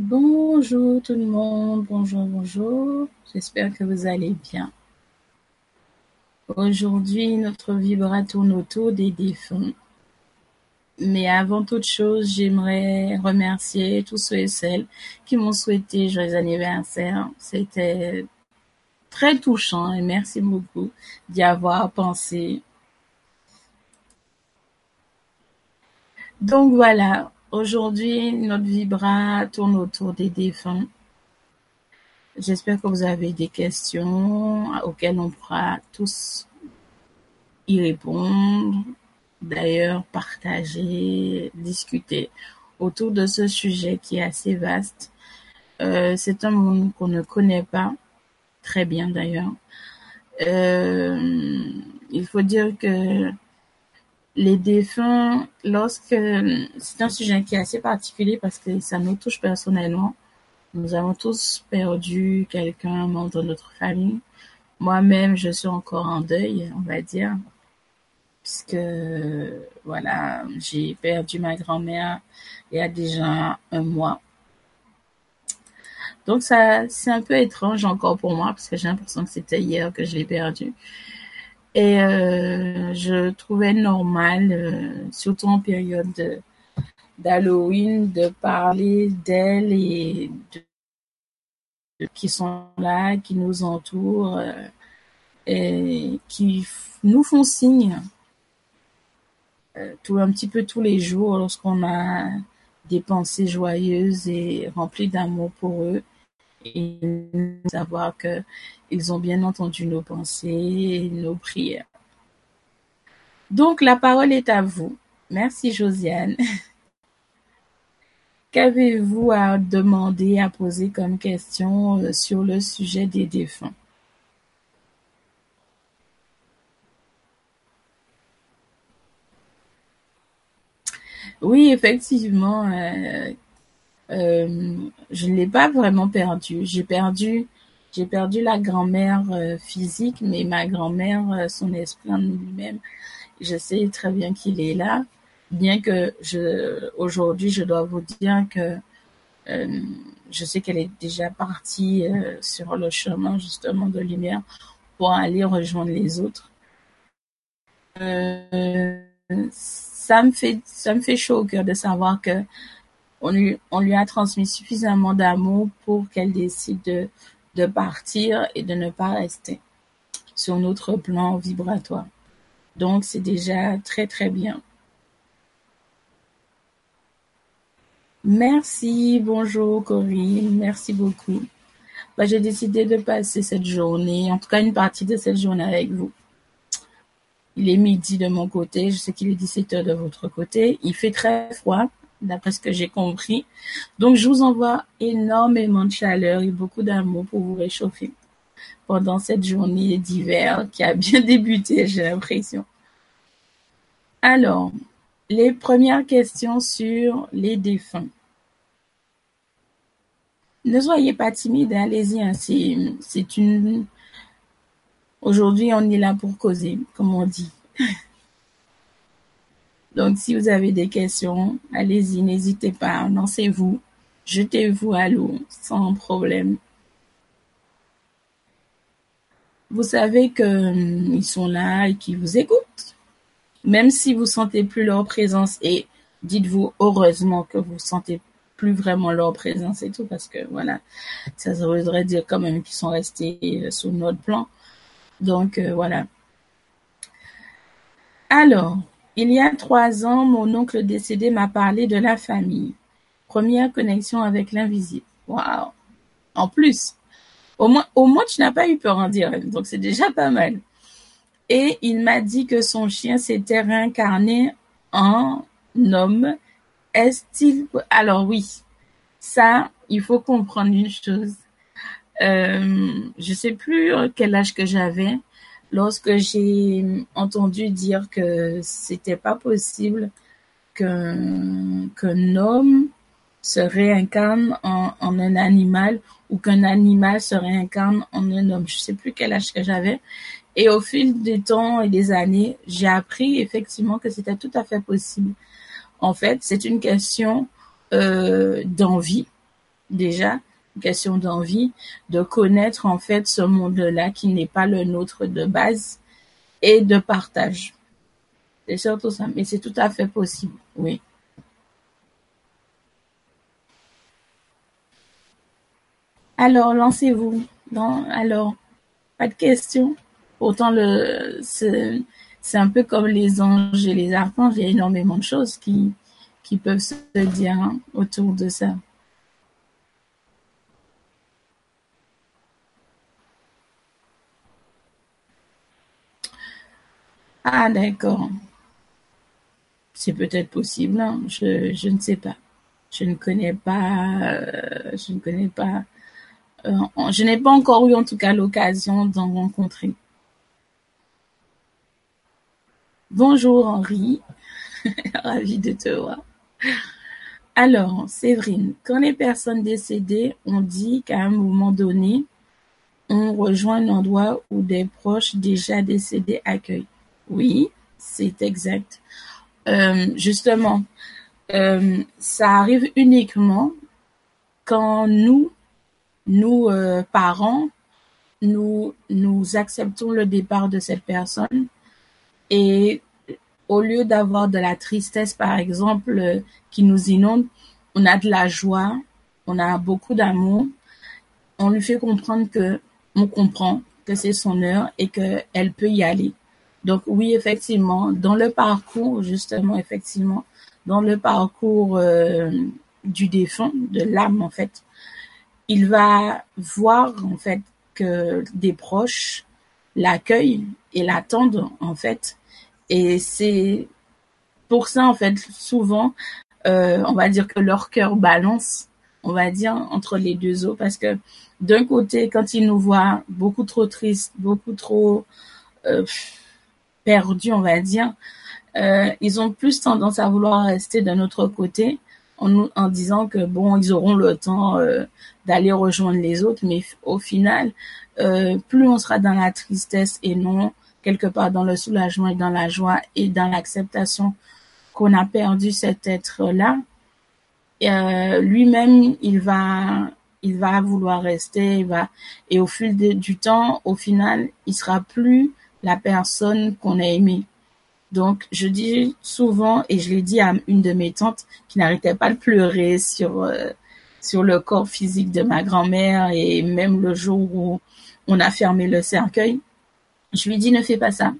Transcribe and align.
Bonjour 0.00 1.02
tout 1.02 1.14
le 1.14 1.26
monde, 1.26 1.84
bonjour, 1.90 2.24
bonjour. 2.24 3.08
J'espère 3.34 3.76
que 3.76 3.82
vous 3.82 4.06
allez 4.06 4.36
bien. 4.48 4.70
Aujourd'hui, 6.46 7.36
notre 7.36 7.72
vibra 7.74 8.22
tourne 8.22 8.52
autour 8.52 8.92
des 8.92 9.10
défunts. 9.10 9.72
Mais 11.00 11.28
avant 11.28 11.64
toute 11.64 11.84
chose, 11.84 12.32
j'aimerais 12.32 13.16
remercier 13.16 14.04
tous 14.04 14.18
ceux 14.18 14.36
et 14.38 14.46
celles 14.46 14.86
qui 15.26 15.36
m'ont 15.36 15.50
souhaité 15.50 16.08
joyeux 16.08 16.36
anniversaire. 16.36 17.30
C'était 17.36 18.24
très 19.10 19.36
touchant 19.40 19.92
et 19.92 20.00
merci 20.00 20.40
beaucoup 20.40 20.92
d'y 21.28 21.42
avoir 21.42 21.90
pensé. 21.90 22.62
Donc 26.40 26.74
voilà, 26.74 27.32
aujourd'hui, 27.50 28.32
notre 28.32 28.64
vibra 28.64 29.46
tourne 29.46 29.76
autour 29.76 30.12
des 30.12 30.30
défunts. 30.30 30.86
J'espère 32.36 32.80
que 32.80 32.86
vous 32.86 33.02
avez 33.02 33.32
des 33.32 33.48
questions 33.48 34.70
auxquelles 34.84 35.18
on 35.18 35.30
pourra 35.30 35.78
tous 35.92 36.46
y 37.66 37.80
répondre. 37.80 38.84
D'ailleurs, 39.42 40.04
partager, 40.04 41.50
discuter 41.54 42.30
autour 42.78 43.10
de 43.10 43.26
ce 43.26 43.46
sujet 43.46 43.98
qui 44.02 44.18
est 44.18 44.22
assez 44.22 44.54
vaste. 44.54 45.12
Euh, 45.80 46.14
c'est 46.16 46.44
un 46.44 46.50
monde 46.50 46.92
qu'on 46.94 47.08
ne 47.08 47.22
connaît 47.22 47.62
pas 47.62 47.92
très 48.62 48.84
bien 48.84 49.08
d'ailleurs. 49.08 49.52
Euh, 50.46 51.72
il 52.10 52.26
faut 52.26 52.42
dire 52.42 52.76
que 52.78 53.30
les 54.38 54.56
défunts, 54.56 55.48
lorsque 55.64 56.14
c'est 56.78 57.02
un 57.02 57.08
sujet 57.08 57.42
qui 57.42 57.56
est 57.56 57.58
assez 57.58 57.80
particulier 57.80 58.38
parce 58.40 58.58
que 58.58 58.78
ça 58.78 59.00
nous 59.00 59.16
touche 59.16 59.40
personnellement. 59.40 60.14
Nous 60.74 60.94
avons 60.94 61.12
tous 61.12 61.64
perdu 61.70 62.46
quelqu'un, 62.48 63.02
un 63.04 63.08
membre 63.08 63.30
de 63.30 63.42
notre 63.42 63.72
famille. 63.72 64.20
Moi-même, 64.78 65.36
je 65.36 65.50
suis 65.50 65.66
encore 65.66 66.06
en 66.06 66.20
deuil, 66.20 66.72
on 66.76 66.82
va 66.82 67.02
dire, 67.02 67.36
puisque 68.44 68.76
voilà, 69.84 70.44
j'ai 70.58 70.94
perdu 70.94 71.40
ma 71.40 71.56
grand-mère 71.56 72.20
il 72.70 72.78
y 72.78 72.80
a 72.80 72.88
déjà 72.88 73.58
un 73.72 73.82
mois. 73.82 74.20
Donc 76.26 76.44
ça, 76.44 76.88
c'est 76.88 77.10
un 77.10 77.22
peu 77.22 77.36
étrange 77.36 77.84
encore 77.84 78.16
pour 78.18 78.36
moi 78.36 78.48
parce 78.48 78.68
que 78.68 78.76
j'ai 78.76 78.86
l'impression 78.86 79.24
que 79.24 79.30
c'était 79.30 79.60
hier 79.60 79.92
que 79.92 80.04
je 80.04 80.14
l'ai 80.14 80.24
perdu. 80.24 80.74
Et 81.78 82.02
euh, 82.02 82.92
je 82.92 83.30
trouvais 83.30 83.72
normal, 83.72 84.50
euh, 84.50 85.12
surtout 85.12 85.46
en 85.46 85.60
période 85.60 86.42
d'Halloween, 87.18 88.10
de 88.10 88.30
parler 88.30 89.10
d'elle 89.24 89.72
et 89.72 90.28
de, 92.00 92.06
qui 92.14 92.28
sont 92.28 92.64
là, 92.78 93.16
qui 93.16 93.36
nous 93.36 93.62
entourent 93.62 94.38
euh, 94.38 94.66
et 95.46 96.18
qui 96.26 96.66
nous 97.04 97.22
font 97.22 97.44
signe 97.44 98.02
tout 100.02 100.18
un 100.18 100.32
petit 100.32 100.48
peu 100.48 100.64
tous 100.66 100.80
les 100.80 100.98
jours 100.98 101.38
lorsqu'on 101.38 101.84
a 101.86 102.28
des 102.90 103.00
pensées 103.00 103.46
joyeuses 103.46 104.28
et 104.28 104.68
remplies 104.74 105.06
d'amour 105.06 105.52
pour 105.60 105.84
eux 105.84 106.02
et 106.64 106.98
savoir 107.70 108.16
que 108.16 108.42
ils 108.90 109.12
ont 109.12 109.18
bien 109.18 109.42
entendu 109.42 109.86
nos 109.86 110.02
pensées 110.02 110.48
et 110.48 111.10
nos 111.10 111.34
prières. 111.34 111.84
Donc 113.50 113.80
la 113.80 113.96
parole 113.96 114.32
est 114.32 114.48
à 114.48 114.62
vous. 114.62 114.96
Merci 115.30 115.72
Josiane. 115.72 116.36
Qu'avez-vous 118.52 119.30
à 119.32 119.58
demander, 119.58 120.38
à 120.38 120.50
poser 120.50 120.90
comme 120.90 121.18
question 121.18 121.98
euh, 121.98 122.12
sur 122.12 122.42
le 122.42 122.60
sujet 122.60 123.06
des 123.06 123.26
défunts? 123.26 123.72
Oui, 131.40 131.70
effectivement, 131.72 132.66
euh, 132.70 133.32
euh, 134.10 134.76
je 135.10 135.26
ne 135.26 135.36
l'ai 135.36 135.46
pas 135.46 135.70
vraiment 135.70 136.08
perdu. 136.08 136.60
J'ai 136.64 136.84
perdu, 136.84 137.46
j'ai 137.92 138.06
perdu 138.06 138.42
la 138.42 138.58
grand-mère 138.58 139.24
physique, 139.60 140.16
mais 140.20 140.44
ma 140.44 140.66
grand-mère, 140.66 141.50
son 141.50 141.72
esprit 141.74 142.10
en 142.12 142.18
lui-même, 142.18 142.78
je 143.40 143.56
sais 143.56 143.88
très 143.92 144.10
bien 144.10 144.34
qu'il 144.34 144.60
est 144.60 144.74
là, 144.74 145.04
bien 145.50 145.80
que 145.80 146.14
je 146.20 146.90
aujourd'hui 146.96 147.50
je 147.50 147.64
dois 147.64 147.84
vous 147.84 148.02
dire 148.20 148.44
que 148.50 148.78
euh, 149.48 149.80
je 150.30 150.44
sais 150.44 150.60
qu'elle 150.60 150.78
est 150.78 150.90
déjà 151.00 151.30
partie 151.30 152.06
euh, 152.06 152.36
sur 152.42 152.76
le 152.76 152.90
chemin 152.90 153.38
justement 153.38 153.86
de 153.86 154.00
lumière 154.00 154.42
pour 154.98 155.12
aller 155.12 155.44
rejoindre 155.44 155.90
les 155.90 156.20
autres. 156.20 156.50
Euh, 158.00 159.02
ça 159.50 160.22
me 160.22 160.30
fait 160.32 160.60
ça 160.64 160.94
me 160.94 161.00
fait 161.00 161.16
chaud 161.16 161.40
au 161.40 161.44
cœur 161.44 161.64
de 161.64 161.74
savoir 161.74 162.20
que 162.20 162.44
on 163.20 163.30
lui 163.30 163.58
on 163.70 163.80
lui 163.80 163.94
a 163.94 164.04
transmis 164.06 164.46
suffisamment 164.46 165.14
d'amour 165.14 165.68
pour 165.84 166.08
qu'elle 166.10 166.32
décide 166.32 166.82
de 166.82 167.08
de 167.54 167.66
partir 167.66 168.46
et 168.54 168.62
de 168.62 168.74
ne 168.74 168.90
pas 168.90 169.10
rester 169.10 169.60
sur 170.34 170.56
notre 170.58 170.96
plan 170.96 171.36
vibratoire. 171.36 172.06
Donc 172.76 173.04
c'est 173.04 173.20
déjà 173.20 173.78
très 173.78 174.06
très 174.06 174.30
bien. 174.30 174.60
Merci, 178.24 179.20
bonjour 179.20 179.82
Corinne, 179.84 180.56
merci 180.56 180.92
beaucoup. 180.92 181.42
Bah, 182.16 182.26
j'ai 182.26 182.40
décidé 182.40 182.84
de 182.84 182.96
passer 182.96 183.42
cette 183.42 183.64
journée, 183.64 184.30
en 184.30 184.38
tout 184.38 184.48
cas 184.48 184.60
une 184.60 184.72
partie 184.72 185.04
de 185.04 185.16
cette 185.16 185.36
journée 185.36 185.64
avec 185.64 185.90
vous. 185.90 186.10
Il 187.56 187.68
est 187.68 187.76
midi 187.76 188.18
de 188.18 188.28
mon 188.28 188.48
côté, 188.48 188.90
je 188.90 188.96
sais 188.96 189.12
qu'il 189.12 189.30
est 189.30 189.34
17 189.34 189.72
heures 189.72 189.84
de 189.84 189.92
votre 189.92 190.28
côté. 190.28 190.78
Il 190.82 190.94
fait 190.94 191.10
très 191.10 191.52
froid, 191.54 191.88
d'après 192.20 192.52
ce 192.52 192.60
que 192.60 192.72
j'ai 192.72 192.88
compris. 192.88 193.44
Donc 193.98 194.16
je 194.16 194.28
vous 194.28 194.42
envoie 194.42 194.84
énormément 195.00 195.84
de 195.84 195.92
chaleur 195.92 196.42
et 196.42 196.50
beaucoup 196.50 196.82
d'amour 196.82 197.26
pour 197.26 197.40
vous 197.40 197.54
réchauffer 197.54 198.12
pendant 198.88 199.18
cette 199.18 199.44
journée 199.44 199.98
d'hiver 199.98 200.66
qui 200.72 200.82
a 200.82 200.94
bien 200.94 201.20
débuté, 201.32 201.86
j'ai 201.86 202.02
l'impression. 202.02 202.64
Alors, 204.22 204.72
les 205.28 205.52
premières 205.52 206.06
questions 206.06 206.58
sur 206.58 207.28
les 207.32 207.56
défunts. 207.56 208.08
Ne 210.64 210.80
soyez 210.80 211.12
pas 211.12 211.30
timide, 211.30 211.72
allez-y. 211.72 212.20
Hein, 212.20 212.32
c'est 212.34 213.36
une. 213.36 213.86
Aujourd'hui, 215.20 215.72
on 215.72 215.88
est 215.90 215.98
là 215.98 216.14
pour 216.18 216.36
causer, 216.36 216.78
comme 216.94 217.14
on 217.14 217.26
dit. 217.26 217.50
Donc, 219.98 220.16
si 220.16 220.36
vous 220.36 220.48
avez 220.48 220.70
des 220.70 220.88
questions, 220.88 221.58
allez-y, 221.74 222.22
n'hésitez 222.22 222.70
pas, 222.70 223.08
lancez-vous, 223.08 223.80
jetez-vous 224.24 224.92
à 224.92 225.08
l'eau 225.08 225.40
sans 225.48 225.92
problème. 225.92 226.56
Vous 229.70 229.82
savez 229.82 230.30
qu'ils 230.30 230.46
hum, 231.16 231.20
sont 231.20 231.48
là 231.48 231.88
et 231.88 231.96
qu'ils 231.96 232.16
vous 232.16 232.38
écoutent. 232.38 232.94
Même 233.64 233.90
si 233.90 234.14
vous 234.14 234.26
sentez 234.26 234.62
plus 234.62 234.84
leur 234.84 235.04
présence 235.04 235.58
et 235.62 235.88
dites-vous 236.22 236.72
heureusement 236.78 237.42
que 237.42 237.58
vous 237.58 237.80
sentez 237.80 238.20
plus 238.56 238.72
vraiment 238.72 239.10
leur 239.10 239.32
présence 239.32 239.82
et 239.82 239.90
tout 239.90 240.04
parce 240.06 240.28
que 240.28 240.46
voilà, 240.48 240.78
ça 241.36 241.52
voudrait 241.54 242.04
dire 242.04 242.22
quand 242.24 242.38
même 242.38 242.62
qu'ils 242.62 242.76
sont 242.76 242.90
restés 242.90 243.38
euh, 243.64 243.72
sur 243.72 243.90
notre 243.92 244.18
plan. 244.18 244.46
Donc 245.20 245.58
euh, 245.58 245.74
voilà. 245.74 246.06
Alors, 248.30 248.78
il 249.18 249.32
y 249.32 249.40
a 249.40 249.50
trois 249.50 250.06
ans, 250.06 250.24
mon 250.24 250.54
oncle 250.54 250.84
décédé 250.84 251.30
m'a 251.30 251.48
parlé 251.48 251.88
de 251.88 251.96
la 251.96 252.16
famille. 252.16 252.74
Première 253.26 253.72
connexion 253.72 254.22
avec 254.22 254.52
l'invisible. 254.52 255.04
Waouh. 255.26 255.72
En 256.34 256.48
plus, 256.48 256.94
au 257.58 257.66
moins, 257.66 258.24
tu 258.28 258.40
n'as 258.40 258.52
pas 258.52 258.68
eu 258.68 258.78
peur 258.78 258.98
en 258.98 259.08
dire. 259.08 259.32
Donc, 259.44 259.66
c'est 259.66 259.78
déjà 259.78 260.10
pas 260.12 260.30
mal. 260.30 260.60
Et 261.48 261.78
il 261.82 262.00
m'a 262.00 262.20
dit 262.20 262.46
que 262.46 262.60
son 262.60 262.88
chien 262.88 263.18
s'était 263.18 263.60
réincarné 263.60 264.54
en 264.92 265.44
homme. 265.76 266.36
Est-il... 266.94 267.66
Alors 267.90 268.26
oui, 268.26 268.62
ça, 269.18 269.70
il 269.88 270.00
faut 270.00 270.20
comprendre 270.20 270.72
une 270.72 270.90
chose. 270.90 271.34
Euh, 272.20 272.88
je 273.18 273.32
sais 273.32 273.52
plus 273.52 273.92
quel 274.14 274.34
âge 274.34 274.54
que 274.54 274.66
j'avais 274.66 275.18
lorsque 275.72 276.16
j'ai 276.16 276.84
entendu 277.14 277.70
dire 277.70 278.08
que 278.10 278.60
c'était 278.62 279.16
pas 279.16 279.34
possible 279.34 280.10
qu'un 280.74 282.36
homme 282.36 282.88
se 283.42 283.60
réincarne 283.60 284.58
en, 284.62 284.92
un 285.00 285.36
animal 285.36 286.00
ou 286.30 286.38
qu'un 286.38 286.64
animal 286.64 287.20
se 287.20 287.34
réincarne 287.34 288.04
en 288.12 288.30
un 288.30 288.50
homme. 288.50 288.68
Je 288.68 288.78
sais 288.78 288.94
plus 288.94 289.12
quel 289.12 289.32
âge 289.32 289.52
que 289.52 289.62
j'avais. 289.62 290.00
Et 290.56 290.68
au 290.68 290.80
fil 290.80 291.22
du 291.22 291.40
temps 291.40 291.80
et 291.80 291.88
des 291.88 292.10
années, 292.12 292.58
j'ai 292.66 292.88
appris 292.88 293.40
effectivement 293.40 293.98
que 293.98 294.10
c'était 294.10 294.36
tout 294.36 294.50
à 294.54 294.64
fait 294.64 294.80
possible. 294.80 295.34
En 296.00 296.14
fait, 296.14 296.38
c'est 296.42 296.64
une 296.64 296.80
question 296.80 297.48
euh, 297.92 298.62
d'envie. 298.66 299.26
déjà, 299.90 300.40
question 300.78 301.18
d'envie, 301.18 301.72
de 302.10 302.22
connaître 302.22 302.86
en 302.86 302.98
fait 302.98 303.26
ce 303.26 303.42
monde-là 303.42 304.10
qui 304.10 304.28
n'est 304.28 304.46
pas 304.46 304.66
le 304.66 304.84
nôtre 304.84 305.26
de 305.26 305.44
base 305.44 305.98
et 306.62 306.80
de 306.80 306.98
partage. 306.98 307.74
C'est 308.66 308.76
surtout 308.76 309.10
ça, 309.10 309.26
mais 309.34 309.44
c'est 309.44 309.58
tout 309.58 309.72
à 309.76 309.88
fait 309.90 310.08
possible, 310.08 310.58
oui. 310.76 311.00
Alors, 316.40 316.72
lancez-vous. 316.72 317.42
alors, 318.10 318.54
pas 319.18 319.26
de 319.26 319.34
questions. 319.34 319.96
Autant 320.38 320.70
le, 320.70 321.40
c'est, 321.42 322.04
un 322.54 322.68
peu 322.68 322.84
comme 322.84 323.08
les 323.08 323.40
anges 323.40 323.86
et 323.86 323.94
les 323.94 324.14
archanges. 324.14 324.54
Il 324.56 324.62
y 324.62 324.66
a 324.66 324.68
énormément 324.68 325.18
de 325.18 325.24
choses 325.24 325.56
qui, 325.56 325.92
qui 326.44 326.56
peuvent 326.56 326.78
se 326.78 326.94
dire 327.18 327.58
hein, 327.60 327.80
autour 327.92 328.32
de 328.34 328.48
ça. 328.48 328.76
Ah, 337.50 337.70
d'accord. 337.70 338.28
C'est 339.94 340.12
peut-être 340.12 340.50
possible, 340.50 341.00
hein. 341.00 341.20
je, 341.28 341.72
je 341.74 341.88
ne 341.88 341.98
sais 341.98 342.16
pas. 342.16 342.36
Je 342.90 343.04
ne 343.04 343.14
connais 343.14 343.54
pas, 343.54 344.22
euh, 344.22 344.96
je 344.96 345.12
ne 345.12 345.18
connais 345.20 345.48
pas 345.48 345.84
euh, 346.66 347.10
je 347.12 347.24
n'ai 347.24 347.38
pas 347.38 347.50
encore 347.50 347.88
eu 347.88 347.94
en 347.94 348.04
tout 348.04 348.16
cas 348.16 348.32
l'occasion 348.32 349.06
d'en 349.06 349.32
rencontrer. 349.32 349.94
Bonjour 353.10 353.66
Henri, 353.66 354.20
ravi 355.14 355.58
de 355.58 355.72
te 355.72 355.88
voir. 355.88 356.18
Alors, 357.54 358.08
Séverine, 358.08 358.74
quand 358.84 358.98
les 358.98 359.12
personnes 359.12 359.62
décédées 359.62 360.36
ont 360.46 360.60
dit 360.60 361.02
qu'à 361.04 361.20
un 361.20 361.30
moment 361.30 361.72
donné, 361.72 362.24
on 363.08 363.34
rejoint 363.34 363.80
l'endroit 363.80 364.40
où 364.50 364.62
des 364.62 364.84
proches 364.86 365.36
déjà 365.36 365.82
décédés 365.82 366.40
accueillent. 366.44 366.86
Oui, 367.30 367.68
c'est 367.98 368.42
exact. 368.42 369.00
Euh, 369.68 370.06
justement, 370.16 370.82
euh, 371.52 372.02
ça 372.18 372.50
arrive 372.50 372.90
uniquement 372.96 373.72
quand 374.64 375.06
nous, 375.06 375.50
nous, 376.26 376.68
euh, 376.68 377.02
parents, 377.12 377.68
nous, 378.42 378.94
nous 379.10 379.56
acceptons 379.56 380.10
le 380.10 380.26
départ 380.26 380.68
de 380.68 380.78
cette 380.78 381.02
personne 381.02 381.66
et 382.50 383.02
au 383.68 383.80
lieu 383.82 384.04
d'avoir 384.04 384.48
de 384.48 384.58
la 384.58 384.76
tristesse, 384.76 385.34
par 385.34 385.58
exemple, 385.58 386.18
euh, 386.18 386.40
qui 386.70 386.82
nous 386.82 387.10
inonde, 387.10 387.46
on 387.94 388.06
a 388.06 388.16
de 388.16 388.28
la 388.28 388.48
joie, 388.48 388.98
on 389.46 389.58
a 389.58 389.76
beaucoup 389.78 390.14
d'amour. 390.14 390.66
On 391.58 391.70
lui 391.70 391.82
fait 391.82 391.98
comprendre 391.98 392.48
que 392.50 392.80
on 393.14 393.26
comprend 393.26 393.82
que 394.04 394.14
c'est 394.14 394.32
son 394.32 394.62
heure 394.62 394.90
et 394.98 395.08
qu'elle 395.08 395.72
peut 395.72 395.88
y 395.88 396.02
aller. 396.02 396.32
Donc 396.88 397.02
oui, 397.06 397.34
effectivement, 397.34 398.12
dans 398.12 398.34
le 398.34 398.48
parcours, 398.48 399.22
justement, 399.22 399.76
effectivement, 399.76 400.46
dans 400.86 401.02
le 401.02 401.18
parcours 401.18 401.98
euh, 401.98 402.50
du 403.04 403.28
défunt, 403.28 403.72
de 403.74 404.02
l'âme 404.04 404.40
en 404.40 404.48
fait, 404.48 404.82
il 405.68 405.86
va 405.86 406.44
voir 406.56 407.12
en 407.26 407.36
fait 407.36 407.60
que 407.92 408.42
des 408.54 408.72
proches 408.72 409.44
l'accueillent 409.96 410.64
et 410.94 411.02
l'attendent 411.02 411.68
en 411.80 411.94
fait. 411.94 412.38
Et 412.88 413.18
c'est 413.18 413.86
pour 414.68 414.88
ça 414.88 415.04
en 415.04 415.14
fait 415.14 415.36
souvent 415.38 416.14
euh, 416.66 417.02
on 417.06 417.12
va 417.12 417.28
dire 417.28 417.46
que 417.48 417.60
leur 417.60 417.90
cœur 417.90 418.16
balance, 418.16 418.88
on 419.22 419.34
va 419.34 419.50
dire 419.50 419.74
entre 419.90 420.16
les 420.16 420.34
deux 420.34 420.64
eaux 420.64 420.74
parce 420.74 420.96
que 420.96 421.18
d'un 421.60 421.84
côté 421.84 422.30
quand 422.30 422.54
ils 422.54 422.66
nous 422.66 422.78
voient 422.78 423.22
beaucoup 423.28 423.64
trop 423.64 423.86
tristes, 423.86 424.32
beaucoup 424.38 424.72
trop 424.72 425.26
euh, 425.84 426.06
perdus 427.08 427.54
on 427.54 427.62
va 427.62 427.80
dire, 427.80 428.12
euh, 428.76 429.08
ils 429.22 429.40
ont 429.40 429.50
plus 429.50 429.80
tendance 429.80 430.18
à 430.18 430.28
vouloir 430.28 430.66
rester 430.66 431.00
de 431.00 431.10
notre 431.12 431.46
côté 431.46 431.98
en, 432.36 432.88
disant 432.88 433.26
que 433.26 433.46
bon 433.46 433.78
ils 433.78 433.92
auront 433.94 434.14
le 434.14 434.36
temps 434.36 434.76
euh, 434.76 435.04
d'aller 435.46 435.72
rejoindre 435.72 436.20
les 436.20 436.44
autres, 436.44 436.66
mais 436.66 436.82
au 437.02 437.18
final, 437.18 437.72
euh, 438.20 438.58
plus 438.68 438.86
on 438.86 438.98
sera 438.98 439.18
dans 439.18 439.32
la 439.32 439.50
tristesse 439.52 440.20
et 440.22 440.34
non 440.34 440.72
quelque 441.02 441.26
part 441.26 441.50
dans 441.50 441.64
le 441.64 441.76
soulagement 441.76 442.28
et 442.28 442.34
dans 442.34 442.50
la 442.50 442.68
joie 442.68 443.00
et 443.16 443.28
dans 443.28 443.48
l'acceptation 443.48 444.34
qu'on 444.92 445.14
a 445.14 445.24
perdu 445.24 445.72
cet 445.72 446.06
être-là, 446.06 446.76
lui-même, 448.52 449.16
il 449.22 449.40
va, 449.40 450.10
il 450.42 450.58
va 450.58 450.82
vouloir 450.82 451.22
rester, 451.22 451.78
il 451.78 451.86
va, 451.86 452.10
et 452.50 452.60
au 452.60 452.66
fil 452.66 452.94
du 453.18 453.36
temps, 453.38 453.80
au 453.86 453.96
final, 453.96 454.48
il 454.66 454.74
sera 454.74 455.00
plus 455.00 455.52
la 455.82 455.96
personne 455.96 456.76
qu'on 456.76 457.00
a 457.00 457.04
aimée. 457.04 457.42
Donc, 458.12 458.46
je 458.52 458.68
dis 458.68 459.16
souvent, 459.20 459.84
et 459.88 459.98
je 459.98 460.10
l'ai 460.10 460.22
dit 460.22 460.40
à 460.40 460.54
une 460.66 460.82
de 460.82 460.92
mes 460.92 461.12
tantes 461.12 461.44
qui 461.68 461.78
n'arrêtait 461.78 462.14
pas 462.14 462.30
de 462.30 462.36
pleurer 462.36 462.98
sur 462.98 463.42
euh, 463.42 463.70
sur 464.20 464.42
le 464.42 464.60
corps 464.60 464.88
physique 464.88 465.30
de 465.30 465.42
ma 465.42 465.62
grand-mère 465.62 466.30
et 466.32 466.62
même 466.62 467.00
le 467.00 467.14
jour 467.14 467.38
où 467.38 467.80
on 468.26 468.40
a 468.40 468.50
fermé 468.50 468.88
le 468.88 469.00
cercueil, 469.02 469.60
je 470.32 470.48
lui 470.48 470.58
dis 470.58 470.72
ne 470.72 470.82
fais 470.82 470.96
pas 470.96 471.12
ça 471.12 471.34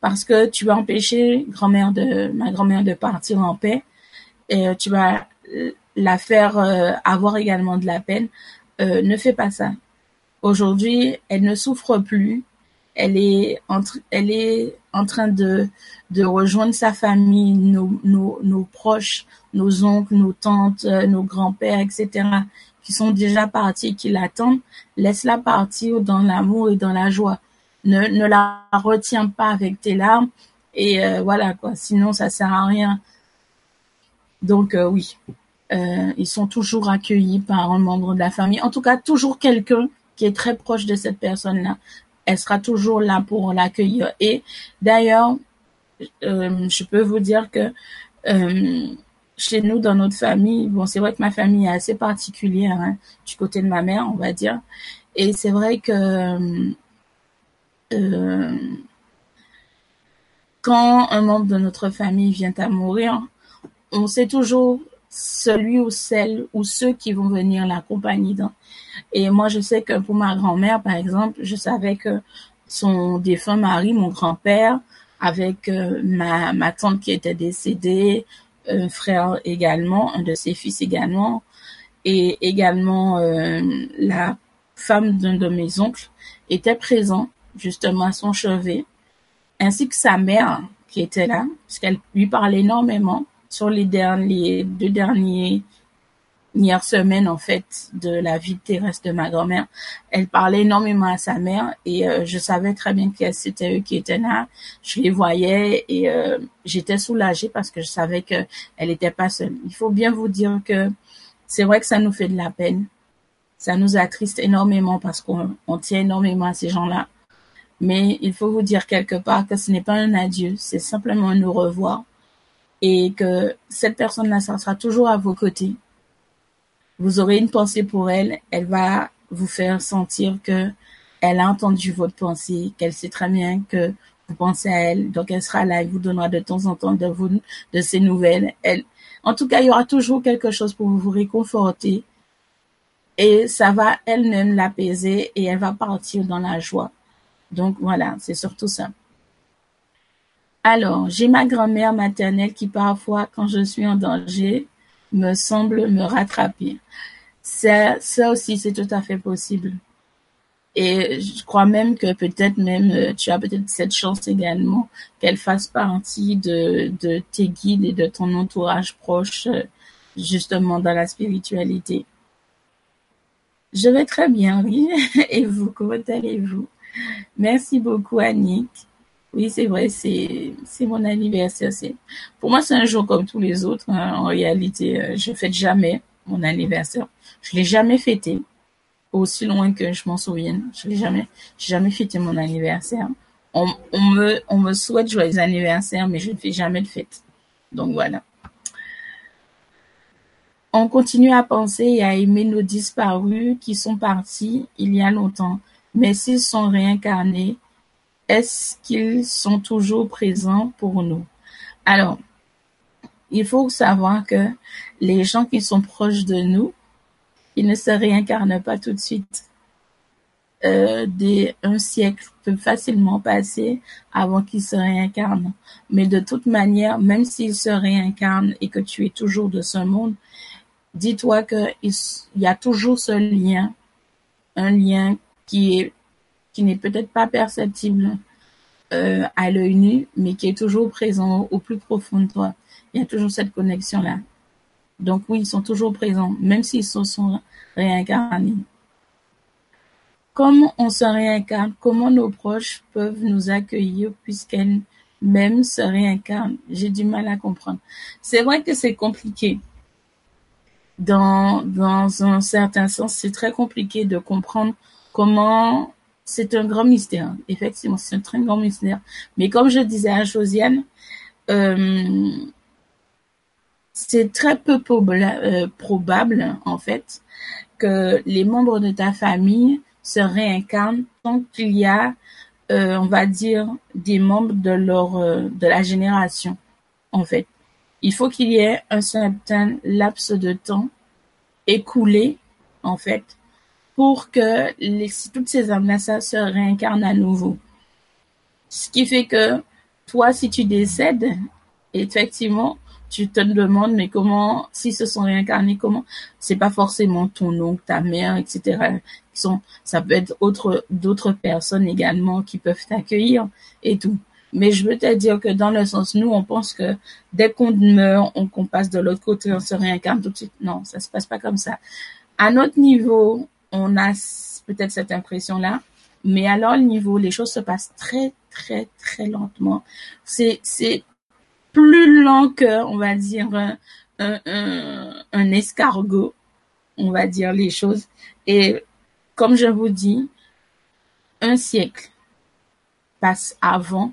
parce 0.00 0.24
que 0.24 0.46
tu 0.46 0.64
vas 0.64 0.76
empêcher 0.76 1.44
grand-mère 1.48 1.92
de 1.92 2.28
ma 2.28 2.52
grand-mère 2.52 2.84
de 2.84 2.94
partir 2.94 3.40
en 3.40 3.56
paix 3.56 3.82
et 4.48 4.68
euh, 4.68 4.74
tu 4.74 4.90
vas 4.90 5.26
la 5.96 6.18
faire 6.18 6.58
euh, 6.58 6.92
avoir 7.04 7.36
également 7.36 7.76
de 7.76 7.86
la 7.86 8.00
peine. 8.00 8.28
Euh, 8.80 9.02
ne 9.02 9.16
fais 9.16 9.32
pas 9.32 9.50
ça. 9.50 9.72
Aujourd'hui, 10.42 11.16
elle 11.28 11.42
ne 11.42 11.54
souffre 11.54 11.98
plus. 11.98 12.44
Elle 12.98 13.16
est 13.16 13.60
en, 13.68 13.80
elle 14.10 14.30
est 14.30 14.74
en 14.92 15.06
train 15.06 15.28
de, 15.28 15.68
de 16.10 16.24
rejoindre 16.24 16.74
sa 16.74 16.92
famille, 16.92 17.54
nos, 17.54 18.00
nos, 18.04 18.68
proches, 18.72 19.24
nos 19.54 19.84
oncles, 19.84 20.16
nos 20.16 20.32
tantes, 20.32 20.84
euh, 20.84 21.06
nos 21.06 21.22
grands-pères, 21.22 21.78
etc., 21.78 22.28
qui 22.82 22.92
sont 22.92 23.12
déjà 23.12 23.46
partis, 23.46 23.94
qui 23.94 24.08
l'attendent, 24.08 24.60
laisse-la 24.96 25.38
partir 25.38 26.00
dans 26.00 26.18
l'amour 26.18 26.70
et 26.70 26.76
dans 26.76 26.92
la 26.92 27.08
joie. 27.10 27.38
Ne, 27.84 28.08
ne 28.08 28.26
la 28.26 28.62
retiens 28.72 29.28
pas 29.28 29.50
avec 29.50 29.80
tes 29.80 29.94
larmes 29.94 30.30
et 30.74 31.04
euh, 31.04 31.22
voilà 31.22 31.54
quoi. 31.54 31.76
Sinon, 31.76 32.12
ça 32.12 32.28
sert 32.30 32.52
à 32.52 32.66
rien. 32.66 33.00
Donc 34.42 34.74
euh, 34.74 34.88
oui, 34.88 35.16
ils 35.70 36.26
sont 36.26 36.46
toujours 36.46 36.88
accueillis 36.90 37.40
par 37.40 37.70
un 37.70 37.78
membre 37.78 38.14
de 38.14 38.18
la 38.18 38.30
famille. 38.30 38.60
En 38.62 38.70
tout 38.70 38.82
cas, 38.82 38.96
toujours 38.96 39.38
quelqu'un 39.38 39.88
qui 40.16 40.24
est 40.24 40.34
très 40.34 40.56
proche 40.56 40.84
de 40.84 40.96
cette 40.96 41.18
personne-là. 41.18 41.78
Elle 42.28 42.38
sera 42.38 42.58
toujours 42.58 43.00
là 43.00 43.24
pour 43.26 43.54
l'accueillir. 43.54 44.12
Et 44.20 44.42
d'ailleurs, 44.82 45.36
je 46.20 46.84
peux 46.84 47.00
vous 47.00 47.20
dire 47.20 47.50
que 47.50 47.72
chez 49.38 49.62
nous, 49.62 49.78
dans 49.78 49.94
notre 49.94 50.16
famille, 50.16 50.68
bon, 50.68 50.84
c'est 50.84 50.98
vrai 50.98 51.12
que 51.14 51.22
ma 51.22 51.30
famille 51.30 51.66
est 51.66 51.70
assez 51.70 51.94
particulière, 51.94 52.76
hein, 52.78 52.96
du 53.24 53.36
côté 53.36 53.62
de 53.62 53.68
ma 53.68 53.80
mère, 53.80 54.06
on 54.12 54.16
va 54.16 54.32
dire. 54.32 54.60
Et 55.16 55.32
c'est 55.32 55.50
vrai 55.50 55.78
que 55.78 56.74
euh, 57.94 58.56
quand 60.60 61.08
un 61.10 61.22
membre 61.22 61.46
de 61.46 61.56
notre 61.56 61.88
famille 61.88 62.32
vient 62.32 62.52
à 62.58 62.68
mourir, 62.68 63.22
on 63.90 64.06
sait 64.06 64.26
toujours 64.26 64.80
celui 65.10 65.80
ou 65.80 65.90
celle 65.90 66.46
ou 66.52 66.64
ceux 66.64 66.92
qui 66.92 67.12
vont 67.12 67.28
venir 67.28 67.66
l'accompagner. 67.66 68.36
Et 69.12 69.30
moi, 69.30 69.48
je 69.48 69.60
sais 69.60 69.82
que 69.82 69.98
pour 69.98 70.14
ma 70.14 70.36
grand-mère, 70.36 70.82
par 70.82 70.94
exemple, 70.94 71.38
je 71.42 71.56
savais 71.56 71.96
que 71.96 72.20
son 72.66 73.18
défunt 73.18 73.56
mari, 73.56 73.92
mon 73.92 74.08
grand-père, 74.08 74.80
avec 75.20 75.68
euh, 75.68 76.00
ma, 76.04 76.52
ma 76.52 76.72
tante 76.72 77.00
qui 77.00 77.12
était 77.12 77.34
décédée, 77.34 78.26
un 78.68 78.88
frère 78.88 79.38
également, 79.44 80.14
un 80.14 80.22
de 80.22 80.34
ses 80.34 80.54
fils 80.54 80.82
également, 80.82 81.42
et 82.04 82.38
également 82.40 83.18
euh, 83.18 83.60
la 83.98 84.36
femme 84.76 85.18
d'un 85.18 85.36
de 85.36 85.48
mes 85.48 85.80
oncles 85.80 86.10
était 86.50 86.74
présent 86.74 87.28
justement 87.56 88.06
à 88.06 88.12
son 88.12 88.32
chevet, 88.32 88.84
ainsi 89.58 89.88
que 89.88 89.96
sa 89.96 90.18
mère 90.18 90.62
qui 90.88 91.00
était 91.00 91.26
là, 91.26 91.44
parce 91.66 91.78
qu'elle 91.78 91.98
lui 92.14 92.26
parlait 92.26 92.60
énormément 92.60 93.26
sur 93.48 93.70
les 93.70 93.84
derniers 93.84 94.64
deux 94.64 94.90
derniers 94.90 95.62
dernière 96.54 96.82
semaine 96.82 97.28
en 97.28 97.38
fait 97.38 97.90
de 97.92 98.10
la 98.10 98.38
vie 98.38 98.56
terrestre 98.58 99.06
de 99.08 99.12
ma 99.12 99.30
grand-mère. 99.30 99.66
Elle 100.10 100.26
parlait 100.26 100.62
énormément 100.62 101.06
à 101.06 101.16
sa 101.16 101.38
mère 101.38 101.74
et 101.84 102.08
euh, 102.08 102.24
je 102.24 102.38
savais 102.38 102.74
très 102.74 102.94
bien 102.94 103.10
que 103.10 103.30
c'était 103.32 103.78
eux 103.78 103.80
qui 103.80 103.96
étaient 103.96 104.18
là. 104.18 104.48
Je 104.82 105.00
les 105.00 105.10
voyais 105.10 105.84
et 105.88 106.10
euh, 106.10 106.38
j'étais 106.64 106.98
soulagée 106.98 107.48
parce 107.48 107.70
que 107.70 107.80
je 107.80 107.86
savais 107.86 108.22
que 108.22 108.46
elle 108.76 108.88
n'était 108.88 109.10
pas 109.10 109.28
seule. 109.28 109.54
Il 109.66 109.74
faut 109.74 109.90
bien 109.90 110.10
vous 110.10 110.28
dire 110.28 110.60
que 110.64 110.90
c'est 111.46 111.64
vrai 111.64 111.80
que 111.80 111.86
ça 111.86 111.98
nous 111.98 112.12
fait 112.12 112.28
de 112.28 112.36
la 112.36 112.50
peine. 112.50 112.86
Ça 113.56 113.76
nous 113.76 113.96
attriste 113.96 114.38
énormément 114.38 114.98
parce 114.98 115.20
qu'on 115.20 115.78
tient 115.80 116.00
énormément 116.00 116.46
à 116.46 116.54
ces 116.54 116.68
gens-là. 116.68 117.08
Mais 117.80 118.18
il 118.20 118.32
faut 118.32 118.50
vous 118.50 118.62
dire 118.62 118.86
quelque 118.86 119.16
part 119.16 119.46
que 119.46 119.56
ce 119.56 119.70
n'est 119.70 119.82
pas 119.82 119.94
un 119.94 120.14
adieu, 120.14 120.54
c'est 120.56 120.80
simplement 120.80 121.28
un 121.28 121.36
nous 121.36 121.52
revoir 121.52 122.04
et 122.80 123.12
que 123.12 123.54
cette 123.68 123.96
personne-là, 123.96 124.40
sera 124.40 124.74
toujours 124.74 125.08
à 125.08 125.16
vos 125.16 125.34
côtés 125.34 125.74
vous 126.98 127.20
aurez 127.20 127.38
une 127.38 127.50
pensée 127.50 127.82
pour 127.82 128.10
elle, 128.10 128.38
elle 128.50 128.66
va 128.66 129.10
vous 129.30 129.46
faire 129.46 129.80
sentir 129.80 130.38
que 130.42 130.68
elle 131.20 131.40
a 131.40 131.48
entendu 131.48 131.92
votre 131.92 132.14
pensée, 132.14 132.72
qu'elle 132.78 132.92
sait 132.92 133.08
très 133.08 133.28
bien 133.28 133.62
que 133.68 133.92
vous 134.28 134.34
pensez 134.34 134.68
à 134.68 134.92
elle, 134.92 135.10
donc 135.10 135.30
elle 135.30 135.42
sera 135.42 135.64
là, 135.64 135.80
elle 135.82 135.88
vous 135.88 135.98
donnera 135.98 136.28
de 136.28 136.38
temps 136.38 136.66
en 136.66 136.76
temps 136.76 136.94
de, 136.94 137.06
vous, 137.06 137.28
de 137.72 137.80
ses 137.80 137.98
nouvelles. 137.98 138.54
Elle, 138.62 138.84
en 139.24 139.34
tout 139.34 139.48
cas, 139.48 139.60
il 139.60 139.66
y 139.66 139.70
aura 139.70 139.84
toujours 139.84 140.22
quelque 140.22 140.50
chose 140.50 140.74
pour 140.74 140.88
vous 140.88 141.10
réconforter 141.10 142.04
et 143.16 143.48
ça 143.48 143.72
va 143.72 143.98
elle-même 144.06 144.54
l'apaiser 144.54 145.32
et 145.34 145.44
elle 145.44 145.58
va 145.58 145.72
partir 145.72 146.24
dans 146.24 146.38
la 146.38 146.60
joie. 146.60 146.92
Donc 147.50 147.76
voilà, 147.80 148.16
c'est 148.20 148.34
surtout 148.34 148.68
ça. 148.68 148.90
Alors, 150.64 151.08
j'ai 151.08 151.28
ma 151.28 151.46
grand-mère 151.46 151.92
maternelle 151.92 152.52
qui 152.52 152.68
parfois, 152.68 153.28
quand 153.34 153.46
je 153.46 153.64
suis 153.64 153.86
en 153.86 153.96
danger, 153.96 154.68
me 155.12 155.34
semble 155.34 155.88
me 155.88 156.02
rattraper. 156.02 156.78
Ça, 157.42 157.96
aussi, 158.30 158.58
c'est 158.58 158.72
tout 158.72 158.92
à 158.94 159.02
fait 159.02 159.18
possible. 159.18 159.74
Et 160.74 161.20
je 161.20 161.44
crois 161.44 161.66
même 161.66 161.96
que 161.96 162.12
peut-être 162.12 162.58
même 162.58 162.90
euh, 162.92 163.14
tu 163.14 163.30
as 163.30 163.38
peut-être 163.38 163.68
cette 163.68 163.92
chance 163.92 164.28
également 164.28 164.88
qu'elle 165.18 165.36
fasse 165.36 165.66
partie 165.66 166.36
de, 166.36 166.92
de 167.00 167.20
tes 167.32 167.48
guides 167.48 167.84
et 167.84 167.92
de 167.92 168.06
ton 168.06 168.32
entourage 168.34 168.94
proche 168.96 169.48
euh, 169.48 169.62
justement 170.16 170.78
dans 170.78 170.92
la 170.92 171.06
spiritualité. 171.06 172.06
Je 173.72 173.88
vais 173.88 174.04
très 174.04 174.28
bien, 174.28 174.62
oui. 174.64 174.88
Et 175.30 175.44
vous, 175.46 175.70
comment 175.72 175.94
allez-vous? 176.06 176.68
Merci 177.36 177.80
beaucoup, 177.80 178.18
Annick. 178.18 178.68
Oui, 179.34 179.50
c'est 179.50 179.66
vrai, 179.66 179.88
c'est 179.88 180.54
mon 180.86 181.04
anniversaire. 181.04 181.72
C'est 181.72 181.94
pour 182.40 182.50
moi, 182.50 182.62
c'est 182.62 182.74
un 182.74 182.86
jour 182.86 183.06
comme 183.06 183.26
tous 183.26 183.38
les 183.38 183.64
autres. 183.64 183.84
Hein. 183.88 184.14
En 184.16 184.24
réalité, 184.24 185.00
euh, 185.00 185.16
je 185.16 185.32
fête 185.32 185.52
jamais 185.52 186.02
mon 186.26 186.42
anniversaire. 186.42 187.06
Je 187.42 187.56
l'ai 187.56 187.64
jamais 187.64 187.98
fêté 187.98 188.40
aussi 189.12 189.46
loin 189.46 189.72
que 189.72 189.92
je 189.92 190.02
m'en 190.06 190.16
souvienne. 190.16 190.70
Je 190.74 190.88
l'ai 190.88 190.96
jamais, 190.96 191.26
jamais 191.58 191.90
fêté 191.90 192.18
mon 192.18 192.36
anniversaire. 192.36 193.08
On, 193.54 193.66
on 193.92 194.00
me 194.00 194.40
on 194.48 194.58
me 194.58 194.72
souhaite 194.72 195.10
joyeux 195.10 195.38
anniversaire, 195.38 196.08
mais 196.08 196.18
je 196.18 196.30
ne 196.32 196.36
fais 196.36 196.52
jamais 196.52 196.80
de 196.80 196.88
fête. 196.88 197.22
Donc 197.72 197.92
voilà. 197.92 198.22
On 200.72 200.88
continue 200.88 201.32
à 201.32 201.42
penser 201.42 201.84
et 201.84 202.02
à 202.04 202.14
aimer 202.14 202.44
nos 202.44 202.62
disparus 202.62 203.56
qui 203.60 203.74
sont 203.74 203.96
partis 203.96 204.66
il 204.78 204.94
y 204.94 205.02
a 205.02 205.10
longtemps. 205.10 205.60
Mais 205.94 206.14
s'ils 206.14 206.40
sont 206.40 206.68
réincarnés, 206.68 207.56
est-ce 208.28 208.76
qu'ils 208.82 209.24
sont 209.26 209.58
toujours 209.58 210.08
présents 210.08 210.72
pour 210.78 211.02
nous? 211.02 211.24
Alors, 211.84 212.18
il 213.30 213.46
faut 213.46 213.68
savoir 213.68 214.26
que 214.26 214.48
les 215.00 215.24
gens 215.24 215.44
qui 215.44 215.60
sont 215.60 215.80
proches 215.80 216.24
de 216.24 216.36
nous, 216.36 216.72
ils 217.56 217.66
ne 217.66 217.74
se 217.74 217.90
réincarnent 217.90 218.62
pas 218.62 218.78
tout 218.78 218.92
de 218.92 219.00
suite. 219.00 219.44
Euh, 220.64 221.06
un 221.62 221.78
siècle 221.78 222.24
peut 222.44 222.56
facilement 222.56 223.20
passer 223.20 223.80
avant 224.12 224.42
qu'ils 224.42 224.62
se 224.62 224.76
réincarnent. 224.76 225.52
Mais 225.88 226.06
de 226.06 226.20
toute 226.20 226.46
manière, 226.46 226.98
même 226.98 227.24
s'ils 227.24 227.54
se 227.54 227.70
réincarnent 227.70 228.54
et 228.60 228.68
que 228.68 228.80
tu 228.80 229.06
es 229.06 229.10
toujours 229.10 229.48
de 229.48 229.62
ce 229.62 229.78
monde, 229.78 230.14
dis-toi 230.94 231.44
qu'il 231.44 231.74
y 232.36 232.46
a 232.46 232.54
toujours 232.54 232.98
ce 232.98 233.12
lien, 233.12 233.72
un 234.56 234.70
lien 234.70 235.16
qui 235.46 235.80
est 235.80 235.92
qui 236.58 236.64
n'est 236.64 236.74
peut-être 236.74 237.10
pas 237.10 237.28
perceptible 237.28 238.18
euh, 238.92 239.22
à 239.36 239.52
l'œil 239.52 239.76
nu, 239.76 240.08
mais 240.16 240.34
qui 240.34 240.48
est 240.48 240.58
toujours 240.58 240.90
présent 240.90 241.46
au 241.52 241.60
plus 241.60 241.78
profond 241.78 242.18
de 242.22 242.26
toi. 242.26 242.52
Il 242.92 243.00
y 243.00 243.04
a 243.04 243.06
toujours 243.06 243.30
cette 243.30 243.52
connexion-là. 243.52 244.18
Donc 244.98 245.22
oui, 245.28 245.42
ils 245.42 245.46
sont 245.46 245.62
toujours 245.62 245.92
présents, 245.92 246.34
même 246.40 246.64
s'ils 246.64 246.82
se 246.82 247.04
sont 247.04 247.40
réincarnés. 247.76 248.56
Comme 250.34 250.68
on 250.78 250.90
se 250.90 251.04
réincarne, 251.04 251.74
comment 251.78 252.10
nos 252.10 252.28
proches 252.28 252.82
peuvent 252.92 253.22
nous 253.22 253.50
accueillir 253.50 254.10
puisqu'elles 254.24 254.80
même 255.22 255.62
se 255.62 255.82
réincarnent? 255.82 256.56
J'ai 256.68 256.90
du 256.90 257.04
mal 257.04 257.28
à 257.28 257.36
comprendre. 257.36 257.78
C'est 258.20 258.42
vrai 258.42 258.64
que 258.64 258.74
c'est 258.74 258.96
compliqué. 258.96 259.60
Dans, 260.98 261.62
dans 261.62 262.24
un 262.24 262.40
certain 262.40 262.88
sens, 262.88 263.14
c'est 263.14 263.30
très 263.30 263.52
compliqué 263.52 264.04
de 264.04 264.18
comprendre 264.18 264.74
comment 265.12 265.94
c'est 266.28 266.54
un 266.54 266.66
grand 266.66 266.84
mystère. 266.84 267.34
Effectivement, 267.48 267.96
c'est 267.96 268.16
un 268.16 268.20
très 268.20 268.38
grand 268.38 268.58
mystère. 268.58 269.00
Mais 269.38 269.48
comme 269.48 269.70
je 269.70 269.80
disais 269.80 270.10
à 270.10 270.24
Josiane, 270.24 270.84
euh, 271.48 272.28
c'est 273.94 274.30
très 274.30 274.58
peu 274.58 274.78
euh, 274.88 275.66
probable, 275.78 276.58
en 276.66 276.76
fait, 276.76 277.22
que 277.78 278.22
les 278.26 278.44
membres 278.44 278.78
de 278.78 278.90
ta 278.90 279.12
famille 279.14 279.80
se 280.02 280.20
réincarnent 280.20 281.04
tant 281.22 281.42
qu'il 281.52 281.74
y 281.74 281.86
a, 281.86 282.14
euh, 282.70 282.98
on 282.98 283.06
va 283.06 283.24
dire, 283.24 283.66
des 283.94 284.18
membres 284.18 284.52
de 284.52 284.70
leur 284.70 285.12
de 285.62 285.66
la 285.66 285.82
génération, 285.82 286.58
en 287.10 287.24
fait. 287.24 287.46
Il 288.02 288.12
faut 288.12 288.28
qu'il 288.28 288.52
y 288.52 288.58
ait 288.58 288.82
un 288.90 289.00
certain 289.00 289.78
laps 289.82 290.32
de 290.32 290.52
temps 290.52 290.90
écoulé, 291.66 292.36
en 292.82 292.98
fait, 292.98 293.37
pour 293.98 294.30
que 294.30 294.70
toutes 295.32 295.48
ces 295.48 295.72
âmes-là 295.72 295.98
se 295.98 296.36
réincarnent 296.36 297.02
à 297.02 297.14
nouveau. 297.14 297.58
Ce 298.68 298.88
qui 298.90 299.04
fait 299.04 299.24
que 299.26 299.60
toi, 300.06 300.32
si 300.32 300.48
tu 300.50 300.62
décèdes, 300.62 301.26
effectivement, 301.92 302.78
tu 303.10 303.26
te 303.26 303.40
demandes, 303.40 303.94
mais 303.94 304.06
comment, 304.08 304.68
s'ils 304.70 304.94
se 304.94 305.04
sont 305.04 305.22
réincarnés, 305.22 305.76
comment, 305.76 306.04
c'est 306.38 306.54
pas 306.54 306.70
forcément 306.70 307.26
ton 307.26 307.58
oncle, 307.60 307.82
ta 307.86 308.00
mère, 308.00 308.36
etc. 308.36 309.00
sont, 309.34 309.62
ça 309.82 310.00
peut 310.00 310.14
être 310.14 310.36
autre, 310.38 310.84
d'autres 310.90 311.32
personnes 311.32 311.88
également 311.88 312.42
qui 312.42 312.58
peuvent 312.58 312.86
t'accueillir 312.88 313.48
et 313.82 313.98
tout. 313.98 314.16
Mais 314.52 314.70
je 314.70 314.88
veux 314.88 314.96
te 314.96 315.12
dire 315.12 315.40
que 315.40 315.48
dans 315.48 315.72
le 315.72 315.84
sens, 315.84 316.14
nous, 316.14 316.30
on 316.30 316.44
pense 316.44 316.72
que 316.72 316.94
dès 317.32 317.50
qu'on 317.50 317.72
meurt, 317.72 318.30
on, 318.36 318.64
passe 318.64 318.90
de 318.90 319.00
l'autre 319.00 319.22
côté, 319.22 319.52
on 319.52 319.58
se 319.58 319.74
réincarne 319.74 320.22
tout 320.22 320.30
de 320.30 320.36
suite. 320.36 320.52
Non, 320.60 320.84
ça 320.84 321.00
se 321.00 321.10
passe 321.10 321.26
pas 321.26 321.40
comme 321.40 321.56
ça. 321.56 321.80
À 322.38 322.52
notre 322.52 322.78
niveau, 322.78 323.48
on 323.72 323.96
a 323.96 324.12
peut-être 324.66 324.90
cette 324.90 325.12
impression-là, 325.12 325.80
mais 326.24 326.46
alors 326.46 326.76
le 326.76 326.82
niveau, 326.82 327.18
les 327.18 327.30
choses 327.30 327.52
se 327.52 327.60
passent 327.60 327.92
très, 327.96 328.32
très, 328.50 328.88
très 328.98 329.26
lentement. 329.26 329.84
C'est, 330.24 330.60
c'est 330.62 331.04
plus 331.72 332.22
lent 332.22 332.50
que, 332.50 332.84
on 332.84 332.96
va 332.96 333.14
dire, 333.14 333.48
un, 333.54 333.78
un, 335.32 335.50
escargot, 335.52 336.34
on 336.96 337.10
va 337.12 337.26
dire 337.26 337.52
les 337.52 337.70
choses. 337.70 338.08
Et 338.46 338.84
comme 339.34 339.54
je 339.54 339.66
vous 339.66 339.88
dis, 339.88 340.28
un 341.40 341.56
siècle 341.56 342.10
passe 343.20 343.56
avant 343.60 344.12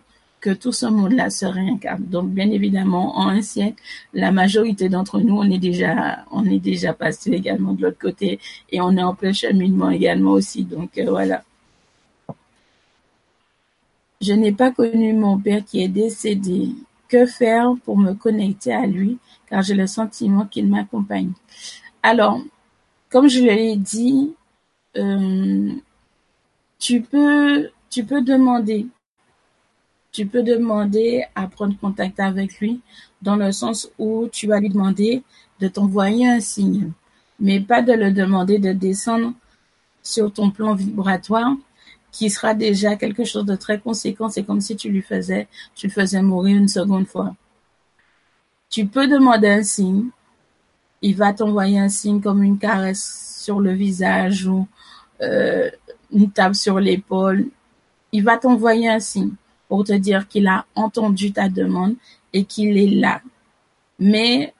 tout 0.51 0.71
ce 0.71 0.85
monde-là 0.85 1.29
se 1.29 1.45
réincarne. 1.45 2.03
Donc, 2.05 2.29
bien 2.29 2.49
évidemment, 2.49 3.17
en 3.17 3.29
un 3.29 3.41
siècle, 3.41 3.81
la 4.13 4.31
majorité 4.31 4.89
d'entre 4.89 5.19
nous, 5.19 5.37
on 5.37 5.49
est 5.49 5.59
déjà, 5.59 6.25
on 6.31 6.45
est 6.45 6.59
déjà 6.59 6.93
passé 6.93 7.31
également 7.31 7.73
de 7.73 7.83
l'autre 7.83 7.99
côté 7.99 8.39
et 8.71 8.81
on 8.81 8.95
est 8.97 9.03
en 9.03 9.15
plein 9.15 9.33
cheminement 9.33 9.89
également 9.89 10.31
aussi. 10.31 10.63
Donc, 10.63 10.97
euh, 10.97 11.09
voilà. 11.09 11.43
Je 14.21 14.33
n'ai 14.33 14.51
pas 14.51 14.71
connu 14.71 15.13
mon 15.13 15.37
père 15.37 15.63
qui 15.63 15.83
est 15.83 15.89
décédé. 15.89 16.69
Que 17.07 17.27
faire 17.27 17.75
pour 17.85 17.97
me 17.97 18.13
connecter 18.13 18.73
à 18.73 18.87
lui, 18.87 19.19
car 19.47 19.61
j'ai 19.61 19.75
le 19.75 19.85
sentiment 19.85 20.45
qu'il 20.45 20.67
m'accompagne? 20.67 21.33
Alors, 22.01 22.41
comme 23.11 23.29
je 23.29 23.41
l'ai 23.41 23.75
dit, 23.75 24.33
euh, 24.97 25.71
tu 26.79 27.01
peux, 27.01 27.69
tu 27.91 28.03
peux 28.03 28.21
demander 28.21 28.87
tu 30.15 30.25
peux 30.25 30.43
demander 30.43 31.25
à 31.35 31.45
prendre 31.45 31.77
contact 31.77 32.21
avec 32.21 32.61
lui 32.61 32.79
dans 33.21 33.35
le 33.35 33.51
sens 33.51 33.91
où 33.99 34.29
tu 34.31 34.47
vas 34.47 34.61
lui 34.61 34.69
demander 34.69 35.23
de 35.59 35.67
t'envoyer 35.67 36.25
un 36.25 36.39
signe, 36.39 36.93
mais 37.37 37.59
pas 37.59 37.81
de 37.81 37.91
le 37.91 38.11
demander 38.11 38.57
de 38.57 38.71
descendre 38.71 39.33
sur 40.01 40.31
ton 40.31 40.51
plan 40.51 40.73
vibratoire 40.73 41.51
qui 42.13 42.29
sera 42.29 42.53
déjà 42.53 42.95
quelque 42.95 43.25
chose 43.25 43.43
de 43.43 43.57
très 43.57 43.77
conséquent. 43.77 44.29
C'est 44.29 44.43
comme 44.43 44.61
si 44.61 44.77
tu 44.77 44.87
lui 44.89 45.01
faisais, 45.01 45.49
tu 45.75 45.87
le 45.87 45.91
faisais 45.91 46.21
mourir 46.21 46.55
une 46.55 46.69
seconde 46.69 47.07
fois. 47.07 47.35
Tu 48.69 48.85
peux 48.85 49.07
demander 49.07 49.49
un 49.49 49.63
signe. 49.63 50.05
Il 51.01 51.17
va 51.17 51.33
t'envoyer 51.33 51.77
un 51.77 51.89
signe 51.89 52.21
comme 52.21 52.41
une 52.41 52.57
caresse 52.57 53.41
sur 53.43 53.59
le 53.59 53.73
visage 53.73 54.47
ou 54.47 54.65
euh, 55.21 55.69
une 56.09 56.31
tape 56.31 56.55
sur 56.55 56.79
l'épaule. 56.79 57.49
Il 58.13 58.23
va 58.23 58.37
t'envoyer 58.37 58.87
un 58.87 59.01
signe 59.01 59.33
pour 59.75 59.83
te 59.83 59.91
dire 59.91 60.29
qu'il 60.29 60.47
a 60.47 60.65
entendu 60.73 61.33
ta 61.33 61.49
demande 61.49 61.95
et 62.31 62.45
qu'il 62.45 62.77
est 62.77 62.95
là. 62.95 63.21
Mais 63.99 64.53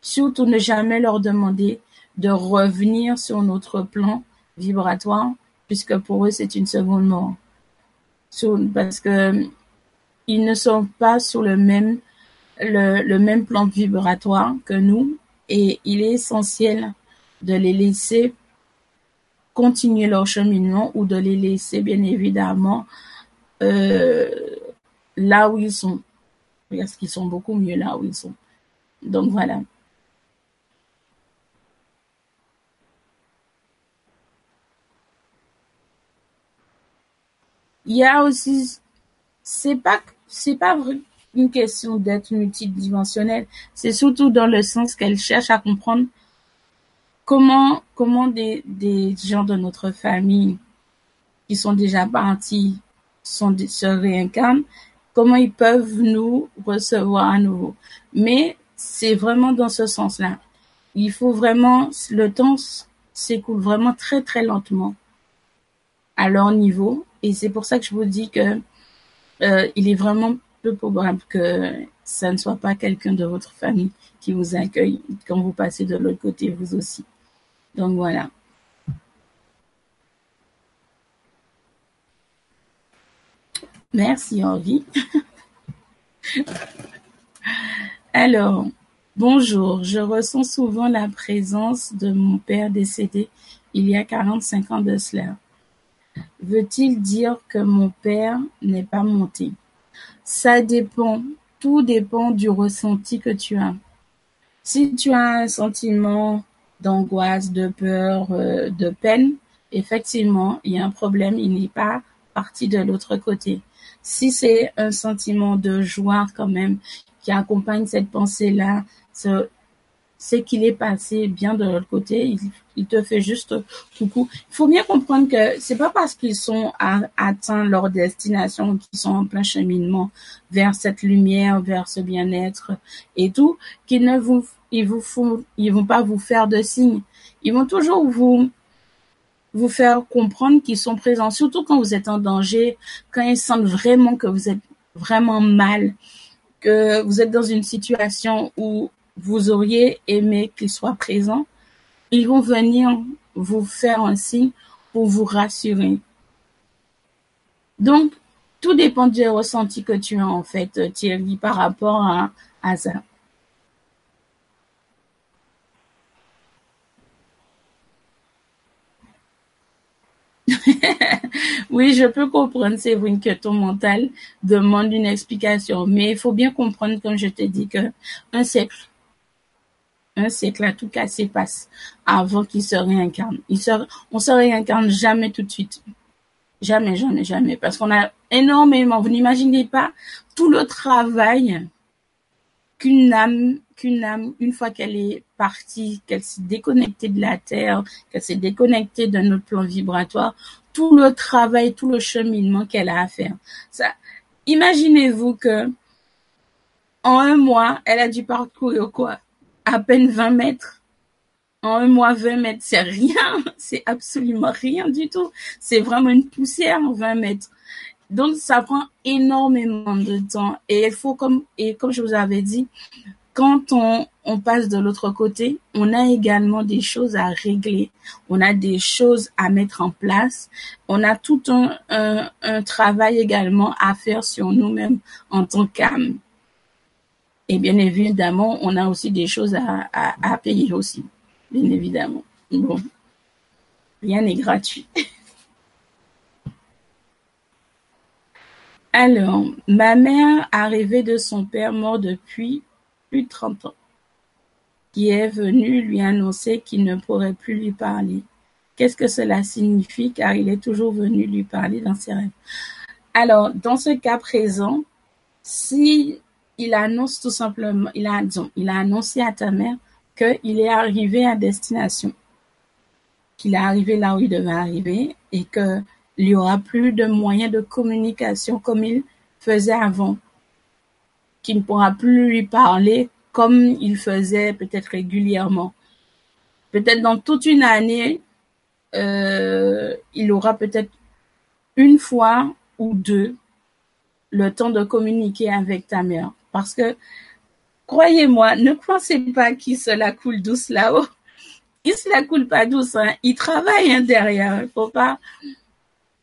surtout 0.00 0.46
ne 0.46 0.56
jamais 0.56 1.00
leur 1.00 1.20
demander 1.20 1.80
de 2.16 2.30
revenir 2.30 3.18
sur 3.18 3.42
notre 3.42 3.82
plan 3.82 4.22
vibratoire, 4.56 5.32
puisque 5.66 5.98
pour 5.98 6.24
eux 6.24 6.30
c'est 6.30 6.54
une 6.54 6.64
seconde 6.64 7.06
mort. 7.06 7.34
parce 8.72 9.00
que 9.00 9.44
ils 10.26 10.44
ne 10.46 10.54
sont 10.54 10.88
pas 10.98 11.20
sur 11.20 11.42
le 11.42 11.58
même 11.58 11.98
le, 12.58 13.02
le 13.02 13.18
même 13.18 13.44
plan 13.44 13.66
vibratoire 13.66 14.54
que 14.64 14.72
nous 14.72 15.18
et 15.50 15.78
il 15.84 16.00
est 16.00 16.12
essentiel 16.12 16.94
de 17.42 17.52
les 17.52 17.74
laisser 17.74 18.32
continuer 19.52 20.06
leur 20.06 20.26
cheminement 20.26 20.90
ou 20.94 21.04
de 21.04 21.16
les 21.16 21.36
laisser 21.36 21.82
bien 21.82 22.02
évidemment 22.02 22.86
là 23.60 25.48
où 25.50 25.58
ils 25.58 25.72
sont. 25.72 26.00
Parce 26.70 26.96
qu'ils 26.96 27.08
sont 27.08 27.26
beaucoup 27.26 27.54
mieux 27.54 27.76
là 27.76 27.96
où 27.96 28.04
ils 28.04 28.14
sont. 28.14 28.34
Donc 29.02 29.30
voilà. 29.30 29.60
Il 37.86 37.96
y 37.96 38.04
a 38.04 38.22
aussi, 38.22 38.78
c'est 39.42 39.76
pas, 39.76 40.00
c'est 40.26 40.56
pas 40.56 40.76
une 41.34 41.50
question 41.50 41.96
d'être 41.96 42.30
multidimensionnelle. 42.32 43.46
C'est 43.74 43.92
surtout 43.92 44.28
dans 44.28 44.46
le 44.46 44.62
sens 44.62 44.94
qu'elle 44.94 45.16
cherche 45.16 45.48
à 45.48 45.58
comprendre 45.58 46.06
comment, 47.24 47.82
comment 47.94 48.26
des, 48.26 48.62
des 48.66 49.16
gens 49.16 49.44
de 49.44 49.56
notre 49.56 49.90
famille 49.92 50.58
qui 51.48 51.56
sont 51.56 51.72
déjà 51.72 52.06
partis 52.06 52.78
se 53.28 53.86
réincarnent, 53.86 54.62
comment 55.14 55.36
ils 55.36 55.52
peuvent 55.52 56.00
nous 56.00 56.48
recevoir 56.64 57.30
à 57.30 57.38
nouveau. 57.38 57.74
Mais 58.12 58.56
c'est 58.76 59.14
vraiment 59.14 59.52
dans 59.52 59.68
ce 59.68 59.86
sens-là. 59.86 60.38
Il 60.94 61.12
faut 61.12 61.32
vraiment, 61.32 61.90
le 62.10 62.32
temps 62.32 62.56
s'écoule 63.12 63.60
vraiment 63.60 63.94
très 63.94 64.22
très 64.22 64.42
lentement 64.42 64.94
à 66.16 66.28
leur 66.28 66.50
niveau 66.52 67.04
et 67.22 67.32
c'est 67.32 67.48
pour 67.48 67.64
ça 67.64 67.78
que 67.78 67.84
je 67.84 67.94
vous 67.94 68.04
dis 68.04 68.30
que 68.30 68.60
euh, 69.42 69.68
il 69.76 69.88
est 69.88 69.94
vraiment 69.94 70.36
peu 70.62 70.74
probable 70.74 71.20
que 71.28 71.72
ça 72.04 72.32
ne 72.32 72.36
soit 72.36 72.56
pas 72.56 72.74
quelqu'un 72.74 73.12
de 73.12 73.24
votre 73.24 73.52
famille 73.52 73.90
qui 74.20 74.32
vous 74.32 74.56
accueille 74.56 75.00
quand 75.26 75.40
vous 75.40 75.52
passez 75.52 75.84
de 75.84 75.96
l'autre 75.96 76.20
côté, 76.20 76.50
vous 76.50 76.74
aussi. 76.74 77.04
Donc 77.74 77.94
voilà. 77.94 78.30
Merci 83.94 84.44
Henri. 84.44 84.84
Alors, 88.12 88.66
bonjour, 89.16 89.82
je 89.82 89.98
ressens 89.98 90.44
souvent 90.44 90.88
la 90.88 91.08
présence 91.08 91.94
de 91.94 92.12
mon 92.12 92.36
père 92.36 92.70
décédé 92.70 93.30
il 93.72 93.88
y 93.88 93.96
a 93.96 94.04
45 94.04 94.70
ans 94.72 94.82
de 94.82 94.98
cela. 94.98 95.36
Veut-il 96.42 97.00
dire 97.00 97.38
que 97.48 97.58
mon 97.58 97.88
père 98.02 98.38
n'est 98.60 98.82
pas 98.82 99.02
monté? 99.02 99.52
Ça 100.22 100.60
dépend, 100.60 101.22
tout 101.58 101.80
dépend 101.80 102.30
du 102.30 102.50
ressenti 102.50 103.20
que 103.20 103.30
tu 103.30 103.56
as. 103.56 103.74
Si 104.62 104.94
tu 104.96 105.12
as 105.12 105.44
un 105.44 105.48
sentiment 105.48 106.44
d'angoisse, 106.82 107.52
de 107.52 107.68
peur, 107.68 108.28
euh, 108.32 108.68
de 108.68 108.90
peine, 108.90 109.36
effectivement, 109.72 110.60
il 110.62 110.72
y 110.74 110.78
a 110.78 110.84
un 110.84 110.90
problème, 110.90 111.38
il 111.38 111.54
n'est 111.54 111.68
pas 111.68 112.02
parti 112.34 112.68
de 112.68 112.78
l'autre 112.78 113.16
côté. 113.16 113.62
Si 114.02 114.32
c'est 114.32 114.72
un 114.76 114.90
sentiment 114.90 115.56
de 115.56 115.82
joie 115.82 116.26
quand 116.36 116.48
même 116.48 116.78
qui 117.22 117.32
accompagne 117.32 117.86
cette 117.86 118.10
pensée-là, 118.10 118.84
c'est 120.18 120.42
qu'il 120.42 120.64
est 120.64 120.72
passé 120.72 121.28
bien 121.28 121.54
de 121.54 121.64
l'autre 121.64 121.88
côté. 121.88 122.36
Il, 122.76 122.86
te 122.86 123.02
fait 123.02 123.20
juste 123.20 123.54
coucou. 123.98 124.28
Il 124.32 124.54
faut 124.54 124.68
bien 124.68 124.82
comprendre 124.84 125.28
que 125.28 125.60
c'est 125.60 125.76
pas 125.76 125.90
parce 125.90 126.14
qu'ils 126.14 126.36
sont 126.36 126.72
atteints 127.16 127.64
leur 127.64 127.90
destination, 127.90 128.76
qu'ils 128.76 128.98
sont 128.98 129.10
en 129.10 129.24
plein 129.26 129.42
cheminement 129.42 130.10
vers 130.50 130.74
cette 130.74 131.02
lumière, 131.02 131.60
vers 131.60 131.88
ce 131.88 132.00
bien-être 132.00 132.72
et 133.16 133.30
tout, 133.30 133.58
qu'ils 133.86 134.04
ne 134.04 134.18
vous, 134.18 134.46
ils 134.70 134.86
vous 134.86 135.00
font, 135.00 135.44
ils 135.56 135.72
vont 135.72 135.86
pas 135.86 136.02
vous 136.02 136.18
faire 136.18 136.48
de 136.48 136.62
signes. 136.62 137.02
Ils 137.42 137.52
vont 137.52 137.66
toujours 137.66 138.08
vous, 138.08 138.50
vous 139.54 139.68
faire 139.68 140.02
comprendre 140.08 140.62
qu'ils 140.62 140.78
sont 140.78 140.96
présents, 140.96 141.30
surtout 141.30 141.64
quand 141.64 141.78
vous 141.78 141.94
êtes 141.94 142.08
en 142.08 142.18
danger, 142.18 142.76
quand 143.10 143.22
ils 143.22 143.36
sentent 143.36 143.64
vraiment 143.64 144.16
que 144.16 144.26
vous 144.26 144.48
êtes 144.48 144.58
vraiment 144.94 145.40
mal, 145.40 145.94
que 146.60 147.02
vous 147.02 147.20
êtes 147.20 147.30
dans 147.30 147.42
une 147.42 147.62
situation 147.62 148.52
où 148.56 148.90
vous 149.16 149.50
auriez 149.50 149.98
aimé 150.06 150.52
qu'ils 150.56 150.70
soient 150.70 150.94
présents, 150.94 151.46
ils 152.10 152.28
vont 152.28 152.40
venir 152.40 152.90
vous 153.34 153.64
faire 153.64 154.02
un 154.02 154.16
signe 154.16 154.50
pour 154.92 155.06
vous 155.06 155.24
rassurer. 155.24 155.98
Donc, 157.78 158.12
tout 158.60 158.74
dépend 158.74 159.06
du 159.06 159.28
ressenti 159.28 159.84
que 159.84 159.92
tu 159.92 160.18
as 160.18 160.26
en 160.26 160.42
fait, 160.42 160.92
Thierry, 160.92 161.36
par 161.36 161.56
rapport 161.56 162.02
à, 162.62 162.76
ça. 162.76 163.02
oui, 171.70 171.94
je 171.94 172.06
peux 172.06 172.28
comprendre, 172.28 172.76
Séverine, 172.78 173.20
que 173.20 173.34
ton 173.34 173.52
mental 173.52 174.10
demande 174.42 174.92
une 174.92 175.06
explication, 175.06 175.86
mais 175.86 176.12
il 176.12 176.18
faut 176.18 176.32
bien 176.32 176.50
comprendre, 176.50 177.00
comme 177.00 177.16
je 177.16 177.28
t'ai 177.28 177.48
dit, 177.48 177.68
que 177.68 177.92
un 178.32 178.44
siècle 178.44 178.88
un 180.18 180.28
siècle 180.28 180.64
à 180.64 180.72
tout 180.72 180.88
casser 180.88 181.28
passe 181.28 181.68
avant 182.04 182.44
qu'il 182.44 182.62
se 182.62 182.74
réincarne. 182.74 183.38
Il 183.48 183.60
se, 183.60 183.70
on 184.10 184.18
se 184.18 184.32
réincarne 184.32 184.90
jamais 184.90 185.30
tout 185.30 185.42
de 185.42 185.50
suite. 185.50 185.80
Jamais, 186.60 186.96
jamais, 186.96 187.22
jamais. 187.22 187.56
Parce 187.56 187.78
qu'on 187.78 187.92
a 187.92 188.10
énormément, 188.30 189.00
vous 189.00 189.10
n'imaginez 189.10 189.64
pas 189.64 189.92
tout 190.34 190.50
le 190.50 190.64
travail 190.64 191.68
qu'une 192.78 193.12
âme, 193.12 193.58
qu'une 193.76 194.04
âme, 194.04 194.34
une 194.40 194.52
fois 194.52 194.70
qu'elle 194.70 194.96
est 194.96 195.24
partie, 195.36 196.00
qu'elle 196.06 196.22
s'est 196.22 196.42
déconnectée 196.42 197.08
de 197.08 197.20
la 197.20 197.36
terre, 197.36 197.82
qu'elle 198.10 198.22
s'est 198.22 198.36
déconnectée 198.36 199.08
de 199.08 199.18
notre 199.18 199.44
plan 199.44 199.64
vibratoire, 199.64 200.34
tout 200.72 200.96
le 200.96 201.12
travail, 201.12 201.74
tout 201.74 201.90
le 201.90 201.98
cheminement 201.98 202.66
qu'elle 202.66 202.88
a 202.88 203.00
à 203.02 203.08
faire. 203.08 203.34
Ça, 203.70 203.94
imaginez-vous 204.46 205.34
que 205.34 205.70
en 207.02 207.18
un 207.18 207.36
mois, 207.36 207.80
elle 207.84 208.00
a 208.00 208.08
dû 208.08 208.24
parcourir 208.24 208.90
quoi? 208.92 209.20
À 209.64 209.80
peine 209.80 210.08
20 210.08 210.30
mètres. 210.30 210.82
En 211.62 211.76
un 211.76 211.88
mois, 211.88 212.14
20 212.14 212.36
mètres, 212.36 212.62
c'est 212.62 212.80
rien. 212.80 213.42
C'est 213.56 213.82
absolument 213.86 214.52
rien 214.52 214.88
du 214.88 215.08
tout. 215.08 215.32
C'est 215.58 215.80
vraiment 215.80 216.10
une 216.10 216.28
poussière, 216.28 216.80
20 216.80 217.14
mètres. 217.16 217.50
Donc, 218.10 218.36
ça 218.36 218.62
prend 218.62 218.84
énormément 219.04 219.96
de 219.96 220.18
temps. 220.30 220.56
Et 220.68 220.86
il 220.86 220.92
faut, 220.92 221.14
comme, 221.14 221.42
et 221.58 221.74
comme 221.74 221.92
je 221.92 222.02
vous 222.02 222.14
avais 222.14 222.42
dit, 222.42 222.66
quand 223.34 223.72
on, 223.72 224.06
on 224.24 224.40
passe 224.40 224.68
de 224.68 224.78
l'autre 224.78 225.10
côté, 225.10 225.58
on 225.74 225.92
a 225.92 226.06
également 226.06 226.64
des 226.64 226.80
choses 226.80 227.14
à 227.14 227.28
régler. 227.28 227.90
On 228.28 228.40
a 228.40 228.52
des 228.52 228.78
choses 228.78 229.30
à 229.36 229.48
mettre 229.48 229.80
en 229.80 229.90
place. 229.90 230.50
On 230.88 231.04
a 231.04 231.14
tout 231.14 231.42
un, 231.48 231.78
un, 231.88 232.30
un 232.42 232.62
travail 232.62 233.18
également 233.18 233.74
à 233.78 233.94
faire 233.94 234.24
sur 234.24 234.50
nous-mêmes 234.50 234.98
en 235.30 235.44
tant 235.44 235.66
qu'âme. 235.66 236.18
Et 237.48 237.58
bien 237.58 237.78
évidemment, 237.78 238.58
on 238.60 238.76
a 238.76 238.88
aussi 238.88 239.10
des 239.10 239.26
choses 239.26 239.54
à, 239.54 239.88
à, 240.20 240.36
payer 240.36 240.72
aussi, 240.72 241.04
bien 241.50 241.70
évidemment. 241.70 242.22
Bon, 242.50 242.76
rien 244.02 244.20
n'est 244.20 244.34
gratuit. 244.34 244.86
Alors, 249.00 249.44
ma 249.68 249.94
mère, 249.94 250.48
arrivée 250.50 251.04
de 251.04 251.18
son 251.18 251.44
père 251.44 251.72
mort 251.72 252.00
depuis 252.00 252.64
plus 253.10 253.22
de 253.22 253.28
30 253.28 253.66
ans, 253.66 253.74
qui 254.90 255.10
est 255.10 255.28
venue 255.28 255.82
lui 255.82 256.00
annoncer 256.00 256.60
qu'il 256.64 256.82
ne 256.82 256.96
pourrait 256.96 257.32
plus 257.32 257.54
lui 257.54 257.70
parler. 257.70 258.24
Qu'est-ce 258.74 258.96
que 258.96 259.06
cela 259.06 259.44
signifie? 259.44 260.10
Car 260.10 260.34
il 260.34 260.48
est 260.48 260.60
toujours 260.60 260.92
venu 260.92 261.26
lui 261.28 261.44
parler 261.44 261.80
dans 261.80 261.94
ses 261.94 262.12
rêves. 262.12 262.30
Alors, 263.14 263.54
dans 263.54 263.76
ce 263.76 263.90
cas 263.90 264.18
présent, 264.18 264.82
si 265.44 266.18
il 266.58 266.74
annonce 266.74 267.20
tout 267.20 267.30
simplement, 267.30 267.90
il 267.94 268.08
a, 268.08 268.20
il 268.56 268.68
a 268.68 268.78
annoncé 268.80 269.20
à 269.20 269.30
ta 269.30 269.52
mère 269.52 269.76
qu'il 270.16 270.58
est 270.58 270.68
arrivé 270.68 271.24
à 271.24 271.36
destination, 271.36 272.12
qu'il 273.36 273.54
est 273.54 273.58
arrivé 273.58 273.96
là 273.96 274.16
où 274.16 274.18
il 274.18 274.28
devait 274.28 274.50
arriver 274.50 275.14
et 275.30 275.44
qu'il 276.18 276.26
n'y 276.26 276.34
aura 276.34 276.58
plus 276.58 276.92
de 276.92 277.06
moyens 277.06 277.52
de 277.52 277.60
communication 277.60 278.58
comme 278.58 278.82
il 278.82 279.04
faisait 279.38 279.72
avant, 279.72 280.18
qu'il 281.42 281.58
ne 281.58 281.62
pourra 281.62 281.92
plus 281.92 282.28
lui 282.28 282.42
parler 282.42 283.08
comme 283.30 283.54
il 283.54 283.96
faisait 283.96 284.52
peut-être 284.52 284.86
régulièrement. 284.88 285.74
Peut-être 286.72 287.02
dans 287.02 287.18
toute 287.18 287.46
une 287.46 287.62
année, 287.62 288.20
euh, 288.96 289.94
il 290.12 290.32
aura 290.32 290.54
peut-être 290.54 290.90
une 291.76 292.00
fois 292.00 292.52
ou 292.78 292.94
deux 292.94 293.36
le 294.30 294.52
temps 294.52 294.70
de 294.70 294.82
communiquer 294.82 295.52
avec 295.52 295.86
ta 295.86 296.02
mère. 296.02 296.32
Parce 296.50 296.74
que, 296.74 296.96
croyez-moi, 297.86 298.56
ne 298.56 298.72
pensez 298.72 299.20
pas 299.20 299.54
qu'il 299.54 299.78
se 299.78 299.92
la 299.92 300.10
coule 300.10 300.42
douce 300.42 300.68
là-haut. 300.68 301.06
Il 301.84 301.94
se 301.94 302.10
la 302.10 302.24
coule 302.24 302.48
pas 302.48 302.66
douce, 302.66 302.96
hein. 302.96 303.14
Il 303.22 303.36
travaille 303.36 303.92
hein, 303.92 304.00
derrière. 304.00 304.66
Faut 304.74 304.88
pas, 304.88 305.20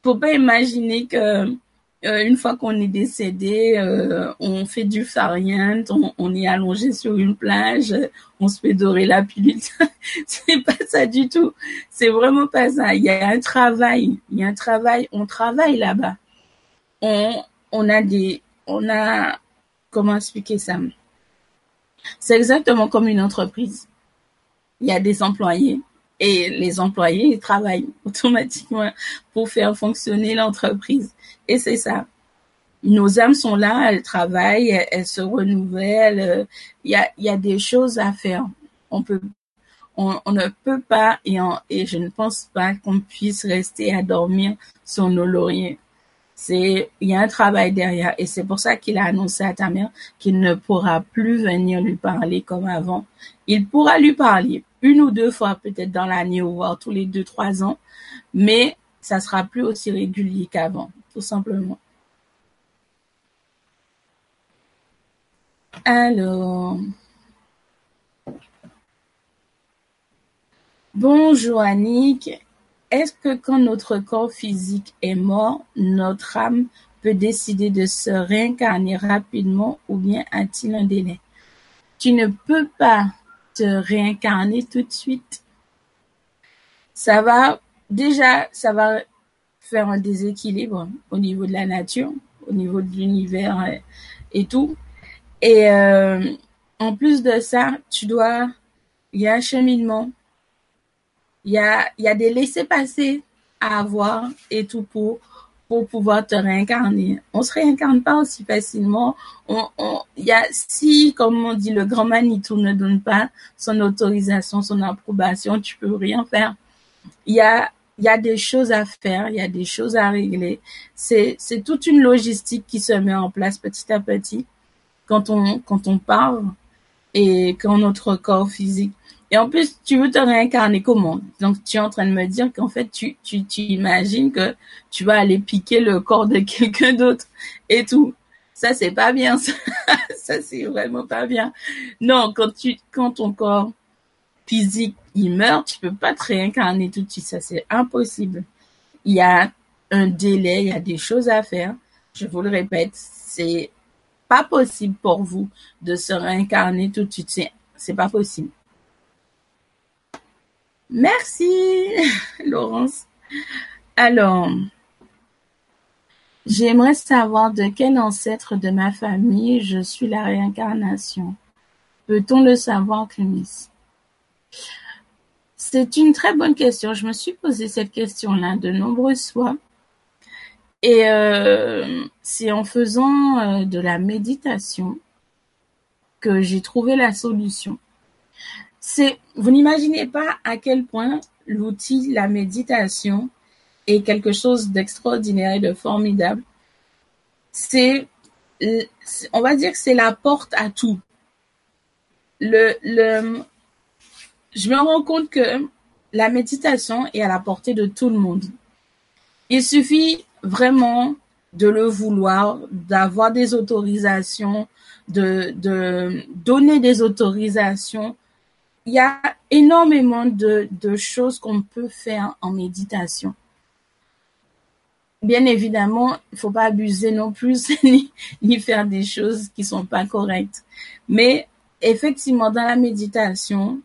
faut 0.05 0.15
pas 0.15 0.33
imaginer 0.33 1.07
que 1.07 1.17
euh, 1.17 2.23
une 2.23 2.37
fois 2.37 2.55
qu'on 2.55 2.79
est 2.79 2.87
décédé, 2.87 3.73
euh, 3.75 4.31
on 4.39 4.67
fait 4.67 4.83
du 4.83 5.03
farniente, 5.03 5.91
on, 6.19 6.35
est 6.35 6.47
allongé 6.47 6.93
sur 6.93 7.17
une 7.17 7.35
plage, 7.35 7.95
on 8.39 8.47
se 8.47 8.59
fait 8.59 8.75
dorer 8.75 9.07
la 9.07 9.23
pilule. 9.23 9.59
c'est 10.27 10.63
pas 10.63 10.77
ça 10.87 11.07
du 11.07 11.27
tout. 11.27 11.55
C'est 11.89 12.09
vraiment 12.09 12.45
pas 12.45 12.69
ça. 12.69 12.93
Il 12.93 13.03
y 13.03 13.09
a 13.09 13.29
un 13.29 13.39
travail, 13.39 14.19
il 14.29 14.37
y 14.39 14.43
a 14.43 14.47
un 14.47 14.53
travail, 14.53 15.09
on 15.11 15.25
travaille 15.25 15.77
là-bas. 15.77 16.17
On, 17.01 17.41
on 17.71 17.89
a 17.89 18.03
des, 18.03 18.43
on 18.67 18.87
a, 18.87 19.39
comment 19.89 20.17
expliquer 20.17 20.59
ça? 20.59 20.77
C'est 22.19 22.35
exactement 22.35 22.87
comme 22.87 23.07
une 23.07 23.21
entreprise. 23.21 23.87
Il 24.81 24.87
y 24.87 24.91
a 24.91 24.99
des 24.99 25.23
employés 25.23 25.81
et 26.19 26.49
les 26.49 26.80
employés 26.80 27.34
ils 27.34 27.39
travaillent 27.39 27.89
automatiquement 28.06 28.91
pour 29.34 29.49
faire 29.49 29.75
fonctionner 29.78 30.36
l'entreprise. 30.36 31.13
Et 31.47 31.60
c'est 31.60 31.78
ça. 31.78 32.06
Nos 32.84 33.19
âmes 33.19 33.34
sont 33.34 33.56
là, 33.56 33.89
elles 33.89 34.04
travaillent, 34.04 34.86
elles, 34.91 35.08
se 35.08 35.21
renouvellent. 35.21 36.47
Il 36.84 36.91
y 36.91 36.95
a, 36.95 37.10
y 37.17 37.30
a 37.30 37.38
des 37.38 37.58
choses 37.58 37.97
à 37.97 38.13
faire. 38.13 38.45
On 38.91 39.01
peut, 39.01 39.21
on, 39.97 40.19
on 40.25 40.32
ne 40.32 40.47
peut 40.63 40.82
pas 40.82 41.19
et, 41.25 41.38
et 41.69 41.86
je 41.86 41.97
ne 41.97 42.10
pense 42.10 42.49
pas 42.54 42.75
qu'on 42.75 42.99
puisse 42.99 43.43
rester 43.45 43.93
à 43.93 44.04
dormir 44.04 44.56
sur 44.84 45.10
nos 45.10 45.25
lauriers. 45.25 45.80
C'est, 46.35 46.89
il 46.99 47.09
y 47.09 47.15
a 47.15 47.21
un 47.21 47.27
travail 47.29 47.71
derrière 47.71 48.13
et 48.17 48.25
c'est 48.25 48.43
pour 48.43 48.59
ça 48.59 48.75
qu'il 48.75 48.97
a 48.97 49.05
annoncé 49.05 49.45
à 49.45 49.53
ta 49.53 49.69
mère 49.69 49.89
qu'il 50.19 50.39
ne 50.41 50.53
pourra 50.53 50.99
plus 50.99 51.41
venir 51.41 51.81
lui 51.81 51.95
parler 51.95 52.41
comme 52.41 52.65
avant. 52.67 53.05
Il 53.47 53.67
pourra 53.67 53.97
lui 53.99 54.13
parler 54.13 54.63
une 54.81 55.01
ou 55.01 55.11
deux 55.11 55.31
fois 55.31 55.55
peut-être 55.55 55.91
dans 55.91 56.05
l'année 56.05 56.41
ou 56.41 56.55
voire 56.55 56.77
tous 56.77 56.91
les 56.91 57.05
deux, 57.05 57.23
trois 57.23 57.63
ans, 57.63 57.77
mais 58.33 58.75
ça 59.01 59.19
sera 59.19 59.43
plus 59.43 59.63
aussi 59.63 59.91
régulier 59.91 60.47
qu'avant, 60.51 60.91
tout 61.13 61.21
simplement. 61.21 61.79
Alors, 65.85 66.77
bonjour 70.93 71.61
Annick. 71.61 72.44
Est-ce 72.95 73.12
que 73.12 73.36
quand 73.36 73.60
notre 73.60 73.97
corps 73.97 74.31
physique 74.31 74.93
est 75.01 75.15
mort, 75.15 75.65
notre 75.75 76.38
âme 76.38 76.67
peut 77.01 77.13
décider 77.13 77.69
de 77.69 77.86
se 77.86 78.10
réincarner 78.10 78.95
rapidement 78.95 79.79
ou 79.89 79.97
bien 79.97 80.23
a-t-il 80.31 80.73
un 80.73 80.86
délai? 80.86 81.19
Tu 81.99 82.13
ne 82.13 82.27
peux 82.27 82.69
pas 82.79 83.08
te 83.53 83.63
réincarner 83.63 84.63
tout 84.63 84.81
de 84.81 84.93
suite. 84.93 85.43
Ça 86.93 87.21
va, 87.21 87.60
déjà, 87.89 88.47
faire 89.60 89.89
un 89.89 89.99
déséquilibre 89.99 90.88
au 91.12 91.17
niveau 91.17 91.45
de 91.45 91.51
la 91.51 91.65
nature, 91.65 92.13
au 92.47 92.53
niveau 92.53 92.81
de 92.81 92.95
l'univers 92.95 93.81
et 94.31 94.45
tout. 94.45 94.77
Et 95.41 95.69
euh, 95.69 96.34
en 96.79 96.95
plus 96.95 97.23
de 97.23 97.41
ça, 97.41 97.77
tu 97.89 98.05
dois, 98.05 98.49
il 99.12 99.19
y 99.19 99.27
a 99.27 99.34
un 99.34 99.41
cheminement, 99.41 100.12
il 101.45 101.53
y 101.53 101.58
a, 101.58 101.88
y 101.97 102.08
a 102.08 102.15
des 102.15 102.34
laissés-passer 102.34 103.23
à 103.62 103.79
avoir 103.79 104.29
et 104.51 104.65
tout 104.65 104.84
pour 104.84 105.19
pour 105.67 105.88
pouvoir 105.88 106.25
te 106.25 106.36
réincarner. 106.36 107.21
On 107.34 107.41
se 107.41 107.53
réincarne 107.53 108.03
pas 108.03 108.15
aussi 108.15 108.43
facilement. 108.43 109.15
On, 109.47 109.67
on, 109.77 110.01
y 110.17 110.31
a, 110.31 110.43
si, 110.51 111.13
comme 111.15 111.43
on 111.43 111.53
dit, 111.53 111.71
le 111.71 111.86
grand 111.86 112.05
Manitou 112.05 112.58
ne 112.58 112.73
donne 112.73 113.01
pas 113.01 113.29
son 113.58 113.79
autorisation, 113.81 114.62
son 114.62 114.81
approbation, 114.81 115.60
tu 115.60 115.77
peux 115.77 115.95
rien 115.95 116.23
faire. 116.25 116.55
Il 117.25 117.36
y 117.36 117.41
a, 117.41 117.71
y 117.99 118.08
a 118.08 118.17
des 118.17 118.38
choses 118.38 118.71
à 118.71 118.86
faire, 118.86 119.29
il 119.29 119.36
y 119.36 119.41
a 119.41 119.47
des 119.47 119.65
choses 119.65 119.95
à 119.95 120.10
régler. 120.10 120.60
C'est, 120.93 121.36
c'est 121.39 121.62
toute 121.62 121.88
une 121.88 122.01
logistique 122.01 122.65
qui 122.67 122.79
se 122.79 122.93
met 122.93 123.15
en 123.15 123.31
place 123.31 123.58
petit 123.58 123.91
à 123.91 123.99
petit 123.99 124.45
quand 125.08 125.29
on, 125.29 125.60
quand 125.60 125.88
on 125.88 125.97
parle 125.97 126.43
et 127.13 127.49
quand 127.60 127.77
notre 127.77 128.15
corps 128.15 128.49
physique. 128.49 128.93
Et 129.31 129.38
en 129.38 129.49
plus, 129.49 129.79
tu 129.83 129.99
veux 129.99 130.11
te 130.11 130.19
réincarner 130.19 130.81
comment? 130.81 131.19
Donc, 131.39 131.63
tu 131.63 131.77
es 131.77 131.79
en 131.79 131.89
train 131.89 132.05
de 132.05 132.11
me 132.11 132.25
dire 132.27 132.51
qu'en 132.53 132.67
fait, 132.67 132.89
tu, 132.91 133.17
tu, 133.23 133.43
tu 133.43 133.61
imagines 133.61 134.31
que 134.31 134.55
tu 134.91 135.03
vas 135.03 135.19
aller 135.19 135.39
piquer 135.39 135.79
le 135.79 135.99
corps 135.99 136.27
de 136.27 136.39
quelqu'un 136.39 136.93
d'autre 136.93 137.25
et 137.69 137.85
tout. 137.85 138.13
Ça, 138.53 138.73
c'est 138.73 138.91
pas 138.91 139.11
bien. 139.11 139.38
Ça, 139.38 139.51
ça 140.17 140.41
c'est 140.41 140.63
vraiment 140.63 141.05
pas 141.05 141.25
bien. 141.25 141.53
Non, 141.99 142.31
quand 142.35 142.53
tu, 142.53 142.77
quand 142.91 143.11
ton 143.11 143.33
corps 143.33 143.71
physique, 144.47 144.95
il 145.15 145.35
meurt, 145.35 145.67
tu 145.67 145.79
peux 145.79 145.93
pas 145.93 146.13
te 146.13 146.23
réincarner 146.23 146.89
tout 146.89 147.01
de 147.01 147.11
suite. 147.11 147.25
Ça, 147.25 147.41
c'est 147.41 147.65
impossible. 147.69 148.43
Il 149.03 149.15
y 149.15 149.21
a 149.21 149.51
un 149.91 150.07
délai, 150.07 150.61
il 150.61 150.67
y 150.67 150.71
a 150.71 150.79
des 150.79 150.97
choses 150.97 151.29
à 151.29 151.43
faire. 151.43 151.75
Je 152.13 152.27
vous 152.27 152.41
le 152.41 152.49
répète, 152.49 152.91
c'est 152.93 153.69
pas 154.27 154.43
possible 154.43 154.95
pour 155.01 155.23
vous 155.23 155.49
de 155.81 155.95
se 155.95 156.13
réincarner 156.13 156.91
tout 156.91 157.03
de 157.03 157.11
suite. 157.11 157.39
C'est, 157.75 157.93
pas 157.93 158.09
possible. 158.09 158.49
Merci, 160.89 161.89
Laurence. 162.45 163.05
Alors, 163.95 164.49
j'aimerais 166.45 166.93
savoir 166.93 167.51
de 167.51 167.65
quel 167.75 167.97
ancêtre 167.99 168.55
de 168.55 168.69
ma 168.69 168.91
famille 168.91 169.61
je 169.61 169.79
suis 169.79 170.07
la 170.07 170.23
réincarnation. 170.23 171.35
Peut-on 172.07 172.41
le 172.41 172.55
savoir, 172.55 173.07
Clémis 173.07 173.69
C'est 175.57 175.97
une 175.97 176.13
très 176.13 176.35
bonne 176.35 176.53
question. 176.53 176.93
Je 176.93 177.07
me 177.07 177.13
suis 177.13 177.33
posé 177.33 177.67
cette 177.67 177.91
question-là 177.91 178.57
de 178.57 178.69
nombreuses 178.71 179.31
fois. 179.31 179.57
Et 180.83 181.09
euh, 181.09 182.05
c'est 182.21 182.51
en 182.51 182.63
faisant 182.63 183.39
euh, 183.39 183.65
de 183.65 183.79
la 183.79 183.97
méditation 183.97 184.99
que 186.19 186.41
j'ai 186.41 186.61
trouvé 186.61 186.95
la 186.95 187.11
solution. 187.11 187.79
Vous 189.35 189.51
n'imaginez 189.51 190.05
pas 190.05 190.37
à 190.43 190.57
quel 190.57 190.85
point 190.85 191.19
l'outil, 191.47 192.11
la 192.13 192.27
méditation 192.27 193.29
est 193.87 194.01
quelque 194.01 194.31
chose 194.31 194.69
d'extraordinaire 194.69 195.53
et 195.53 195.59
de 195.59 195.73
formidable. 195.73 196.41
C'est, 197.51 198.07
on 199.33 199.41
va 199.41 199.55
dire 199.55 199.71
que 199.71 199.77
c'est 199.77 199.93
la 199.93 200.11
porte 200.13 200.53
à 200.55 200.69
tout. 200.69 200.99
Le, 202.39 202.73
le, 202.83 203.43
je 204.55 204.69
me 204.69 204.77
rends 204.77 205.03
compte 205.03 205.29
que 205.29 205.65
la 206.13 206.29
méditation 206.29 207.07
est 207.13 207.21
à 207.21 207.27
la 207.27 207.39
portée 207.39 207.73
de 207.73 207.85
tout 207.85 208.09
le 208.09 208.17
monde. 208.17 208.45
Il 209.49 209.63
suffit 209.63 210.25
vraiment 210.43 211.15
de 211.53 211.67
le 211.67 211.85
vouloir, 211.85 212.59
d'avoir 212.71 213.31
des 213.31 213.53
autorisations, 213.53 214.67
de, 215.07 215.53
de 215.55 216.23
donner 216.33 216.79
des 216.79 217.01
autorisations 217.01 218.15
il 218.85 218.93
y 218.93 218.99
a 218.99 219.19
énormément 219.49 220.25
de, 220.25 220.69
choses 220.95 221.39
qu'on 221.39 221.61
peut 221.61 221.89
faire 221.89 222.35
en 222.41 222.51
méditation. 222.51 223.33
Bien 225.23 225.45
évidemment, 225.45 226.17
il 226.31 226.37
faut 226.37 226.51
pas 226.51 226.65
abuser 226.65 227.11
non 227.11 227.31
plus 227.31 227.71
ni, 228.41 228.59
faire 228.59 228.85
des 228.85 229.03
choses 229.03 229.49
qui 229.49 229.63
sont 229.63 229.85
pas 229.85 230.05
correctes. 230.05 230.63
Mais 231.09 231.47
effectivement, 231.81 232.51
dans 232.51 232.63
la 232.63 232.75
méditation, 232.75 233.79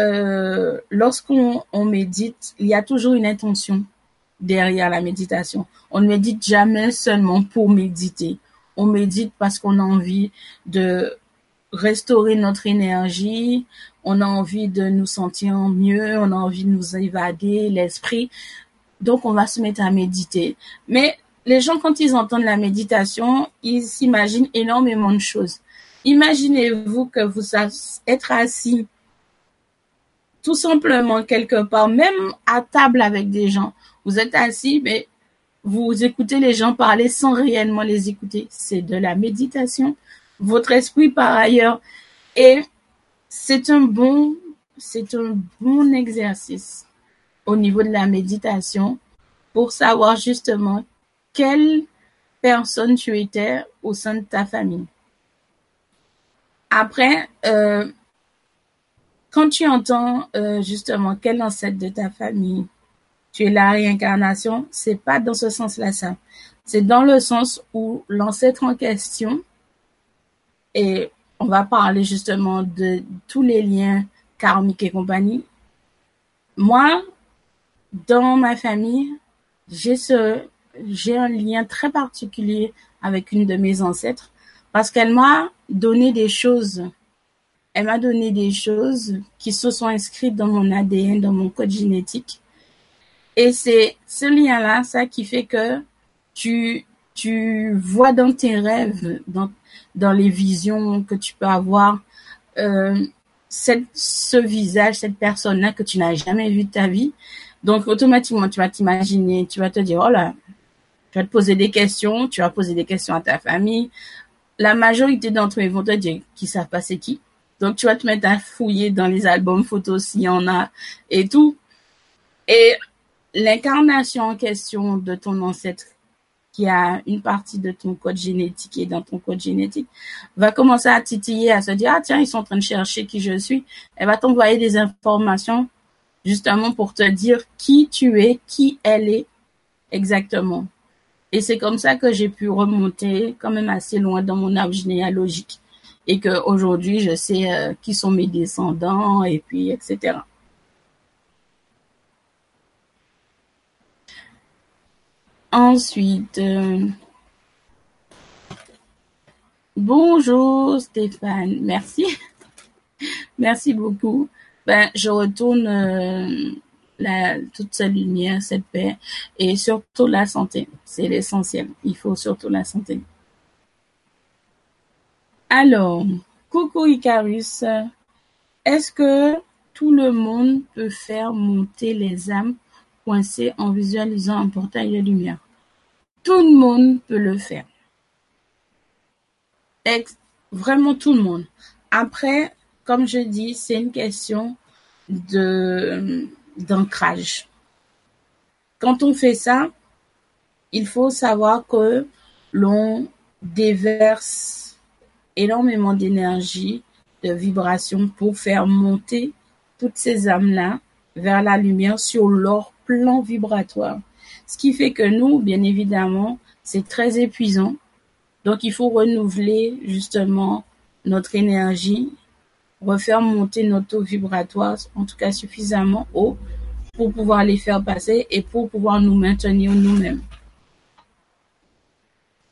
euh, 0.00 0.80
lorsqu'on 0.90 1.62
on 1.72 1.84
médite, 1.84 2.54
il 2.58 2.68
y 2.68 2.74
a 2.74 2.82
toujours 2.82 3.12
une 3.14 3.26
intention 3.26 3.84
derrière 4.40 4.88
la 4.88 5.02
méditation. 5.02 5.66
On 5.90 6.00
ne 6.00 6.08
médite 6.08 6.46
jamais 6.46 6.90
seulement 6.90 7.42
pour 7.42 7.68
méditer. 7.68 8.38
On 8.78 8.86
médite 8.86 9.32
parce 9.38 9.58
qu'on 9.58 9.78
a 9.78 9.82
envie 9.82 10.30
de 10.64 11.18
restaurer 11.72 12.36
notre 12.36 12.66
énergie, 12.66 13.66
on 14.04 14.20
a 14.20 14.26
envie 14.26 14.68
de 14.68 14.88
nous 14.88 15.06
sentir 15.06 15.54
mieux, 15.56 16.18
on 16.18 16.32
a 16.32 16.36
envie 16.36 16.64
de 16.64 16.70
nous 16.70 16.96
évader 16.96 17.68
l'esprit. 17.70 18.30
Donc, 19.00 19.24
on 19.24 19.32
va 19.32 19.46
se 19.46 19.60
mettre 19.60 19.82
à 19.82 19.90
méditer. 19.90 20.56
Mais 20.88 21.18
les 21.44 21.60
gens, 21.60 21.78
quand 21.78 22.00
ils 22.00 22.14
entendent 22.14 22.44
la 22.44 22.56
méditation, 22.56 23.48
ils 23.62 23.82
s'imaginent 23.82 24.48
énormément 24.54 25.12
de 25.12 25.18
choses. 25.18 25.58
Imaginez-vous 26.04 27.06
que 27.06 27.20
vous 27.20 27.56
êtes 27.56 28.30
assis 28.30 28.86
tout 30.46 30.54
simplement 30.54 31.24
quelque 31.24 31.64
part, 31.64 31.88
même 31.88 32.32
à 32.46 32.62
table 32.62 33.02
avec 33.02 33.30
des 33.30 33.48
gens. 33.48 33.74
Vous 34.04 34.20
êtes 34.20 34.36
assis, 34.36 34.80
mais 34.80 35.08
vous 35.64 36.04
écoutez 36.04 36.38
les 36.38 36.54
gens 36.54 36.72
parler 36.72 37.08
sans 37.08 37.32
réellement 37.32 37.82
les 37.82 38.08
écouter. 38.08 38.46
C'est 38.48 38.82
de 38.82 38.94
la 38.94 39.16
méditation. 39.16 39.96
Votre 40.38 40.72
esprit, 40.72 41.08
par 41.08 41.36
ailleurs, 41.36 41.80
est 42.34 42.62
c'est 43.28 43.70
un 43.70 43.80
bon, 43.80 44.36
c'est 44.76 45.14
un 45.14 45.36
bon 45.60 45.92
exercice 45.92 46.86
au 47.44 47.56
niveau 47.56 47.82
de 47.82 47.90
la 47.90 48.06
méditation 48.06 48.98
pour 49.52 49.72
savoir 49.72 50.16
justement 50.16 50.84
quelle 51.32 51.84
personne 52.40 52.94
tu 52.94 53.18
étais 53.18 53.64
au 53.82 53.94
sein 53.94 54.14
de 54.14 54.20
ta 54.20 54.44
famille. 54.44 54.86
Après, 56.70 57.28
euh, 57.46 57.90
quand 59.30 59.48
tu 59.48 59.66
entends 59.66 60.28
euh, 60.34 60.62
justement 60.62 61.16
quel 61.16 61.42
ancêtre 61.42 61.78
de 61.78 61.88
ta 61.88 62.10
famille, 62.10 62.66
tu 63.32 63.44
es 63.44 63.50
la 63.50 63.70
réincarnation, 63.70 64.66
c'est 64.70 65.00
pas 65.00 65.20
dans 65.20 65.34
ce 65.34 65.50
sens-là 65.50 65.92
ça. 65.92 66.16
C'est 66.64 66.82
dans 66.82 67.02
le 67.02 67.20
sens 67.20 67.62
où 67.74 68.04
l'ancêtre 68.08 68.64
en 68.64 68.74
question, 68.74 69.42
et 70.76 71.10
on 71.40 71.46
va 71.46 71.64
parler 71.64 72.04
justement 72.04 72.62
de 72.62 73.02
tous 73.26 73.42
les 73.42 73.62
liens 73.62 74.04
karmiques 74.38 74.82
et 74.82 74.90
compagnie. 74.90 75.42
Moi, 76.56 77.02
dans 78.06 78.36
ma 78.36 78.56
famille, 78.56 79.10
j'ai 79.70 79.96
ce, 79.96 80.42
j'ai 80.86 81.16
un 81.16 81.28
lien 81.28 81.64
très 81.64 81.90
particulier 81.90 82.74
avec 83.02 83.32
une 83.32 83.46
de 83.46 83.56
mes 83.56 83.80
ancêtres 83.82 84.30
parce 84.70 84.90
qu'elle 84.90 85.14
m'a 85.14 85.48
donné 85.68 86.12
des 86.12 86.28
choses. 86.28 86.84
Elle 87.72 87.86
m'a 87.86 87.98
donné 87.98 88.30
des 88.30 88.52
choses 88.52 89.18
qui 89.38 89.52
se 89.52 89.70
sont 89.70 89.86
inscrites 89.86 90.36
dans 90.36 90.46
mon 90.46 90.70
ADN, 90.70 91.20
dans 91.20 91.32
mon 91.32 91.48
code 91.48 91.70
génétique. 91.70 92.40
Et 93.34 93.52
c'est 93.52 93.96
ce 94.06 94.26
lien-là, 94.26 94.82
ça 94.82 95.06
qui 95.06 95.24
fait 95.24 95.44
que 95.44 95.82
tu, 96.34 96.85
tu 97.16 97.72
vois 97.74 98.12
dans 98.12 98.32
tes 98.32 98.60
rêves, 98.60 99.20
dans, 99.26 99.50
dans 99.94 100.12
les 100.12 100.28
visions 100.28 101.02
que 101.02 101.14
tu 101.14 101.34
peux 101.34 101.46
avoir, 101.46 101.98
euh, 102.58 103.06
cette, 103.48 103.84
ce 103.94 104.36
visage, 104.36 104.96
cette 104.96 105.16
personne-là 105.16 105.72
que 105.72 105.82
tu 105.82 105.98
n'as 105.98 106.14
jamais 106.14 106.50
vu 106.50 106.64
de 106.64 106.70
ta 106.70 106.86
vie. 106.88 107.12
Donc, 107.64 107.88
automatiquement, 107.88 108.48
tu 108.48 108.60
vas 108.60 108.68
t'imaginer, 108.68 109.46
tu 109.46 109.60
vas 109.60 109.70
te 109.70 109.80
dire, 109.80 110.00
oh 110.04 110.10
là, 110.10 110.34
tu 111.10 111.18
vas 111.18 111.24
te 111.24 111.30
poser 111.30 111.54
des 111.54 111.70
questions, 111.70 112.28
tu 112.28 112.42
vas 112.42 112.50
poser 112.50 112.74
des 112.74 112.84
questions 112.84 113.14
à 113.14 113.20
ta 113.20 113.38
famille. 113.38 113.90
La 114.58 114.74
majorité 114.74 115.30
d'entre 115.30 115.60
eux 115.60 115.68
vont 115.68 115.82
te 115.82 115.92
dire 115.92 116.20
qu'ils 116.34 116.48
savent 116.48 116.68
pas 116.68 116.82
c'est 116.82 116.98
qui. 116.98 117.20
Donc, 117.60 117.76
tu 117.76 117.86
vas 117.86 117.96
te 117.96 118.06
mettre 118.06 118.28
à 118.28 118.38
fouiller 118.38 118.90
dans 118.90 119.06
les 119.06 119.26
albums 119.26 119.64
photos 119.64 120.04
s'il 120.04 120.22
y 120.22 120.28
en 120.28 120.46
a 120.46 120.70
et 121.10 121.26
tout. 121.26 121.56
Et 122.46 122.74
l'incarnation 123.34 124.24
en 124.24 124.36
question 124.36 124.98
de 124.98 125.14
ton 125.14 125.40
ancêtre 125.40 125.86
qui 126.56 126.66
a 126.66 127.02
une 127.06 127.20
partie 127.20 127.58
de 127.58 127.70
ton 127.70 127.94
code 127.94 128.16
génétique 128.16 128.78
et 128.78 128.86
dans 128.86 129.02
ton 129.02 129.18
code 129.18 129.38
génétique 129.38 129.86
va 130.38 130.52
commencer 130.52 130.88
à 130.88 131.02
titiller, 131.02 131.52
à 131.52 131.60
se 131.60 131.72
dire, 131.72 131.92
ah 131.94 132.00
tiens, 132.00 132.18
ils 132.18 132.26
sont 132.26 132.38
en 132.38 132.44
train 132.44 132.56
de 132.56 132.62
chercher 132.62 133.04
qui 133.04 133.20
je 133.20 133.36
suis. 133.36 133.62
Elle 133.94 134.06
va 134.06 134.16
t'envoyer 134.16 134.56
des 134.56 134.78
informations 134.78 135.68
justement 136.24 136.72
pour 136.72 136.94
te 136.94 137.06
dire 137.10 137.40
qui 137.58 137.90
tu 137.90 138.22
es, 138.22 138.40
qui 138.46 138.78
elle 138.82 139.10
est 139.10 139.26
exactement. 139.92 140.66
Et 141.30 141.42
c'est 141.42 141.58
comme 141.58 141.76
ça 141.76 141.96
que 141.96 142.10
j'ai 142.10 142.30
pu 142.30 142.48
remonter 142.48 143.36
quand 143.38 143.50
même 143.50 143.68
assez 143.68 143.98
loin 143.98 144.22
dans 144.22 144.36
mon 144.36 144.56
arbre 144.56 144.72
généalogique 144.72 145.60
et 146.06 146.20
que 146.20 146.42
aujourd'hui 146.46 147.00
je 147.00 147.14
sais 147.14 147.52
euh, 147.52 147.74
qui 147.82 147.92
sont 147.92 148.10
mes 148.10 148.28
descendants 148.28 149.24
et 149.24 149.42
puis 149.46 149.70
etc. 149.70 150.20
Ensuite, 155.52 156.38
euh, 156.38 156.88
bonjour 159.76 160.80
Stéphane, 160.80 161.60
merci, 161.60 162.04
merci 163.38 163.72
beaucoup. 163.72 164.28
Ben, 164.66 164.90
je 164.94 165.08
retourne 165.08 165.66
euh, 165.68 166.50
la, 166.98 167.38
toute 167.54 167.72
cette 167.72 167.92
lumière, 167.92 168.42
cette 168.42 168.64
paix 168.64 168.98
et 169.38 169.56
surtout 169.56 170.06
la 170.08 170.26
santé. 170.26 170.68
C'est 170.84 171.06
l'essentiel. 171.06 171.68
Il 171.84 171.96
faut 171.96 172.16
surtout 172.16 172.48
la 172.48 172.64
santé. 172.64 173.00
Alors, 175.48 176.04
coucou 176.50 176.86
Icarus. 176.86 177.64
Est-ce 178.64 178.90
que 178.90 179.36
tout 179.72 179.92
le 179.92 180.10
monde 180.10 180.62
peut 180.74 180.90
faire 180.90 181.32
monter 181.32 181.94
les 181.94 182.32
âmes 182.32 182.56
en 183.06 183.70
visualisant 183.70 184.38
un 184.38 184.48
portail 184.48 184.90
de 184.90 184.98
lumière? 184.98 185.38
Tout 186.22 186.38
le 186.38 186.56
monde 186.56 187.00
peut 187.06 187.18
le 187.18 187.38
faire. 187.38 187.64
Vraiment 190.50 190.94
tout 190.94 191.12
le 191.12 191.22
monde. 191.22 191.44
Après, 191.90 192.54
comme 192.84 193.06
je 193.06 193.18
dis, 193.18 193.54
c'est 193.54 193.74
une 193.74 193.92
question 193.92 194.56
d'ancrage. 196.58 197.48
Quand 198.78 199.02
on 199.02 199.14
fait 199.14 199.34
ça, 199.34 199.68
il 200.72 200.86
faut 200.86 201.10
savoir 201.10 201.66
que 201.66 202.06
l'on 202.52 203.08
déverse 203.42 204.76
énormément 205.36 205.94
d'énergie, 205.94 206.82
de 207.22 207.32
vibration 207.32 208.08
pour 208.08 208.36
faire 208.36 208.66
monter 208.66 209.32
toutes 209.78 209.96
ces 209.96 210.28
âmes-là 210.28 210.80
vers 211.14 211.42
la 211.42 211.56
lumière 211.56 211.98
sur 211.98 212.28
leur 212.28 212.72
plan 212.86 213.20
vibratoire. 213.20 214.00
Ce 214.46 214.56
qui 214.56 214.72
fait 214.72 214.92
que 214.92 215.02
nous, 215.02 215.40
bien 215.40 215.62
évidemment, 215.62 216.38
c'est 216.62 216.86
très 216.86 217.18
épuisant. 217.20 217.74
Donc, 218.44 218.62
il 218.62 218.72
faut 218.72 218.88
renouveler 218.88 219.78
justement 219.84 220.64
notre 221.04 221.34
énergie, 221.34 222.12
refaire 222.80 223.20
monter 223.20 223.64
notre 223.64 223.86
taux 223.88 224.02
vibratoire, 224.02 224.76
en 224.94 225.04
tout 225.04 225.16
cas 225.16 225.32
suffisamment 225.32 226.06
haut, 226.14 226.36
pour 226.94 227.12
pouvoir 227.12 227.44
les 227.44 227.56
faire 227.56 227.82
passer 227.82 228.26
et 228.30 228.42
pour 228.42 228.70
pouvoir 228.70 229.00
nous 229.00 229.14
maintenir 229.14 229.72
nous-mêmes. 229.72 230.22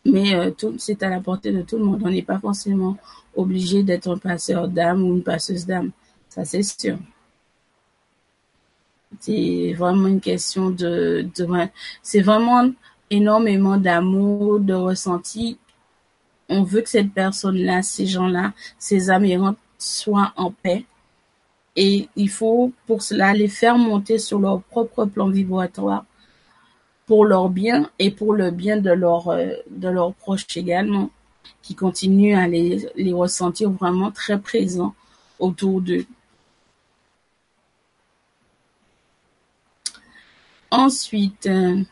Mais 0.04 0.34
euh, 0.34 0.50
tout, 0.50 0.74
c'est 0.78 1.02
à 1.02 1.08
la 1.08 1.20
portée 1.20 1.50
de 1.50 1.62
tout 1.62 1.78
le 1.78 1.84
monde. 1.84 2.02
On 2.04 2.10
n'est 2.10 2.22
pas 2.22 2.38
forcément 2.38 2.96
obligé 3.34 3.82
d'être 3.82 4.10
un 4.10 4.18
passeur 4.18 4.68
d'âme 4.68 5.02
ou 5.02 5.14
une 5.14 5.22
passeuse 5.22 5.64
d'âme. 5.64 5.92
Ça, 6.28 6.44
c'est 6.44 6.62
sûr. 6.62 6.98
C'est 9.26 9.72
vraiment 9.72 10.08
une 10.08 10.20
question 10.20 10.68
de, 10.68 11.26
de 11.34 11.46
c'est 12.02 12.20
vraiment 12.20 12.70
énormément 13.10 13.78
d'amour, 13.78 14.60
de 14.60 14.74
ressenti. 14.74 15.58
On 16.50 16.62
veut 16.62 16.82
que 16.82 16.90
cette 16.90 17.14
personne-là, 17.14 17.80
ces 17.82 18.06
gens-là, 18.06 18.52
ces 18.78 19.10
âmes 19.10 19.56
soient 19.78 20.34
en 20.36 20.50
paix. 20.50 20.84
Et 21.74 22.08
il 22.16 22.28
faut 22.28 22.72
pour 22.86 23.00
cela 23.00 23.32
les 23.32 23.48
faire 23.48 23.78
monter 23.78 24.18
sur 24.18 24.38
leur 24.38 24.60
propre 24.60 25.06
plan 25.06 25.30
vibratoire 25.30 26.04
pour 27.06 27.24
leur 27.24 27.48
bien 27.48 27.88
et 27.98 28.10
pour 28.10 28.34
le 28.34 28.50
bien 28.50 28.76
de 28.76 28.90
leurs 28.90 29.28
euh, 29.28 29.54
de 29.70 30.12
proches 30.18 30.54
également, 30.54 31.08
qui 31.62 31.74
continuent 31.74 32.36
à 32.36 32.46
les, 32.46 32.86
les 32.94 33.14
ressentir 33.14 33.70
vraiment 33.70 34.10
très 34.10 34.38
présents 34.38 34.94
autour 35.38 35.80
d'eux. 35.80 36.04
Ensuite, 40.76 41.46
euh, 41.46 41.84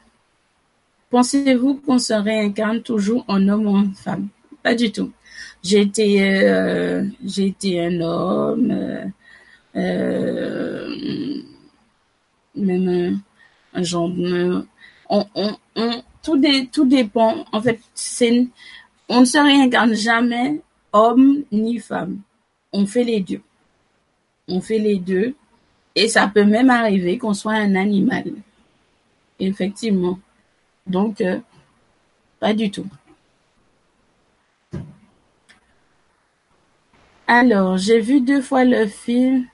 pensez-vous 1.08 1.76
qu'on 1.76 2.00
se 2.00 2.14
réincarne 2.14 2.82
toujours 2.82 3.24
en 3.28 3.46
homme 3.46 3.66
ou 3.68 3.76
en 3.76 3.92
femme? 3.92 4.26
Pas 4.60 4.74
du 4.74 4.90
tout. 4.90 5.12
J'ai 5.62 5.82
été, 5.82 6.20
euh, 6.20 7.04
un 7.04 8.00
homme, 8.00 9.12
euh, 9.76 11.42
même 12.56 13.20
un 13.72 13.82
genre. 13.84 14.10
On, 15.08 15.26
on, 15.36 15.56
on, 15.76 16.02
tout, 16.24 16.36
dé, 16.38 16.68
tout 16.72 16.84
dépend. 16.84 17.44
En 17.52 17.62
fait, 17.62 17.78
on 19.08 19.20
ne 19.20 19.24
se 19.24 19.38
réincarne 19.38 19.94
jamais 19.94 20.60
homme 20.92 21.44
ni 21.52 21.78
femme. 21.78 22.18
On 22.72 22.84
fait 22.84 23.04
les 23.04 23.20
deux. 23.20 23.42
On 24.48 24.60
fait 24.60 24.80
les 24.80 24.96
deux. 24.96 25.36
Et 25.94 26.08
ça 26.08 26.26
peut 26.26 26.44
même 26.44 26.70
arriver 26.70 27.16
qu'on 27.16 27.34
soit 27.34 27.52
un 27.52 27.76
animal. 27.76 28.24
Effectivement. 29.42 30.20
Donc, 30.86 31.20
euh, 31.20 31.40
pas 32.38 32.54
du 32.54 32.70
tout. 32.70 32.86
Alors, 37.26 37.76
j'ai 37.76 37.98
vu 37.98 38.20
deux 38.20 38.40
fois 38.40 38.64
le 38.64 38.86
film. 38.86 39.46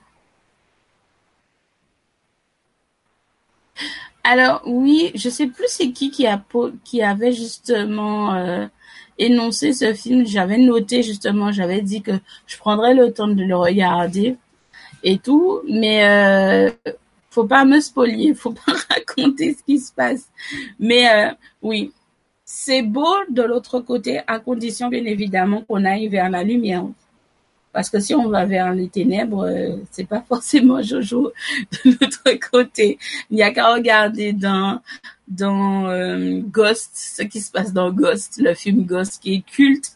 Alors 4.23 4.61
oui, 4.65 5.11
je 5.15 5.29
sais 5.29 5.47
plus 5.47 5.65
c'est 5.67 5.91
qui 5.91 6.11
qui 6.11 6.27
a 6.27 6.43
qui 6.83 7.01
avait 7.01 7.31
justement 7.31 8.35
euh, 8.35 8.67
énoncé 9.17 9.73
ce 9.73 9.93
film. 9.93 10.25
J'avais 10.27 10.57
noté 10.57 11.01
justement, 11.03 11.51
j'avais 11.51 11.81
dit 11.81 12.01
que 12.03 12.11
je 12.45 12.57
prendrais 12.57 12.93
le 12.93 13.11
temps 13.11 13.27
de 13.27 13.43
le 13.43 13.55
regarder 13.55 14.37
et 15.03 15.17
tout, 15.19 15.61
mais 15.67 16.05
euh, 16.05 16.69
faut 17.29 17.45
pas 17.45 17.65
me 17.65 17.79
spolier, 17.79 18.33
faut 18.33 18.51
pas 18.51 18.73
raconter 19.19 19.53
ce 19.53 19.63
qui 19.63 19.79
se 19.79 19.91
passe. 19.93 20.29
Mais 20.79 21.09
euh, 21.09 21.31
oui, 21.61 21.91
c'est 22.45 22.81
beau 22.81 23.15
de 23.29 23.43
l'autre 23.43 23.79
côté, 23.79 24.21
à 24.27 24.39
condition 24.39 24.89
bien 24.89 25.05
évidemment 25.05 25.61
qu'on 25.61 25.85
aille 25.85 26.07
vers 26.07 26.29
la 26.29 26.43
lumière. 26.43 26.85
Parce 27.71 27.89
que 27.89 27.99
si 27.99 28.15
on 28.15 28.29
va 28.29 28.45
vers 28.45 28.73
les 28.73 28.89
ténèbres, 28.89 29.45
euh, 29.45 29.77
c'est 29.91 30.07
pas 30.07 30.21
forcément 30.27 30.81
Jojo 30.81 31.31
de 31.71 31.91
l'autre 31.91 32.49
côté. 32.51 32.97
Il 33.29 33.35
n'y 33.35 33.43
a 33.43 33.51
qu'à 33.51 33.71
regarder 33.71 34.33
dans 34.33 34.81
dans 35.27 35.85
euh, 35.87 36.41
Ghost, 36.41 36.91
ce 36.93 37.21
qui 37.21 37.39
se 37.39 37.51
passe 37.51 37.71
dans 37.71 37.91
Ghost, 37.91 38.39
le 38.43 38.55
film 38.55 38.83
Ghost 38.85 39.21
qui 39.21 39.35
est 39.35 39.41
culte 39.45 39.93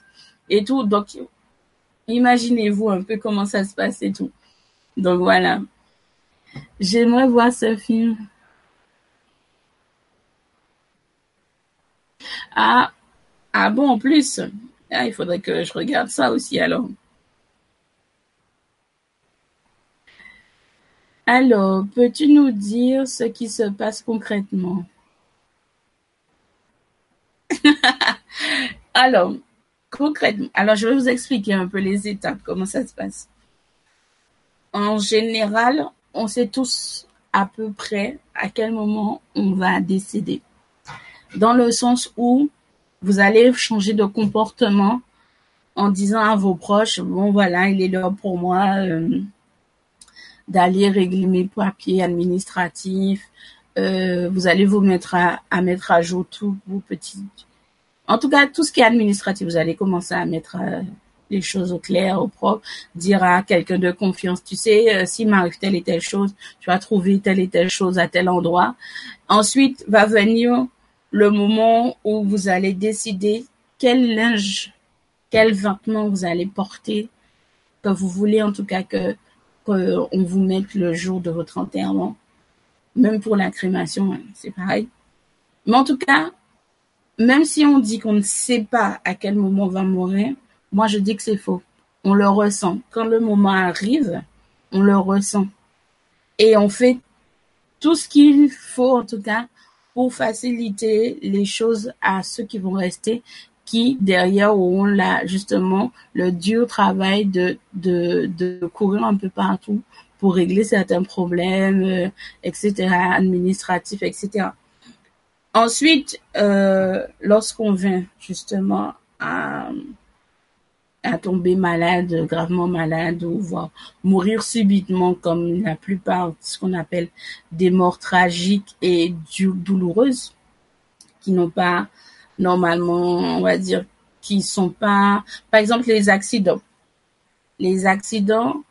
et 0.50 0.64
tout. 0.64 0.84
Donc 0.84 1.18
imaginez-vous 2.08 2.90
un 2.90 3.02
peu 3.02 3.18
comment 3.18 3.46
ça 3.46 3.64
se 3.64 3.74
passe 3.74 4.04
et 4.04 4.12
tout. 4.12 4.32
Donc 4.96 5.20
voilà. 5.20 5.60
J'aimerais 6.80 7.28
voir 7.28 7.52
ce 7.52 7.76
film. 7.76 8.16
Ah, 12.56 12.92
ah 13.54 13.70
bon, 13.70 13.90
en 13.90 14.00
plus. 14.00 14.40
Ah, 14.92 15.06
il 15.08 15.14
faudrait 15.14 15.40
que 15.40 15.64
je 15.64 15.74
regarde 15.74 16.10
ça 16.10 16.32
aussi 16.32 16.60
alors. 16.60 16.88
Alors, 21.26 21.86
peux-tu 21.96 22.28
nous 22.28 22.52
dire 22.52 23.08
ce 23.08 23.24
qui 23.26 23.50
se 23.50 23.64
passe 23.70 24.02
concrètement? 24.04 24.86
alors, 28.94 29.36
concrètement, 29.90 30.50
alors 30.54 30.76
je 30.76 30.88
vais 30.88 30.96
vous 30.96 31.10
expliquer 31.10 31.54
un 31.54 31.68
peu 31.68 31.80
les 31.80 32.08
étapes, 32.08 32.40
comment 32.44 32.66
ça 32.66 32.86
se 32.86 32.94
passe. 32.94 33.30
En 34.74 34.98
général, 34.98 35.86
on 36.14 36.28
sait 36.28 36.48
tous 36.48 37.08
à 37.32 37.46
peu 37.46 37.72
près 37.72 38.20
à 38.36 38.50
quel 38.50 38.72
moment 38.72 39.22
on 39.36 39.54
va 39.54 39.80
décéder. 39.80 40.42
Dans 41.36 41.54
le 41.54 41.72
sens 41.72 42.14
où 42.18 42.50
vous 43.02 43.20
allez 43.20 43.52
changer 43.54 43.94
de 43.94 44.06
comportement 44.06 45.02
en 45.76 45.90
disant 45.90 46.22
à 46.22 46.36
vos 46.36 46.56
proches, 46.56 47.00
bon 47.00 47.32
voilà, 47.32 47.70
il 47.70 47.82
est 47.82 47.88
l'heure 47.88 48.14
pour 48.14 48.38
moi 48.38 48.78
euh, 48.78 49.20
d'aller 50.48 50.90
régler 50.90 51.26
mes 51.26 51.46
papiers 51.46 52.04
administratifs. 52.04 53.24
Euh, 53.78 54.30
vous 54.30 54.48
allez 54.48 54.66
vous 54.66 54.82
mettre 54.82 55.16
à, 55.16 55.42
à 55.50 55.62
mettre 55.62 55.92
à 55.92 56.02
jour 56.02 56.26
tous 56.30 56.56
vos 56.68 56.80
petits 56.80 57.24
en 58.08 58.18
tout 58.18 58.30
cas, 58.30 58.48
tout 58.48 58.64
ce 58.64 58.72
qui 58.72 58.82
est 58.82 58.86
administratif, 58.86 59.48
vous 59.48 59.58
allez 59.58 59.76
commencer 59.76 60.14
à 60.14 60.26
mettre 60.26 60.58
euh, 60.60 60.82
les 61.30 61.42
choses 61.42 61.72
au 61.72 61.80
clair, 61.80 62.22
au 62.22 62.28
propre, 62.28 62.62
dire 62.96 63.24
à 63.24 63.44
quelqu'un 63.44 63.80
de 63.80 63.92
confiance, 63.92 64.44
tu 64.44 64.56
sais, 64.56 64.94
euh, 64.94 65.06
s'il 65.06 65.30
m'arrive 65.30 65.58
telle 65.58 65.76
et 65.76 65.82
telle 65.82 66.02
chose, 66.02 66.34
tu 66.60 66.70
vas 66.70 66.80
trouver 66.80 67.20
telle 67.20 67.40
et 67.40 67.48
telle 67.48 67.70
chose 67.70 68.00
à 68.00 68.08
tel 68.08 68.28
endroit. 68.28 68.76
Ensuite 69.30 69.86
va 69.88 70.06
venir 70.06 70.68
le 71.14 71.30
moment 71.30 71.96
où 72.04 72.24
vous 72.24 72.50
allez 72.50 72.74
décider 72.74 73.46
quel 73.78 74.16
linge, 74.16 74.74
quel 75.30 75.54
vêtement 75.54 76.10
vous 76.10 76.26
allez 76.26 76.48
porter, 76.48 77.08
que 77.84 77.90
vous 77.90 78.10
voulez 78.10 78.42
en 78.42 78.52
tout 78.52 78.66
cas 78.66 78.84
que 78.84 79.16
qu'on 79.64 80.10
vous 80.12 80.42
mette 80.42 80.74
le 80.74 80.94
jour 80.94 81.22
de 81.22 81.30
votre 81.30 81.58
enterrement. 81.58 82.18
Même 82.96 83.22
pour 83.22 83.38
la 83.38 83.50
crémation, 83.50 84.12
hein, 84.12 84.20
c'est 84.34 84.52
pareil. 84.52 84.90
Mais 85.66 85.78
en 85.78 85.86
tout 85.86 85.98
cas, 85.98 86.32
même 87.18 87.46
si 87.46 87.64
on 87.64 87.80
dit 87.80 88.00
qu'on 88.00 88.14
ne 88.14 88.22
sait 88.22 88.68
pas 88.70 89.00
à 89.06 89.14
quel 89.14 89.36
moment 89.36 89.66
on 89.66 89.68
va 89.68 89.84
mourir, 89.84 90.34
moi 90.72 90.88
je 90.88 90.98
dis 90.98 91.16
que 91.16 91.24
c'est 91.24 91.38
faux. 91.38 91.62
On 92.04 92.16
le 92.16 92.28
ressent. 92.28 92.80
Quand 92.90 93.06
le 93.06 93.20
moment 93.20 93.52
arrive, 93.52 94.22
on 94.72 94.82
le 94.82 94.98
ressent. 94.98 95.48
Et 96.40 96.58
on 96.58 96.68
fait 96.70 96.98
tout 97.80 97.96
ce 97.96 98.10
qu'il 98.10 98.50
faut 98.50 98.98
en 98.98 99.06
tout 99.06 99.22
cas 99.22 99.48
pour 99.94 100.14
faciliter 100.14 101.20
les 101.22 101.46
choses 101.46 101.94
à 102.02 102.24
ceux 102.24 102.44
qui 102.44 102.60
vont 102.60 102.72
rester, 102.72 103.24
qui 103.66 103.98
derrière 104.02 104.58
auront 104.58 104.86
là 104.86 105.26
justement 105.26 105.92
le 106.14 106.32
dur 106.32 106.68
travail 106.68 107.26
de, 107.26 107.58
de, 107.74 108.30
de 108.38 108.66
courir 108.68 109.04
un 109.04 109.16
peu 109.16 109.30
partout 109.30 109.82
pour 110.20 110.36
régler 110.36 110.64
certains 110.64 111.04
problèmes, 111.04 111.84
euh, 111.84 112.10
etc., 112.44 112.90
administratifs, 112.94 114.04
etc. 114.04 114.48
Ensuite, 115.54 116.20
euh, 116.38 117.06
lorsqu'on 117.22 117.74
vient 117.74 118.06
justement 118.20 118.94
à, 119.20 119.70
à 121.04 121.18
tomber 121.18 121.56
malade, 121.56 122.26
gravement 122.28 122.68
malade 122.68 123.24
ou 123.24 123.40
voire 123.40 123.70
mourir 124.04 124.42
subitement 124.42 125.14
comme 125.14 125.62
la 125.62 125.76
plupart 125.76 126.30
de 126.30 126.36
ce 126.40 126.58
qu'on 126.58 126.74
appelle 126.74 127.10
des 127.52 127.70
morts 127.70 128.00
tragiques 128.00 128.76
et 128.82 129.14
douloureuses 129.38 130.34
qui 131.22 131.32
n'ont 131.32 131.50
pas 131.50 131.88
normalement, 132.40 133.18
on 133.38 133.42
va 133.42 133.58
dire, 133.58 133.86
qui 134.22 134.42
sont 134.42 134.70
pas, 134.70 135.24
par 135.52 135.60
exemple, 135.60 135.88
les 135.88 136.10
accidents. 136.10 136.62
Les 137.60 137.86
accidents, 137.86 138.64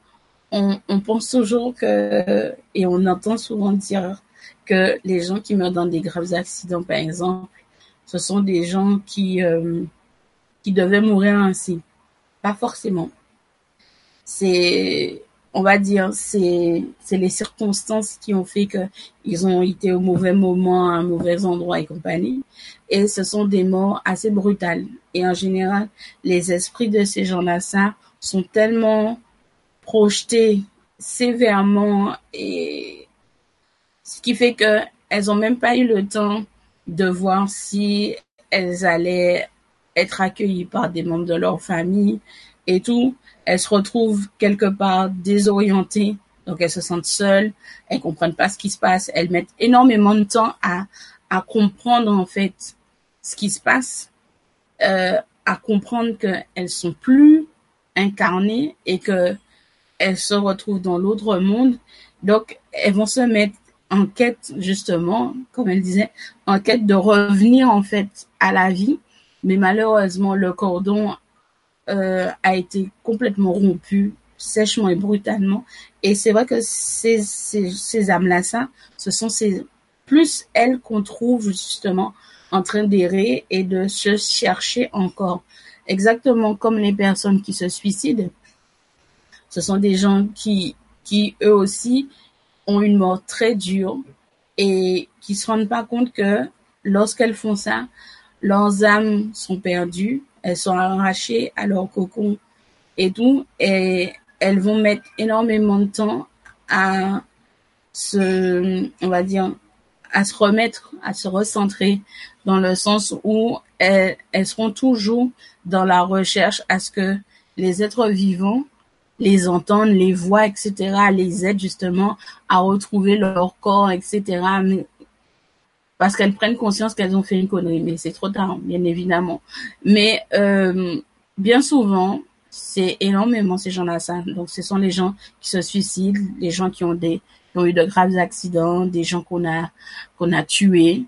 on, 0.51 0.81
on 0.89 1.01
pense 1.01 1.31
toujours 1.31 1.75
que, 1.75 2.55
et 2.75 2.87
on 2.87 3.07
entend 3.07 3.37
souvent 3.37 3.73
dire 3.73 4.23
que 4.65 4.99
les 5.05 5.21
gens 5.21 5.41
qui 5.41 5.55
meurent 5.55 5.73
dans 5.73 5.87
des 5.87 6.01
graves 6.01 6.35
accidents, 6.35 6.83
par 6.83 6.97
exemple, 6.97 7.49
ce 8.07 8.19
sont 8.19 8.41
des 8.41 8.65
gens 8.65 8.99
qui, 9.07 9.43
euh, 9.43 9.85
qui 10.63 10.73
devaient 10.73 11.01
mourir 11.01 11.37
ainsi. 11.39 11.81
Pas 12.43 12.55
forcément. 12.55 13.11
C'est, 14.25 15.23
on 15.55 15.63
va 15.63 15.79
dire, 15.79 16.13
c'est, 16.13 16.85
c'est 17.01 17.17
les 17.17 17.29
circonstances 17.29 18.17
qui 18.21 18.35
ont 18.35 18.45
fait 18.45 18.67
que 18.67 18.79
ils 19.25 19.47
ont 19.47 19.63
été 19.63 19.93
au 19.93 20.01
mauvais 20.01 20.33
moment, 20.33 20.91
à 20.91 20.95
un 20.95 21.03
mauvais 21.03 21.45
endroit 21.45 21.81
et 21.81 21.87
compagnie. 21.87 22.43
Et 22.89 23.07
ce 23.07 23.25
sont 23.25 23.45
des 23.45 23.65
morts 23.65 24.03
assez 24.05 24.31
brutales. 24.31 24.85
Et 25.15 25.27
en 25.27 25.35
général, 25.35 25.89
les 26.25 26.53
esprits 26.53 26.89
de 26.89 27.05
ces 27.05 27.25
gens-là, 27.25 27.61
ça, 27.61 27.95
sont 28.21 28.43
tellement 28.43 29.21
projetés 29.83 30.63
sévèrement 30.99 32.17
et 32.33 33.09
ce 34.05 34.21
qui 34.21 34.35
fait 34.35 34.55
que 34.55 34.81
elles 35.09 35.31
ont 35.31 35.35
même 35.35 35.59
pas 35.59 35.77
eu 35.77 35.87
le 35.87 36.07
temps 36.07 36.45
de 36.87 37.09
voir 37.09 37.49
si 37.49 38.15
elles 38.51 38.87
allaient 38.87 39.49
être 39.97 40.21
accueillies 40.21 40.65
par 40.65 40.91
des 40.91 41.03
membres 41.03 41.27
de 41.27 41.35
leur 41.35 41.61
famille 41.61 42.21
et 42.67 42.81
tout. 42.81 43.15
Elles 43.45 43.59
se 43.59 43.69
retrouvent 43.69 44.29
quelque 44.39 44.67
part 44.67 45.11
désorientées, 45.11 46.17
donc 46.47 46.61
elles 46.61 46.71
se 46.71 46.81
sentent 46.81 47.07
seules, 47.07 47.53
elles 47.89 48.01
comprennent 48.01 48.35
pas 48.35 48.49
ce 48.49 48.59
qui 48.59 48.71
se 48.71 48.79
passe, 48.79 49.11
elles 49.15 49.31
mettent 49.31 49.55
énormément 49.59 50.15
de 50.15 50.25
temps 50.25 50.55
à, 50.63 50.87
à 51.31 51.43
comprendre 51.43 52.13
en 52.13 52.27
fait 52.27 52.77
ce 53.23 53.37
qui 53.37 53.51
se 53.51 53.61
passe, 53.61 54.11
euh, 54.83 55.19
à 55.47 55.57
comprendre 55.57 56.17
qu'elles 56.19 56.69
sont 56.69 56.93
plus 56.93 57.47
incarnées 57.97 58.77
et 58.87 58.99
que 58.99 59.37
elles 59.99 60.19
se 60.19 60.35
retrouvent 60.35 60.81
dans 60.81 60.99
l'autre 60.99 61.39
monde. 61.39 61.79
Donc, 62.23 62.59
elles 62.73 62.95
vont 62.95 63.07
se 63.07 63.21
mettre 63.21 63.55
en 63.91 64.07
quête 64.07 64.53
justement, 64.57 65.35
comme 65.53 65.69
elle 65.69 65.83
disait, 65.83 66.11
en 66.47 66.59
quête 66.59 66.87
de 66.87 66.95
revenir 66.95 67.71
en 67.71 67.83
fait 67.83 68.27
à 68.41 68.53
la 68.53 68.71
vie, 68.71 68.99
mais 69.43 69.57
malheureusement 69.57 70.35
le 70.35 70.53
cordon 70.53 71.17
euh, 71.89 72.29
a 72.43 72.57
été 72.57 72.91
complètement 73.03 73.53
rompu 73.53 74.15
sèchement 74.37 74.89
et 74.89 74.97
brutalement. 74.97 75.65
Et 76.03 76.15
c'est 76.15 76.33
vrai 76.33 76.47
que 76.47 76.61
ces, 76.61 77.23
ces, 77.23 77.71
ces 77.71 78.11
âmes-là, 78.11 78.43
ça, 78.43 78.69
ce 78.97 79.11
sont 79.11 79.29
plus 80.07 80.47
elles 80.53 80.81
qu'on 80.81 81.03
trouve 81.03 81.49
justement 81.49 82.13
en 82.51 82.63
train 82.63 82.85
d'errer 82.85 83.47
et 83.51 83.63
de 83.63 83.89
se 83.89 84.17
chercher 84.17 84.91
encore. 84.93 85.43
Exactement 85.87 86.55
comme 86.55 86.79
les 86.79 86.93
personnes 86.93 87.43
qui 87.43 87.53
se 87.53 87.69
suicident. 87.69 88.31
Ce 89.49 89.61
sont 89.61 89.79
des 89.79 89.97
gens 89.97 90.27
qui, 90.35 90.77
qui 91.05 91.37
eux 91.43 91.55
aussi 91.55 92.09
ont 92.67 92.81
une 92.81 92.97
mort 92.97 93.25
très 93.25 93.55
dure 93.55 93.99
et 94.57 95.09
qui 95.21 95.35
se 95.35 95.47
rendent 95.47 95.69
pas 95.69 95.85
compte 95.85 96.13
que 96.13 96.49
lorsqu'elles 96.85 97.35
font 97.35 97.57
ça, 97.57 97.89
leurs 98.43 98.85
âmes 98.85 99.31
sont 99.33 99.59
perdues, 99.59 100.23
elles 100.43 100.57
sont 100.57 100.77
arrachées 100.77 101.53
à 101.57 101.67
leur 101.67 101.91
cocon 101.91 102.37
et 102.97 103.11
tout, 103.11 103.47
et 103.59 104.13
elles 104.41 104.59
vont 104.59 104.79
mettre 104.79 105.05
énormément 105.17 105.79
de 105.79 105.87
temps 105.87 106.27
à 106.69 107.23
se, 107.93 108.89
on 109.03 109.09
va 109.09 109.23
dire, 109.23 109.55
à 110.13 110.25
se 110.25 110.35
remettre, 110.35 110.93
à 111.03 111.15
se 111.15 111.29
recentrer 111.29 112.01
dans 112.45 112.59
le 112.59 112.75
sens 112.75 113.15
où 113.25 113.59
elles, 113.79 114.17
elles 114.33 114.47
seront 114.47 114.73
toujours 114.73 115.31
dans 115.65 115.85
la 115.85 116.03
recherche 116.03 116.63
à 116.69 116.79
ce 116.79 116.91
que 116.91 117.17
les 117.57 117.83
êtres 117.83 118.09
vivants 118.09 118.65
les 119.23 119.49
entendre, 119.49 119.93
les 119.93 120.13
voix, 120.13 120.47
etc., 120.47 120.97
les 121.13 121.47
aide 121.47 121.61
justement 121.61 122.17
à 122.49 122.59
retrouver 122.59 123.17
leur 123.17 123.55
corps, 123.61 123.91
etc. 123.91 124.23
Parce 126.03 126.17
qu'elles 126.17 126.35
prennent 126.35 126.57
conscience 126.57 126.97
qu'elles 126.97 127.15
ont 127.17 127.23
fait 127.23 127.39
une 127.39 127.47
connerie, 127.47 127.79
mais 127.79 127.97
c'est 127.97 128.11
trop 128.11 128.29
tard, 128.29 128.59
bien 128.59 128.83
évidemment. 128.83 129.41
Mais 129.85 130.21
euh, 130.35 131.01
bien 131.39 131.63
souvent, 131.63 132.21
c'est 132.51 132.97
énormément 132.99 133.57
ces 133.57 133.71
gens-là 133.71 134.01
ça. 134.01 134.21
Donc, 134.27 134.51
ce 134.51 134.63
sont 134.63 134.79
les 134.79 134.91
gens 134.91 135.15
qui 135.41 135.49
se 135.49 135.61
suicident, 135.61 136.21
les 136.41 136.51
gens 136.51 136.71
qui 136.71 136.83
ont 136.83 136.95
des 136.95 137.21
qui 137.53 137.59
ont 137.59 137.67
eu 137.67 137.73
de 137.73 137.85
graves 137.85 138.17
accidents, 138.17 138.85
des 138.85 139.05
gens 139.05 139.23
qu'on 139.23 139.49
a 139.49 139.71
qu'on 140.19 140.33
a 140.33 140.43
tués. 140.43 141.05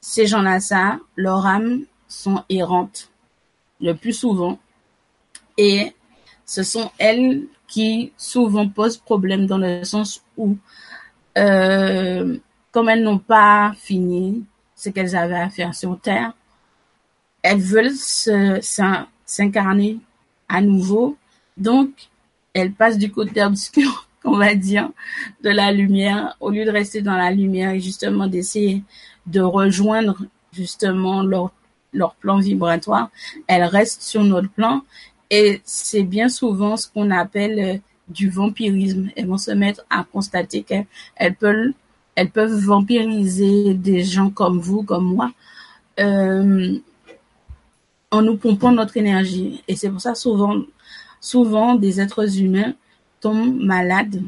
Ces 0.00 0.28
gens-là 0.28 0.60
ça, 0.60 1.00
leurs 1.16 1.44
âmes 1.44 1.80
sont 2.06 2.44
errantes 2.48 3.10
le 3.80 3.94
plus 3.94 4.12
souvent 4.12 4.60
et 5.58 5.92
ce 6.46 6.62
sont 6.62 6.88
elles 6.98 7.46
qui 7.66 8.12
souvent 8.16 8.68
posent 8.68 8.98
problème 8.98 9.46
dans 9.48 9.58
le 9.58 9.82
sens 9.82 10.22
où, 10.36 10.56
euh, 11.36 12.38
comme 12.72 12.88
elles 12.88 13.02
n'ont 13.02 13.18
pas 13.18 13.72
fini 13.76 14.44
ce 14.74 14.90
qu'elles 14.90 15.16
avaient 15.16 15.40
à 15.40 15.50
faire 15.50 15.74
sur 15.74 15.98
Terre, 16.00 16.32
elles 17.42 17.60
veulent 17.60 17.92
s'incarner 19.24 19.98
à 20.48 20.60
nouveau. 20.60 21.16
Donc, 21.56 21.90
elles 22.54 22.72
passent 22.72 22.98
du 22.98 23.10
côté 23.10 23.42
obscur, 23.42 24.08
on 24.24 24.36
va 24.36 24.54
dire, 24.54 24.90
de 25.42 25.50
la 25.50 25.72
lumière, 25.72 26.36
au 26.40 26.50
lieu 26.50 26.64
de 26.64 26.70
rester 26.70 27.02
dans 27.02 27.16
la 27.16 27.30
lumière 27.30 27.70
et 27.70 27.80
justement 27.80 28.26
d'essayer 28.26 28.82
de 29.26 29.40
rejoindre 29.40 30.18
justement 30.52 31.22
leur 31.22 31.52
leur 31.92 32.14
plan 32.14 32.38
vibratoire, 32.38 33.10
elles 33.46 33.64
restent 33.64 34.02
sur 34.02 34.22
notre 34.22 34.48
plan 34.48 34.82
et 35.30 35.60
c'est 35.64 36.02
bien 36.02 36.28
souvent 36.28 36.76
ce 36.76 36.88
qu'on 36.88 37.10
appelle 37.10 37.58
euh, 37.58 37.78
du 38.08 38.28
vampirisme. 38.28 39.10
Elles 39.16 39.26
vont 39.26 39.38
se 39.38 39.52
mettre 39.52 39.84
à 39.90 40.04
constater 40.04 40.62
qu'elles 40.62 41.34
peuvent, 41.38 41.72
elles 42.20 42.30
peuvent 42.30 42.52
vampiriser 42.52 43.72
des 43.72 44.04
gens 44.04 44.28
comme 44.28 44.58
vous, 44.60 44.82
comme 44.82 45.06
moi, 45.06 45.32
euh, 45.98 46.78
en 48.10 48.20
nous 48.20 48.36
pompant 48.36 48.72
notre 48.72 48.98
énergie. 48.98 49.64
Et 49.66 49.74
c'est 49.74 49.88
pour 49.88 50.02
ça 50.02 50.14
souvent, 50.14 50.60
souvent 51.18 51.76
des 51.76 51.98
êtres 51.98 52.38
humains 52.38 52.74
tombent 53.22 53.58
malades 53.58 54.22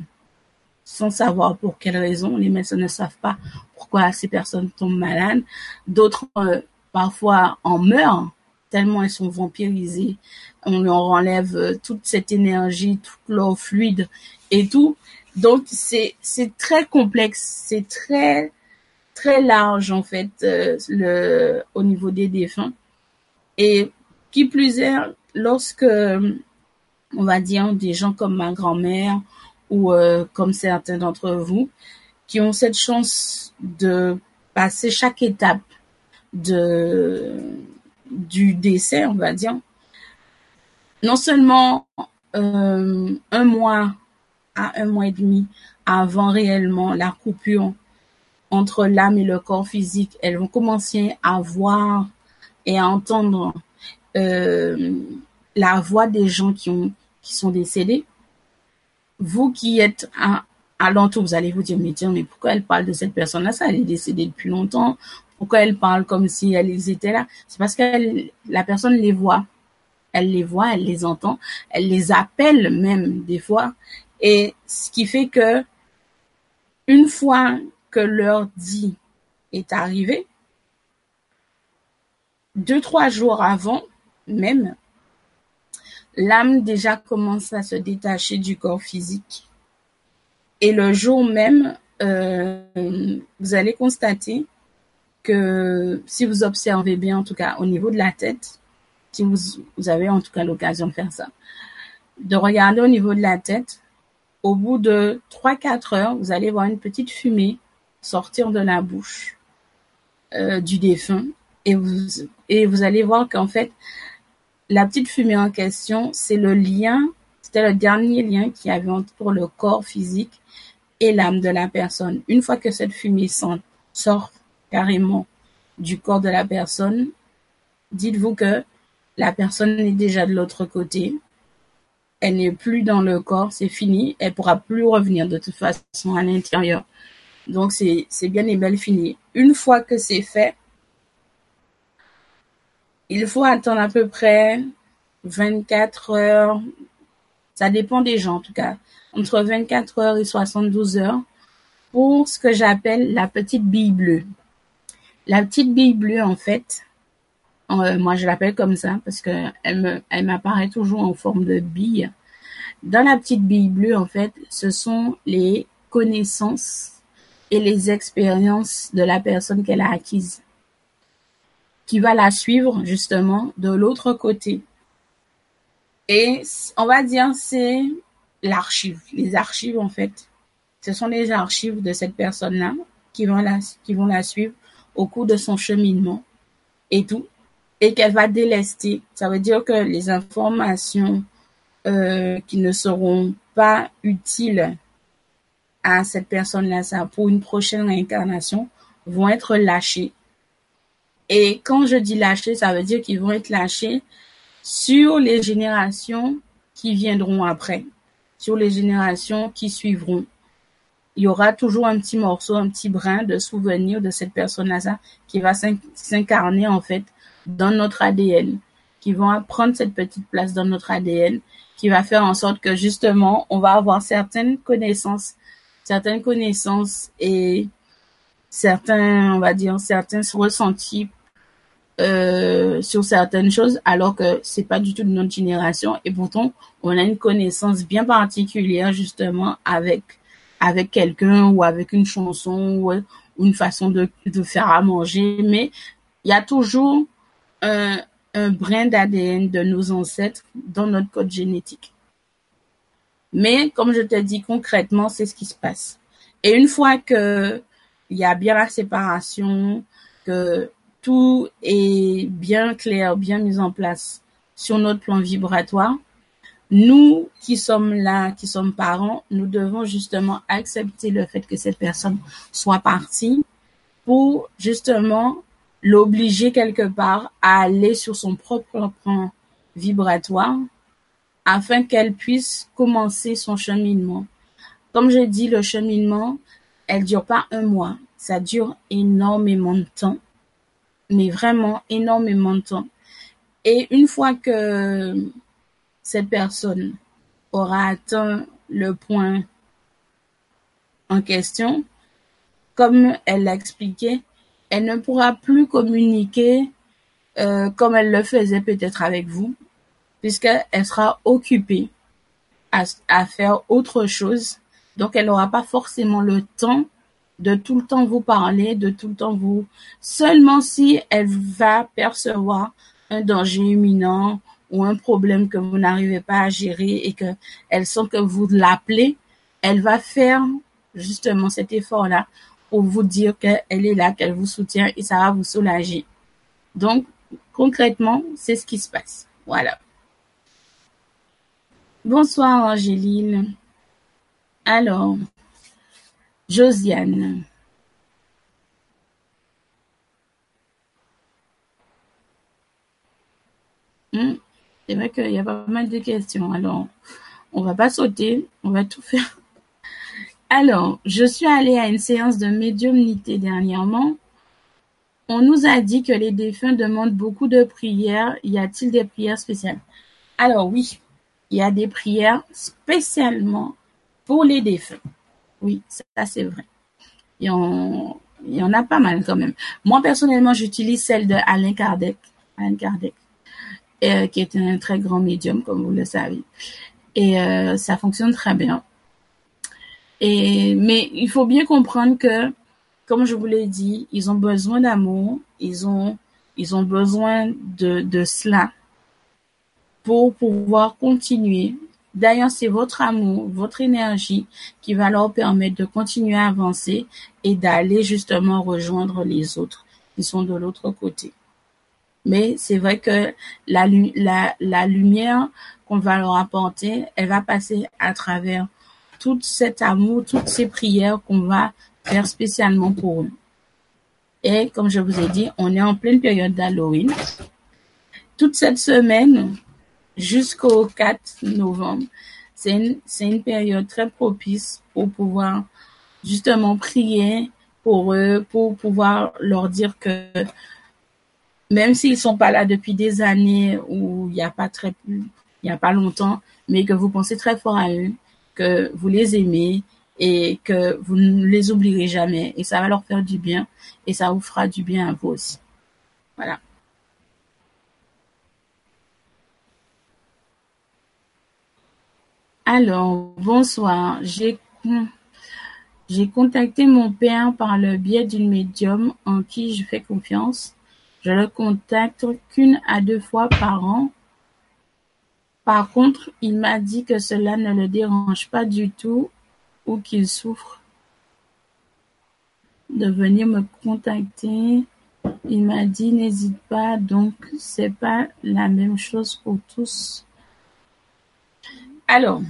sans 0.86 1.10
savoir 1.10 1.58
pour 1.58 1.76
quelle 1.76 1.98
raison. 1.98 2.38
Les 2.38 2.48
médecins 2.48 2.78
ne 2.78 2.88
savent 2.88 3.18
pas 3.20 3.36
pourquoi 3.76 4.10
ces 4.12 4.28
personnes 4.28 4.70
tombent 4.70 4.96
malades. 4.96 5.42
D'autres 5.86 6.24
euh, 6.38 6.62
parfois 6.92 7.58
en 7.62 7.78
meurent 7.78 8.30
tellement 8.70 9.02
elles 9.02 9.10
sont 9.10 9.28
vampirisées. 9.28 10.16
On 10.64 10.80
leur 10.80 11.02
enlève 11.02 11.54
euh, 11.56 11.74
toute 11.82 12.00
cette 12.04 12.32
énergie, 12.32 12.96
tout 12.96 13.32
leur 13.34 13.58
fluide 13.58 14.08
et 14.50 14.66
tout. 14.66 14.96
Donc 15.36 15.64
c'est 15.66 16.14
c'est 16.20 16.56
très 16.56 16.84
complexe, 16.86 17.64
c'est 17.66 17.88
très 17.88 18.52
très 19.14 19.40
large 19.40 19.90
en 19.90 20.02
fait 20.02 20.30
euh, 20.42 20.78
le 20.88 21.62
au 21.74 21.82
niveau 21.82 22.10
des 22.10 22.28
défunts. 22.28 22.72
Et 23.58 23.92
qui 24.30 24.46
plus 24.46 24.78
est, 24.80 24.94
lorsque 25.34 25.84
on 27.16 27.24
va 27.24 27.40
dire 27.40 27.72
des 27.74 27.92
gens 27.92 28.12
comme 28.12 28.36
ma 28.36 28.52
grand-mère 28.52 29.20
ou 29.70 29.92
euh, 29.92 30.24
comme 30.32 30.52
certains 30.52 30.98
d'entre 30.98 31.32
vous 31.32 31.70
qui 32.26 32.40
ont 32.40 32.52
cette 32.52 32.76
chance 32.76 33.54
de 33.60 34.18
passer 34.54 34.90
chaque 34.90 35.22
étape 35.22 35.60
de 36.32 37.40
du 38.10 38.54
décès, 38.54 39.06
on 39.06 39.14
va 39.14 39.32
dire, 39.32 39.56
non 41.02 41.16
seulement 41.16 41.86
euh, 42.36 43.14
un 43.30 43.44
mois 43.44 43.94
à 44.54 44.80
un 44.80 44.86
mois 44.86 45.06
et 45.06 45.12
demi 45.12 45.46
avant 45.86 46.30
réellement 46.30 46.94
la 46.94 47.14
coupure 47.22 47.72
entre 48.50 48.86
l'âme 48.86 49.18
et 49.18 49.24
le 49.24 49.38
corps 49.38 49.66
physique, 49.66 50.16
elles 50.22 50.36
vont 50.36 50.46
commencer 50.46 51.16
à 51.22 51.40
voir 51.40 52.06
et 52.66 52.78
à 52.78 52.86
entendre 52.86 53.54
euh, 54.16 54.92
la 55.56 55.80
voix 55.80 56.06
des 56.06 56.28
gens 56.28 56.52
qui 56.52 56.68
ont 56.70 56.92
qui 57.22 57.34
sont 57.34 57.50
décédés. 57.50 58.04
Vous 59.18 59.52
qui 59.52 59.78
êtes 59.80 60.10
à, 60.18 60.44
à 60.78 60.90
l'entour, 60.90 61.22
vous 61.22 61.34
allez 61.34 61.52
vous 61.52 61.62
dire 61.62 61.78
mais 61.78 62.24
pourquoi 62.24 62.52
elle 62.52 62.64
parle 62.64 62.84
de 62.84 62.92
cette 62.92 63.14
personne-là? 63.14 63.52
Ça 63.52 63.68
elle 63.68 63.76
est 63.76 63.84
décédée 63.84 64.26
depuis 64.26 64.50
longtemps. 64.50 64.98
Pourquoi 65.38 65.60
elle 65.60 65.76
parle 65.76 66.04
comme 66.04 66.28
si 66.28 66.52
elles 66.54 66.90
étaient 66.90 67.12
là? 67.12 67.26
C'est 67.48 67.58
parce 67.58 67.74
que 67.74 68.28
la 68.48 68.64
personne 68.64 68.94
les 68.94 69.12
voit. 69.12 69.46
Elle 70.12 70.30
les 70.30 70.44
voit, 70.44 70.74
elle 70.74 70.84
les 70.84 71.06
entend, 71.06 71.38
elle 71.70 71.88
les 71.88 72.12
appelle 72.12 72.70
même 72.78 73.22
des 73.24 73.38
fois. 73.38 73.72
Et 74.22 74.54
ce 74.66 74.90
qui 74.90 75.06
fait 75.06 75.26
que 75.26 75.64
une 76.86 77.08
fois 77.08 77.58
que 77.90 78.00
l'heure 78.00 78.48
dit 78.56 78.94
est 79.52 79.72
arrivée, 79.72 80.26
deux, 82.54 82.80
trois 82.80 83.08
jours 83.08 83.42
avant 83.42 83.82
même, 84.26 84.76
l'âme 86.16 86.62
déjà 86.62 86.96
commence 86.96 87.52
à 87.52 87.62
se 87.62 87.74
détacher 87.74 88.38
du 88.38 88.56
corps 88.56 88.82
physique. 88.82 89.48
Et 90.60 90.72
le 90.72 90.92
jour 90.92 91.24
même, 91.24 91.76
euh, 92.02 92.62
vous 93.40 93.54
allez 93.54 93.72
constater 93.72 94.46
que 95.22 96.02
si 96.06 96.26
vous 96.26 96.44
observez 96.44 96.96
bien, 96.96 97.18
en 97.18 97.24
tout 97.24 97.34
cas 97.34 97.56
au 97.58 97.66
niveau 97.66 97.90
de 97.90 97.96
la 97.96 98.12
tête, 98.12 98.60
si 99.10 99.24
vous, 99.24 99.36
vous 99.76 99.88
avez 99.88 100.08
en 100.08 100.20
tout 100.20 100.32
cas 100.32 100.44
l'occasion 100.44 100.86
de 100.86 100.92
faire 100.92 101.12
ça, 101.12 101.28
de 102.18 102.36
regarder 102.36 102.80
au 102.80 102.88
niveau 102.88 103.14
de 103.14 103.20
la 103.20 103.38
tête, 103.38 103.81
au 104.42 104.54
bout 104.54 104.78
de 104.78 105.20
3-4 105.30 105.94
heures, 105.94 106.16
vous 106.16 106.32
allez 106.32 106.50
voir 106.50 106.64
une 106.64 106.78
petite 106.78 107.10
fumée 107.10 107.58
sortir 108.00 108.50
de 108.50 108.58
la 108.58 108.82
bouche 108.82 109.38
euh, 110.34 110.60
du 110.60 110.78
défunt 110.78 111.26
et 111.64 111.74
vous, 111.74 112.08
et 112.48 112.66
vous 112.66 112.82
allez 112.82 113.02
voir 113.02 113.28
qu'en 113.28 113.46
fait, 113.46 113.70
la 114.68 114.86
petite 114.86 115.08
fumée 115.08 115.36
en 115.36 115.50
question, 115.50 116.10
c'est 116.12 116.36
le 116.36 116.54
lien, 116.54 117.08
c'était 117.42 117.68
le 117.68 117.74
dernier 117.74 118.22
lien 118.22 118.50
qu'il 118.50 118.70
y 118.70 118.74
avait 118.74 118.90
entre 118.90 119.30
le 119.30 119.46
corps 119.46 119.84
physique 119.84 120.40
et 120.98 121.12
l'âme 121.12 121.40
de 121.40 121.48
la 121.48 121.68
personne. 121.68 122.22
Une 122.28 122.42
fois 122.42 122.56
que 122.56 122.70
cette 122.70 122.92
fumée 122.92 123.28
sort 123.28 124.32
carrément 124.70 125.26
du 125.78 125.98
corps 125.98 126.20
de 126.20 126.28
la 126.28 126.44
personne, 126.44 127.08
dites-vous 127.92 128.34
que 128.34 128.64
la 129.16 129.32
personne 129.32 129.78
est 129.78 129.92
déjà 129.92 130.26
de 130.26 130.32
l'autre 130.32 130.64
côté. 130.64 131.14
Elle 132.22 132.36
n'est 132.36 132.52
plus 132.52 132.82
dans 132.82 133.00
le 133.02 133.18
corps, 133.20 133.52
c'est 133.52 133.68
fini. 133.68 134.14
Elle 134.20 134.32
pourra 134.32 134.56
plus 134.56 134.84
revenir 134.84 135.26
de 135.26 135.38
toute 135.38 135.56
façon 135.56 136.14
à 136.16 136.22
l'intérieur. 136.22 136.84
Donc 137.48 137.72
c'est 137.72 138.06
c'est 138.08 138.28
bien 138.28 138.46
et 138.46 138.56
belle 138.56 138.78
fini. 138.78 139.18
Une 139.34 139.54
fois 139.54 139.80
que 139.80 139.98
c'est 139.98 140.22
fait, 140.22 140.54
il 143.08 143.26
faut 143.26 143.42
attendre 143.44 143.80
à 143.80 143.88
peu 143.88 144.06
près 144.06 144.62
24 145.24 146.10
heures. 146.10 146.62
Ça 147.56 147.70
dépend 147.70 148.02
des 148.02 148.18
gens 148.18 148.36
en 148.36 148.40
tout 148.40 148.52
cas. 148.52 148.76
Entre 149.12 149.42
24 149.42 149.98
heures 149.98 150.16
et 150.16 150.24
72 150.24 150.98
heures 150.98 151.20
pour 151.90 152.28
ce 152.28 152.38
que 152.38 152.52
j'appelle 152.52 153.14
la 153.14 153.26
petite 153.26 153.64
bille 153.64 153.92
bleue. 153.92 154.24
La 155.26 155.42
petite 155.42 155.74
bille 155.74 155.94
bleue, 155.94 156.22
en 156.22 156.36
fait, 156.36 156.84
moi 157.98 158.16
je 158.16 158.26
l'appelle 158.26 158.54
comme 158.54 158.76
ça 158.76 159.00
parce 159.04 159.20
que 159.20 159.30
elle 159.62 160.24
m'apparaît 160.24 160.68
toujours 160.68 161.00
en 161.00 161.14
forme 161.14 161.44
de 161.44 161.60
bille. 161.60 162.10
Dans 162.82 163.04
la 163.04 163.16
petite 163.16 163.42
bille 163.42 163.68
bleue, 163.68 163.96
en 163.96 164.06
fait, 164.06 164.32
ce 164.50 164.70
sont 164.70 165.16
les 165.24 165.66
connaissances 165.90 166.94
et 167.50 167.60
les 167.60 167.90
expériences 167.90 168.90
de 168.92 169.02
la 169.02 169.20
personne 169.20 169.62
qu'elle 169.62 169.80
a 169.80 169.90
acquises 169.92 170.42
qui 171.92 172.00
va 172.00 172.14
la 172.14 172.30
suivre 172.30 172.84
justement 172.86 173.52
de 173.58 173.70
l'autre 173.70 174.14
côté. 174.14 174.62
Et 176.08 176.42
on 176.78 176.86
va 176.86 177.02
dire 177.02 177.34
c'est 177.34 177.82
l'archive, 178.42 179.00
les 179.12 179.34
archives 179.34 179.78
en 179.78 179.90
fait. 179.90 180.28
Ce 180.80 180.94
sont 180.94 181.06
les 181.06 181.30
archives 181.30 181.82
de 181.82 181.92
cette 181.92 182.14
personne-là 182.14 182.72
qui 183.12 183.26
qui 183.84 183.94
vont 183.94 184.06
la 184.06 184.22
suivre 184.22 184.54
au 184.94 185.06
cours 185.06 185.26
de 185.26 185.36
son 185.36 185.58
cheminement 185.58 186.24
et 186.90 187.04
tout, 187.04 187.26
et 187.82 187.94
qu'elle 187.94 188.12
va 188.12 188.28
délester. 188.28 189.02
Ça 189.12 189.28
veut 189.28 189.40
dire 189.40 189.64
que 189.64 189.72
les 189.72 190.08
informations 190.08 191.24
euh, 191.86 192.38
qui 192.46 192.58
ne 192.58 192.70
seront 192.70 193.34
pas 193.56 193.90
utiles 194.04 194.78
à 195.82 196.04
cette 196.04 196.28
personne-là, 196.28 196.84
ça 196.84 197.06
pour 197.06 197.28
une 197.28 197.40
prochaine 197.40 197.82
réincarnation, 197.82 198.68
vont 199.04 199.28
être 199.28 199.56
lâchées. 199.56 200.12
Et 201.28 201.60
quand 201.64 201.84
je 201.86 201.96
dis 201.96 202.14
lâchées, 202.14 202.54
ça 202.54 202.72
veut 202.72 202.84
dire 202.84 203.02
qu'ils 203.02 203.20
vont 203.20 203.32
être 203.32 203.48
lâchés 203.48 204.02
sur 204.62 205.18
les 205.18 205.42
générations 205.42 206.38
qui 206.74 206.94
viendront 206.94 207.42
après, 207.42 207.84
sur 208.38 208.54
les 208.54 208.70
générations 208.70 209.50
qui 209.50 209.68
suivront 209.68 210.24
il 211.16 211.24
y 211.24 211.26
aura 211.26 211.52
toujours 211.52 211.86
un 211.86 211.98
petit 211.98 212.16
morceau, 212.16 212.54
un 212.54 212.68
petit 212.70 212.88
brin 212.88 213.22
de 213.22 213.38
souvenir 213.38 214.00
de 214.00 214.10
cette 214.10 214.32
personne-là 214.32 214.98
qui 215.26 215.40
va 215.40 215.52
s'incarner 215.94 216.66
en 216.66 216.80
fait 216.80 217.04
dans 217.46 217.70
notre 217.70 218.02
ADN, 218.02 218.58
qui 219.00 219.12
vont 219.12 219.42
prendre 219.42 219.74
cette 219.74 219.94
petite 219.94 220.26
place 220.28 220.52
dans 220.52 220.64
notre 220.64 220.90
ADN, 220.90 221.40
qui 221.76 221.88
va 221.88 222.02
faire 222.02 222.24
en 222.24 222.34
sorte 222.34 222.60
que 222.60 222.76
justement 222.76 223.46
on 223.50 223.58
va 223.58 223.72
avoir 223.72 224.00
certaines 224.02 224.58
connaissances, 224.58 225.34
certaines 225.82 226.22
connaissances 226.22 227.10
et 227.18 227.68
certains, 228.48 229.34
on 229.34 229.40
va 229.40 229.54
dire, 229.54 229.80
certains 229.80 230.20
ressentis 230.34 231.08
euh, 232.00 232.80
sur 232.82 233.02
certaines 233.02 233.50
choses, 233.50 233.80
alors 233.84 234.14
que 234.14 234.40
c'est 234.42 234.62
pas 234.62 234.78
du 234.78 234.94
tout 234.94 235.02
de 235.02 235.08
notre 235.08 235.30
génération 235.30 235.98
et 236.04 236.10
pourtant 236.12 236.52
on 236.82 236.96
a 236.96 237.02
une 237.02 237.18
connaissance 237.18 237.84
bien 237.84 238.04
particulière 238.04 238.92
justement 238.92 239.56
avec 239.64 240.02
avec 240.60 240.90
quelqu'un 240.90 241.50
ou 241.50 241.64
avec 241.64 241.92
une 241.92 242.06
chanson 242.06 242.78
ou, 242.78 242.92
une 243.44 243.54
façon 243.54 243.90
de, 243.90 244.08
de 244.26 244.42
faire 244.42 244.68
à 244.68 244.80
manger, 244.82 245.38
mais 245.42 245.72
il 246.24 246.28
y 246.30 246.32
a 246.32 246.42
toujours 246.42 247.06
un, 247.62 248.00
un 248.34 248.50
brin 248.50 248.86
d'ADN 248.86 249.48
de 249.48 249.62
nos 249.62 249.90
ancêtres 249.92 250.42
dans 250.54 250.86
notre 250.86 251.10
code 251.10 251.30
génétique. 251.30 251.92
Mais 253.32 253.70
comme 253.70 253.92
je 253.92 254.02
te 254.02 254.20
dis 254.20 254.42
concrètement, 254.42 255.08
c'est 255.08 255.26
ce 255.26 255.34
qui 255.34 255.46
se 255.46 255.54
passe. 255.54 255.98
Et 256.42 256.54
une 256.54 256.68
fois 256.68 256.98
que 256.98 257.62
il 258.10 258.18
y 258.18 258.24
a 258.24 258.34
bien 258.34 258.54
la 258.54 258.68
séparation, 258.68 259.84
que 260.26 260.70
tout 261.00 261.48
est 261.62 262.26
bien 262.28 262.74
clair, 262.74 263.16
bien 263.16 263.38
mis 263.38 263.58
en 263.58 263.72
place 263.72 264.22
sur 264.54 264.78
notre 264.78 265.00
plan 265.00 265.18
vibratoire, 265.20 265.94
nous 266.70 267.28
qui 267.40 267.56
sommes 267.56 267.94
là, 267.94 268.32
qui 268.32 268.46
sommes 268.46 268.72
parents, 268.72 269.24
nous 269.30 269.46
devons 269.46 269.84
justement 269.84 270.40
accepter 270.48 271.10
le 271.10 271.26
fait 271.26 271.46
que 271.46 271.56
cette 271.56 271.78
personne 271.78 272.18
soit 272.50 272.80
partie 272.80 273.44
pour 274.04 274.48
justement 274.58 275.42
l'obliger 275.82 276.52
quelque 276.52 276.86
part 276.86 277.32
à 277.42 277.62
aller 277.62 277.94
sur 277.94 278.14
son 278.16 278.36
propre 278.36 278.92
plan 279.02 279.32
vibratoire 279.74 280.56
afin 281.44 281.82
qu'elle 281.82 282.14
puisse 282.14 282.70
commencer 282.76 283.34
son 283.34 283.56
cheminement. 283.56 284.26
Comme 284.92 285.10
je 285.10 285.24
dis, 285.24 285.48
le 285.48 285.62
cheminement, 285.62 286.38
elle 286.86 287.04
dure 287.04 287.24
pas 287.24 287.46
un 287.50 287.62
mois, 287.62 287.98
ça 288.16 288.38
dure 288.38 288.76
énormément 288.90 289.74
de 289.74 289.86
temps, 289.94 290.18
mais 291.10 291.30
vraiment 291.30 291.82
énormément 291.90 292.54
de 292.54 292.60
temps. 292.60 292.86
Et 293.64 293.88
une 293.94 294.06
fois 294.06 294.34
que 294.34 295.14
cette 296.02 296.28
personne 296.28 296.94
aura 297.52 297.88
atteint 297.88 298.46
le 298.68 298.94
point 298.94 299.42
en 301.08 301.22
question, 301.22 301.84
comme 302.74 303.16
elle 303.26 303.44
l'a 303.44 303.54
expliqué, 303.54 304.22
elle 304.72 304.86
ne 304.86 304.96
pourra 304.96 305.34
plus 305.34 305.66
communiquer 305.66 306.70
euh, 307.38 307.68
comme 307.68 307.94
elle 307.94 308.10
le 308.10 308.22
faisait 308.22 308.62
peut-être 308.62 309.02
avec 309.02 309.28
vous, 309.28 309.54
puisqu'elle 310.22 310.86
sera 310.86 311.20
occupée 311.26 311.90
à, 312.70 313.26
faire 313.26 313.60
autre 313.68 314.06
chose. 314.06 314.56
Donc, 314.96 315.14
elle 315.14 315.26
n'aura 315.26 315.48
pas 315.48 315.62
forcément 315.62 316.22
le 316.22 316.40
temps 316.56 316.86
de 317.38 317.54
tout 317.54 317.80
le 317.80 317.86
temps 317.86 318.06
vous 318.06 318.22
parler, 318.22 318.74
de 318.74 318.88
tout 318.88 319.08
le 319.08 319.14
temps 319.14 319.34
vous... 319.34 319.66
Seulement 320.00 320.62
si 320.62 321.00
elle 321.10 321.28
va 321.28 321.86
percevoir 321.94 322.72
un 323.10 323.20
danger 323.20 323.60
imminent 323.60 324.40
ou 324.70 324.84
un 324.84 324.96
problème 324.96 325.50
que 325.50 325.58
vous 325.58 325.76
n'arrivez 325.76 326.20
pas 326.20 326.44
à 326.44 326.48
gérer 326.48 327.02
et 327.04 327.12
que 327.12 327.34
elle 327.68 327.84
sent 327.84 328.08
que 328.10 328.16
vous 328.16 328.48
l'appelez, 328.48 329.18
elle 329.60 329.82
va 329.82 329.98
faire 329.98 330.40
justement 330.94 331.50
cet 331.50 331.74
effort-là 331.74 332.26
pour 332.72 332.80
vous 332.80 333.02
dire 333.02 333.38
qu'elle 333.38 333.60
est 333.68 333.94
là, 333.94 334.12
qu'elle 334.12 334.32
vous 334.32 334.46
soutient 334.46 334.90
et 334.96 335.02
ça 335.02 335.18
va 335.18 335.30
vous 335.30 335.44
soulager. 335.44 336.06
Donc, 336.74 337.04
concrètement, 337.52 338.22
c'est 338.34 338.56
ce 338.56 338.64
qui 338.64 338.78
se 338.78 338.88
passe. 338.88 339.28
Voilà. 339.46 339.78
Bonsoir 342.02 342.64
Angéline. 342.64 343.52
Alors, 344.64 345.18
Josiane. 346.48 347.44
Hmm, 354.14 354.36
C'est 354.88 354.94
vrai 354.94 355.10
qu'il 355.10 355.30
y 355.30 355.38
a 355.38 355.44
pas 355.44 355.66
mal 355.68 355.90
de 355.90 355.98
questions. 355.98 356.52
Alors, 356.52 356.86
on 357.52 357.62
va 357.62 357.74
pas 357.74 357.90
sauter, 357.90 358.48
on 358.64 358.70
va 358.70 358.84
tout 358.86 359.02
faire. 359.02 359.38
Alors, 360.54 360.98
je 361.06 361.24
suis 361.24 361.46
allée 361.46 361.78
à 361.78 361.88
une 361.88 361.98
séance 361.98 362.36
de 362.36 362.46
médiumnité 362.46 363.38
dernièrement. 363.38 364.16
On 365.26 365.40
nous 365.40 365.64
a 365.64 365.80
dit 365.80 366.02
que 366.02 366.12
les 366.12 366.30
défunts 366.30 366.74
demandent 366.74 367.14
beaucoup 367.14 367.48
de 367.48 367.64
prières. 367.64 368.36
Y 368.44 368.58
a-t-il 368.58 368.90
des 368.90 369.04
prières 369.04 369.38
spéciales? 369.38 369.78
Alors 370.36 370.68
oui, 370.70 371.00
il 371.48 371.56
y 371.56 371.62
a 371.62 371.70
des 371.70 371.88
prières 371.88 372.42
spécialement 372.52 373.76
pour 374.26 374.44
les 374.44 374.60
défunts. 374.60 375.00
Oui, 375.62 375.80
ça 375.88 376.26
c'est 376.26 376.44
vrai. 376.44 376.66
Il 377.40 377.46
y, 377.46 378.56
y 378.58 378.62
en 378.62 378.72
a 378.74 378.82
pas 378.82 378.98
mal 378.98 379.24
quand 379.24 379.36
même. 379.36 379.54
Moi 379.86 380.02
personnellement, 380.02 380.52
j'utilise 380.52 381.02
celle 381.02 381.26
de 381.26 381.36
Alain 381.46 381.72
Kardec, 381.72 382.18
Alain 382.58 382.76
Kardec, 382.76 383.14
euh, 384.04 384.26
qui 384.26 384.42
est 384.42 384.54
un 384.56 384.76
très 384.76 384.98
grand 384.98 385.20
médium, 385.20 385.62
comme 385.62 385.82
vous 385.82 385.92
le 385.92 386.04
savez. 386.04 386.42
Et 387.14 387.40
euh, 387.40 387.78
ça 387.78 387.96
fonctionne 387.96 388.34
très 388.34 388.52
bien. 388.52 388.84
Et 390.24 390.76
mais 390.76 391.10
il 391.12 391.28
faut 391.28 391.46
bien 391.46 391.64
comprendre 391.66 392.16
que, 392.16 392.52
comme 393.06 393.24
je 393.24 393.34
vous 393.34 393.46
l'ai 393.46 393.66
dit, 393.66 394.06
ils 394.12 394.30
ont 394.30 394.36
besoin 394.36 394.80
d'amour, 394.80 395.40
ils 395.58 395.86
ont 395.88 396.16
ils 396.56 396.76
ont 396.76 396.84
besoin 396.84 397.48
de 397.48 398.02
de 398.02 398.24
cela 398.24 398.70
pour 400.04 400.32
pouvoir 400.34 400.96
continuer. 400.96 401.74
D'ailleurs, 402.14 402.52
c'est 402.52 402.68
votre 402.68 403.00
amour, 403.00 403.48
votre 403.48 403.80
énergie 403.80 404.46
qui 404.80 404.94
va 404.94 405.10
leur 405.10 405.32
permettre 405.32 405.76
de 405.76 405.86
continuer 405.86 406.36
à 406.36 406.46
avancer 406.46 407.06
et 407.42 407.56
d'aller 407.56 408.02
justement 408.04 408.62
rejoindre 408.62 409.24
les 409.24 409.58
autres 409.58 409.84
qui 410.14 410.22
sont 410.22 410.42
de 410.44 410.54
l'autre 410.54 410.90
côté. 410.90 411.32
Mais 412.24 412.54
c'est 412.58 412.78
vrai 412.78 412.98
que 412.98 413.34
la, 413.66 413.86
la, 414.14 414.54
la 414.60 414.86
lumière 414.86 415.48
qu'on 415.86 415.98
va 415.98 416.18
leur 416.18 416.36
apporter, 416.36 417.06
elle 417.16 417.28
va 417.28 417.40
passer 417.40 417.88
à 417.98 418.12
travers 418.14 418.68
tout 419.22 419.38
cet 419.42 419.82
amour, 419.82 420.24
toutes 420.24 420.48
ces 420.48 420.66
prières 420.66 421.20
qu'on 421.26 421.42
va 421.42 421.72
faire 422.04 422.26
spécialement 422.26 422.90
pour 422.90 423.22
eux. 423.22 423.30
Et 424.42 424.70
comme 424.70 424.90
je 424.90 424.98
vous 424.98 425.20
ai 425.20 425.28
dit, 425.28 425.48
on 425.58 425.74
est 425.74 425.80
en 425.80 425.94
pleine 425.94 426.20
période 426.20 426.54
d'Halloween. 426.54 427.12
Toute 428.36 428.56
cette 428.56 428.78
semaine, 428.78 429.56
jusqu'au 430.16 430.86
4 430.86 431.20
novembre, 431.42 432.04
c'est 432.56 432.72
une, 433.20 433.42
période 433.42 433.86
très 433.86 434.10
propice 434.10 434.82
pour 434.92 435.08
pouvoir 435.10 435.64
justement 436.24 436.76
prier 436.76 437.50
pour 437.84 438.14
eux, 438.14 438.44
pour 438.50 438.76
pouvoir 438.76 439.32
leur 439.40 439.68
dire 439.68 439.96
que 439.98 440.24
même 441.70 441.94
s'ils 441.94 442.18
sont 442.18 442.36
pas 442.36 442.50
là 442.50 442.64
depuis 442.64 442.94
des 442.94 443.22
années 443.22 443.78
ou 443.88 444.28
il 444.30 444.36
y 444.36 444.42
a 444.42 444.50
pas 444.50 444.68
très, 444.68 444.94
il 445.08 445.24
y 445.62 445.70
a 445.70 445.76
pas 445.76 445.92
longtemps, 445.92 446.40
mais 446.68 446.84
que 446.84 446.92
vous 446.92 447.08
pensez 447.08 447.36
très 447.36 447.56
fort 447.56 447.76
à 447.76 447.90
eux, 447.90 448.12
que 448.54 448.90
vous 448.94 449.08
les 449.08 449.36
aimez 449.36 449.82
et 450.18 450.60
que 450.64 450.96
vous 451.02 451.16
ne 451.16 451.46
les 451.46 451.70
oublierez 451.72 452.06
jamais 452.08 452.54
et 452.56 452.64
ça 452.64 452.80
va 452.80 452.88
leur 452.88 453.04
faire 453.04 453.22
du 453.22 453.38
bien 453.38 453.66
et 454.06 454.12
ça 454.12 454.30
vous 454.30 454.40
fera 454.40 454.68
du 454.68 454.82
bien 454.82 455.08
à 455.08 455.12
vous 455.12 455.28
aussi. 455.30 455.58
Voilà. 456.36 456.60
Alors, 462.64 463.34
bonsoir. 463.38 464.18
J'ai 464.22 464.58
j'ai 466.08 466.28
contacté 466.28 466.86
mon 466.86 467.12
père 467.12 467.54
par 467.56 467.78
le 467.78 467.96
biais 467.96 468.24
d'une 468.24 468.48
médium 468.48 469.14
en 469.24 469.42
qui 469.42 469.74
je 469.74 469.84
fais 469.84 470.00
confiance. 470.00 470.74
Je 471.22 471.32
le 471.32 471.46
contacte 471.48 472.26
qu'une 472.50 472.80
à 472.86 473.00
deux 473.00 473.20
fois 473.20 473.48
par 473.48 473.84
an. 473.84 474.10
Par 475.64 475.90
contre, 475.90 476.30
il 476.40 476.58
m'a 476.58 476.80
dit 476.80 477.04
que 477.04 477.18
cela 477.18 477.56
ne 477.56 477.72
le 477.72 477.88
dérange 477.88 478.48
pas 478.48 478.64
du 478.64 478.90
tout 478.90 479.30
ou 479.86 479.98
qu'il 479.98 480.28
souffre 480.28 480.80
de 482.90 483.10
venir 483.10 483.46
me 483.46 483.62
contacter. 483.82 484.84
Il 485.48 485.64
m'a 485.64 485.86
dit 485.86 486.12
n'hésite 486.12 486.58
pas, 486.68 486.96
donc 486.96 487.34
c'est 487.58 487.94
pas 487.94 488.28
la 488.42 488.68
même 488.68 488.98
chose 488.98 489.36
pour 489.36 489.58
tous. 489.74 490.26
Alors, 492.08 492.42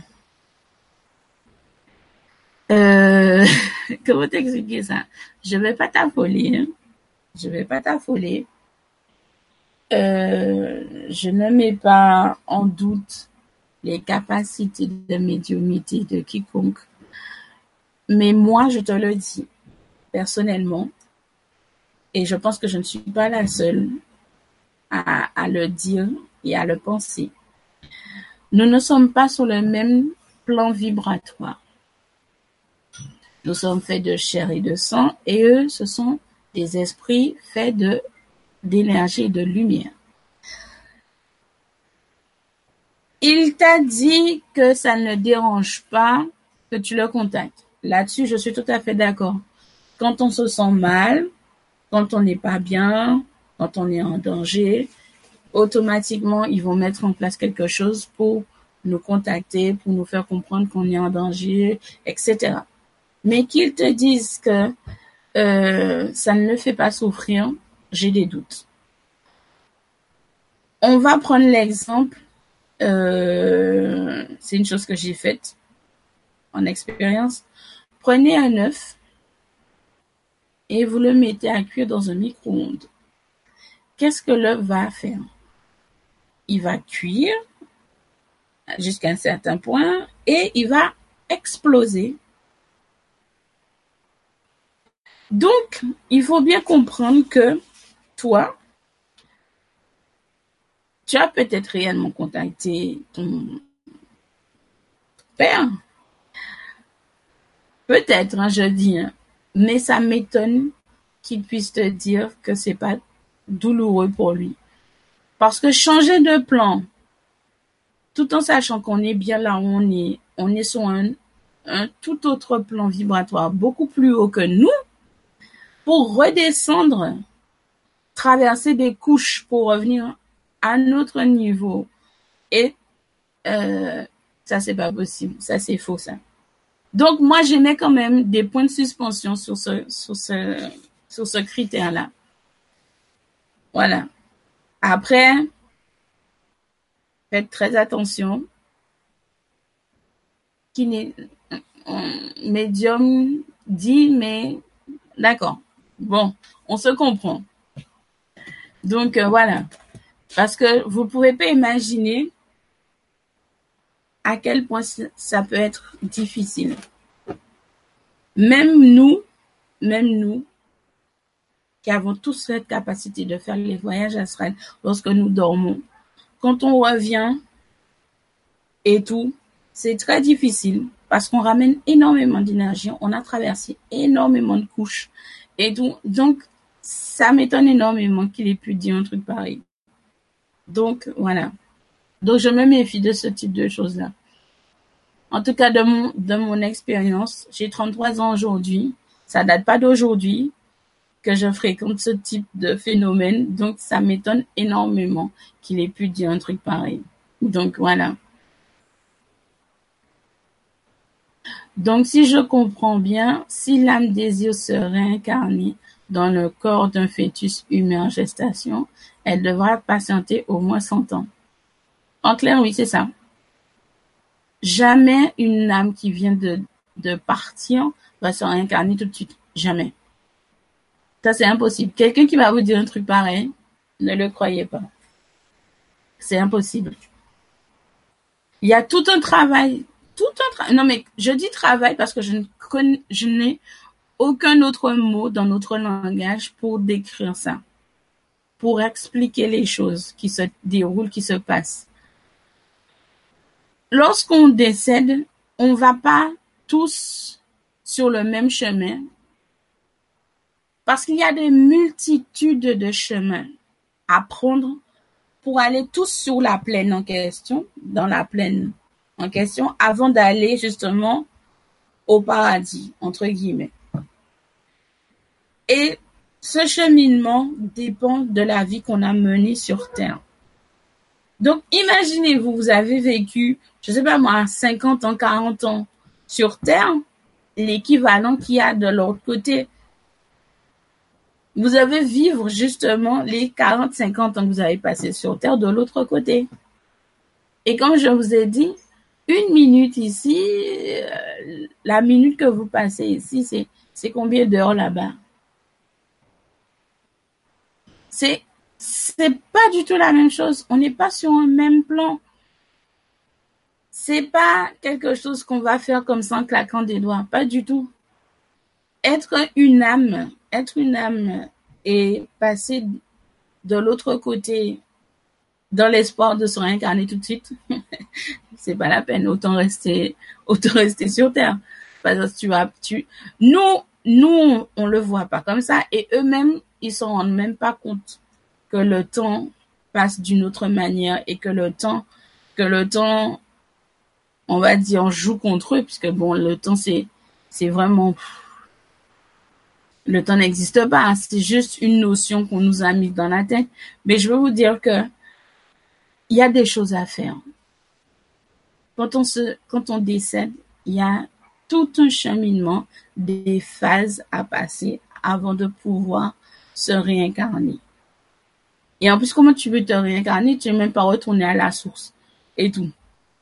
euh, 2.70 3.44
comment 4.06 4.26
t'expliquer 4.26 4.82
ça? 4.82 5.04
Je 5.44 5.56
vais 5.58 5.74
pas 5.74 5.88
t'affoler, 5.88 6.56
hein. 6.56 6.66
Je 7.34 7.48
vais 7.48 7.64
pas 7.64 7.80
t'affoler. 7.80 8.46
Euh, 9.92 10.84
je 11.10 11.30
ne 11.30 11.50
mets 11.50 11.74
pas 11.74 12.38
en 12.46 12.64
doute 12.64 13.28
les 13.84 14.00
capacités 14.00 14.86
de 14.86 15.16
médiumnité 15.18 16.04
de 16.04 16.20
quiconque. 16.20 16.78
Mais 18.08 18.32
moi, 18.32 18.68
je 18.68 18.80
te 18.80 18.92
le 18.92 19.14
dis 19.14 19.46
personnellement, 20.12 20.88
et 22.14 22.24
je 22.26 22.36
pense 22.36 22.58
que 22.58 22.68
je 22.68 22.78
ne 22.78 22.82
suis 22.82 22.98
pas 22.98 23.28
la 23.28 23.46
seule 23.46 23.88
à, 24.90 25.30
à 25.34 25.48
le 25.48 25.68
dire 25.68 26.08
et 26.44 26.56
à 26.56 26.64
le 26.64 26.78
penser. 26.78 27.30
Nous 28.52 28.66
ne 28.66 28.78
sommes 28.78 29.12
pas 29.12 29.28
sur 29.28 29.46
le 29.46 29.62
même 29.62 30.08
plan 30.44 30.72
vibratoire. 30.72 31.62
Nous 33.44 33.54
sommes 33.54 33.80
faits 33.80 34.02
de 34.02 34.16
chair 34.16 34.50
et 34.50 34.60
de 34.60 34.76
sang, 34.76 35.16
et 35.26 35.42
eux, 35.44 35.68
ce 35.68 35.86
sont 35.86 36.18
des 36.54 36.76
esprits 36.76 37.36
faits 37.52 37.76
de 37.76 38.02
d'énergie 38.62 39.24
et 39.24 39.28
de 39.28 39.42
lumière. 39.42 39.90
Il 43.20 43.54
t'a 43.54 43.78
dit 43.80 44.42
que 44.52 44.74
ça 44.74 44.96
ne 44.96 45.14
dérange 45.14 45.84
pas 45.90 46.26
que 46.70 46.76
tu 46.76 46.96
le 46.96 47.06
contactes. 47.06 47.64
Là-dessus, 47.84 48.26
je 48.26 48.36
suis 48.36 48.52
tout 48.52 48.64
à 48.66 48.80
fait 48.80 48.94
d'accord. 48.94 49.36
Quand 49.98 50.20
on 50.20 50.30
se 50.30 50.46
sent 50.46 50.70
mal, 50.72 51.28
quand 51.90 52.14
on 52.14 52.22
n'est 52.22 52.36
pas 52.36 52.58
bien, 52.58 53.24
quand 53.58 53.76
on 53.76 53.88
est 53.90 54.02
en 54.02 54.18
danger, 54.18 54.88
automatiquement, 55.52 56.44
ils 56.44 56.62
vont 56.62 56.74
mettre 56.74 57.04
en 57.04 57.12
place 57.12 57.36
quelque 57.36 57.66
chose 57.66 58.06
pour 58.16 58.42
nous 58.84 58.98
contacter, 58.98 59.74
pour 59.74 59.92
nous 59.92 60.04
faire 60.04 60.26
comprendre 60.26 60.68
qu'on 60.68 60.90
est 60.90 60.98
en 60.98 61.10
danger, 61.10 61.78
etc. 62.06 62.56
Mais 63.24 63.44
qu'ils 63.44 63.74
te 63.74 63.88
disent 63.92 64.38
que 64.38 64.72
euh, 65.36 66.10
ça 66.12 66.34
ne 66.34 66.48
le 66.48 66.56
fait 66.56 66.72
pas 66.72 66.90
souffrir, 66.90 67.52
j'ai 67.92 68.10
des 68.10 68.26
doutes. 68.26 68.66
On 70.80 70.98
va 70.98 71.18
prendre 71.18 71.46
l'exemple, 71.46 72.18
euh, 72.80 74.26
c'est 74.40 74.56
une 74.56 74.64
chose 74.64 74.84
que 74.84 74.96
j'ai 74.96 75.14
faite 75.14 75.56
en 76.52 76.66
expérience. 76.66 77.44
Prenez 78.00 78.36
un 78.36 78.56
œuf 78.56 78.96
et 80.68 80.84
vous 80.84 80.98
le 80.98 81.14
mettez 81.14 81.50
à 81.50 81.62
cuire 81.62 81.86
dans 81.86 82.10
un 82.10 82.14
micro-ondes. 82.14 82.86
qu'est-ce 83.96 84.22
que 84.22 84.32
l'œuf 84.32 84.60
va 84.60 84.90
faire? 84.90 85.20
Il 86.48 86.62
va 86.62 86.78
cuire 86.78 87.34
jusqu'à 88.78 89.10
un 89.10 89.16
certain 89.16 89.58
point 89.58 90.08
et 90.26 90.50
il 90.54 90.68
va 90.68 90.94
exploser. 91.28 92.16
Donc, 95.30 95.82
il 96.10 96.22
faut 96.22 96.40
bien 96.40 96.60
comprendre 96.60 97.26
que 97.28 97.60
toi, 98.22 98.56
tu 101.06 101.16
as 101.16 101.26
peut-être 101.26 101.66
réellement 101.66 102.12
contacté 102.12 103.00
ton 103.12 103.60
père. 105.36 105.68
Peut-être, 107.88 108.38
hein, 108.38 108.48
je 108.48 108.62
dis, 108.62 109.00
hein. 109.00 109.12
mais 109.56 109.80
ça 109.80 109.98
m'étonne 109.98 110.70
qu'il 111.20 111.42
puisse 111.42 111.72
te 111.72 111.88
dire 111.88 112.30
que 112.42 112.54
c'est 112.54 112.74
pas 112.74 112.94
douloureux 113.48 114.08
pour 114.08 114.34
lui. 114.34 114.54
Parce 115.38 115.58
que 115.58 115.72
changer 115.72 116.20
de 116.20 116.38
plan, 116.38 116.84
tout 118.14 118.32
en 118.34 118.40
sachant 118.40 118.80
qu'on 118.80 118.98
est 118.98 119.14
bien 119.14 119.38
là 119.38 119.56
où 119.58 119.64
on 119.64 119.90
est, 119.90 120.20
on 120.36 120.54
est 120.54 120.62
sur 120.62 120.88
un, 120.88 121.10
un 121.66 121.88
tout 122.00 122.24
autre 122.28 122.58
plan 122.58 122.86
vibratoire 122.86 123.50
beaucoup 123.50 123.86
plus 123.86 124.14
haut 124.14 124.28
que 124.28 124.46
nous, 124.46 124.78
pour 125.84 126.14
redescendre, 126.14 127.16
traverser 128.14 128.74
des 128.74 128.94
couches 128.94 129.46
pour 129.48 129.66
revenir 129.68 130.16
à 130.60 130.78
notre 130.78 131.22
niveau. 131.22 131.86
Et 132.50 132.74
euh, 133.46 134.04
ça, 134.44 134.60
c'est 134.60 134.74
pas 134.74 134.92
possible. 134.92 135.34
Ça, 135.40 135.58
c'est 135.58 135.78
faux, 135.78 135.98
ça. 135.98 136.14
Donc, 136.94 137.20
moi, 137.20 137.42
je 137.42 137.54
quand 137.74 137.90
même 137.90 138.24
des 138.24 138.44
points 138.44 138.64
de 138.64 138.70
suspension 138.70 139.34
sur 139.34 139.56
ce, 139.56 141.40
critère-là. 141.40 142.10
Voilà. 143.72 144.06
Après, 144.82 145.32
faites 147.30 147.50
très 147.50 147.76
attention. 147.76 148.44
Qui 150.74 150.86
n'est 150.86 151.14
médium 152.44 153.42
dit, 153.66 154.10
mais 154.10 154.58
d'accord. 155.18 155.60
Bon, 155.98 156.34
on 156.66 156.76
se 156.76 156.88
comprend. 156.88 157.42
Donc 158.84 159.16
euh, 159.16 159.28
voilà. 159.28 159.64
Parce 160.34 160.56
que 160.56 160.86
vous 160.88 161.06
pouvez 161.06 161.32
pas 161.32 161.46
imaginer 161.46 162.30
à 164.24 164.36
quel 164.36 164.66
point 164.66 164.82
ça 165.16 165.42
peut 165.42 165.56
être 165.56 165.96
difficile. 166.02 166.76
Même 168.36 168.80
nous, 168.80 169.20
même 169.80 170.06
nous, 170.06 170.44
qui 171.82 171.90
avons 171.90 172.14
tous 172.14 172.34
cette 172.34 172.68
capacité 172.68 173.24
de 173.24 173.36
faire 173.38 173.56
les 173.56 173.76
voyages 173.76 174.16
astrales 174.16 174.54
lorsque 174.84 175.08
nous 175.08 175.28
dormons, 175.28 175.80
quand 176.40 176.62
on 176.62 176.78
revient 176.78 177.36
et 178.84 179.02
tout, 179.02 179.34
c'est 179.72 179.96
très 179.96 180.20
difficile 180.20 180.86
parce 181.08 181.28
qu'on 181.28 181.40
ramène 181.40 181.78
énormément 181.86 182.40
d'énergie, 182.40 182.90
on 183.00 183.12
a 183.12 183.20
traversé 183.20 183.76
énormément 183.90 184.56
de 184.56 184.64
couches 184.64 185.10
et 185.58 185.74
tout. 185.74 185.96
Donc, 186.04 186.42
ça 186.82 187.32
m'étonne 187.32 187.68
énormément 187.68 188.26
qu'il 188.26 188.48
ait 188.48 188.56
pu 188.56 188.74
dire 188.74 188.96
un 188.96 189.04
truc 189.04 189.24
pareil. 189.24 189.62
Donc, 190.68 191.08
voilà. 191.16 191.52
Donc, 192.20 192.38
je 192.38 192.48
me 192.48 192.66
méfie 192.66 193.00
de 193.00 193.12
ce 193.12 193.28
type 193.28 193.52
de 193.52 193.68
choses-là. 193.68 194.12
En 195.30 195.42
tout 195.42 195.54
cas, 195.54 195.70
de 195.70 196.34
mon, 196.36 196.60
expérience, 196.60 197.46
j'ai 197.50 197.70
33 197.70 198.20
ans 198.20 198.32
aujourd'hui. 198.32 198.94
Ça 199.26 199.44
date 199.44 199.64
pas 199.64 199.78
d'aujourd'hui 199.78 200.52
que 201.22 201.34
je 201.34 201.50
fréquente 201.52 202.00
ce 202.00 202.10
type 202.10 202.46
de 202.54 202.76
phénomène. 202.76 203.54
Donc, 203.54 203.76
ça 203.78 204.00
m'étonne 204.00 204.44
énormément 204.56 205.30
qu'il 205.62 205.80
ait 205.80 205.88
pu 205.88 206.08
dire 206.08 206.30
un 206.30 206.38
truc 206.38 206.60
pareil. 206.60 207.00
Donc, 207.40 207.78
voilà. 207.78 208.16
Donc, 211.76 212.06
si 212.06 212.26
je 212.26 212.38
comprends 212.38 212.98
bien, 212.98 213.44
si 213.48 213.82
l'âme 213.82 214.12
désire 214.12 214.54
se 214.54 214.72
réincarner 214.72 215.76
dans 216.12 216.28
le 216.28 216.50
corps 216.50 216.88
d'un 216.88 217.08
fœtus 217.08 217.64
humain 217.70 218.04
en 218.04 218.08
gestation, 218.10 218.86
elle 219.24 219.42
devra 219.42 219.78
patienter 219.78 220.44
au 220.46 220.60
moins 220.60 220.78
100 220.78 221.14
ans. 221.14 221.26
En 222.22 222.36
clair, 222.36 222.60
oui, 222.60 222.74
c'est 222.74 222.86
ça. 222.86 223.08
Jamais 224.62 225.32
une 225.38 225.70
âme 225.70 225.94
qui 225.94 226.12
vient 226.12 226.36
de, 226.36 226.60
partir 227.26 227.90
va 228.20 228.32
se 228.32 228.44
réincarner 228.44 228.94
tout 228.94 229.06
de 229.06 229.14
suite. 229.14 229.36
Jamais. 229.56 229.92
Ça, 231.24 231.32
c'est 231.32 231.46
impossible. 231.46 231.92
Quelqu'un 231.92 232.26
qui 232.26 232.36
va 232.36 232.52
vous 232.52 232.60
dire 232.60 232.78
un 232.78 232.84
truc 232.84 233.06
pareil, 233.06 233.50
ne 233.98 234.14
le 234.14 234.28
croyez 234.28 234.66
pas. 234.66 234.82
C'est 236.18 236.38
impossible. 236.38 236.94
Il 238.60 238.68
y 238.68 238.74
a 238.74 238.82
tout 238.82 239.04
un 239.08 239.18
travail, 239.18 239.86
tout 240.14 240.24
un. 240.68 240.74
Non, 240.74 240.84
mais 240.84 241.04
je 241.16 241.32
dis 241.32 241.50
travail 241.50 241.96
parce 241.96 242.12
que 242.12 242.20
je 242.20 242.36
ne 242.36 242.44
connais, 242.58 243.02
je 243.10 243.26
n'ai 243.26 243.60
aucun 244.22 244.62
autre 244.62 244.92
mot 244.92 245.30
dans 245.30 245.44
notre 245.44 245.76
langage 245.78 246.52
pour 246.54 246.78
décrire 246.78 247.36
ça 247.36 247.60
pour 248.62 248.80
expliquer 248.80 249.48
les 249.48 249.66
choses 249.66 250.12
qui 250.16 250.28
se 250.28 250.42
déroulent, 250.62 251.10
qui 251.10 251.20
se 251.20 251.32
passent. 251.32 251.88
Lorsqu'on 253.90 254.50
décède, 254.50 255.26
on 255.58 255.74
va 255.74 255.94
pas 255.94 256.30
tous 256.68 257.40
sur 257.82 258.08
le 258.08 258.22
même 258.22 258.48
chemin 258.48 259.02
parce 260.84 261.04
qu'il 261.04 261.16
y 261.16 261.24
a 261.24 261.32
des 261.32 261.50
multitudes 261.50 262.78
de 262.78 262.92
chemins 262.92 263.48
à 264.06 264.20
prendre 264.20 264.76
pour 265.42 265.58
aller 265.58 265.84
tous 265.92 266.12
sur 266.12 266.40
la 266.40 266.56
plaine 266.58 266.92
en 266.92 267.02
question, 267.02 267.66
dans 267.82 268.06
la 268.06 268.24
plaine 268.24 268.70
en 269.18 269.28
question, 269.28 269.74
avant 269.80 270.08
d'aller 270.08 270.56
justement 270.56 271.26
au 272.06 272.20
paradis, 272.20 272.92
entre 273.00 273.26
guillemets. 273.26 273.72
Et 275.72 275.98
ce 276.42 276.66
cheminement 276.66 277.50
dépend 277.56 278.18
de 278.18 278.42
la 278.42 278.62
vie 278.62 278.82
qu'on 278.82 279.00
a 279.00 279.14
menée 279.14 279.54
sur 279.54 279.90
Terre. 279.90 280.20
Donc, 281.40 281.62
imaginez-vous, 281.72 282.54
vous 282.54 282.68
avez 282.68 283.00
vécu, 283.00 283.58
je 283.80 283.90
sais 283.90 284.02
pas 284.02 284.18
moi, 284.18 284.46
50 284.46 285.06
ans, 285.06 285.16
40 285.16 285.64
ans 285.64 285.86
sur 286.26 286.58
Terre, 286.58 286.92
l'équivalent 287.56 288.36
qu'il 288.36 288.56
y 288.56 288.60
a 288.60 288.74
de 288.74 288.86
l'autre 288.86 289.20
côté. 289.24 289.66
Vous 291.56 291.74
avez 291.74 292.04
vivre 292.04 292.50
justement 292.50 293.22
les 293.22 293.48
40, 293.48 293.94
50 293.94 294.36
ans 294.36 294.42
que 294.42 294.52
vous 294.52 294.60
avez 294.60 294.76
passé 294.76 295.12
sur 295.12 295.38
Terre 295.38 295.56
de 295.56 295.68
l'autre 295.70 296.04
côté. 296.04 296.48
Et 297.64 297.76
comme 297.76 297.96
je 297.96 298.08
vous 298.08 298.34
ai 298.34 298.44
dit, 298.44 298.74
une 299.26 299.54
minute 299.54 299.96
ici, 299.96 300.38
euh, 300.38 301.66
la 301.82 302.02
minute 302.02 302.38
que 302.38 302.44
vous 302.44 302.66
passez 302.66 303.06
ici, 303.06 303.66
c'est 303.94 304.10
combien 304.10 304.44
d'heures 304.44 304.74
là-bas? 304.74 305.12
C'est 308.12 308.42
c'est 308.78 309.40
pas 309.52 309.70
du 309.72 309.84
tout 309.84 309.96
la 309.96 310.12
même 310.12 310.30
chose. 310.30 310.66
On 310.68 310.76
n'est 310.76 310.90
pas 310.90 311.10
sur 311.10 311.30
un 311.30 311.46
même 311.46 311.82
plan. 311.82 312.20
C'est 313.90 314.22
pas 314.22 314.70
quelque 314.80 315.14
chose 315.14 315.44
qu'on 315.44 315.60
va 315.60 315.78
faire 315.78 316.04
comme 316.04 316.22
ça 316.22 316.38
en 316.38 316.44
claquant 316.44 316.82
des 316.82 317.00
doigts. 317.00 317.26
Pas 317.30 317.44
du 317.44 317.64
tout. 317.64 317.90
Être 319.04 319.48
une 319.56 319.82
âme, 319.82 320.30
être 320.52 320.78
une 320.78 320.96
âme 320.96 321.48
et 321.84 322.24
passer 322.38 322.84
de 323.64 323.76
l'autre 323.76 324.16
côté 324.16 324.80
dans 325.70 325.88
l'espoir 325.88 326.36
de 326.36 326.46
se 326.46 326.60
réincarner 326.60 327.06
tout 327.06 327.16
de 327.16 327.24
suite, 327.24 327.52
c'est 328.56 328.74
pas 328.74 328.88
la 328.88 329.02
peine. 329.02 329.26
Autant 329.26 329.56
rester, 329.56 330.16
autant 330.46 330.74
rester 330.74 331.08
sur 331.08 331.32
terre. 331.32 331.58
Parce 332.02 332.32
que 332.32 332.38
tu 332.38 332.48
vas, 332.48 332.70
tu, 332.82 333.06
nous, 333.40 333.78
nous, 334.04 334.66
on 334.76 334.86
le 334.86 334.98
voit 334.98 335.26
pas 335.26 335.40
comme 335.40 335.60
ça 335.60 335.84
et 335.92 336.08
eux-mêmes, 336.12 336.60
ils 336.82 336.92
s'en 336.92 337.12
rendent 337.12 337.32
même 337.32 337.56
pas 337.56 337.72
compte 337.72 338.20
que 338.70 338.76
le 338.76 339.04
temps 339.04 339.48
passe 339.92 340.20
d'une 340.20 340.44
autre 340.44 340.66
manière 340.66 341.22
et 341.26 341.36
que 341.36 341.48
le 341.48 341.72
temps, 341.72 342.04
que 342.56 342.62
le 342.62 342.88
temps, 342.88 343.40
on 344.48 344.58
va 344.58 344.76
dire, 344.76 345.10
joue 345.10 345.38
contre 345.38 345.76
eux, 345.76 345.82
puisque 345.82 346.08
bon, 346.08 346.34
le 346.34 346.56
temps, 346.56 346.76
c'est, 346.76 347.06
c'est 347.50 347.68
vraiment, 347.68 348.14
le 350.06 350.24
temps 350.24 350.36
n'existe 350.36 350.88
pas, 350.88 351.14
c'est 351.14 351.40
juste 351.40 351.80
une 351.80 352.00
notion 352.00 352.46
qu'on 352.46 352.60
nous 352.60 352.82
a 352.82 352.92
mise 352.92 353.14
dans 353.14 353.28
la 353.28 353.44
tête. 353.44 353.68
Mais 354.04 354.18
je 354.18 354.28
veux 354.28 354.36
vous 354.36 354.50
dire 354.50 354.80
que 354.80 355.02
il 356.28 356.38
y 356.38 356.42
a 356.42 356.48
des 356.48 356.64
choses 356.64 356.94
à 356.94 357.04
faire. 357.04 357.36
Quand 358.96 359.14
on 359.16 359.24
se, 359.24 359.56
quand 359.68 359.90
on 359.90 359.98
décède, 359.98 360.52
il 360.86 360.94
y 360.94 361.00
a 361.00 361.26
tout 361.68 361.90
un 361.98 362.08
cheminement 362.08 362.86
des 363.16 363.60
phases 363.60 364.24
à 364.32 364.42
passer 364.42 365.00
avant 365.22 365.54
de 365.54 365.66
pouvoir 365.66 366.34
se 366.82 366.92
réincarner. 366.92 367.78
Et 369.00 369.10
en 369.10 369.18
plus, 369.18 369.32
comment 369.32 369.54
tu 369.54 369.70
veux 369.70 369.84
te 369.84 369.92
réincarner, 369.92 370.58
tu 370.58 370.70
n'es 370.70 370.78
même 370.78 370.92
pas 370.92 371.02
retourné 371.02 371.44
à 371.44 371.54
la 371.54 371.70
source. 371.70 372.12
Et 372.56 372.70
tout. 372.70 372.90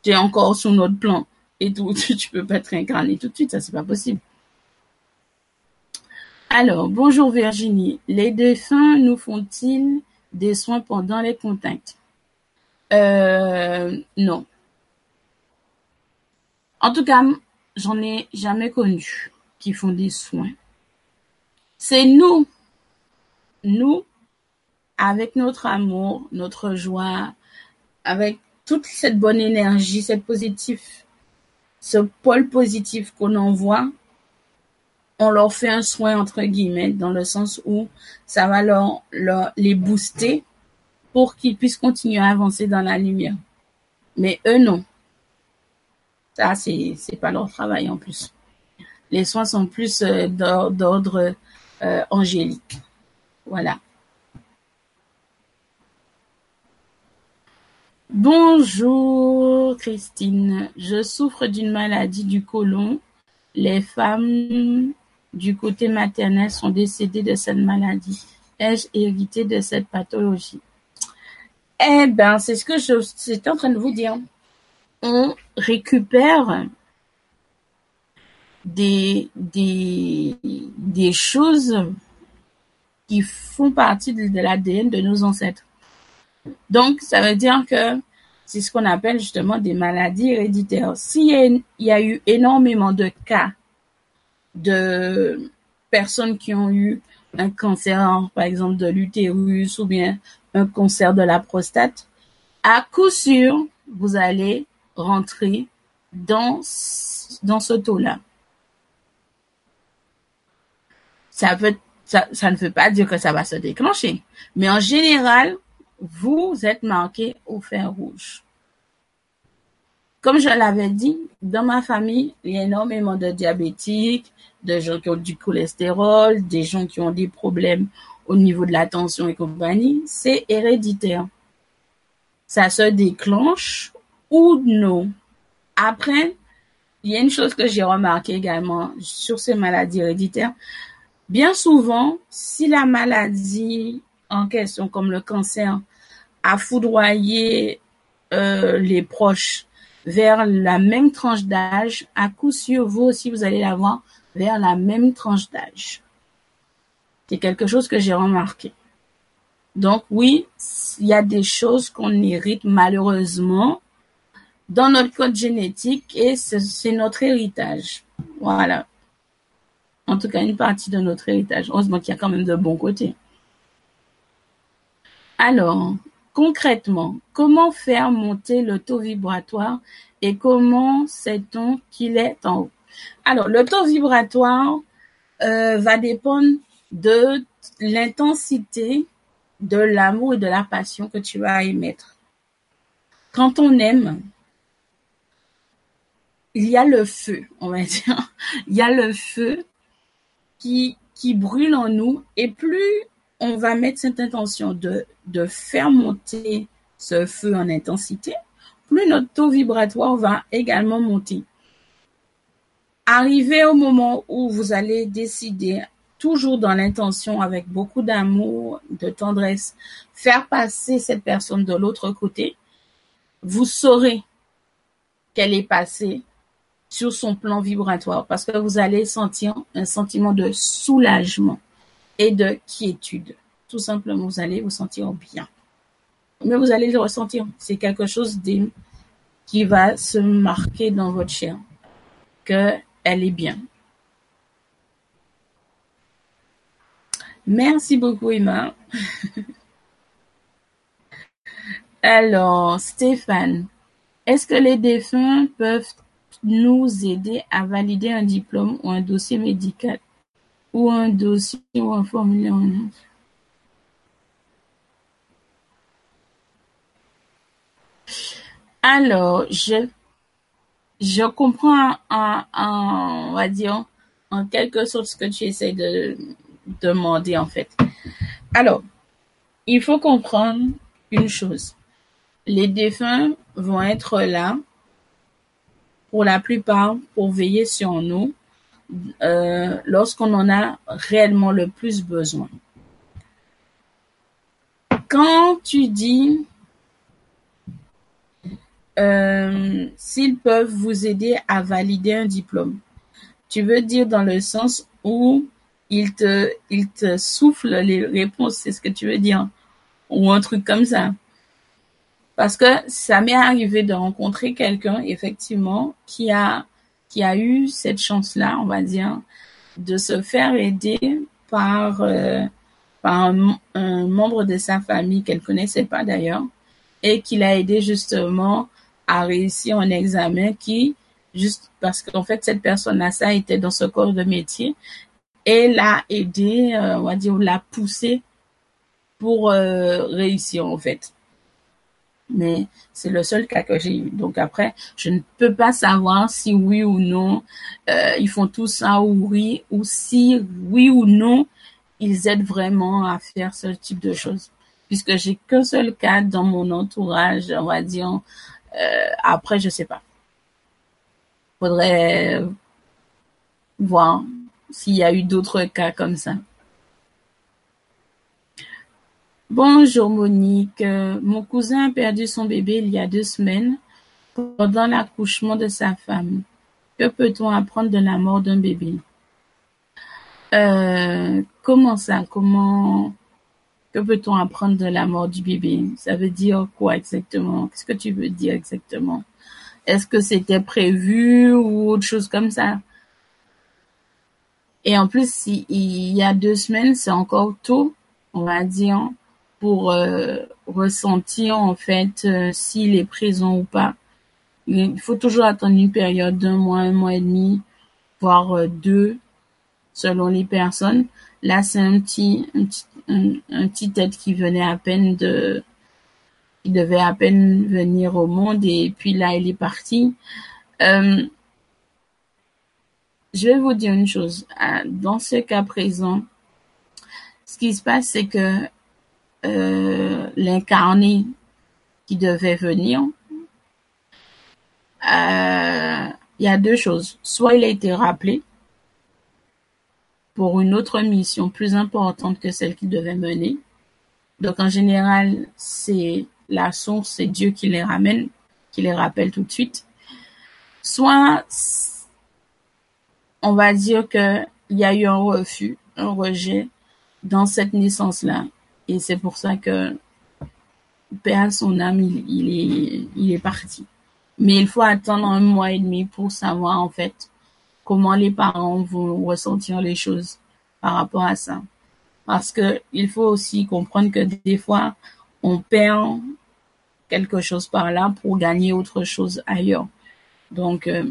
Tu 0.03 0.11
es 0.11 0.17
encore 0.17 0.55
sur 0.57 0.73
notre 0.73 0.99
plan. 0.99 1.27
Et 1.59 1.73
tout. 1.73 1.93
Tu 2.19 2.31
peux 2.31 2.47
pas 2.47 2.61
te 2.61 2.71
réincarner 2.71 3.17
tout 3.17 3.29
de 3.29 3.35
suite, 3.35 3.51
ça 3.51 3.61
c'est 3.61 3.73
pas 3.73 3.83
possible. 3.83 4.21
Alors, 6.51 6.89
bonjour 6.89 7.31
Virginie. 7.31 8.01
Les 8.09 8.31
défunts 8.31 8.99
nous 8.99 9.17
font-ils 9.17 10.03
des 10.33 10.55
soins 10.55 10.81
pendant 10.81 11.21
les 11.21 11.37
contacts? 11.37 11.97
Euh, 12.93 13.97
non. 14.17 14.45
En 16.81 16.93
tout 16.93 17.05
cas, 17.05 17.23
j'en 17.77 17.99
ai 18.03 18.29
jamais 18.35 18.71
connu 18.71 19.31
qui 19.59 19.73
font 19.73 19.93
des 19.93 20.11
soins. 20.11 20.51
C'est 21.79 22.05
nous, 22.05 22.47
nous, 23.65 24.05
avec 24.99 25.37
notre 25.37 25.67
amour, 25.67 26.29
notre 26.33 26.75
joie, 26.75 27.35
avec 28.05 28.39
toute 28.67 28.87
cette 28.87 29.19
bonne 29.19 29.41
énergie, 29.41 30.03
cette 30.03 30.25
positive, 30.25 30.81
ce 31.81 31.99
pôle 31.99 32.49
positif 32.49 33.13
qu'on 33.19 33.35
envoie, 33.35 33.91
on 35.19 35.31
leur 35.31 35.53
fait 35.53 35.69
un 35.69 35.83
soin 35.83 36.19
entre 36.19 36.43
guillemets 36.43 36.93
dans 36.93 37.11
le 37.11 37.25
sens 37.25 37.61
où 37.65 37.89
ça 38.27 38.49
va 38.49 38.63
leur 38.63 39.03
les 39.57 39.75
booster 39.75 40.45
pour 41.13 41.37
qu'ils 41.37 41.57
puissent 41.57 41.77
continuer 41.77 42.19
à 42.19 42.29
avancer 42.29 42.67
dans 42.67 42.81
la 42.81 42.97
lumière. 42.97 43.35
Mais 44.17 44.41
eux 44.47 44.59
non. 44.59 44.85
Ça 46.35 46.55
c'est 46.55 46.95
c'est 46.97 47.17
pas 47.17 47.31
leur 47.31 47.51
travail 47.51 47.89
en 47.91 47.97
plus. 47.97 48.33
Les 49.11 49.25
soins 49.25 49.45
sont 49.45 49.67
plus 49.67 50.03
euh, 50.03 50.29
d'ordre 50.29 51.35
euh, 51.83 52.05
angélique. 52.11 52.79
Voilà. 53.51 53.81
Bonjour 58.09 59.77
Christine, 59.77 60.71
je 60.77 61.03
souffre 61.03 61.49
d'une 61.49 61.73
maladie 61.73 62.23
du 62.23 62.45
côlon. 62.45 63.01
Les 63.57 63.81
femmes 63.81 64.93
du 65.35 65.57
côté 65.57 65.89
maternel 65.89 66.53
sont 66.53 66.71
décédées 66.71 67.25
de 67.25 67.35
cette 67.35 67.57
maladie. 67.57 68.25
Ai-je 68.61 68.87
hérité 68.95 69.45
de 69.45 69.61
cette 69.61 69.89
pathologie? 69.89 70.61
Eh 71.85 72.07
ben, 72.07 72.39
c'est 72.39 72.55
ce 72.55 72.65
que 72.65 72.79
je 72.79 73.01
suis 73.01 73.43
en 73.49 73.57
train 73.57 73.71
de 73.71 73.79
vous 73.79 73.93
dire. 73.93 74.17
On 75.03 75.35
récupère 75.57 76.67
des 78.65 79.29
choses 81.13 81.77
qui 83.11 83.23
font 83.23 83.73
partie 83.73 84.15
de, 84.15 84.29
de 84.29 84.41
l'ADN 84.41 84.89
de 84.89 85.01
nos 85.01 85.25
ancêtres. 85.25 85.65
Donc, 86.71 87.01
ça 87.01 87.21
veut 87.21 87.35
dire 87.35 87.65
que 87.69 88.01
c'est 88.47 88.61
ce 88.61 88.71
qu'on 88.71 88.85
appelle 88.85 89.19
justement 89.19 89.59
des 89.59 89.75
maladies 89.75 90.31
héréditaires. 90.31 90.97
S'il 90.97 91.65
y 91.81 91.91
a 91.91 92.01
eu 92.01 92.23
énormément 92.25 92.93
de 92.93 93.11
cas 93.25 93.51
de 94.55 95.51
personnes 95.91 96.39
qui 96.39 96.55
ont 96.55 96.71
eu 96.71 97.03
un 97.37 97.51
cancer, 97.51 98.31
par 98.33 98.45
exemple, 98.45 98.77
de 98.77 98.87
l'utérus 98.87 99.81
ou 99.81 99.87
bien 99.87 100.19
un 100.55 100.67
cancer 100.67 101.13
de 101.13 101.23
la 101.23 101.41
prostate, 101.41 102.07
à 102.63 102.87
coup 102.93 103.11
sûr, 103.11 103.67
vous 103.93 104.15
allez 104.15 104.67
rentrer 104.95 105.67
dans, 106.13 106.61
dans 107.43 107.61
ce 107.61 107.73
taux-là. 107.73 108.21
Ça, 111.33 111.57
veut, 111.57 111.77
ça, 112.11 112.51
ne 112.51 112.57
veut 112.57 112.73
pas 112.73 112.91
dire 112.91 113.09
que 113.09 113.19
ça 113.19 113.33
va 113.33 113.45
se 113.45 113.55
déclencher. 113.55 114.23
Mais 114.57 114.69
en 114.69 114.81
général, 114.81 115.57
vous 116.01 116.55
êtes 116.65 116.83
marqué 116.83 117.37
au 117.47 117.61
fer 117.61 117.93
rouge. 117.93 118.43
Comme 120.21 120.39
je 120.39 120.49
l'avais 120.49 120.91
dit, 120.91 121.17
dans 121.41 121.63
ma 121.63 121.83
famille, 121.83 122.35
il 122.43 122.55
y 122.55 122.59
a 122.59 122.65
énormément 122.65 123.17
de 123.17 123.31
diabétiques, 123.31 124.33
de 124.65 124.81
gens 124.81 125.01
qui 125.01 125.09
ont 125.09 125.17
du 125.17 125.37
cholestérol, 125.37 126.47
des 126.47 126.65
gens 126.65 126.87
qui 126.87 127.01
ont 127.01 127.13
des 127.13 127.29
problèmes 127.29 127.87
au 128.27 128.37
niveau 128.37 128.67
de 128.67 128.73
la 128.73 128.87
tension 128.87 129.29
et 129.29 129.35
compagnie. 129.35 130.03
C'est 130.07 130.45
héréditaire. 130.49 131.27
Ça 132.47 132.71
se 132.71 132.91
déclenche 132.91 133.93
ou 134.31 134.61
non. 134.67 135.11
Après, 135.77 136.37
il 137.05 137.13
y 137.13 137.17
a 137.17 137.21
une 137.21 137.31
chose 137.31 137.55
que 137.55 137.69
j'ai 137.69 137.85
remarqué 137.85 138.35
également 138.35 138.91
sur 139.01 139.39
ces 139.39 139.55
maladies 139.55 140.01
héréditaires. 140.01 140.53
Bien 141.31 141.55
souvent, 141.55 142.19
si 142.29 142.67
la 142.67 142.87
maladie 142.87 144.03
en 144.29 144.49
question, 144.49 144.89
comme 144.89 145.13
le 145.13 145.21
cancer, 145.21 145.81
a 146.43 146.59
foudroyé 146.59 147.81
euh, 148.35 148.79
les 148.79 149.03
proches 149.03 149.67
vers 150.05 150.45
la 150.45 150.81
même 150.81 151.13
tranche 151.13 151.45
d'âge, 151.45 152.09
à 152.17 152.31
coup 152.31 152.51
sûr, 152.51 152.85
vous 152.89 153.03
aussi, 153.03 153.31
vous 153.31 153.45
allez 153.45 153.61
l'avoir 153.61 154.03
vers 154.35 154.59
la 154.59 154.75
même 154.75 155.15
tranche 155.15 155.49
d'âge. 155.53 156.03
C'est 157.29 157.39
quelque 157.39 157.69
chose 157.69 157.87
que 157.87 158.01
j'ai 158.01 158.15
remarqué. 158.15 158.73
Donc 159.77 160.03
oui, 160.11 160.47
il 160.99 161.07
y 161.07 161.15
a 161.15 161.23
des 161.23 161.45
choses 161.45 161.91
qu'on 161.91 162.11
hérite 162.11 162.65
malheureusement 162.65 163.81
dans 164.69 164.89
notre 164.89 165.15
code 165.15 165.37
génétique 165.37 166.17
et 166.17 166.35
c'est 166.35 166.91
notre 166.91 167.23
héritage. 167.23 168.03
Voilà. 168.41 168.89
En 170.11 170.19
tout 170.19 170.29
cas, 170.29 170.43
une 170.43 170.57
partie 170.57 170.91
de 170.91 170.99
notre 170.99 171.29
héritage. 171.29 171.71
Heureusement 171.71 172.01
qu'il 172.01 172.09
y 172.09 172.17
a 172.17 172.19
quand 172.19 172.29
même 172.29 172.43
de 172.43 172.57
bons 172.57 172.77
côtés. 172.77 173.15
Alors, 175.39 175.95
concrètement, 176.33 177.21
comment 177.33 177.71
faire 177.71 178.11
monter 178.11 178.63
le 178.63 178.81
taux 178.81 178.99
vibratoire 178.99 179.79
et 180.21 180.35
comment 180.35 181.07
sait-on 181.07 181.81
qu'il 181.93 182.17
est 182.17 182.45
en 182.45 182.63
haut? 182.63 182.71
Alors, 183.25 183.47
le 183.47 183.65
taux 183.65 183.85
vibratoire 183.87 184.81
euh, 185.43 185.79
va 185.79 185.97
dépendre 185.97 186.59
de 186.91 187.45
l'intensité 187.79 189.07
de 189.61 189.79
l'amour 189.79 190.35
et 190.35 190.39
de 190.39 190.49
la 190.49 190.65
passion 190.65 191.09
que 191.09 191.19
tu 191.19 191.39
vas 191.39 191.63
émettre. 191.63 192.17
Quand 193.31 193.61
on 193.61 193.79
aime, 193.79 194.21
il 196.55 196.69
y 196.69 196.77
a 196.77 196.85
le 196.85 197.05
feu, 197.05 197.45
on 197.61 197.69
va 197.69 197.85
dire. 197.85 198.33
Il 198.67 198.75
y 198.75 198.83
a 198.83 198.91
le 198.91 199.13
feu 199.13 199.65
qui, 200.61 200.97
brûle 201.35 201.75
en 201.75 201.89
nous 201.89 202.23
et 202.37 202.49
plus 202.49 203.05
on 203.41 203.57
va 203.57 203.75
mettre 203.75 203.99
cette 203.99 204.21
intention 204.21 204.73
de, 204.75 205.07
de 205.27 205.47
faire 205.47 205.91
monter 205.91 206.69
ce 206.99 207.27
feu 207.27 207.55
en 207.55 207.69
intensité, 207.69 208.35
plus 208.87 209.09
notre 209.09 209.29
taux 209.33 209.51
vibratoire 209.51 210.17
va 210.17 210.45
également 210.53 211.01
monter. 211.01 211.43
Arrivé 213.07 213.65
au 213.65 213.75
moment 213.75 214.25
où 214.29 214.51
vous 214.51 214.73
allez 214.73 215.07
décider, 215.07 215.83
toujours 216.19 216.59
dans 216.59 216.75
l'intention, 216.75 217.41
avec 217.41 217.67
beaucoup 217.67 218.03
d'amour, 218.03 218.83
de 218.91 219.09
tendresse, 219.09 219.75
faire 220.13 220.47
passer 220.47 220.99
cette 220.99 221.25
personne 221.25 221.65
de 221.65 221.75
l'autre 221.75 222.11
côté, 222.13 222.57
vous 223.43 223.65
saurez 223.65 224.23
qu'elle 225.33 225.55
est 225.55 225.63
passée 225.63 226.23
sur 226.91 227.13
son 227.13 227.37
plan 227.37 227.61
vibratoire 227.61 228.27
parce 228.27 228.45
que 228.45 228.59
vous 228.59 228.79
allez 228.79 229.05
sentir 229.05 229.55
un 229.75 229.85
sentiment 229.85 230.33
de 230.33 230.51
soulagement 230.53 231.61
et 232.19 232.33
de 232.33 232.59
quiétude. 232.67 233.37
Tout 233.69 233.79
simplement, 233.79 234.27
vous 234.27 234.41
allez 234.41 234.61
vous 234.61 234.71
sentir 234.71 235.13
bien. 235.13 235.49
Mais 236.45 236.57
vous 236.57 236.73
allez 236.73 236.91
le 236.91 236.99
ressentir. 236.99 237.47
C'est 237.57 237.77
quelque 237.77 238.07
chose 238.07 238.41
qui 239.47 239.65
va 239.65 239.97
se 239.97 240.19
marquer 240.19 240.91
dans 240.91 241.13
votre 241.13 241.31
chair, 241.31 241.57
qu'elle 242.45 242.83
est 243.05 243.31
bien. 243.31 243.57
Merci 247.47 247.97
beaucoup, 247.97 248.31
Emma. 248.31 248.75
Alors, 252.03 252.81
Stéphane, 252.81 253.67
est-ce 254.27 254.47
que 254.47 254.55
les 254.55 254.77
défunts 254.77 255.47
peuvent 255.59 255.93
nous 256.43 257.05
aider 257.05 257.43
à 257.51 257.67
valider 257.67 258.11
un 258.11 258.23
diplôme 258.23 258.79
ou 258.83 258.91
un 258.91 259.01
dossier 259.01 259.39
médical 259.39 259.99
ou 260.73 260.91
un 260.91 261.09
dossier 261.09 261.61
ou 261.75 261.93
un 261.93 262.05
formulaire 262.05 262.55
Alors, 268.83 269.47
je, 269.51 271.27
comprends 271.27 271.97
en, 272.09 272.43
on 272.55 273.33
va 273.35 273.49
dire, 273.49 273.85
en 274.31 274.47
quelque 274.47 274.85
sorte 274.85 275.07
ce 275.07 275.17
que 275.17 275.27
tu 275.27 275.45
essaies 275.45 275.73
de 275.73 276.17
demander 276.81 277.37
en 277.37 277.47
fait. 277.47 277.69
Alors, 278.55 278.83
il 279.67 279.83
faut 279.83 279.99
comprendre 279.99 280.71
une 281.11 281.29
chose. 281.29 281.75
Les 282.47 282.69
défunts 282.69 283.33
vont 283.55 283.83
être 283.83 284.23
là 284.23 284.57
pour 286.11 286.25
la 286.25 286.41
plupart 286.41 286.97
pour 287.15 287.33
veiller 287.33 287.65
sur 287.65 288.03
nous 288.03 288.33
euh, 289.23 289.77
lorsqu'on 289.85 290.33
en 290.35 290.49
a 290.51 290.79
réellement 290.87 291.53
le 291.53 291.69
plus 291.69 292.05
besoin. 292.05 292.49
Quand 295.09 295.61
tu 295.63 295.89
dis 295.89 296.47
euh, 298.99 299.87
s'ils 299.97 300.37
peuvent 300.37 300.71
vous 300.71 301.07
aider 301.07 301.37
à 301.49 301.63
valider 301.63 302.13
un 302.13 302.27
diplôme, 302.27 302.79
tu 303.49 303.63
veux 303.63 303.83
dire 303.83 304.07
dans 304.07 304.25
le 304.25 304.41
sens 304.41 304.87
où 305.05 305.47
ils 305.89 306.15
te, 306.15 306.51
ils 306.71 306.89
te 306.89 307.17
soufflent 307.17 307.81
les 307.81 308.07
réponses, 308.07 308.57
c'est 308.57 308.73
ce 308.73 308.81
que 308.81 308.89
tu 308.89 309.07
veux 309.07 309.19
dire. 309.19 309.49
ou 310.09 310.31
un 310.33 310.41
truc 310.41 310.65
comme 310.65 310.85
ça. 310.85 311.13
Parce 312.41 312.57
que 312.57 312.65
ça 312.87 313.21
m'est 313.21 313.35
arrivé 313.35 313.83
de 313.83 313.93
rencontrer 313.93 314.55
quelqu'un, 314.55 315.03
effectivement, 315.03 315.95
qui 316.07 316.31
a, 316.31 316.65
qui 317.11 317.23
a 317.23 317.37
eu 317.37 317.69
cette 317.69 317.99
chance-là, 317.99 318.57
on 318.63 318.65
va 318.65 318.81
dire, 318.81 319.21
de 319.77 319.99
se 319.99 320.23
faire 320.23 320.55
aider 320.55 321.21
par, 321.51 322.01
euh, 322.01 322.47
par 323.03 323.35
un, 323.75 324.07
membre 324.07 324.45
de 324.45 324.57
sa 324.57 324.81
famille 324.81 325.23
qu'elle 325.23 325.43
connaissait 325.43 325.85
pas 325.85 326.03
d'ailleurs, 326.03 326.43
et 327.03 327.21
qui 327.21 327.37
l'a 327.37 327.59
aidé 327.59 327.83
justement 327.83 328.71
à 329.07 329.25
réussir 329.25 329.79
un 329.79 329.91
examen 329.91 330.55
qui, 330.55 330.97
juste 331.35 331.71
parce 331.79 332.01
qu'en 332.01 332.23
fait, 332.23 332.43
cette 332.43 332.63
personne-là, 332.63 333.11
ça 333.11 333.35
était 333.35 333.59
dans 333.59 333.71
ce 333.71 333.85
corps 333.85 334.15
de 334.15 334.25
métier, 334.25 334.75
et 335.45 335.69
l'a 335.69 336.05
aidé, 336.09 336.73
euh, 336.73 337.01
on 337.01 337.03
va 337.03 337.17
dire, 337.17 337.37
l'a 337.37 337.63
poussé 337.71 338.23
pour 339.19 339.51
euh, 339.51 340.07
réussir 340.07 340.65
en 340.65 340.79
fait. 340.79 341.13
Mais 342.33 342.67
c'est 342.93 343.11
le 343.11 343.23
seul 343.23 343.47
cas 343.47 343.63
que 343.63 343.79
j'ai 343.79 343.97
eu. 343.97 344.11
Donc 344.11 344.39
après, 344.39 344.75
je 344.97 345.11
ne 345.11 345.21
peux 345.39 345.55
pas 345.55 345.73
savoir 345.73 346.31
si 346.31 346.55
oui 346.55 346.85
ou 346.85 346.99
non 346.99 347.43
euh, 347.89 348.17
ils 348.19 348.29
font 348.29 348.47
tout 348.47 348.67
ça 348.67 349.01
ou 349.01 349.29
oui, 349.29 349.65
ou 349.71 349.83
si 349.85 350.41
oui 350.71 350.91
ou 350.91 351.07
non 351.07 351.47
ils 352.01 352.29
aident 352.29 352.47
vraiment 352.47 353.05
à 353.07 353.19
faire 353.19 353.55
ce 353.55 353.69
type 353.69 354.01
de 354.01 354.13
choses. 354.13 354.51
Puisque 354.89 355.17
j'ai 355.17 355.39
qu'un 355.47 355.63
seul 355.63 355.95
cas 355.95 356.23
dans 356.23 356.43
mon 356.43 356.71
entourage, 356.71 357.53
on 357.57 357.65
va 357.65 357.83
dire. 357.83 358.21
Euh, 358.75 359.11
après, 359.23 359.59
je 359.59 359.69
sais 359.69 359.85
pas. 359.85 360.03
Faudrait 361.59 362.43
voir 363.79 364.23
s'il 364.71 364.95
y 364.95 365.03
a 365.03 365.13
eu 365.13 365.23
d'autres 365.23 365.65
cas 365.65 365.93
comme 365.93 366.17
ça. 366.17 366.35
Bonjour 369.51 370.09
Monique. 370.09 370.81
Euh, 370.81 371.19
mon 371.23 371.43
cousin 371.43 371.89
a 371.89 371.91
perdu 371.93 372.29
son 372.29 372.45
bébé 372.45 372.77
il 372.85 372.89
y 372.89 373.01
a 373.01 373.09
deux 373.09 373.25
semaines 373.25 373.79
pendant 374.33 374.87
l'accouchement 374.87 375.57
de 375.57 375.67
sa 375.67 375.97
femme. 375.97 376.43
Que 376.97 377.09
peut-on 377.09 377.51
apprendre 377.51 377.91
de 377.91 377.99
la 377.99 378.17
mort 378.17 378.41
d'un 378.41 378.59
bébé? 378.59 378.95
Euh, 380.55 381.43
Comment 381.63 381.97
ça? 381.97 382.25
Comment 382.31 383.13
Que 383.93 383.99
peut-on 383.99 384.37
apprendre 384.37 384.77
de 384.77 384.87
la 384.87 385.07
mort 385.09 385.27
du 385.27 385.43
bébé? 385.43 385.85
Ça 385.97 386.15
veut 386.15 386.31
dire 386.31 386.69
quoi 386.77 386.97
exactement? 386.97 387.67
Qu'est-ce 387.67 387.85
que 387.85 387.93
tu 387.93 388.13
veux 388.13 388.29
dire 388.29 388.55
exactement? 388.55 389.25
Est-ce 389.85 390.07
que 390.07 390.21
c'était 390.21 390.61
prévu 390.61 391.53
ou 391.53 391.91
autre 391.91 392.05
chose 392.05 392.29
comme 392.29 392.53
ça? 392.53 392.81
Et 394.85 394.97
en 394.97 395.09
plus, 395.09 395.49
il 395.49 396.13
y 396.17 396.23
a 396.23 396.35
deux 396.35 396.55
semaines, 396.55 396.95
c'est 396.95 397.11
encore 397.11 397.55
tôt, 397.65 397.95
on 398.33 398.45
va 398.45 398.63
dire 398.63 399.11
pour 399.61 399.93
euh, 399.93 400.39
ressentir 400.67 401.57
en 401.59 401.77
fait 401.77 402.25
euh, 402.25 402.51
s'il 402.53 402.97
est 402.97 403.05
présent 403.05 403.57
ou 403.57 403.65
pas. 403.65 403.95
Il 404.67 405.01
faut 405.01 405.17
toujours 405.17 405.45
attendre 405.45 405.77
une 405.77 405.93
période 405.93 406.39
d'un 406.39 406.57
mois, 406.57 406.81
un 406.81 406.93
mois 406.93 407.15
et 407.15 407.21
demi, 407.21 407.61
voire 408.21 408.53
euh, 408.53 408.69
deux, 408.69 409.19
selon 409.93 410.29
les 410.29 410.45
personnes. 410.45 411.07
Là, 411.43 411.63
c'est 411.63 411.81
un 411.81 412.01
petit, 412.01 412.49
un 412.55 412.65
petit, 412.65 412.85
un, 413.09 413.69
petit 413.69 413.93
qui 414.19 414.35
venait 414.35 414.63
à 414.63 414.77
peine 414.77 415.17
de, 415.17 415.63
qui 416.65 416.71
devait 416.71 417.01
à 417.01 417.15
peine 417.15 417.67
venir 417.67 418.17
au 418.17 418.27
monde 418.27 418.65
et 418.65 418.95
puis 418.97 419.13
là, 419.13 419.35
il 419.37 419.49
est 419.49 419.55
parti. 419.55 420.15
Je 420.81 421.29
vais 423.47 423.59
vous 423.59 423.75
dire 423.75 423.93
une 423.93 424.07
chose. 424.07 424.47
Dans 424.87 425.19
ce 425.19 425.37
cas 425.37 425.63
présent, 425.63 426.23
ce 427.47 427.59
qui 427.59 427.75
se 427.75 427.83
passe, 427.83 428.07
c'est 428.07 428.27
que 428.27 428.69
l'incarné 429.43 431.27
qui 432.07 432.17
devait 432.17 432.57
venir, 432.57 433.03
euh, 435.11 436.09
il 436.39 436.45
y 436.45 436.49
a 436.49 436.59
deux 436.59 436.77
choses. 436.77 437.19
Soit 437.23 437.55
il 437.55 437.65
a 437.65 437.69
été 437.69 437.93
rappelé 437.95 438.43
pour 440.35 440.61
une 440.61 440.75
autre 440.75 441.01
mission 441.01 441.49
plus 441.49 441.75
importante 441.75 442.41
que 442.41 442.51
celle 442.51 442.75
qu'il 442.75 442.89
devait 442.89 443.15
mener. 443.15 443.59
Donc 444.41 444.59
en 444.59 444.69
général, 444.69 445.47
c'est 445.57 446.27
la 446.49 446.73
source, 446.73 447.11
c'est 447.11 447.27
Dieu 447.27 447.51
qui 447.51 447.69
les 447.69 447.83
ramène, 447.83 448.29
qui 448.73 448.83
les 448.83 448.95
rappelle 448.95 449.31
tout 449.31 449.43
de 449.43 449.53
suite. 449.53 449.85
Soit 450.83 451.45
on 453.43 453.55
va 453.55 453.73
dire 453.75 454.09
que 454.09 454.45
il 454.71 454.79
y 454.79 454.85
a 454.85 454.95
eu 454.95 455.07
un 455.07 455.17
refus, 455.17 455.77
un 455.97 456.11
rejet 456.11 456.69
dans 457.23 457.47
cette 457.47 457.73
naissance-là. 457.73 458.47
Et 458.91 458.99
c'est 458.99 459.17
pour 459.17 459.37
ça 459.37 459.57
que 459.57 459.97
père 461.23 461.53
son 461.53 461.79
âme, 461.79 462.01
il, 462.01 462.49
est, 462.49 463.07
il 463.15 463.33
est 463.33 463.39
parti. 463.39 463.87
Mais 464.37 464.57
il 464.57 464.67
faut 464.67 464.83
attendre 464.83 465.29
un 465.29 465.39
mois 465.39 465.71
et 465.71 465.79
demi 465.79 466.07
pour 466.07 466.33
savoir 466.33 466.81
en 466.81 466.89
fait 466.89 467.15
comment 467.85 468.17
les 468.17 468.33
parents 468.33 468.83
vont 468.83 469.25
ressentir 469.25 469.81
les 469.81 469.95
choses 469.95 470.39
par 470.81 470.95
rapport 470.95 471.23
à 471.23 471.37
ça. 471.37 471.63
Parce 472.27 472.51
que 472.51 472.81
il 472.93 473.09
faut 473.09 473.29
aussi 473.29 473.65
comprendre 473.65 474.11
que 474.11 474.25
des 474.45 474.57
fois, 474.57 474.97
on 475.45 475.59
perd 475.59 476.21
quelque 477.09 477.41
chose 477.41 477.69
par 477.69 477.93
là 477.93 478.13
pour 478.21 478.39
gagner 478.39 478.73
autre 478.73 479.05
chose 479.05 479.41
ailleurs. 479.47 479.87
Donc, 480.51 480.89
euh, 480.89 481.05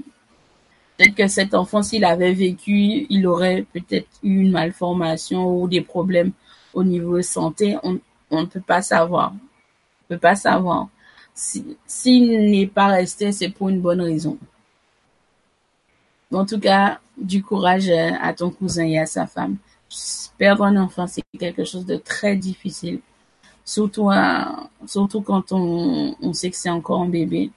peut-être 0.97 1.15
que 1.15 1.27
cet 1.27 1.53
enfant, 1.53 1.81
s'il 1.81 2.03
avait 2.03 2.33
vécu, 2.33 3.05
il 3.09 3.25
aurait 3.25 3.65
peut-être 3.71 4.09
eu 4.21 4.41
une 4.41 4.51
malformation 4.51 5.61
ou 5.61 5.69
des 5.69 5.81
problèmes 5.81 6.33
au 6.73 6.83
niveau 6.83 7.21
santé, 7.21 7.77
on, 7.83 7.99
ne 8.31 8.45
peut 8.45 8.61
pas 8.61 8.81
savoir. 8.81 9.33
On 9.33 10.07
peut 10.09 10.17
pas 10.19 10.35
savoir. 10.35 10.87
S'il 11.33 12.49
n'est 12.51 12.67
pas 12.67 12.87
resté, 12.87 13.31
c'est 13.31 13.49
pour 13.49 13.69
une 13.69 13.81
bonne 13.81 14.01
raison. 14.01 14.37
En 16.31 16.45
tout 16.45 16.59
cas, 16.59 16.99
du 17.17 17.41
courage 17.43 17.89
à 17.89 18.33
ton 18.33 18.51
cousin 18.51 18.85
et 18.85 18.99
à 18.99 19.05
sa 19.05 19.25
femme. 19.25 19.57
Perdre 20.37 20.63
un 20.63 20.77
enfant, 20.77 21.07
c'est 21.07 21.23
quelque 21.39 21.63
chose 21.63 21.85
de 21.85 21.95
très 21.95 22.35
difficile. 22.35 22.99
Surtout, 23.65 24.09
surtout 24.85 25.21
quand 25.21 25.51
on, 25.51 26.15
on 26.21 26.33
sait 26.33 26.49
que 26.49 26.55
c'est 26.55 26.69
encore 26.69 27.01
un 27.01 27.09
bébé 27.09 27.51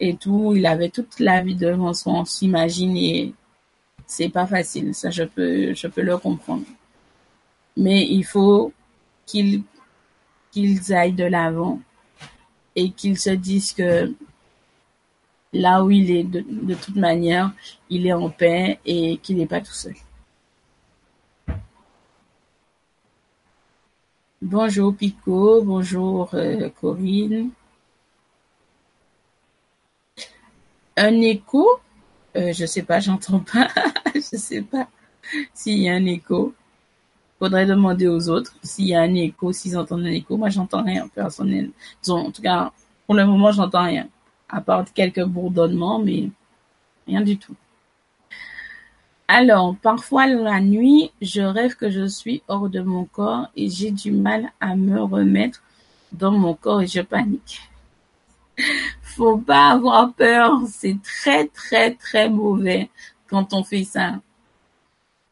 et 0.00 0.16
tout. 0.16 0.54
Il 0.56 0.66
avait 0.66 0.90
toute 0.90 1.20
la 1.20 1.42
vie 1.42 1.54
devant 1.54 1.94
soi, 1.94 2.12
on 2.14 2.24
s'imagine 2.24 3.32
c'est 4.06 4.28
pas 4.28 4.46
facile. 4.46 4.94
Ça, 4.94 5.10
je 5.10 5.24
peux, 5.24 5.74
je 5.74 5.88
peux 5.88 6.02
le 6.02 6.16
comprendre 6.16 6.64
mais 7.76 8.06
il 8.06 8.24
faut 8.24 8.72
qu'ils 9.26 9.64
aillent 10.90 11.12
de 11.12 11.24
l'avant 11.24 11.80
et 12.74 12.90
qu'ils 12.90 13.18
se 13.18 13.30
disent 13.30 13.72
que 13.72 14.14
là 15.52 15.84
où 15.84 15.90
il 15.90 16.10
est, 16.10 16.24
de, 16.24 16.74
toute 16.74 16.96
manière, 16.96 17.52
il 17.90 18.06
est 18.06 18.12
en 18.12 18.30
paix 18.30 18.78
et 18.84 19.18
qu'il 19.18 19.36
n'est 19.38 19.46
pas 19.46 19.60
tout 19.60 19.72
seul. 19.72 19.94
Bonjour 24.42 24.94
Pico, 24.94 25.62
bonjour 25.62 26.30
euh, 26.34 26.68
Corinne. 26.68 27.50
Un 30.96 31.20
écho? 31.20 31.66
Euh, 32.36 32.52
Je 32.52 32.66
sais 32.66 32.82
pas, 32.82 33.00
j'entends 33.00 33.40
pas. 33.40 33.68
je 34.14 34.20
sais 34.20 34.62
pas 34.62 34.88
s'il 35.54 35.78
y 35.78 35.88
a 35.88 35.94
un 35.94 36.06
écho. 36.06 36.54
Faudrait 37.38 37.66
demander 37.66 38.08
aux 38.08 38.28
autres 38.28 38.54
s'il 38.62 38.86
y 38.86 38.94
a 38.94 39.02
un 39.02 39.14
écho, 39.14 39.52
s'ils 39.52 39.76
entendent 39.76 40.06
un 40.06 40.10
écho. 40.12 40.36
Moi, 40.36 40.48
j'entends 40.48 40.82
rien 40.82 41.06
personnel. 41.08 41.70
En 42.08 42.30
tout 42.30 42.42
cas, 42.42 42.72
pour 43.04 43.14
le 43.14 43.26
moment, 43.26 43.52
j'entends 43.52 43.84
rien. 43.84 44.08
À 44.48 44.60
part 44.60 44.84
quelques 44.94 45.24
bourdonnements, 45.24 45.98
mais 45.98 46.30
rien 47.06 47.20
du 47.20 47.36
tout. 47.36 47.54
Alors, 49.28 49.76
parfois 49.82 50.26
la 50.26 50.60
nuit, 50.60 51.10
je 51.20 51.42
rêve 51.42 51.74
que 51.74 51.90
je 51.90 52.06
suis 52.06 52.42
hors 52.46 52.68
de 52.68 52.80
mon 52.80 53.04
corps 53.04 53.48
et 53.56 53.68
j'ai 53.68 53.90
du 53.90 54.12
mal 54.12 54.52
à 54.60 54.76
me 54.76 55.02
remettre 55.02 55.62
dans 56.12 56.30
mon 56.30 56.54
corps 56.54 56.82
et 56.82 56.86
je 56.86 57.00
panique. 57.00 57.60
Faut 59.02 59.38
pas 59.38 59.72
avoir 59.72 60.12
peur, 60.12 60.60
c'est 60.68 60.96
très 61.02 61.48
très 61.48 61.94
très 61.94 62.30
mauvais 62.30 62.88
quand 63.28 63.52
on 63.52 63.64
fait 63.64 63.84
ça. 63.84 64.20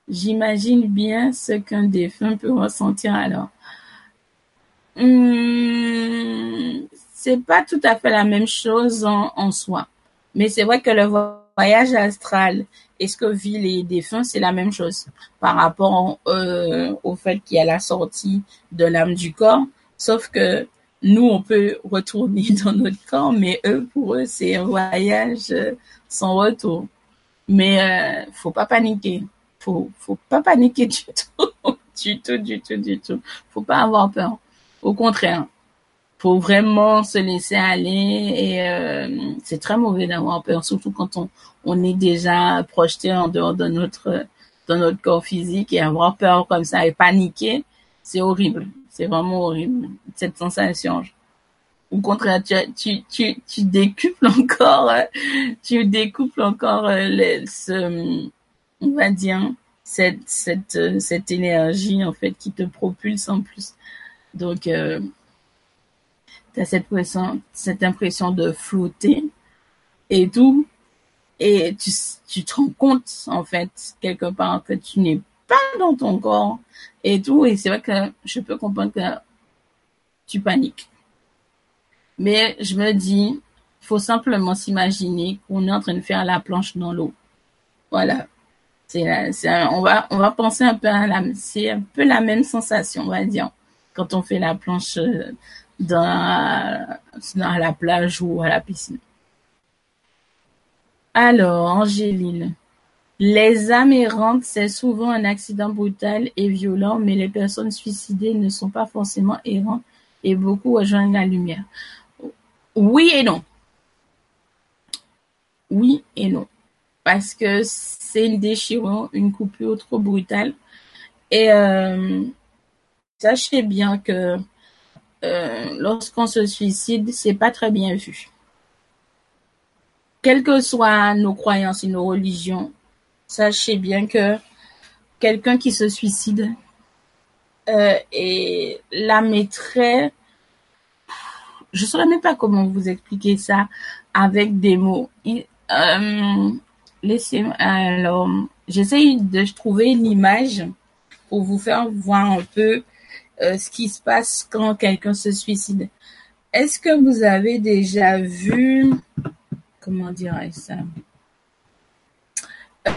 J'imagine 0.08 0.86
bien 0.86 1.32
ce 1.32 1.52
qu'un 1.52 1.84
défunt 1.84 2.36
peut 2.36 2.52
ressentir 2.52 3.14
alors. 3.14 3.48
Hum, 4.96 6.86
c'est 7.14 7.38
pas 7.44 7.64
tout 7.64 7.80
à 7.82 7.96
fait 7.96 8.10
la 8.10 8.24
même 8.24 8.46
chose 8.46 9.04
en, 9.04 9.50
soi. 9.50 9.88
Mais 10.34 10.48
c'est 10.48 10.64
vrai 10.64 10.80
que 10.80 10.90
le 10.90 11.04
voyage 11.56 11.94
astral 11.94 12.66
et 13.00 13.08
ce 13.08 13.16
que 13.16 13.26
vit 13.26 13.58
les 13.58 13.82
défunts, 13.82 14.24
c'est 14.24 14.40
la 14.40 14.52
même 14.52 14.72
chose 14.72 15.06
par 15.40 15.56
rapport 15.56 16.18
euh, 16.28 16.94
au 17.02 17.16
fait 17.16 17.38
qu'il 17.40 17.56
y 17.56 17.60
a 17.60 17.64
la 17.64 17.80
sortie 17.80 18.42
de 18.72 18.84
l'âme 18.84 19.14
du 19.14 19.32
corps. 19.32 19.64
Sauf 19.96 20.28
que 20.28 20.68
nous, 21.02 21.26
on 21.28 21.42
peut 21.42 21.78
retourner 21.84 22.46
dans 22.64 22.72
notre 22.72 23.04
corps, 23.06 23.32
mais 23.32 23.60
eux, 23.66 23.86
pour 23.92 24.16
eux, 24.16 24.26
c'est 24.26 24.56
un 24.56 24.64
voyage 24.64 25.50
euh, 25.50 25.72
sans 26.08 26.34
retour. 26.34 26.86
Mais 27.48 27.80
euh, 27.80 28.30
faut 28.32 28.50
pas 28.50 28.66
paniquer 28.66 29.22
faut, 29.64 29.90
faut 29.98 30.18
pas 30.28 30.42
paniquer 30.42 30.86
du 30.86 30.98
tout, 31.04 31.48
du 32.02 32.20
tout, 32.20 32.38
du 32.38 32.60
tout, 32.60 32.76
du 32.76 32.98
tout. 32.98 33.20
Faut 33.50 33.62
pas 33.62 33.78
avoir 33.78 34.10
peur. 34.10 34.38
Au 34.82 34.92
contraire, 34.94 35.46
faut 36.18 36.38
vraiment 36.38 37.02
se 37.02 37.18
laisser 37.18 37.56
aller 37.56 38.34
et 38.36 38.68
euh, 38.68 39.34
c'est 39.42 39.58
très 39.60 39.76
mauvais 39.76 40.06
d'avoir 40.06 40.42
peur, 40.42 40.64
surtout 40.64 40.90
quand 40.90 41.16
on, 41.16 41.28
on 41.64 41.82
est 41.82 41.94
déjà 41.94 42.64
projeté 42.70 43.12
en 43.12 43.28
dehors 43.28 43.54
de 43.54 43.66
notre 43.66 44.26
de 44.68 44.74
notre 44.74 45.00
corps 45.02 45.24
physique 45.24 45.72
et 45.74 45.80
avoir 45.80 46.16
peur 46.16 46.46
comme 46.46 46.64
ça 46.64 46.86
et 46.86 46.92
paniquer, 46.92 47.64
c'est 48.02 48.22
horrible. 48.22 48.66
C'est 48.88 49.06
vraiment 49.06 49.42
horrible 49.42 49.88
cette 50.14 50.38
sensation. 50.38 51.02
Au 51.90 52.00
contraire, 52.00 52.42
tu, 52.42 52.54
tu, 52.72 53.02
tu, 53.04 53.36
tu 53.46 53.62
décuples 53.64 54.26
encore, 54.26 54.90
tu 55.62 55.84
découples 55.84 56.42
encore 56.42 56.86
euh, 56.86 57.44
ce, 57.46 58.30
on 58.84 58.96
va 58.96 59.10
dire, 59.10 59.52
cette, 59.82 60.26
cette, 60.26 61.00
cette 61.00 61.30
énergie 61.30 62.04
en 62.04 62.12
fait 62.12 62.32
qui 62.32 62.52
te 62.52 62.62
propulse 62.62 63.28
en 63.28 63.42
plus. 63.42 63.74
Donc, 64.32 64.66
euh, 64.66 65.00
tu 66.54 66.60
as 66.60 66.64
cette, 66.64 66.86
cette 67.52 67.82
impression 67.82 68.30
de 68.30 68.52
flotter 68.52 69.24
et 70.10 70.28
tout. 70.28 70.66
Et 71.40 71.74
tu, 71.74 71.90
tu 72.28 72.44
te 72.44 72.54
rends 72.54 72.70
compte, 72.70 73.10
en 73.26 73.44
fait, 73.44 73.70
quelque 74.00 74.30
part, 74.30 74.62
que 74.62 74.72
tu 74.72 75.00
n'es 75.00 75.20
pas 75.48 75.78
dans 75.78 75.94
ton 75.94 76.18
corps 76.18 76.58
et 77.02 77.20
tout. 77.20 77.44
Et 77.44 77.56
c'est 77.56 77.68
vrai 77.68 77.80
que 77.80 78.12
je 78.24 78.40
peux 78.40 78.56
comprendre 78.56 78.92
que 78.92 79.20
tu 80.26 80.40
paniques. 80.40 80.88
Mais 82.18 82.56
je 82.60 82.76
me 82.76 82.92
dis, 82.92 83.40
faut 83.80 83.98
simplement 83.98 84.54
s'imaginer 84.54 85.38
qu'on 85.46 85.66
est 85.66 85.72
en 85.72 85.80
train 85.80 85.94
de 85.94 86.00
faire 86.00 86.24
la 86.24 86.40
planche 86.40 86.76
dans 86.76 86.92
l'eau. 86.92 87.12
Voilà. 87.90 88.26
C'est, 88.86 89.04
on 89.70 89.80
va, 89.80 90.06
on 90.10 90.18
va 90.18 90.30
penser 90.30 90.64
un 90.64 90.74
peu 90.74 90.88
à 90.88 91.06
la, 91.06 91.22
c'est 91.34 91.70
un 91.70 91.80
peu 91.80 92.04
la 92.04 92.20
même 92.20 92.44
sensation, 92.44 93.02
on 93.02 93.08
va 93.08 93.24
dire, 93.24 93.50
quand 93.92 94.14
on 94.14 94.22
fait 94.22 94.38
la 94.38 94.54
planche 94.54 94.98
euh, 94.98 95.32
dans, 95.80 96.00
à 96.00 97.58
la 97.58 97.72
plage 97.72 98.22
ou 98.22 98.42
à 98.42 98.48
la 98.48 98.60
piscine. 98.60 98.98
Alors, 101.14 101.70
Angéline. 101.70 102.54
Les 103.20 103.70
âmes 103.70 103.92
errantes, 103.92 104.42
c'est 104.42 104.68
souvent 104.68 105.10
un 105.10 105.24
accident 105.24 105.68
brutal 105.68 106.30
et 106.36 106.48
violent, 106.48 106.98
mais 106.98 107.14
les 107.14 107.28
personnes 107.28 107.70
suicidées 107.70 108.34
ne 108.34 108.48
sont 108.48 108.70
pas 108.70 108.86
forcément 108.86 109.38
errantes 109.44 109.82
et 110.24 110.34
beaucoup 110.34 110.74
rejoignent 110.74 111.12
la 111.12 111.24
lumière. 111.24 111.62
Oui 112.74 113.12
et 113.14 113.22
non. 113.22 113.44
Oui 115.70 116.02
et 116.16 116.28
non. 116.28 116.48
Parce 117.04 117.34
que 117.34 117.62
c'est 117.62 118.26
une 118.26 118.40
déchirure, 118.40 119.10
une 119.12 119.32
coupure 119.32 119.78
trop 119.78 119.98
brutale. 119.98 120.54
Et 121.30 121.52
euh, 121.52 122.24
sachez 123.18 123.62
bien 123.62 123.98
que 123.98 124.36
euh, 125.24 125.76
lorsqu'on 125.78 126.26
se 126.26 126.46
suicide, 126.46 127.12
c'est 127.12 127.34
pas 127.34 127.50
très 127.50 127.70
bien 127.70 127.94
vu. 127.94 128.28
Quelles 130.22 130.42
que 130.42 130.60
soient 130.60 131.14
nos 131.14 131.34
croyances 131.34 131.84
et 131.84 131.88
nos 131.88 132.04
religions, 132.06 132.72
sachez 133.26 133.76
bien 133.76 134.06
que 134.06 134.36
quelqu'un 135.20 135.58
qui 135.58 135.72
se 135.72 135.88
suicide 135.88 136.50
euh, 137.68 137.98
et 138.12 138.80
est 138.92 139.52
très 139.52 140.12
je 141.74 141.86
saurais 141.86 142.06
même 142.06 142.20
pas 142.20 142.36
comment 142.36 142.64
vous 142.64 142.88
expliquer 142.88 143.36
ça 143.36 143.68
avec 144.14 144.60
des 144.60 144.76
mots. 144.76 145.10
Euh, 145.26 146.50
laissez 147.04 147.44
alors 147.58 148.28
j'essaye 148.66 149.20
de 149.20 149.44
trouver 149.52 149.86
une 149.86 150.06
image 150.06 150.64
pour 151.28 151.42
vous 151.42 151.58
faire 151.58 151.88
voir 151.90 152.32
un 152.32 152.42
peu 152.54 152.82
euh, 153.42 153.58
ce 153.58 153.70
qui 153.70 153.88
se 153.88 154.00
passe 154.00 154.48
quand 154.50 154.74
quelqu'un 154.74 155.14
se 155.14 155.30
suicide. 155.32 155.88
Est-ce 156.52 156.78
que 156.78 156.96
vous 156.96 157.22
avez 157.22 157.58
déjà 157.58 158.18
vu 158.18 158.94
comment 159.80 160.12
dirais-je 160.12 160.60
ça 160.60 160.76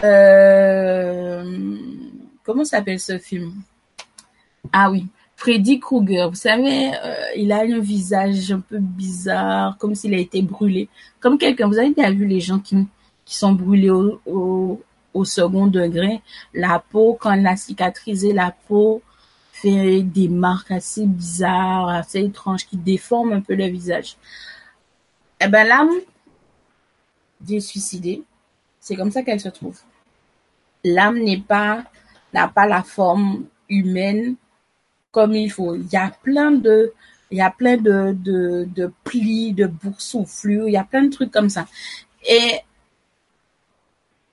euh, 0.04 1.76
Comment 2.44 2.64
s'appelle 2.64 3.00
ce 3.00 3.18
film? 3.18 3.52
Ah 4.72 4.90
oui, 4.90 5.06
Freddy 5.36 5.80
Krueger, 5.80 6.30
vous 6.30 6.34
savez, 6.34 6.92
euh, 6.94 7.14
il 7.36 7.52
a 7.52 7.60
un 7.60 7.78
visage 7.78 8.52
un 8.52 8.60
peu 8.60 8.78
bizarre, 8.78 9.76
comme 9.78 9.94
s'il 9.94 10.14
a 10.14 10.18
été 10.18 10.42
brûlé. 10.42 10.88
Comme 11.20 11.38
quelqu'un, 11.38 11.68
vous 11.68 11.78
avez 11.78 11.90
déjà 11.90 12.10
vu 12.10 12.26
les 12.26 12.40
gens 12.40 12.58
qui, 12.58 12.76
qui 13.28 13.34
sont 13.34 13.52
brûlés 13.52 13.90
au, 13.90 14.82
au, 15.12 15.24
second 15.26 15.66
degré. 15.66 16.22
La 16.54 16.78
peau, 16.78 17.18
quand 17.20 17.32
elle 17.32 17.46
a 17.46 17.56
cicatrisé, 17.56 18.32
la 18.32 18.56
peau 18.66 19.02
fait 19.52 20.00
des 20.00 20.28
marques 20.28 20.70
assez 20.70 21.04
bizarres, 21.04 21.90
assez 21.90 22.20
étranges, 22.20 22.66
qui 22.66 22.78
déforment 22.78 23.34
un 23.34 23.40
peu 23.42 23.54
le 23.54 23.66
visage. 23.66 24.16
Eh 25.42 25.48
ben 25.48 25.68
l'âme 25.68 25.90
des 27.42 27.60
suicidés, 27.60 28.22
c'est 28.80 28.96
comme 28.96 29.10
ça 29.10 29.22
qu'elle 29.22 29.40
se 29.40 29.50
trouve. 29.50 29.78
L'âme 30.82 31.18
n'est 31.18 31.42
pas, 31.42 31.84
n'a 32.32 32.48
pas 32.48 32.66
la 32.66 32.82
forme 32.82 33.44
humaine 33.68 34.36
comme 35.10 35.34
il 35.34 35.52
faut. 35.52 35.74
Il 35.74 35.86
y 35.92 35.96
a 35.96 36.10
plein 36.22 36.50
de, 36.50 36.94
il 37.30 37.36
y 37.36 37.42
a 37.42 37.50
plein 37.50 37.76
de, 37.76 38.16
de, 38.18 38.66
de 38.74 38.90
plis, 39.04 39.52
de 39.52 39.66
boursouflures, 39.66 40.66
il 40.66 40.72
y 40.72 40.78
a 40.78 40.84
plein 40.84 41.02
de 41.02 41.10
trucs 41.10 41.30
comme 41.30 41.50
ça. 41.50 41.66
Et 42.26 42.60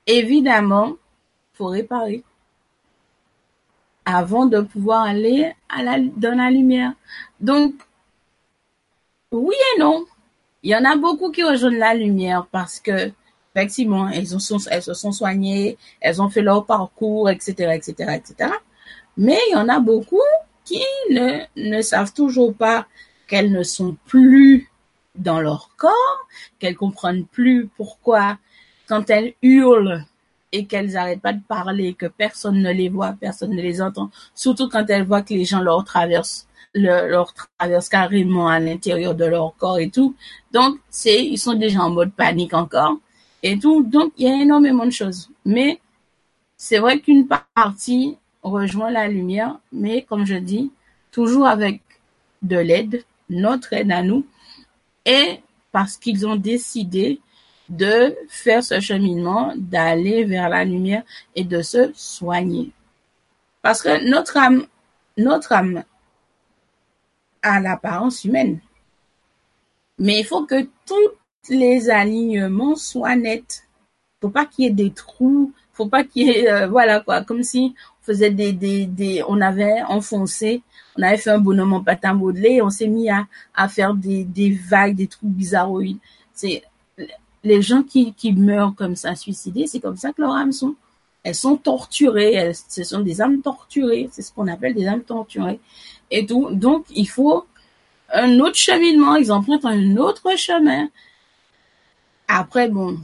évidemment, 0.07 0.93
faut 1.53 1.67
réparer 1.67 2.23
avant 4.05 4.45
de 4.45 4.61
pouvoir 4.61 5.03
aller 5.03 5.53
dans 6.17 6.37
la 6.37 6.51
lumière. 6.51 6.93
Donc, 7.39 7.73
oui 9.31 9.55
et 9.75 9.79
non. 9.79 10.05
Il 10.63 10.71
y 10.71 10.75
en 10.75 10.85
a 10.85 10.95
beaucoup 10.95 11.31
qui 11.31 11.43
rejoignent 11.43 11.77
la 11.77 11.93
lumière 11.93 12.47
parce 12.51 12.79
que, 12.79 13.11
effectivement, 13.55 14.09
elles 14.09 14.27
se 14.27 14.93
sont 14.93 15.11
soignées, 15.11 15.77
elles 16.01 16.21
ont 16.21 16.29
fait 16.29 16.41
leur 16.41 16.65
parcours, 16.65 17.29
etc., 17.29 17.71
etc., 17.73 17.93
etc. 18.15 18.51
Mais 19.17 19.39
il 19.49 19.53
y 19.53 19.55
en 19.55 19.69
a 19.69 19.79
beaucoup 19.79 20.21
qui 20.63 20.83
ne, 21.11 21.41
ne 21.55 21.81
savent 21.81 22.13
toujours 22.13 22.53
pas 22.55 22.87
qu'elles 23.27 23.51
ne 23.51 23.63
sont 23.63 23.95
plus 24.05 24.69
dans 25.15 25.39
leur 25.39 25.69
corps, 25.77 26.27
qu'elles 26.59 26.75
comprennent 26.75 27.25
plus 27.25 27.69
pourquoi 27.77 28.37
quand 28.87 29.09
elles 29.09 29.33
hurlent 29.41 30.05
et 30.51 30.65
qu'elles 30.65 30.91
n'arrêtent 30.91 31.21
pas 31.21 31.33
de 31.33 31.41
parler, 31.41 31.93
que 31.93 32.05
personne 32.05 32.61
ne 32.61 32.71
les 32.71 32.89
voit, 32.89 33.15
personne 33.19 33.51
ne 33.51 33.61
les 33.61 33.81
entend, 33.81 34.09
surtout 34.33 34.69
quand 34.69 34.89
elles 34.89 35.05
voient 35.05 35.21
que 35.21 35.33
les 35.33 35.45
gens 35.45 35.61
leur 35.61 35.83
traversent, 35.83 36.47
leur 36.73 37.33
traversent 37.33 37.89
carrément 37.89 38.47
à 38.47 38.59
l'intérieur 38.59 39.15
de 39.15 39.25
leur 39.25 39.55
corps 39.57 39.79
et 39.79 39.89
tout. 39.89 40.15
Donc, 40.51 40.77
c'est, 40.89 41.25
ils 41.25 41.37
sont 41.37 41.53
déjà 41.53 41.81
en 41.81 41.89
mode 41.89 42.13
panique 42.13 42.53
encore 42.53 42.97
et 43.43 43.59
tout. 43.59 43.83
Donc, 43.83 44.13
il 44.17 44.27
y 44.27 44.29
a 44.29 44.41
énormément 44.41 44.85
de 44.85 44.91
choses. 44.91 45.29
Mais 45.45 45.79
c'est 46.57 46.79
vrai 46.79 46.99
qu'une 46.99 47.27
partie 47.27 48.17
rejoint 48.43 48.91
la 48.91 49.07
lumière, 49.07 49.57
mais 49.71 50.03
comme 50.03 50.25
je 50.25 50.35
dis, 50.35 50.71
toujours 51.11 51.47
avec 51.47 51.81
de 52.41 52.57
l'aide, 52.57 53.03
notre 53.29 53.73
aide 53.73 53.91
à 53.91 54.03
nous, 54.03 54.25
et 55.05 55.39
parce 55.71 55.97
qu'ils 55.97 56.25
ont 56.27 56.35
décidé 56.35 57.19
de 57.69 58.15
faire 58.29 58.63
ce 58.63 58.79
cheminement, 58.79 59.53
d'aller 59.55 60.23
vers 60.23 60.49
la 60.49 60.63
lumière 60.63 61.03
et 61.35 61.43
de 61.43 61.61
se 61.61 61.91
soigner. 61.93 62.71
Parce 63.61 63.81
que 63.81 64.07
notre 64.09 64.37
âme, 64.37 64.67
notre 65.17 65.53
âme 65.53 65.83
a 67.41 67.59
l'apparence 67.59 68.23
humaine. 68.23 68.59
Mais 69.97 70.19
il 70.19 70.25
faut 70.25 70.45
que 70.45 70.67
tous 70.85 71.11
les 71.49 71.89
alignements 71.89 72.75
soient 72.75 73.15
nets. 73.15 73.63
Faut 74.21 74.29
pas 74.29 74.45
qu'il 74.45 74.65
y 74.65 74.67
ait 74.67 74.71
des 74.71 74.91
trous, 74.91 75.53
faut 75.73 75.87
pas 75.87 76.03
qu'il 76.03 76.27
y 76.27 76.31
ait, 76.31 76.51
euh, 76.51 76.67
voilà 76.67 76.99
quoi, 76.99 77.23
comme 77.23 77.43
si 77.43 77.75
faisait 78.01 78.31
des, 78.31 78.53
des, 78.53 78.85
des, 78.85 79.23
on 79.27 79.41
avait 79.41 79.81
enfoncé, 79.83 80.61
on 80.97 81.01
avait 81.01 81.17
fait 81.17 81.31
un 81.31 81.39
bonhomme 81.39 81.73
en 81.73 81.83
patin 81.83 82.13
modelé 82.13 82.61
on 82.61 82.69
s'est 82.69 82.87
mis 82.87 83.09
à, 83.09 83.27
à 83.55 83.67
faire 83.67 83.93
des, 83.93 84.23
des 84.23 84.51
vagues, 84.51 84.95
des 84.95 85.07
trucs 85.07 85.29
bizarroïdes. 85.29 85.97
C'est, 86.33 86.63
les 87.45 87.61
gens 87.61 87.83
qui, 87.83 88.13
meurent 88.33 88.75
comme 88.75 88.95
ça, 88.95 89.15
suicidés, 89.15 89.67
c'est 89.67 89.79
comme 89.79 89.97
ça 89.97 90.11
que 90.11 90.21
leurs 90.21 90.33
âmes 90.33 90.51
sont. 90.51 90.75
Elles 91.23 91.35
sont 91.35 91.57
torturées, 91.57 92.51
ce 92.53 92.83
sont 92.83 92.99
des 92.99 93.21
âmes 93.21 93.41
torturées, 93.41 94.09
c'est 94.11 94.21
ce 94.21 94.31
qu'on 94.33 94.47
appelle 94.47 94.75
des 94.75 94.87
âmes 94.87 95.03
torturées. 95.03 95.59
Et 96.11 96.25
tout. 96.25 96.49
Donc, 96.51 96.85
il 96.89 97.07
faut 97.07 97.45
un 98.13 98.39
autre 98.39 98.55
cheminement, 98.55 99.15
ils 99.15 99.31
empruntent 99.31 99.65
un 99.65 99.97
autre 99.97 100.37
chemin. 100.37 100.89
Après, 102.27 102.67
bon, 102.69 102.97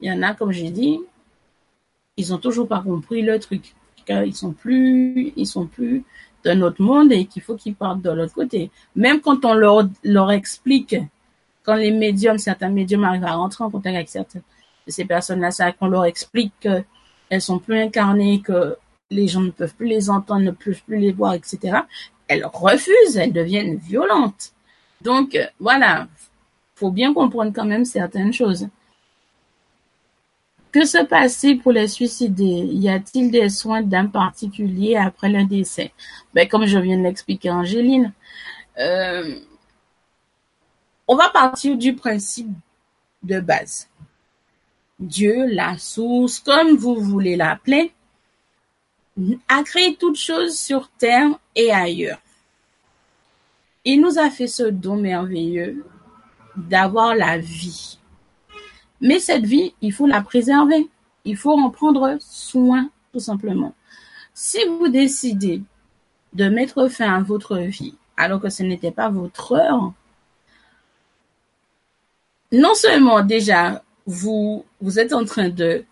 il 0.00 0.08
y 0.08 0.12
en 0.12 0.22
a, 0.22 0.34
comme 0.34 0.52
j'ai 0.52 0.70
dit, 0.70 1.00
ils 2.16 2.34
ont 2.34 2.38
toujours 2.38 2.68
pas 2.68 2.80
compris 2.80 3.22
le 3.22 3.38
truc 3.38 3.74
qu'ils 4.06 4.34
sont 4.34 4.52
plus, 4.52 5.32
ils 5.36 5.46
sont 5.46 5.66
plus 5.66 6.04
de 6.44 6.52
notre 6.52 6.82
monde 6.82 7.12
et 7.12 7.26
qu'il 7.26 7.42
faut 7.42 7.56
qu'ils 7.56 7.74
partent 7.74 8.02
de 8.02 8.10
l'autre 8.10 8.34
côté. 8.34 8.70
Même 8.96 9.20
quand 9.20 9.44
on 9.44 9.54
leur 9.54 10.30
explique, 10.30 10.96
quand 11.62 11.74
les 11.74 11.90
médiums, 11.90 12.38
certains 12.38 12.68
médiums 12.68 13.04
arrivent 13.04 13.24
à 13.24 13.34
rentrer 13.34 13.64
en 13.64 13.70
contact 13.70 13.94
avec 13.94 14.08
certaines 14.08 14.42
de 14.86 14.92
ces 14.92 15.04
personnes-là, 15.04 15.50
c'est 15.50 15.72
qu'on 15.76 15.88
leur 15.88 16.04
explique 16.04 16.52
qu'elles 16.60 17.42
sont 17.42 17.58
plus 17.58 17.78
incarnées, 17.78 18.40
que 18.40 18.76
les 19.10 19.28
gens 19.28 19.42
ne 19.42 19.50
peuvent 19.50 19.74
plus 19.74 19.86
les 19.86 20.10
entendre, 20.10 20.40
ne 20.40 20.50
peuvent 20.50 20.82
plus 20.86 20.98
les 20.98 21.12
voir, 21.12 21.34
etc. 21.34 21.78
Elles 22.28 22.44
refusent, 22.44 23.16
elles 23.16 23.32
deviennent 23.32 23.76
violentes. 23.76 24.52
Donc, 25.00 25.38
voilà, 25.60 26.08
faut 26.74 26.90
bien 26.90 27.12
comprendre 27.12 27.52
quand 27.54 27.64
même 27.64 27.84
certaines 27.84 28.32
choses. 28.32 28.68
Que 30.72 30.86
se 30.86 31.04
passe-t-il 31.04 31.60
pour 31.60 31.72
les 31.72 31.86
suicidés? 31.86 32.44
Y 32.44 32.88
a-t-il 32.88 33.30
des 33.30 33.50
soins 33.50 33.82
d'âme 33.82 34.10
particuliers 34.10 34.96
après 34.96 35.28
le 35.28 35.44
décès? 35.44 35.92
Ben, 36.32 36.48
Comme 36.48 36.64
je 36.64 36.78
viens 36.78 36.96
de 36.96 37.02
l'expliquer 37.02 37.50
Angéline, 37.50 38.12
euh, 38.78 39.38
on 41.08 41.16
va 41.16 41.28
partir 41.30 41.76
du 41.76 41.94
principe 41.94 42.50
de 43.22 43.40
base. 43.40 43.88
Dieu, 44.98 45.46
la 45.46 45.78
source, 45.78 46.38
comme 46.38 46.76
vous 46.76 46.94
voulez 46.94 47.36
l'appeler, 47.36 47.92
a 49.48 49.62
créé 49.62 49.96
toutes 49.96 50.16
choses 50.16 50.56
sur 50.56 50.88
terre 50.90 51.30
et 51.54 51.72
ailleurs. 51.72 52.20
Il 53.84 54.00
nous 54.00 54.18
a 54.18 54.30
fait 54.30 54.46
ce 54.46 54.62
don 54.62 54.96
merveilleux 54.96 55.84
d'avoir 56.56 57.14
la 57.14 57.38
vie. 57.38 57.98
Mais 59.00 59.18
cette 59.18 59.44
vie, 59.44 59.74
il 59.80 59.92
faut 59.92 60.06
la 60.06 60.22
préserver. 60.22 60.88
Il 61.24 61.36
faut 61.36 61.58
en 61.58 61.70
prendre 61.70 62.16
soin, 62.20 62.88
tout 63.12 63.20
simplement. 63.20 63.74
Si 64.34 64.58
vous 64.66 64.88
décidez 64.88 65.62
de 66.32 66.48
mettre 66.48 66.88
fin 66.88 67.12
à 67.12 67.20
votre 67.22 67.58
vie 67.58 67.96
alors 68.16 68.40
que 68.40 68.48
ce 68.48 68.62
n'était 68.62 68.92
pas 68.92 69.08
votre 69.08 69.52
heure, 69.52 69.92
non 72.52 72.74
seulement 72.74 73.22
déjà, 73.22 73.82
vous, 74.06 74.64
vous 74.80 74.98
êtes 74.98 75.12
en 75.12 75.24
train 75.24 75.48
de 75.48 75.84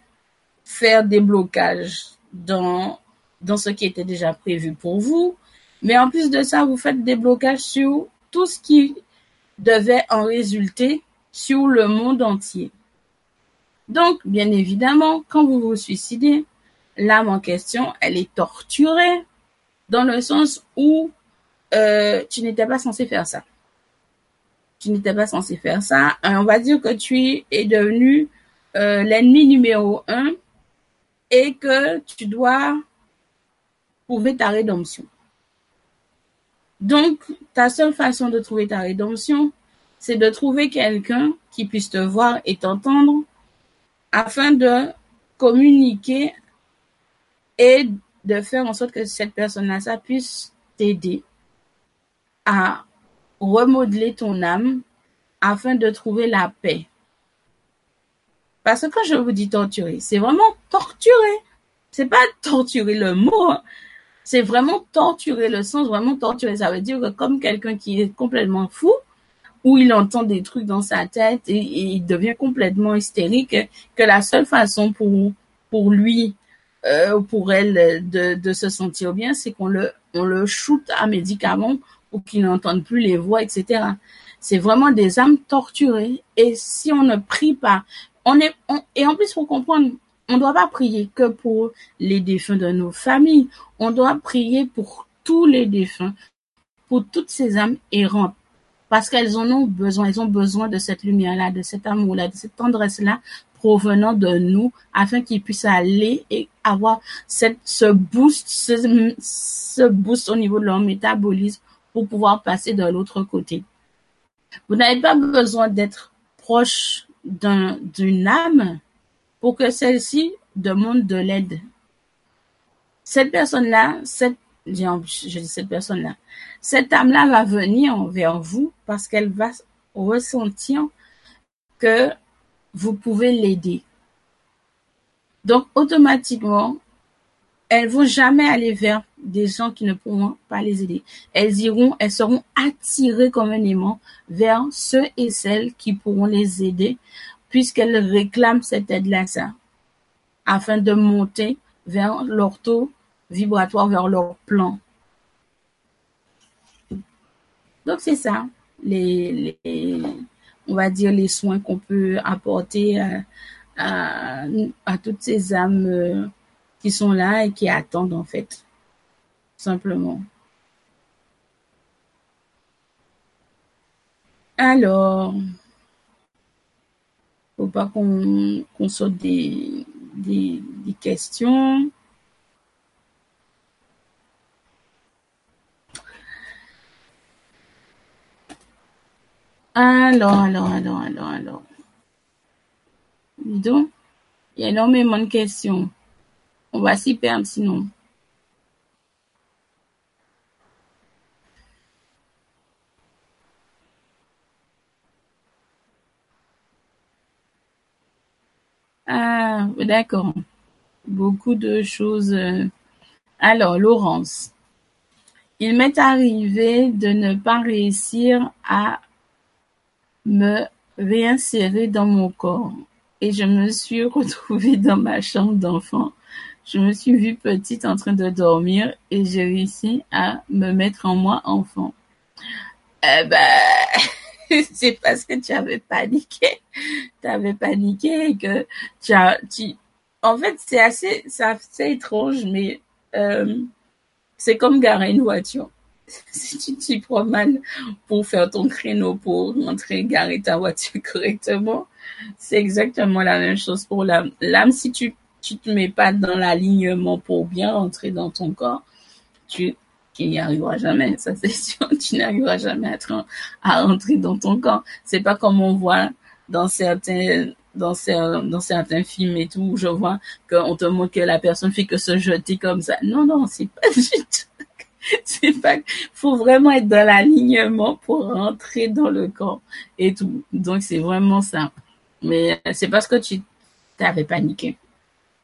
faire 0.64 1.04
des 1.04 1.20
blocages 1.20 2.10
dans, 2.32 3.00
dans 3.40 3.56
ce 3.56 3.70
qui 3.70 3.86
était 3.86 4.04
déjà 4.04 4.34
prévu 4.34 4.74
pour 4.74 5.00
vous, 5.00 5.36
mais 5.82 5.98
en 5.98 6.10
plus 6.10 6.30
de 6.30 6.42
ça, 6.42 6.64
vous 6.64 6.76
faites 6.76 7.02
des 7.02 7.16
blocages 7.16 7.60
sur 7.60 8.06
tout 8.30 8.46
ce 8.46 8.60
qui 8.60 8.94
devait 9.58 10.04
en 10.10 10.24
résulter 10.24 11.02
sur 11.32 11.66
le 11.66 11.88
monde 11.88 12.22
entier. 12.22 12.70
Donc, 13.88 14.20
bien 14.24 14.50
évidemment, 14.52 15.24
quand 15.28 15.44
vous 15.44 15.60
vous 15.60 15.76
suicidez, 15.76 16.44
l'âme 16.96 17.28
en 17.28 17.40
question, 17.40 17.92
elle 18.00 18.16
est 18.16 18.32
torturée 18.34 19.24
dans 19.88 20.04
le 20.04 20.20
sens 20.20 20.64
où 20.76 21.10
euh, 21.74 22.22
tu 22.28 22.42
n'étais 22.42 22.66
pas 22.66 22.78
censé 22.78 23.06
faire 23.06 23.26
ça. 23.26 23.42
Tu 24.80 24.90
n'étais 24.90 25.14
pas 25.14 25.26
censé 25.26 25.56
faire 25.56 25.82
ça. 25.82 26.16
On 26.24 26.44
va 26.44 26.58
dire 26.58 26.80
que 26.80 26.92
tu 26.94 27.44
es 27.50 27.64
devenu 27.66 28.28
euh, 28.76 29.02
l'ennemi 29.02 29.46
numéro 29.46 30.02
un 30.08 30.32
et 31.30 31.54
que 31.54 31.98
tu 32.00 32.26
dois 32.26 32.76
prouver 34.06 34.36
ta 34.36 34.48
rédemption. 34.48 35.04
Donc, 36.80 37.20
ta 37.52 37.68
seule 37.68 37.92
façon 37.92 38.30
de 38.30 38.40
trouver 38.40 38.66
ta 38.66 38.80
rédemption, 38.80 39.52
c'est 39.98 40.16
de 40.16 40.30
trouver 40.30 40.70
quelqu'un 40.70 41.34
qui 41.50 41.66
puisse 41.66 41.90
te 41.90 41.98
voir 41.98 42.40
et 42.44 42.56
t'entendre 42.56 43.22
afin 44.12 44.52
de 44.52 44.88
communiquer 45.36 46.34
et 47.58 47.88
de 48.24 48.40
faire 48.40 48.66
en 48.66 48.72
sorte 48.72 48.92
que 48.92 49.04
cette 49.04 49.34
personne-là, 49.34 49.80
ça 49.80 49.98
puisse 49.98 50.52
t'aider 50.76 51.22
à 52.46 52.84
remodeler 53.40 54.14
ton 54.14 54.42
âme 54.42 54.82
afin 55.40 55.74
de 55.74 55.90
trouver 55.90 56.26
la 56.26 56.52
paix. 56.62 56.86
Parce 58.62 58.82
que 58.82 58.86
quand 58.88 59.04
je 59.08 59.14
vous 59.14 59.32
dis 59.32 59.48
torturer, 59.48 59.98
c'est 60.00 60.18
vraiment 60.18 60.54
torturer. 60.68 61.38
C'est 61.90 62.06
pas 62.06 62.22
torturer 62.42 62.94
le 62.94 63.14
mot, 63.14 63.50
hein. 63.50 63.62
c'est 64.22 64.42
vraiment 64.42 64.84
torturer 64.92 65.48
le 65.48 65.62
sens, 65.64 65.88
vraiment 65.88 66.14
torturer. 66.16 66.58
Ça 66.58 66.70
veut 66.70 66.80
dire 66.80 67.00
que 67.00 67.10
comme 67.10 67.40
quelqu'un 67.40 67.76
qui 67.76 68.00
est 68.00 68.14
complètement 68.14 68.68
fou, 68.68 68.92
où 69.64 69.76
il 69.76 69.92
entend 69.92 70.22
des 70.22 70.42
trucs 70.42 70.64
dans 70.64 70.82
sa 70.82 71.06
tête 71.06 71.42
et, 71.48 71.58
il 71.58 72.06
devient 72.06 72.34
complètement 72.38 72.94
hystérique, 72.94 73.56
que 73.96 74.02
la 74.02 74.22
seule 74.22 74.46
façon 74.46 74.92
pour, 74.92 75.32
pour 75.70 75.90
lui, 75.90 76.34
euh, 76.86 77.20
pour 77.20 77.52
elle 77.52 78.08
de, 78.08 78.52
se 78.52 78.68
sentir 78.68 79.12
bien, 79.12 79.34
c'est 79.34 79.52
qu'on 79.52 79.66
le, 79.66 79.92
on 80.14 80.24
le 80.24 80.46
shoot 80.46 80.82
à 80.96 81.06
médicaments 81.06 81.76
pour 82.10 82.24
qu'il 82.24 82.42
n'entende 82.42 82.84
plus 82.84 83.00
les 83.00 83.16
voix, 83.16 83.42
etc. 83.42 83.84
C'est 84.40 84.58
vraiment 84.58 84.90
des 84.90 85.18
âmes 85.18 85.38
torturées. 85.38 86.22
Et 86.36 86.54
si 86.56 86.92
on 86.92 87.02
ne 87.02 87.16
prie 87.16 87.54
pas, 87.54 87.84
on 88.24 88.38
est, 88.40 88.54
et 88.96 89.06
en 89.06 89.14
plus, 89.14 89.32
pour 89.32 89.46
comprendre, 89.46 89.90
on 90.28 90.34
ne 90.34 90.38
doit 90.38 90.54
pas 90.54 90.68
prier 90.68 91.10
que 91.14 91.28
pour 91.28 91.72
les 91.98 92.20
défunts 92.20 92.56
de 92.56 92.68
nos 92.68 92.92
familles. 92.92 93.48
On 93.78 93.90
doit 93.90 94.18
prier 94.22 94.66
pour 94.66 95.06
tous 95.24 95.46
les 95.46 95.66
défunts, 95.66 96.14
pour 96.88 97.04
toutes 97.04 97.30
ces 97.30 97.56
âmes 97.56 97.76
errantes 97.92 98.34
parce 98.90 99.08
qu'elles 99.08 99.36
en 99.36 99.48
ont 99.50 99.66
besoin, 99.66 100.06
elles 100.06 100.20
ont 100.20 100.26
besoin 100.26 100.68
de 100.68 100.76
cette 100.76 101.04
lumière-là, 101.04 101.52
de 101.52 101.62
cet 101.62 101.86
amour-là, 101.86 102.28
de 102.28 102.34
cette 102.34 102.56
tendresse-là 102.56 103.20
provenant 103.54 104.14
de 104.14 104.38
nous, 104.38 104.72
afin 104.92 105.22
qu'ils 105.22 105.42
puissent 105.42 105.64
aller 105.64 106.24
et 106.30 106.48
avoir 106.64 107.00
cette, 107.26 107.58
ce 107.64 107.90
boost, 107.92 108.48
ce, 108.48 109.88
boost 109.88 110.28
au 110.28 110.36
niveau 110.36 110.58
de 110.58 110.64
leur 110.64 110.80
métabolisme 110.80 111.62
pour 111.92 112.08
pouvoir 112.08 112.42
passer 112.42 112.74
de 112.74 112.84
l'autre 112.84 113.22
côté. 113.22 113.64
Vous 114.68 114.76
n'avez 114.76 115.00
pas 115.00 115.14
besoin 115.14 115.68
d'être 115.68 116.12
proche 116.36 117.06
d'une 117.24 118.26
âme 118.26 118.80
pour 119.40 119.56
que 119.56 119.70
celle-ci 119.70 120.32
demande 120.56 121.06
de 121.06 121.16
l'aide. 121.16 121.60
Cette 123.04 123.30
personne-là, 123.30 124.00
cette 124.04 124.36
je 124.66 125.38
dis 125.38 125.48
cette 125.48 125.68
personne-là, 125.68 126.16
cette 126.60 126.92
âme-là 126.92 127.26
va 127.26 127.44
venir 127.44 128.04
vers 128.06 128.40
vous 128.40 128.72
parce 128.86 129.08
qu'elle 129.08 129.30
va 129.30 129.50
ressentir 129.94 130.86
que 131.78 132.10
vous 132.74 132.92
pouvez 132.92 133.32
l'aider. 133.32 133.82
Donc, 135.44 135.66
automatiquement, 135.74 136.76
elles 137.70 137.88
vont 137.88 138.04
jamais 138.04 138.48
aller 138.48 138.72
vers 138.72 139.02
des 139.16 139.46
gens 139.46 139.70
qui 139.70 139.84
ne 139.84 139.94
pourront 139.94 140.36
pas 140.48 140.60
les 140.60 140.82
aider. 140.82 141.02
Elles 141.32 141.58
iront, 141.60 141.94
elles 142.00 142.10
seront 142.10 142.42
attirées 142.56 143.30
communément 143.30 144.00
vers 144.28 144.64
ceux 144.72 145.04
et 145.16 145.30
celles 145.30 145.72
qui 145.74 145.94
pourront 145.94 146.26
les 146.26 146.64
aider 146.64 146.98
puisqu'elles 147.48 147.96
réclament 147.96 148.62
cette 148.62 148.90
aide-là, 148.90 149.24
afin 150.46 150.78
de 150.78 150.92
monter 150.92 151.58
vers 151.86 152.24
leur 152.24 152.58
taux 152.58 152.92
vibratoire 153.30 153.88
vers 153.88 154.08
leur 154.08 154.34
plan. 154.46 154.78
Donc 157.86 158.00
c'est 158.00 158.16
ça, 158.16 158.46
les, 158.82 159.56
on 160.66 160.74
va 160.74 160.90
dire 160.90 161.12
les 161.12 161.28
soins 161.28 161.60
qu'on 161.60 161.78
peut 161.78 162.18
apporter 162.24 163.00
à, 163.76 164.44
toutes 165.02 165.22
ces 165.22 165.54
âmes 165.54 165.86
euh, 165.86 166.26
qui 166.80 166.90
sont 166.90 167.12
là 167.12 167.44
et 167.44 167.52
qui 167.52 167.68
attendent 167.68 168.14
en 168.14 168.24
fait, 168.24 168.64
simplement. 169.56 170.20
Alors, 174.58 175.34
faut 177.56 177.66
pas 177.66 177.86
qu'on 177.92 178.88
saute 178.88 179.16
des, 179.16 179.86
des 180.14 180.62
questions. 181.00 181.90
Alors, 189.74 190.40
alors, 190.40 190.66
alors, 190.72 191.00
alors, 191.00 191.28
alors. 191.28 191.62
donc, 193.44 193.88
il 194.56 194.62
y 194.62 194.66
a 194.66 194.68
énormément 194.70 195.18
de 195.18 195.26
questions. 195.26 195.90
On 196.72 196.80
va 196.80 196.96
s'y 196.96 197.14
perdre 197.14 197.46
sinon. 197.46 197.86
Ah, 209.06 209.66
d'accord. 209.78 210.32
Beaucoup 211.06 211.54
de 211.56 211.82
choses. 211.82 212.32
Euh. 212.32 212.66
Alors, 213.40 213.78
Laurence. 213.78 214.52
Il 215.58 215.76
m'est 215.76 215.98
arrivé 215.98 216.90
de 216.90 217.08
ne 217.08 217.34
pas 217.34 217.60
réussir 217.60 218.50
à 218.64 219.00
me 220.24 220.64
réinsérer 220.96 221.86
dans 221.88 222.06
mon 222.06 222.30
corps 222.30 222.72
et 223.20 223.32
je 223.32 223.44
me 223.44 223.68
suis 223.68 224.04
retrouvée 224.04 224.76
dans 224.76 224.96
ma 224.96 225.20
chambre 225.20 225.54
d'enfant. 225.54 226.12
Je 226.72 226.78
me 226.78 226.92
suis 226.92 227.16
vue 227.16 227.34
petite 227.34 227.84
en 227.84 227.96
train 227.96 228.12
de 228.12 228.30
dormir 228.30 228.94
et 229.10 229.24
j'ai 229.24 229.42
réussi 229.42 230.04
à 230.12 230.44
me 230.48 230.70
mettre 230.70 231.06
en 231.06 231.16
moi 231.16 231.40
enfant. 231.44 231.92
Eh 233.02 233.24
ben, 233.24 233.58
c'est 234.72 235.00
parce 235.02 235.24
que 235.24 235.34
tu 235.40 235.52
avais 235.52 235.80
paniqué. 235.80 236.60
Tu 237.22 237.28
avais 237.28 237.54
paniqué 237.54 238.26
et 238.26 238.36
que 238.36 238.66
tu 239.02 239.12
as, 239.12 239.40
tu, 239.52 239.74
en 240.22 240.38
fait, 240.38 240.54
c'est 240.64 240.78
assez, 240.78 241.24
c'est 241.26 241.90
étrange, 241.90 242.44
mais, 242.44 242.80
euh, 243.16 243.56
c'est 244.36 244.56
comme 244.56 244.78
garer 244.78 245.10
une 245.10 245.22
voiture 245.22 245.70
si 246.30 246.58
tu 246.58 246.76
t'y 246.76 247.00
prends 247.00 247.24
mal 247.24 247.60
pour 248.06 248.26
faire 248.26 248.48
ton 248.48 248.68
créneau, 248.68 249.14
pour 249.14 249.54
rentrer, 249.54 250.04
garer 250.04 250.40
ta 250.40 250.56
voiture 250.56 251.00
correctement, 251.12 251.88
c'est 252.38 252.58
exactement 252.58 253.22
la 253.22 253.40
même 253.40 253.56
chose 253.56 253.86
pour 253.86 254.04
l'âme. 254.04 254.30
L'âme, 254.40 254.72
si 254.72 254.92
tu 254.92 255.14
tu 255.40 255.56
te 255.56 255.70
mets 255.70 255.88
pas 255.88 256.12
dans 256.12 256.36
l'alignement 256.36 257.18
pour 257.18 257.46
bien 257.46 257.72
rentrer 257.72 258.10
dans 258.10 258.30
ton 258.30 258.52
corps, 258.52 258.82
tu, 259.48 259.76
tu 260.14 260.26
n'y 260.26 260.38
arriveras 260.38 260.78
jamais. 260.78 261.16
Ça, 261.18 261.34
c'est 261.36 261.48
sûr. 261.48 261.88
Tu 262.00 262.16
n'arriveras 262.16 262.58
jamais 262.58 262.88
à, 262.88 263.26
à 263.62 263.82
rentrer 263.82 264.16
dans 264.16 264.38
ton 264.38 264.60
corps. 264.60 264.84
C'est 265.04 265.20
pas 265.20 265.36
comme 265.36 265.60
on 265.60 265.74
voit 265.74 266.10
dans 266.48 266.68
certains, 266.68 267.52
dans 267.74 267.94
dans 268.42 268.60
certains 268.60 269.04
films 269.04 269.36
et 269.36 269.48
tout, 269.48 269.62
où 269.72 269.76
je 269.76 269.88
vois 269.88 270.18
qu'on 270.48 270.76
te 270.76 270.84
montre 270.84 271.12
que 271.12 271.20
la 271.20 271.38
personne 271.38 271.72
fait 271.72 271.86
que 271.86 271.96
se 271.96 272.18
jeter 272.18 272.56
comme 272.56 272.82
ça. 272.82 272.96
Non, 273.02 273.24
non, 273.26 273.46
c'est 273.46 273.68
pas 273.68 273.88
du 273.94 274.02
tout. 274.02 274.64
c'est 275.24 275.52
pas, 275.60 275.76
faut 276.12 276.36
vraiment 276.36 276.70
être 276.72 276.88
dans 276.88 277.06
l'alignement 277.06 277.96
pour 277.96 278.26
rentrer 278.32 278.88
dans 278.88 279.08
le 279.10 279.28
corps 279.28 279.62
et 279.98 280.14
tout. 280.14 280.42
Donc, 280.52 280.82
c'est 280.82 280.98
vraiment 280.98 281.40
ça. 281.40 281.72
Mais 282.22 282.60
c'est 282.72 282.88
parce 282.88 283.06
que 283.06 283.16
tu 283.16 283.40
t'avais 283.96 284.24
paniqué. 284.24 284.76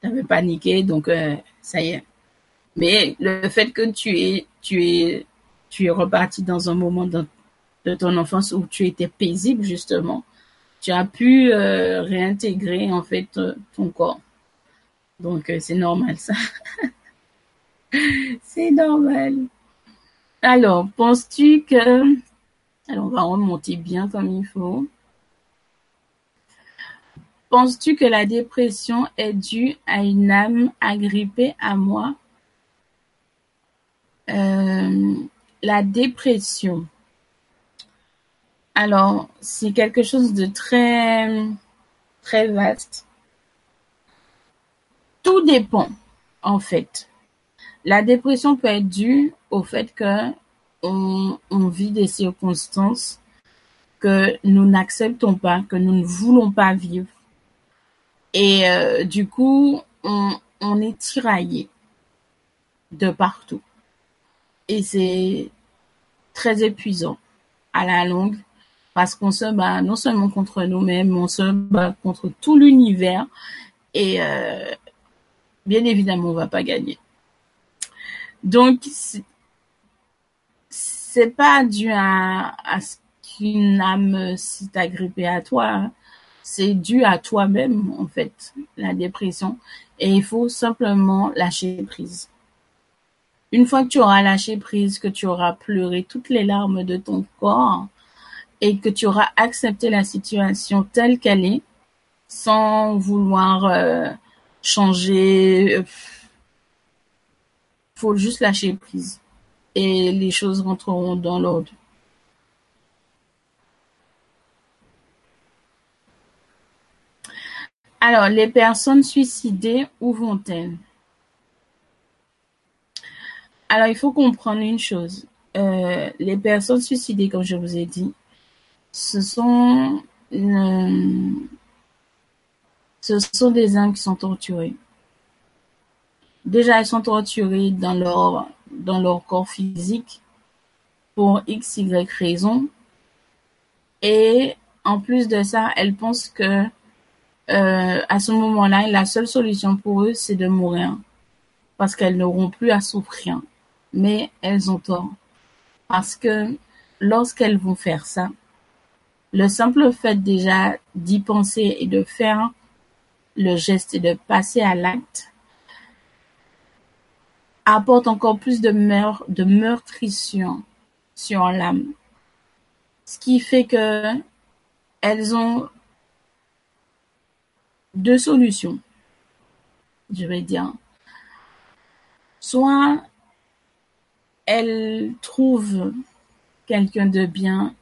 T'avais 0.01 0.23
paniqué, 0.23 0.83
donc, 0.83 1.09
euh, 1.09 1.37
ça 1.63 1.81
y 1.81 1.91
est. 1.91 2.05
Mais 2.77 3.17
le 3.19 3.49
fait 3.49 3.71
que 3.71 3.91
tu 3.91 4.19
es, 4.19 4.47
tu 4.61 4.85
es, 4.85 5.27
tu 5.71 5.87
es 5.87 5.91
reparti 5.91 6.43
dans 6.43 6.69
un 6.71 6.75
moment 6.75 7.07
de, 7.07 7.27
ton 7.99 8.17
enfance 8.17 8.53
où 8.53 8.67
tu 8.69 8.87
étais 8.87 9.09
paisible, 9.09 9.63
justement, 9.63 10.25
tu 10.81 10.93
as 10.93 11.05
pu 11.05 11.53
euh, 11.53 12.03
réintégrer, 12.03 12.93
en 12.93 13.03
fait, 13.03 13.29
euh, 13.39 13.55
ton 13.75 13.89
corps. 13.91 14.21
Donc, 15.21 15.51
c'est 15.61 15.75
normal, 15.75 16.17
ça. 16.19 16.35
c'est 18.43 18.71
normal. 18.71 19.47
Alors, 20.43 20.89
penses-tu 20.97 21.63
que... 21.63 22.17
Alors, 22.89 23.07
on 23.07 23.09
va 23.09 23.23
remonter 23.23 23.77
bien 23.77 24.09
comme 24.09 24.31
il 24.31 24.45
faut. 24.45 24.87
Penses-tu 27.57 27.97
que 27.97 28.05
la 28.05 28.27
dépression 28.27 29.09
est 29.17 29.33
due 29.33 29.77
à 29.87 30.03
une 30.03 30.31
âme 30.31 30.73
agrippée 30.79 31.55
à 31.59 31.75
moi? 31.75 32.15
Euh, 34.29 35.15
La 35.63 35.83
dépression. 35.83 36.87
Alors, 38.75 39.31
c'est 39.41 39.73
quelque 39.73 40.03
chose 40.03 40.35
de 40.35 40.45
très, 40.45 41.47
très 42.21 42.49
vaste. 42.49 43.07
Tout 45.23 45.41
dépend, 45.47 45.89
en 46.43 46.59
fait. 46.59 47.09
La 47.87 48.03
dépression 48.03 48.59
peut 48.59 48.69
être 48.69 48.91
due 48.91 49.33
au 49.49 49.63
fait 49.63 49.95
que 49.95 50.31
on, 50.83 51.39
vit 51.71 51.91
des 51.91 52.07
circonstances 52.07 53.19
que 53.99 54.37
nous 54.45 54.67
n'acceptons 54.67 55.37
pas, 55.37 55.65
que 55.67 55.77
nous 55.77 55.95
ne 55.95 56.05
voulons 56.05 56.53
pas 56.53 56.75
vivre. 56.75 57.16
Et 58.39 58.69
euh, 58.69 59.05
du 59.05 59.27
coup, 59.27 59.81
on, 60.03 60.83
est 60.83 60.99
tiraillé 60.99 61.71
de 62.93 63.11
partout. 63.11 63.63
Et 64.69 64.83
c'est 64.83 65.49
très 66.35 66.63
épuisant 66.63 67.17
à 67.73 67.87
la 67.87 68.05
longue 68.05 68.37
parce 68.93 69.15
qu'on 69.15 69.31
se 69.31 69.51
bat 69.51 69.81
non 69.81 69.97
seulement 69.97 70.29
contre 70.29 70.65
nous-mêmes, 70.65 71.17
on 71.17 71.29
se 71.29 71.51
bat 71.51 71.97
contre 72.03 72.31
tout 72.43 72.59
l'univers 72.59 73.27
et 73.95 74.21
euh, 74.21 74.71
bien 75.65 75.87
évidemment, 75.87 76.29
on 76.29 76.35
va 76.35 76.47
pas 76.47 76.63
gagner. 76.63 76.99
Donc, 78.45 78.87
c'est 80.69 81.31
pas 81.31 81.65
dû 81.65 81.91
à, 81.91 82.55
à 82.65 82.83
ce 82.83 82.97
qu'une 83.23 83.81
âme 83.81 84.37
s'est 84.37 84.77
agrippée 84.77 85.27
à 85.27 85.41
toi. 85.41 85.91
C'est 86.49 86.75
dû 86.75 87.03
à 87.03 87.19
toi-même, 87.19 87.93
en 87.99 88.07
fait, 88.07 88.55
la 88.77 88.95
dépression. 88.95 89.59
Et 89.99 90.11
il 90.11 90.23
faut 90.23 90.49
simplement 90.49 91.33
lâcher 91.35 91.83
prise. 91.83 92.29
Une 93.51 93.67
fois 93.67 93.83
que 93.83 93.89
tu 93.89 93.99
auras 93.99 94.23
lâché 94.23 94.57
prise, 94.57 95.01
que 95.01 95.09
tu 95.09 95.27
auras 95.27 95.55
pleuré 95.55 96.05
toutes 96.09 96.29
les 96.29 96.45
larmes 96.45 96.85
de 96.85 96.97
ton 96.99 97.25
corps 97.41 97.89
et 98.61 98.79
que 98.79 98.89
tu 98.89 99.07
auras 99.07 99.31
accepté 99.37 99.91
la 99.91 100.05
situation 100.05 100.85
telle 100.85 101.19
qu'elle 101.19 101.45
est, 101.45 101.63
sans 102.29 102.97
vouloir 102.97 103.65
euh, 103.65 104.09
changer, 104.63 105.79
euh, 105.79 105.83
faut 107.97 108.15
juste 108.15 108.39
lâcher 108.39 108.75
prise 108.75 109.21
et 109.75 110.13
les 110.13 110.31
choses 110.31 110.61
rentreront 110.61 111.17
dans 111.17 111.41
l'ordre. 111.41 111.73
Alors, 118.09 118.29
les 118.29 118.47
personnes 118.47 119.03
suicidées, 119.03 119.89
où 120.01 120.13
vont-elles? 120.13 120.77
Alors, 123.69 123.89
il 123.89 123.97
faut 123.97 124.13
comprendre 124.13 124.61
une 124.61 124.79
chose. 124.79 125.27
Euh, 125.57 126.09
les 126.21 126.37
personnes 126.37 126.81
suicidées, 126.81 127.29
comme 127.29 127.43
je 127.43 127.57
vous 127.57 127.77
ai 127.77 127.85
dit, 127.85 128.15
ce 128.93 129.21
sont, 129.21 130.05
euh, 130.33 131.31
des 133.51 133.77
âmes 133.77 133.93
qui 133.93 134.01
sont 134.01 134.15
torturées. 134.15 134.77
Déjà, 136.45 136.79
elles 136.79 136.87
sont 136.87 137.03
torturées 137.03 137.73
dans 137.73 137.95
leur, 137.95 138.47
dans 138.71 139.01
leur 139.01 139.27
corps 139.27 139.49
physique 139.49 140.21
pour 141.17 141.43
x, 141.49 141.79
y 141.79 142.09
raison. 142.09 142.69
Et 144.01 144.55
en 144.85 145.01
plus 145.01 145.27
de 145.27 145.43
ça, 145.43 145.73
elles 145.75 145.97
pensent 145.97 146.29
que 146.29 146.67
euh, 147.51 148.01
à 148.09 148.19
ce 148.19 148.33
moment-là, 148.33 148.89
la 148.89 149.05
seule 149.05 149.29
solution 149.29 149.77
pour 149.77 150.03
eux, 150.03 150.15
c'est 150.15 150.35
de 150.35 150.49
mourir. 150.49 150.97
Parce 151.77 151.95
qu'elles 151.95 152.17
n'auront 152.17 152.51
plus 152.51 152.71
à 152.71 152.81
souffrir. 152.81 153.41
Mais 153.93 154.31
elles 154.43 154.71
ont 154.71 154.79
tort. 154.79 155.11
Parce 155.89 156.17
que 156.17 156.57
lorsqu'elles 157.01 157.59
vont 157.59 157.75
faire 157.75 158.07
ça, 158.07 158.29
le 159.33 159.49
simple 159.49 159.93
fait 159.93 160.23
déjà 160.23 160.77
d'y 160.95 161.21
penser 161.21 161.77
et 161.81 161.87
de 161.87 162.03
faire 162.03 162.51
le 163.37 163.57
geste 163.57 163.95
et 163.95 164.01
de 164.01 164.15
passer 164.27 164.63
à 164.63 164.75
l'acte, 164.75 165.31
apporte 167.65 168.07
encore 168.07 168.39
plus 168.39 168.61
de, 168.61 168.71
de 168.71 169.45
meurtrissure 169.45 170.61
sur 171.15 171.51
l'âme. 171.51 171.93
Ce 173.05 173.19
qui 173.19 173.41
fait 173.41 173.65
que 173.65 174.15
elles 175.01 175.37
ont 175.37 175.69
deux 177.97 178.19
solutions, 178.19 178.79
je 180.15 180.27
vais 180.27 180.43
dire. 180.43 180.73
Soit 182.39 183.03
elles 184.45 185.13
trouvent 185.23 185.93
quelqu'un 186.67 187.07
de 187.07 187.27
bien 187.27 187.75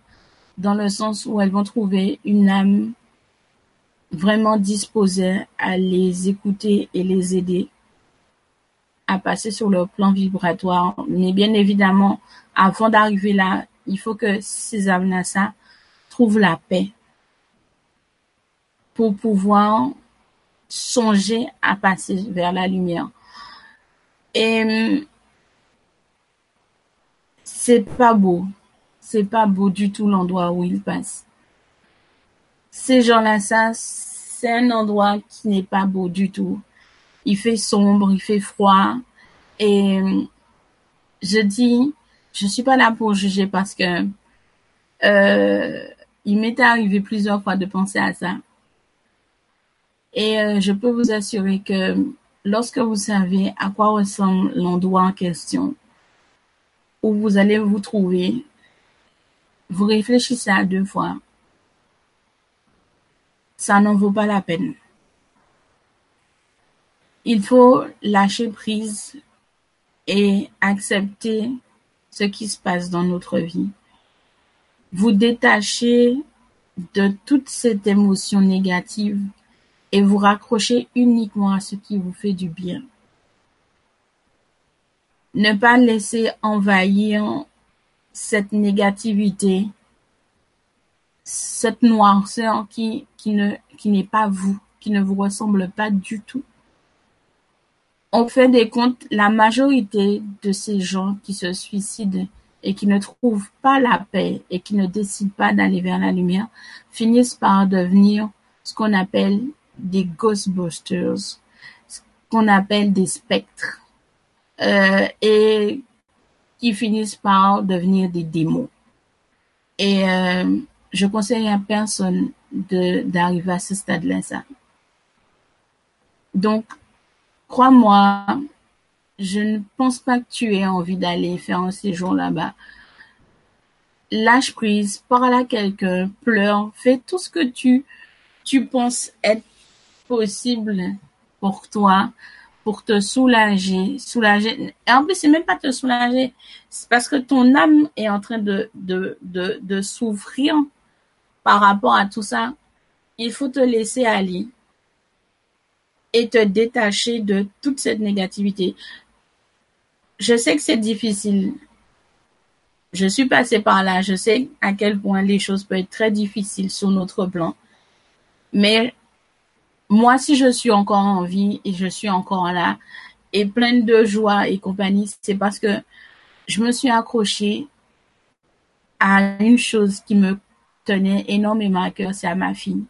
dans 0.56 0.74
le 0.74 0.88
sens 0.88 1.26
où 1.26 1.40
elles 1.40 1.50
vont 1.50 1.64
trouver 1.64 2.20
une 2.24 2.48
âme 2.48 2.92
vraiment 4.12 4.56
disposée 4.56 5.40
à 5.58 5.76
les 5.76 6.28
écouter 6.28 6.88
et 6.94 7.02
les 7.02 7.36
aider 7.36 7.68
à 9.06 9.18
passer 9.18 9.50
sur 9.50 9.68
le 9.68 9.84
plan 9.86 10.12
vibratoire. 10.12 10.94
Mais 11.08 11.32
bien 11.32 11.52
évidemment, 11.52 12.20
avant 12.54 12.88
d'arriver 12.88 13.32
là, 13.32 13.66
il 13.86 13.98
faut 13.98 14.14
que 14.14 14.40
ces 14.40 14.88
âmes-là 14.88 15.52
trouvent 16.08 16.38
la 16.38 16.58
paix 16.68 16.90
pour 18.94 19.16
pouvoir 19.16 19.90
songer 20.68 21.46
à 21.62 21.76
passer 21.76 22.24
vers 22.30 22.52
la 22.52 22.66
lumière. 22.66 23.08
Et 24.34 25.06
c'est 27.44 27.82
pas 27.82 28.14
beau. 28.14 28.44
C'est 29.00 29.24
pas 29.24 29.46
beau 29.46 29.70
du 29.70 29.92
tout 29.92 30.08
l'endroit 30.08 30.50
où 30.52 30.64
ils 30.64 30.80
passent. 30.80 31.24
Ces 32.70 33.02
gens-là, 33.02 33.38
ça, 33.38 33.70
c'est 33.74 34.50
un 34.50 34.70
endroit 34.70 35.18
qui 35.28 35.48
n'est 35.48 35.62
pas 35.62 35.86
beau 35.86 36.08
du 36.08 36.30
tout 36.30 36.60
il 37.24 37.36
fait 37.36 37.56
sombre, 37.56 38.12
il 38.12 38.20
fait 38.20 38.40
froid. 38.40 38.96
Et 39.58 40.00
je 41.22 41.40
dis, 41.40 41.94
je 42.32 42.46
suis 42.46 42.62
pas 42.62 42.76
là 42.76 42.92
pour 42.96 43.14
juger 43.14 43.46
parce 43.46 43.74
que 43.74 44.06
euh, 45.04 45.88
il 46.24 46.38
m'est 46.38 46.58
arrivé 46.60 47.00
plusieurs 47.00 47.42
fois 47.42 47.56
de 47.56 47.66
penser 47.66 47.98
à 47.98 48.12
ça. 48.12 48.36
Et 50.14 50.40
euh, 50.40 50.60
je 50.60 50.72
peux 50.72 50.90
vous 50.90 51.10
assurer 51.10 51.60
que 51.60 51.96
lorsque 52.44 52.78
vous 52.78 52.96
savez 52.96 53.52
à 53.58 53.70
quoi 53.70 53.88
ressemble 53.88 54.52
l'endroit 54.54 55.02
en 55.02 55.12
question, 55.12 55.74
où 57.02 57.14
vous 57.14 57.36
allez 57.36 57.58
vous 57.58 57.80
trouver, 57.80 58.44
vous 59.70 59.86
réfléchissez 59.86 60.50
à 60.50 60.64
deux 60.64 60.84
fois. 60.84 61.16
Ça 63.56 63.80
n'en 63.80 63.94
vaut 63.94 64.12
pas 64.12 64.26
la 64.26 64.40
peine 64.40 64.74
il 67.24 67.42
faut 67.42 67.84
lâcher 68.02 68.48
prise 68.48 69.16
et 70.06 70.50
accepter 70.60 71.50
ce 72.10 72.24
qui 72.24 72.48
se 72.48 72.58
passe 72.58 72.90
dans 72.90 73.02
notre 73.02 73.38
vie. 73.38 73.68
Vous 74.92 75.12
détachez 75.12 76.16
de 76.94 77.12
toute 77.24 77.48
cette 77.48 77.86
émotion 77.86 78.40
négative 78.40 79.20
et 79.94 80.02
vous 80.02 80.18
raccrochez 80.18 80.88
uniquement 80.96 81.52
à 81.52 81.60
ce 81.60 81.76
qui 81.76 81.98
vous 81.98 82.12
fait 82.12 82.32
du 82.32 82.48
bien. 82.48 82.82
Ne 85.34 85.56
pas 85.56 85.76
laisser 85.76 86.30
envahir 86.42 87.44
cette 88.12 88.50
négativité, 88.50 89.68
cette 91.22 91.80
noirceur 91.82 92.66
qui, 92.68 93.06
qui 93.16 93.34
ne, 93.34 93.52
qui 93.78 93.88
n'est 93.88 94.02
pas 94.02 94.26
vous, 94.26 94.58
qui 94.80 94.90
ne 94.90 95.00
vous 95.00 95.14
ressemble 95.14 95.70
pas 95.70 95.92
du 95.92 96.20
tout. 96.22 96.42
On 98.10 98.26
fait 98.26 98.48
des 98.48 98.68
comptes, 98.68 99.06
la 99.12 99.30
majorité 99.30 100.22
de 100.42 100.50
ces 100.50 100.80
gens 100.80 101.18
qui 101.22 101.34
se 101.34 101.52
suicident 101.52 102.26
et 102.64 102.74
qui 102.74 102.88
ne 102.88 102.98
trouvent 102.98 103.50
pas 103.62 103.78
la 103.78 104.04
paix 104.10 104.42
et 104.50 104.58
qui 104.58 104.74
ne 104.74 104.86
décident 104.86 105.30
pas 105.36 105.52
d'aller 105.52 105.80
vers 105.80 106.00
la 106.00 106.10
lumière 106.10 106.48
finissent 106.90 107.36
par 107.36 107.68
devenir 107.68 108.28
ce 108.64 108.74
qu'on 108.74 108.92
appelle 108.92 109.40
des 109.78 110.04
ghostbusters, 110.04 111.38
ce 111.88 112.00
qu'on 112.30 112.48
appelle 112.48 112.92
des 112.92 113.06
spectres, 113.06 113.80
euh, 114.60 115.08
et 115.20 115.82
qui 116.58 116.72
finissent 116.72 117.16
par 117.16 117.62
devenir 117.62 118.10
des 118.10 118.22
démons. 118.22 118.68
Et 119.78 120.08
euh, 120.08 120.58
je 120.92 121.06
conseille 121.06 121.48
à 121.48 121.58
personne 121.58 122.30
d'arriver 122.52 123.52
à 123.52 123.58
ce 123.58 123.74
stade-là. 123.74 124.22
Ça. 124.22 124.44
Donc, 126.34 126.64
crois-moi, 127.48 128.26
je 129.18 129.40
ne 129.40 129.58
pense 129.76 129.98
pas 129.98 130.20
que 130.20 130.30
tu 130.30 130.54
aies 130.54 130.66
envie 130.66 130.96
d'aller 130.96 131.38
faire 131.38 131.60
un 131.60 131.70
séjour 131.70 132.14
là-bas. 132.14 132.54
Lâche 134.10 134.54
prise, 134.54 135.02
parle 135.08 135.34
à 135.34 135.44
quelqu'un, 135.44 136.10
pleure, 136.22 136.70
fais 136.74 137.00
tout 137.04 137.18
ce 137.18 137.30
que 137.30 137.44
tu, 137.44 137.84
tu 138.44 138.66
penses 138.66 139.12
être 139.22 139.44
possible 140.08 140.96
pour 141.40 141.68
toi, 141.68 142.12
pour 142.62 142.84
te 142.84 143.00
soulager, 143.00 143.98
soulager. 143.98 144.74
Et 144.86 144.92
en 144.92 145.04
plus, 145.04 145.14
c'est 145.14 145.28
même 145.28 145.44
pas 145.44 145.56
te 145.56 145.70
soulager, 145.70 146.32
c'est 146.70 146.88
parce 146.88 147.08
que 147.08 147.16
ton 147.16 147.54
âme 147.54 147.88
est 147.96 148.08
en 148.08 148.20
train 148.20 148.38
de, 148.38 148.70
de, 148.74 149.18
de, 149.22 149.58
de 149.62 149.80
souffrir 149.82 150.54
par 151.42 151.60
rapport 151.60 151.94
à 151.94 152.06
tout 152.06 152.22
ça. 152.22 152.54
Il 153.18 153.32
faut 153.32 153.48
te 153.48 153.60
laisser 153.60 154.06
aller 154.06 154.48
et 156.12 156.28
te 156.28 156.42
détacher 156.42 157.20
de 157.20 157.46
toute 157.60 157.80
cette 157.80 157.98
négativité. 157.98 158.74
Je 160.18 160.36
sais 160.36 160.56
que 160.56 160.62
c'est 160.62 160.76
difficile. 160.76 161.54
Je 162.92 163.06
suis 163.06 163.26
passée 163.26 163.60
par 163.60 163.82
là. 163.82 164.00
Je 164.00 164.14
sais 164.14 164.48
à 164.60 164.72
quel 164.72 164.98
point 164.98 165.22
les 165.22 165.38
choses 165.40 165.64
peuvent 165.64 165.78
être 165.78 165.90
très 165.90 166.10
difficiles 166.10 166.70
sur 166.70 166.90
notre 166.90 167.26
plan. 167.26 167.56
Mais 168.52 168.94
moi, 169.88 170.18
si 170.18 170.36
je 170.36 170.50
suis 170.50 170.70
encore 170.70 171.04
en 171.04 171.22
vie 171.22 171.60
et 171.64 171.72
je 171.72 171.86
suis 171.86 172.08
encore 172.08 172.50
là 172.52 172.78
et 173.32 173.46
pleine 173.46 173.84
de 173.84 174.04
joie 174.04 174.48
et 174.48 174.58
compagnie, 174.58 175.12
c'est 175.20 175.34
parce 175.34 175.58
que 175.58 175.82
je 176.46 176.62
me 176.62 176.72
suis 176.72 176.90
accrochée 176.90 177.66
à 179.00 179.42
une 179.42 179.58
chose 179.58 180.00
qui 180.00 180.14
me 180.14 180.38
tenait 180.84 181.24
énormément 181.28 181.82
à 181.82 181.90
cœur, 181.90 182.14
c'est 182.14 182.26
à 182.26 182.34
ma 182.34 182.54
fille. 182.54 182.84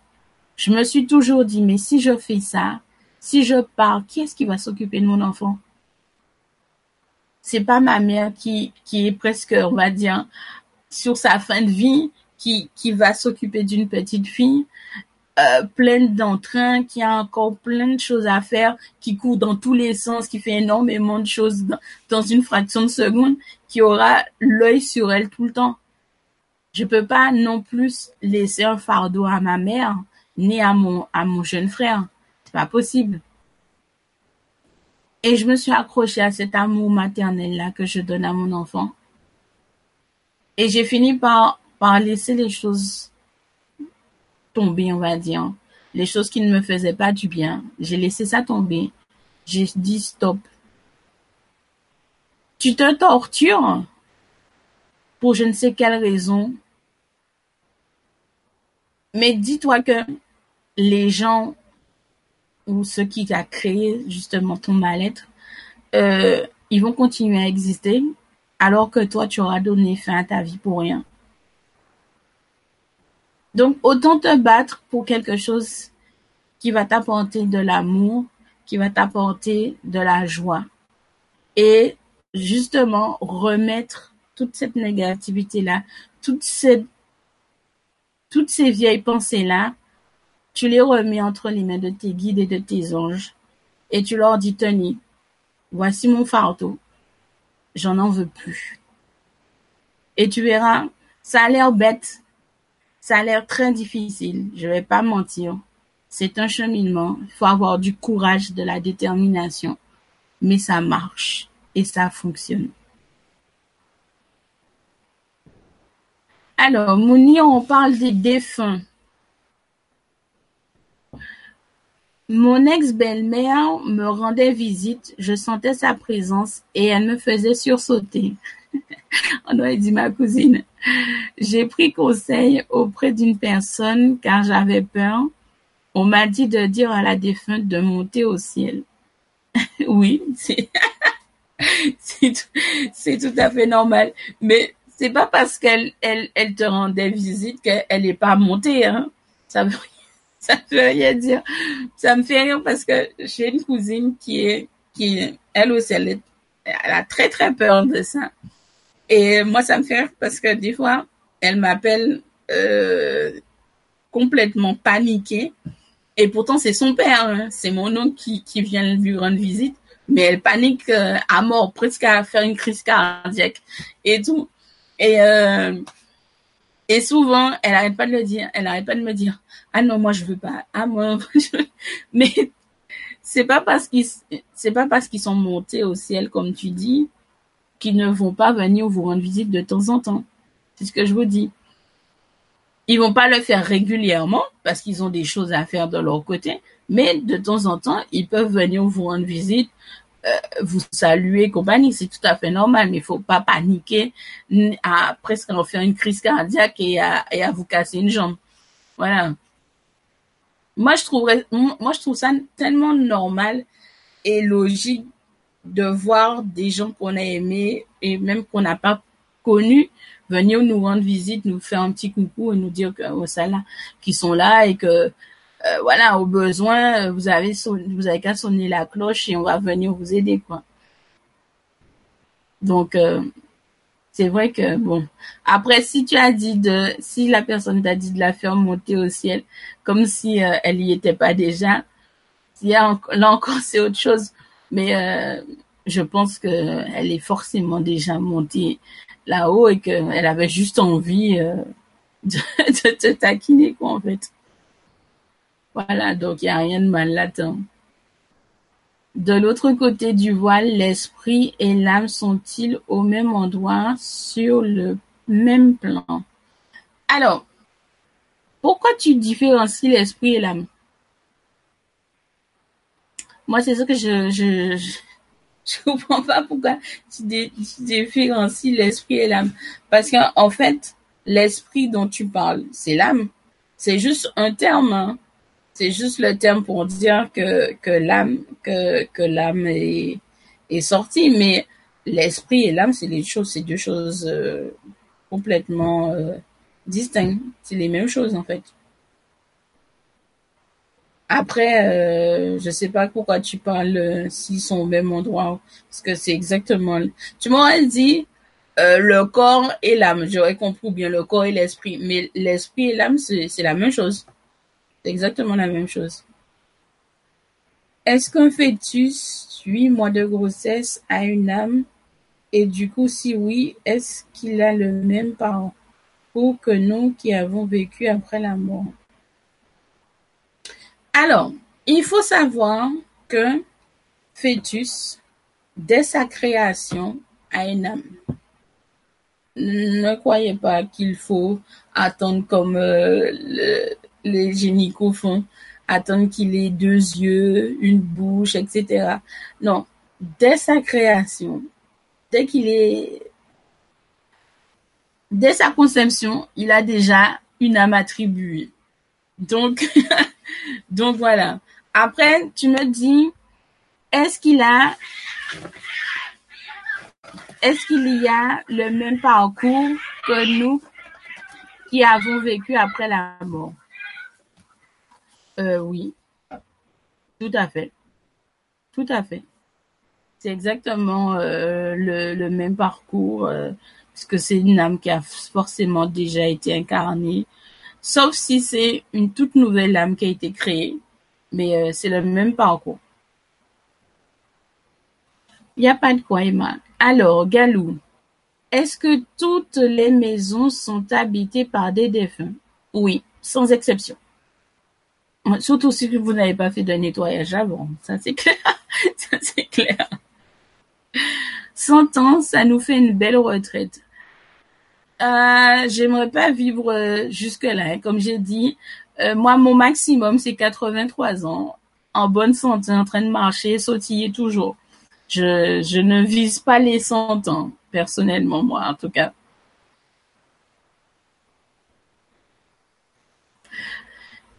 Je 0.56 0.70
me 0.70 0.84
suis 0.84 1.06
toujours 1.06 1.44
dit, 1.44 1.62
mais 1.62 1.78
si 1.78 2.00
je 2.00 2.16
fais 2.16 2.40
ça, 2.40 2.80
si 3.18 3.42
je 3.42 3.60
pars, 3.62 4.04
qui 4.06 4.20
est-ce 4.20 4.34
qui 4.34 4.44
va 4.44 4.58
s'occuper 4.58 5.00
de 5.00 5.06
mon 5.06 5.20
enfant? 5.20 5.58
C'est 7.40 7.62
pas 7.62 7.80
ma 7.80 7.98
mère 8.00 8.32
qui, 8.34 8.72
est 8.92 9.12
presque, 9.12 9.54
on 9.56 9.74
va 9.74 9.90
dire, 9.90 10.26
sur 10.90 11.16
sa 11.16 11.38
fin 11.38 11.62
de 11.62 11.70
vie, 11.70 12.10
qui 12.38 12.92
va 12.92 13.14
s'occuper 13.14 13.64
d'une 13.64 13.88
petite 13.88 14.26
fille. 14.26 14.66
Euh, 15.36 15.64
pleine 15.64 16.14
d'entrain, 16.14 16.84
qui 16.84 17.02
a 17.02 17.18
encore 17.18 17.56
plein 17.56 17.88
de 17.88 17.98
choses 17.98 18.28
à 18.28 18.40
faire, 18.40 18.76
qui 19.00 19.16
court 19.16 19.36
dans 19.36 19.56
tous 19.56 19.74
les 19.74 19.92
sens, 19.92 20.28
qui 20.28 20.38
fait 20.38 20.58
énormément 20.62 21.18
de 21.18 21.26
choses 21.26 21.64
dans, 22.08 22.22
une 22.22 22.44
fraction 22.44 22.82
de 22.82 22.86
seconde, 22.86 23.34
qui 23.66 23.82
aura 23.82 24.22
l'œil 24.38 24.80
sur 24.80 25.12
elle 25.12 25.28
tout 25.28 25.44
le 25.46 25.52
temps. 25.52 25.76
Je 26.72 26.84
peux 26.84 27.04
pas 27.04 27.32
non 27.32 27.62
plus 27.62 28.12
laisser 28.22 28.62
un 28.62 28.76
fardeau 28.76 29.24
à 29.24 29.40
ma 29.40 29.58
mère, 29.58 29.96
ni 30.36 30.60
à 30.60 30.72
mon, 30.72 31.08
à 31.12 31.24
mon 31.24 31.42
jeune 31.42 31.68
frère. 31.68 32.06
C'est 32.44 32.52
pas 32.52 32.66
possible. 32.66 33.20
Et 35.24 35.36
je 35.36 35.46
me 35.46 35.56
suis 35.56 35.72
accrochée 35.72 36.20
à 36.20 36.30
cet 36.30 36.54
amour 36.54 36.90
maternel-là 36.90 37.72
que 37.72 37.86
je 37.86 38.00
donne 38.00 38.24
à 38.24 38.32
mon 38.32 38.52
enfant. 38.52 38.92
Et 40.56 40.68
j'ai 40.68 40.84
fini 40.84 41.14
par, 41.18 41.58
par 41.80 41.98
laisser 41.98 42.34
les 42.34 42.50
choses 42.50 43.10
tomber, 44.54 44.92
on 44.92 44.98
va 44.98 45.16
dire. 45.18 45.52
Les 45.92 46.06
choses 46.06 46.30
qui 46.30 46.40
ne 46.40 46.52
me 46.52 46.62
faisaient 46.62 46.94
pas 46.94 47.12
du 47.12 47.28
bien. 47.28 47.62
J'ai 47.78 47.96
laissé 47.96 48.24
ça 48.24 48.42
tomber. 48.42 48.90
J'ai 49.44 49.66
dit 49.76 50.00
stop. 50.00 50.38
Tu 52.58 52.74
te 52.74 52.94
tortures 52.94 53.84
pour 55.20 55.34
je 55.34 55.44
ne 55.44 55.52
sais 55.52 55.74
quelle 55.74 56.02
raison. 56.02 56.54
Mais 59.14 59.34
dis-toi 59.34 59.82
que 59.82 60.00
les 60.76 61.10
gens 61.10 61.54
ou 62.66 62.82
ceux 62.84 63.04
qui 63.04 63.30
a 63.32 63.44
créé 63.44 64.04
justement 64.08 64.56
ton 64.56 64.72
mal-être, 64.72 65.28
euh, 65.94 66.44
ils 66.70 66.82
vont 66.82 66.92
continuer 66.92 67.38
à 67.38 67.46
exister 67.46 68.02
alors 68.58 68.90
que 68.90 69.04
toi, 69.04 69.26
tu 69.28 69.40
auras 69.40 69.60
donné 69.60 69.96
fin 69.96 70.16
à 70.16 70.24
ta 70.24 70.42
vie 70.42 70.58
pour 70.58 70.80
rien. 70.80 71.04
Donc, 73.54 73.78
autant 73.82 74.18
te 74.18 74.36
battre 74.36 74.82
pour 74.90 75.04
quelque 75.04 75.36
chose 75.36 75.90
qui 76.58 76.70
va 76.70 76.84
t'apporter 76.84 77.44
de 77.44 77.58
l'amour, 77.58 78.24
qui 78.66 78.76
va 78.76 78.90
t'apporter 78.90 79.76
de 79.84 80.00
la 80.00 80.26
joie. 80.26 80.64
Et 81.56 81.96
justement, 82.32 83.18
remettre 83.20 84.14
toute 84.34 84.56
cette 84.56 84.74
négativité-là, 84.74 85.84
toutes 86.22 86.42
ces, 86.42 86.84
toutes 88.30 88.50
ces 88.50 88.70
vieilles 88.70 89.02
pensées-là, 89.02 89.74
tu 90.54 90.68
les 90.68 90.80
remets 90.80 91.20
entre 91.20 91.50
les 91.50 91.64
mains 91.64 91.78
de 91.78 91.90
tes 91.90 92.12
guides 92.12 92.38
et 92.38 92.46
de 92.46 92.58
tes 92.58 92.94
anges. 92.94 93.34
Et 93.90 94.02
tu 94.02 94.16
leur 94.16 94.38
dis, 94.38 94.54
Tony, 94.54 94.98
voici 95.70 96.08
mon 96.08 96.24
fardeau. 96.24 96.78
J'en 97.74 97.98
en 97.98 98.08
veux 98.08 98.26
plus. 98.26 98.80
Et 100.16 100.28
tu 100.28 100.42
verras, 100.42 100.86
ça 101.22 101.42
a 101.42 101.48
l'air 101.48 101.72
bête, 101.72 102.22
ça 103.04 103.18
a 103.18 103.22
l'air 103.22 103.46
très 103.46 103.70
difficile, 103.70 104.46
je 104.56 104.66
vais 104.66 104.80
pas 104.80 105.02
mentir. 105.02 105.58
C'est 106.08 106.38
un 106.38 106.48
cheminement, 106.48 107.18
il 107.20 107.30
faut 107.32 107.44
avoir 107.44 107.78
du 107.78 107.94
courage, 107.94 108.52
de 108.52 108.62
la 108.62 108.80
détermination, 108.80 109.76
mais 110.40 110.56
ça 110.56 110.80
marche 110.80 111.50
et 111.74 111.84
ça 111.84 112.08
fonctionne. 112.08 112.70
Alors, 116.56 116.96
Mouni, 116.96 117.42
on 117.42 117.60
parle 117.60 117.98
des 117.98 118.12
défunts. 118.12 118.80
Mon 122.30 122.64
ex-belle-mère 122.64 123.80
me 123.84 124.06
rendait 124.08 124.52
visite, 124.52 125.14
je 125.18 125.34
sentais 125.34 125.74
sa 125.74 125.92
présence 125.92 126.62
et 126.74 126.86
elle 126.86 127.04
me 127.04 127.18
faisait 127.18 127.52
sursauter. 127.52 128.32
On 129.46 129.58
aurait 129.58 129.76
dit 129.76 129.92
ma 129.92 130.08
cousine. 130.08 130.64
J'ai 131.36 131.66
pris 131.66 131.92
conseil 131.92 132.64
auprès 132.70 133.12
d'une 133.12 133.36
personne 133.36 134.18
car 134.18 134.42
j'avais 134.42 134.80
peur. 134.80 135.20
On 135.94 136.04
m'a 136.04 136.26
dit 136.26 136.48
de 136.48 136.64
dire 136.64 136.90
à 136.90 137.02
la 137.02 137.14
défunte 137.14 137.68
de 137.68 137.80
monter 137.80 138.24
au 138.24 138.38
ciel. 138.38 138.84
oui, 139.86 140.22
c'est 140.34 140.70
tout, 143.18 143.34
à 143.36 143.50
fait 143.50 143.66
normal. 143.66 144.14
Mais 144.40 144.74
c'est 144.96 145.10
pas 145.10 145.26
parce 145.26 145.58
qu'elle 145.58 145.92
elle, 146.00 146.30
elle 146.34 146.54
te 146.54 146.64
rendait 146.64 147.10
visite 147.10 147.60
qu'elle 147.60 148.02
n'est 148.02 148.14
pas 148.14 148.34
montée. 148.34 148.86
Hein. 148.86 149.10
Ça 149.46 149.64
veut 149.64 149.76
ça 150.46 150.56
veut 150.70 150.88
rien 150.88 151.14
dire. 151.14 151.42
Ça 151.96 152.16
me 152.16 152.22
fait 152.22 152.42
rire 152.42 152.62
parce 152.62 152.84
que 152.84 153.08
j'ai 153.18 153.48
une 153.48 153.62
cousine 153.62 154.14
qui 154.20 154.40
est 154.46 154.68
qui 154.94 155.38
elle 155.54 155.72
aussi 155.72 155.94
elle, 155.94 156.20
a 156.64 157.02
très 157.02 157.28
très 157.28 157.52
peur 157.52 157.86
de 157.86 158.02
ça. 158.02 158.30
Et 159.08 159.42
moi, 159.42 159.62
ça 159.62 159.78
me 159.78 159.82
fait 159.82 160.00
rire 160.00 160.10
parce 160.20 160.40
que 160.40 160.54
des 160.54 160.72
fois, 160.72 161.06
elle 161.40 161.56
m'appelle 161.56 162.20
euh, 162.50 163.32
complètement 164.10 164.74
paniquée. 164.74 165.52
Et 166.16 166.28
pourtant, 166.28 166.58
c'est 166.58 166.72
son 166.72 166.94
père, 166.94 167.28
hein. 167.28 167.48
c'est 167.50 167.70
mon 167.70 167.94
oncle 167.96 168.14
qui, 168.14 168.44
qui 168.44 168.62
vient 168.62 168.94
lui 168.94 169.16
rendre 169.16 169.36
visite. 169.36 169.76
Mais 170.08 170.22
elle 170.22 170.40
panique 170.40 170.88
euh, 170.90 171.16
à 171.28 171.42
mort, 171.42 171.72
presque 171.72 172.04
à 172.04 172.22
faire 172.24 172.42
une 172.42 172.56
crise 172.56 172.82
cardiaque 172.82 173.62
et 174.04 174.20
tout. 174.20 174.48
Et, 174.98 175.20
euh, 175.20 175.80
et 176.88 177.00
souvent, 177.00 177.52
elle 177.62 177.74
arrête 177.74 177.96
pas 177.96 178.06
de 178.06 178.12
le 178.12 178.24
dire. 178.24 178.50
Elle 178.52 178.66
arrête 178.66 178.84
pas 178.84 178.94
de 178.94 179.00
me 179.00 179.12
dire, 179.12 179.40
ah 179.72 179.82
non, 179.82 179.98
moi 179.98 180.12
je 180.12 180.24
veux 180.24 180.36
pas. 180.36 180.66
Ah 180.72 180.86
moi, 180.86 181.18
je... 181.34 181.64
mais 182.12 182.52
c'est 183.22 183.44
pas 183.44 183.60
parce 183.60 183.88
qu'ils, 183.88 184.06
c'est 184.54 184.72
pas 184.72 184.86
parce 184.86 185.08
qu'ils 185.08 185.20
sont 185.20 185.34
montés 185.34 185.82
au 185.82 185.94
ciel 185.94 186.30
comme 186.30 186.52
tu 186.52 186.70
dis 186.70 187.08
qui 187.78 187.92
ne 187.92 188.08
vont 188.08 188.32
pas 188.32 188.52
venir 188.52 188.88
vous 188.88 189.02
rendre 189.02 189.20
visite 189.20 189.50
de 189.50 189.60
temps 189.60 189.88
en 189.88 189.98
temps. 189.98 190.24
C'est 190.76 190.86
ce 190.86 190.92
que 190.92 191.04
je 191.04 191.14
vous 191.14 191.24
dis. 191.24 191.50
Ils 192.86 192.98
vont 192.98 193.12
pas 193.12 193.28
le 193.28 193.40
faire 193.40 193.64
régulièrement 193.64 194.42
parce 194.62 194.80
qu'ils 194.82 195.02
ont 195.02 195.10
des 195.10 195.24
choses 195.24 195.52
à 195.52 195.64
faire 195.64 195.88
de 195.88 195.98
leur 195.98 196.24
côté, 196.24 196.60
mais 196.88 197.18
de 197.18 197.36
temps 197.36 197.66
en 197.66 197.78
temps, 197.78 198.02
ils 198.12 198.26
peuvent 198.26 198.52
venir 198.52 198.84
vous 198.84 199.04
rendre 199.04 199.24
visite, 199.24 199.70
vous 200.62 200.80
saluer, 200.90 201.50
compagnie. 201.50 201.92
C'est 201.92 202.06
tout 202.06 202.24
à 202.24 202.36
fait 202.36 202.50
normal, 202.50 202.90
mais 202.90 202.98
il 202.98 203.02
faut 203.02 203.18
pas 203.18 203.40
paniquer 203.40 204.12
à 204.82 205.16
presque 205.22 205.50
en 205.50 205.64
faire 205.64 205.82
une 205.82 205.94
crise 205.94 206.20
cardiaque 206.20 206.78
et 206.78 207.00
à, 207.00 207.24
vous 207.52 207.64
casser 207.64 207.98
une 207.98 208.08
jambe. 208.08 208.36
Voilà. 208.96 209.34
Moi, 210.76 210.96
je 210.96 211.04
trouverais, 211.04 211.44
moi, 211.52 211.92
je 211.92 212.00
trouve 212.00 212.16
ça 212.16 212.32
tellement 212.56 212.94
normal 212.94 213.64
et 214.24 214.42
logique 214.42 215.06
de 215.64 215.84
voir 215.84 216.42
des 216.42 216.70
gens 216.70 216.92
qu'on 216.92 217.16
a 217.16 217.22
aimés 217.22 217.86
et 218.02 218.18
même 218.18 218.44
qu'on 218.44 218.60
n'a 218.60 218.76
pas 218.76 219.02
connus 219.42 219.90
venir 220.28 220.62
nous 220.62 220.80
rendre 220.80 221.02
visite, 221.02 221.44
nous 221.44 221.60
faire 221.60 221.82
un 221.82 221.92
petit 221.92 222.12
coucou 222.12 222.52
et 222.52 222.56
nous 222.56 222.70
dire 222.70 222.94
que 222.94 223.02
oh, 223.10 223.24
là, 223.36 223.64
qui 224.00 224.12
sont 224.12 224.32
là 224.32 224.66
et 224.66 224.74
que 224.76 225.12
euh, 225.66 225.78
voilà, 225.82 226.18
au 226.18 226.26
besoin, 226.26 227.10
vous 227.10 227.28
avez 227.28 227.52
vous 227.88 228.06
avez 228.06 228.20
qu'à 228.20 228.34
sonner 228.34 228.68
la 228.68 228.86
cloche 228.86 229.28
et 229.28 229.36
on 229.36 229.42
va 229.42 229.58
venir 229.58 229.92
vous 229.92 230.14
aider 230.14 230.40
quoi. 230.46 230.62
Donc 232.62 232.94
euh, 232.94 233.22
c'est 234.14 234.28
vrai 234.28 234.52
que 234.52 234.76
bon. 234.76 235.06
Après, 235.44 235.82
si 235.82 236.04
tu 236.04 236.16
as 236.16 236.32
dit 236.32 236.56
de, 236.56 236.94
si 237.00 237.28
la 237.28 237.42
personne 237.42 237.82
t'a 237.82 237.96
dit 237.96 238.12
de 238.12 238.20
la 238.20 238.32
faire 238.32 238.56
monter 238.56 238.96
au 238.96 239.08
ciel, 239.08 239.42
comme 239.82 240.06
si 240.06 240.42
euh, 240.44 240.56
elle 240.64 240.80
y 240.80 240.92
était 240.92 241.14
pas 241.14 241.34
déjà, 241.34 241.84
là 242.62 243.30
encore 243.30 243.58
c'est 243.62 243.80
autre 243.80 243.98
chose. 243.98 244.30
Mais 244.70 244.94
euh, 244.94 245.42
je 245.86 246.02
pense 246.02 246.38
que 246.38 246.48
elle 246.48 247.12
est 247.12 247.18
forcément 247.18 247.80
déjà 247.80 248.18
montée 248.18 248.78
là-haut 249.26 249.68
et 249.68 249.80
qu'elle 249.80 250.26
avait 250.26 250.48
juste 250.48 250.78
envie 250.78 251.38
euh, 251.40 251.56
de, 252.24 252.90
te 252.96 253.12
taquiner 253.12 253.74
quoi 253.74 253.94
en 253.94 254.00
fait. 254.00 254.30
Voilà, 255.74 256.14
donc 256.14 256.42
il 256.42 256.46
y 256.46 256.48
a 256.48 256.58
rien 256.58 256.80
de 256.80 256.88
mal 256.88 257.10
là-dedans. 257.10 257.58
De 259.16 259.32
l'autre 259.34 259.72
côté 259.72 260.12
du 260.12 260.32
voile, 260.32 260.66
l'esprit 260.66 261.54
et 261.58 261.74
l'âme 261.74 262.08
sont-ils 262.08 262.80
au 262.88 263.02
même 263.02 263.32
endroit 263.32 263.94
sur 263.98 264.62
le 264.62 264.98
même 265.28 265.76
plan? 265.76 266.22
Alors, 267.08 267.46
pourquoi 268.60 268.90
tu 268.98 269.14
différencies 269.16 269.88
l'esprit 269.88 270.34
et 270.36 270.40
l'âme? 270.40 270.66
Moi, 273.46 273.60
c'est 273.62 273.74
ça 273.74 273.84
que 273.84 273.94
je, 273.94 274.30
je, 274.30 274.76
je, 275.64 275.82
comprends 275.84 276.22
pas 276.22 276.42
pourquoi 276.42 276.78
tu, 277.14 277.50
différencies 277.80 278.74
l'esprit 278.74 279.18
et 279.18 279.28
l'âme. 279.28 279.52
Parce 279.90 280.10
qu'en 280.10 280.50
fait, 280.50 280.96
l'esprit 281.26 281.88
dont 281.88 282.08
tu 282.08 282.26
parles, 282.26 282.64
c'est 282.72 282.96
l'âme. 282.96 283.28
C'est 283.76 283.98
juste 283.98 284.32
un 284.36 284.54
terme. 284.54 284.92
Hein. 284.92 285.18
C'est 285.74 285.90
juste 285.90 286.18
le 286.20 286.36
terme 286.38 286.64
pour 286.64 286.86
dire 286.86 287.30
que, 287.34 287.72
que 287.74 287.90
l'âme, 287.90 288.38
que, 288.62 289.04
que 289.12 289.22
l'âme 289.22 289.66
est, 289.66 290.18
est 290.70 290.80
sortie, 290.80 291.30
mais 291.30 291.66
l'esprit 292.06 292.64
et 292.64 292.72
l'âme, 292.72 292.92
c'est 292.92 293.08
les 293.08 293.22
choses, 293.24 293.50
c'est 293.52 293.62
deux 293.62 293.76
choses 293.76 294.26
euh, 294.26 294.70
complètement 295.30 296.12
euh, 296.12 296.36
distinctes. 296.86 297.42
C'est 297.62 297.74
les 297.76 297.88
mêmes 297.88 298.08
choses, 298.08 298.34
en 298.34 298.44
fait. 298.44 298.62
Après, 301.28 301.88
euh, 301.88 302.58
je 302.60 302.70
sais 302.70 302.88
pas 302.90 303.08
pourquoi 303.08 303.40
tu 303.40 303.56
parles 303.58 303.96
euh, 303.96 304.26
s'ils 304.30 304.60
sont 304.60 304.78
au 304.80 304.86
même 304.86 305.10
endroit, 305.12 305.60
parce 305.90 306.02
que 306.02 306.14
c'est 306.14 306.32
exactement. 306.32 307.00
Tu 307.40 307.48
m'aurais 307.48 307.86
dit 307.86 308.26
euh, 308.78 308.98
le 308.98 309.24
corps 309.24 309.72
et 309.82 309.96
l'âme, 309.96 310.26
j'aurais 310.28 310.56
compris 310.56 310.90
bien 310.90 311.08
le 311.08 311.24
corps 311.24 311.44
et 311.46 311.52
l'esprit, 311.52 311.98
mais 312.00 312.30
l'esprit 312.34 312.90
et 312.90 312.96
l'âme, 312.96 313.18
c'est 313.18 313.62
la 313.62 313.74
même 313.74 313.90
chose. 313.90 314.26
Exactement 315.04 315.54
la 315.54 315.66
même 315.66 315.88
chose. 315.88 316.24
Est-ce 318.06 318.30
qu'un 318.30 318.50
fœtus, 318.50 319.62
huit 319.64 319.90
mois 319.90 320.10
de 320.10 320.24
grossesse, 320.24 321.02
a 321.08 321.24
une 321.24 321.50
âme? 321.50 321.84
Et 322.52 322.66
du 322.66 322.90
coup, 322.90 323.08
si 323.08 323.34
oui, 323.34 323.76
est-ce 323.84 324.24
qu'il 324.32 324.62
a 324.62 324.72
le 324.72 324.92
même 324.92 325.34
parcours 325.34 326.58
que 326.60 326.70
nous 326.70 327.14
qui 327.18 327.34
avons 327.34 327.64
vécu 327.64 328.06
après 328.06 328.38
la 328.38 328.56
mort? 328.56 328.86
Alors, 331.12 331.52
il 331.86 332.02
faut 332.02 332.22
savoir 332.22 332.90
que 333.28 333.62
fœtus, 334.34 335.18
dès 335.76 336.02
sa 336.02 336.26
création, 336.26 337.18
a 337.52 337.68
une 337.68 337.86
âme. 337.86 338.02
Ne 339.56 340.14
croyez 340.16 340.54
pas 340.54 340.82
qu'il 340.82 341.14
faut 341.16 341.60
attendre 341.94 342.44
comme 342.46 342.76
euh, 342.76 343.30
le, 343.32 343.94
les 344.24 344.52
génicaux 344.54 345.12
font, 345.12 345.44
attendre 345.86 346.28
qu'il 346.30 346.54
ait 346.56 346.70
deux 346.70 346.96
yeux, 346.96 347.76
une 347.80 348.00
bouche, 348.00 348.54
etc. 348.54 349.16
Non, 349.60 349.86
dès 350.38 350.56
sa 350.56 350.80
création, 350.80 351.62
dès 352.30 352.46
qu'il 352.46 352.66
est, 352.68 353.22
dès 355.30 355.52
sa 355.52 355.70
conception, 355.70 356.48
il 356.56 356.70
a 356.70 356.82
déjà 356.82 357.38
une 357.60 357.76
âme 357.76 357.94
attribuée. 357.94 358.70
Donc, 359.38 359.84
donc 360.90 361.16
voilà. 361.16 361.60
Après, 361.92 362.50
tu 362.54 362.68
me 362.68 362.84
dis, 362.86 363.30
est-ce 364.10 364.40
qu'il 364.40 364.60
a, 364.60 364.96
est-ce 367.62 367.86
qu'il 367.86 368.22
y 368.22 368.28
a 368.28 368.62
le 368.68 368.90
même 368.90 369.20
parcours 369.20 369.90
que 370.26 370.58
nous 370.58 370.82
qui 371.90 372.02
avons 372.02 372.40
vécu 372.40 372.76
après 372.76 373.08
la 373.08 373.36
mort? 373.44 373.72
Euh, 375.58 375.78
oui, 375.78 376.14
tout 377.40 377.50
à 377.54 377.68
fait. 377.68 377.92
Tout 378.92 379.06
à 379.08 379.22
fait. 379.22 379.42
C'est 380.38 380.50
exactement 380.50 381.34
euh, 381.34 381.94
le, 381.96 382.50
même 382.50 382.76
parcours, 382.76 383.46
euh, 383.46 383.72
puisque 384.12 384.38
c'est 384.38 384.58
une 384.58 384.78
âme 384.78 384.98
qui 384.98 385.10
a 385.10 385.20
forcément 385.22 386.06
déjà 386.06 386.46
été 386.46 386.74
incarnée, 386.74 387.46
sauf 388.02 388.34
si 388.34 388.60
c'est 388.60 389.04
une 389.12 389.32
toute 389.32 389.54
nouvelle 389.54 389.96
âme 389.96 390.16
qui 390.16 390.26
a 390.26 390.28
été 390.28 390.52
créée, 390.52 390.98
mais 391.52 391.92
c'est 391.92 392.08
le 392.08 392.22
même 392.22 392.54
parcours. 392.54 392.98
Il 395.76 395.80
n'y 395.80 395.88
a 395.88 395.94
pas 395.94 396.14
de 396.14 396.20
quoi, 396.20 396.44
Emma. 396.44 396.76
Alors, 396.98 397.48
Galou, 397.48 397.98
est-ce 398.70 398.98
que 398.98 399.22
toutes 399.38 399.76
les 399.76 400.10
maisons 400.10 400.70
sont 400.70 401.04
habitées 401.12 401.64
par 401.64 401.92
des 401.92 402.08
défunts? 402.08 402.52
Oui, 402.92 403.24
sans 403.40 403.72
exception. 403.72 404.16
Surtout 405.60 405.92
si 405.92 406.08
vous 406.16 406.32
n'avez 406.32 406.54
pas 406.54 406.70
fait 406.70 406.82
de 406.82 406.92
nettoyage 406.94 407.52
avant, 407.52 407.88
ça 408.02 408.18
c'est 408.18 408.34
clair. 408.34 408.56
c'est 409.42 409.66
clair. 409.66 410.08
100 411.74 412.16
ans, 412.16 412.40
ça 412.40 412.64
nous 412.64 412.80
fait 412.80 412.96
une 412.96 413.12
belle 413.12 413.36
retraite. 413.36 414.00
Euh, 415.22 415.88
J'aimerais 415.88 416.30
pas 416.30 416.50
vivre 416.50 416.92
euh, 416.92 417.28
jusque-là. 417.30 417.84
Hein. 417.94 417.98
Comme 417.98 418.20
j'ai 418.20 418.38
dit, 418.38 418.76
euh, 419.20 419.34
moi, 419.34 419.56
mon 419.56 419.74
maximum, 419.74 420.38
c'est 420.38 420.54
83 420.54 421.46
ans, 421.46 421.76
en 422.14 422.28
bonne 422.28 422.54
santé, 422.54 422.92
en 422.92 423.04
train 423.04 423.22
de 423.22 423.28
marcher, 423.30 423.78
sautiller 423.78 424.32
toujours. 424.32 424.76
Je, 425.28 425.82
je 425.82 426.00
ne 426.00 426.22
vise 426.24 426.58
pas 426.58 426.78
les 426.78 426.98
100 426.98 427.48
ans, 427.48 427.70
personnellement, 427.90 428.62
moi, 428.62 428.84
en 428.86 428.94
tout 428.94 429.10
cas. 429.10 429.32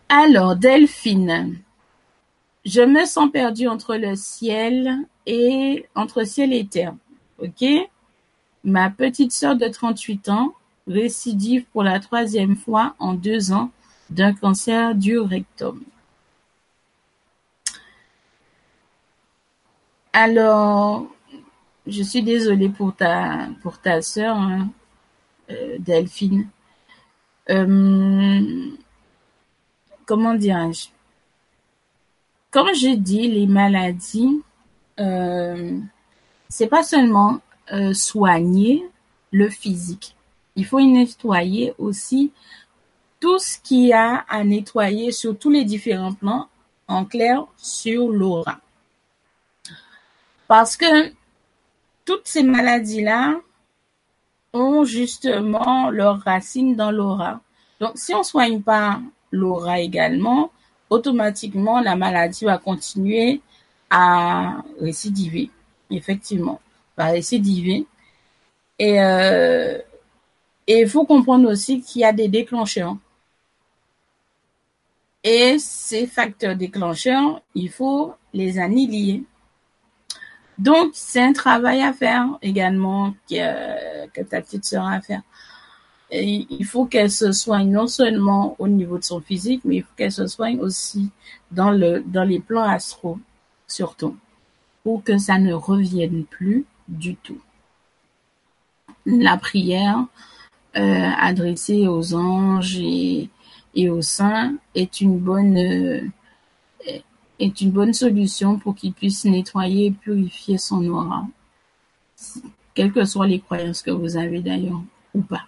Alors, 0.10 0.56
Delphine, 0.56 1.58
je 2.64 2.82
me 2.82 3.06
sens 3.06 3.32
perdue 3.32 3.68
entre 3.68 3.96
le 3.96 4.16
ciel 4.16 5.00
et 5.26 5.88
entre 5.96 6.24
ciel 6.26 6.54
et 6.54 6.66
terre. 6.68 6.94
Ok? 7.40 7.66
Ma 8.64 8.90
petite 8.90 9.32
sœur 9.32 9.56
de 9.56 9.68
38 9.68 10.30
ans 10.30 10.54
récidive 10.88 11.66
pour 11.74 11.84
la 11.84 12.00
troisième 12.00 12.56
fois 12.56 12.96
en 13.00 13.14
deux 13.14 13.52
ans 13.52 13.72
d'un 14.12 14.34
cancer 14.34 14.94
du 14.94 15.18
rectum. 15.18 15.84
Alors, 20.14 21.08
je 21.88 22.04
suis 22.04 22.24
désolée 22.24 22.70
pour 22.70 22.96
ta 22.96 23.50
pour 23.62 23.78
sœur, 24.02 24.38
hein, 24.38 24.70
euh, 25.50 25.78
Delphine. 25.80 26.48
Euh, 27.50 28.72
comment 30.06 30.34
dirais-je? 30.34 30.90
Comme 32.52 32.74
j'ai 32.74 32.96
dit, 32.96 33.28
les 33.28 33.48
maladies, 33.48 34.42
euh, 35.00 35.78
c'est 36.48 36.68
pas 36.68 36.84
seulement 36.84 37.40
euh, 37.74 37.94
soigner 37.94 38.88
le 39.32 39.50
physique. 39.50 40.16
Il 40.56 40.66
faut 40.66 40.80
nettoyer 40.80 41.74
aussi 41.78 42.32
tout 43.20 43.40
ce 43.40 43.58
qu'il 43.60 43.88
y 43.88 43.94
a 43.94 44.26
à 44.30 44.44
nettoyer 44.44 45.12
sur 45.12 45.38
tous 45.38 45.50
les 45.50 45.66
différents 45.66 46.14
plans, 46.14 46.48
en 46.88 47.06
clair 47.06 47.46
sur 47.58 48.10
l'aura. 48.10 48.60
Parce 50.48 50.78
que 50.78 51.12
toutes 52.06 52.28
ces 52.28 52.44
maladies-là 52.44 53.40
ont 54.54 54.86
justement 54.86 55.90
leurs 55.90 56.22
racines 56.22 56.76
dans 56.76 56.92
l'aura. 56.92 57.42
Donc, 57.80 57.94
si 57.96 58.14
on 58.14 58.24
soigne 58.24 58.62
pas 58.62 59.02
l'aura 59.32 59.80
également, 59.80 60.52
automatiquement, 60.90 61.82
la 61.82 61.96
maladie 61.96 62.46
va 62.46 62.58
continuer 62.58 63.42
à 63.90 64.64
récidiver. 64.80 65.50
Effectivement, 65.90 66.60
va 66.98 67.06
récidiver. 67.08 67.86
Et 68.80 69.02
euh, 69.02 69.80
et 70.68 70.82
il 70.82 70.90
faut 70.90 71.06
comprendre 71.06 71.50
aussi 71.50 71.82
qu'il 71.82 72.02
y 72.02 72.06
a 72.06 72.14
des 72.14 72.28
déclencheurs. 72.28 72.98
Et 75.24 75.58
ces 75.60 76.08
facteurs 76.08 76.56
déclencheurs, 76.56 77.42
il 77.56 77.70
faut 77.70 78.14
les 78.34 78.60
annihiler. 78.60 79.24
Donc, 80.58 80.92
c'est 80.94 81.22
un 81.22 81.34
travail 81.34 81.82
à 81.82 81.94
faire 81.94 82.26
également 82.42 83.14
que, 83.30 84.08
que 84.10 84.22
ta 84.22 84.42
petite 84.42 84.66
sœur 84.66 84.86
à 84.86 85.02
faire. 85.02 85.22
Il 86.12 86.66
faut 86.66 86.86
qu'elle 86.86 87.12
se 87.12 87.32
soigne 87.32 87.72
non 87.72 87.88
seulement 87.88 88.56
au 88.60 88.68
niveau 88.68 88.98
de 88.98 89.04
son 89.04 89.22
physique, 89.22 89.62
mais 89.66 89.78
il 89.78 89.84
faut 89.84 89.94
qu'elle 89.98 90.12
se 90.12 90.28
soigne 90.28 90.60
aussi 90.60 91.10
dans 91.52 91.72
le 91.72 92.04
dans 92.06 92.24
les 92.24 92.40
plans 92.40 92.64
astro, 92.64 93.20
surtout, 93.68 94.16
pour 94.84 95.04
que 95.04 95.18
ça 95.18 95.40
ne 95.40 95.54
revienne 95.54 96.26
plus 96.26 96.66
du 96.88 97.16
tout. 97.16 97.42
La 99.06 99.38
prière 99.38 100.06
euh, 100.78 101.10
adressée 101.20 101.88
aux 101.88 102.14
anges 102.14 102.78
et, 102.80 103.30
et 103.74 103.90
aux 103.90 104.02
saints 104.02 104.56
est 104.76 105.02
une 105.02 105.18
bonne 105.20 106.12
est 107.40 107.62
une 107.62 107.72
bonne 107.72 107.94
solution 107.94 108.58
pour 108.60 108.76
qu'ils 108.76 108.94
puissent 108.94 109.26
nettoyer 109.26 109.88
et 109.88 109.92
purifier 109.92 110.58
son 110.58 110.86
aura, 110.88 111.28
quelles 112.74 112.94
que 112.94 113.06
soient 113.06 113.28
les 113.28 113.40
croyances 113.40 113.82
que 113.82 113.92
vous 113.92 114.18
avez 114.18 114.42
d'ailleurs 114.42 114.82
ou 115.14 115.22
pas. 115.22 115.48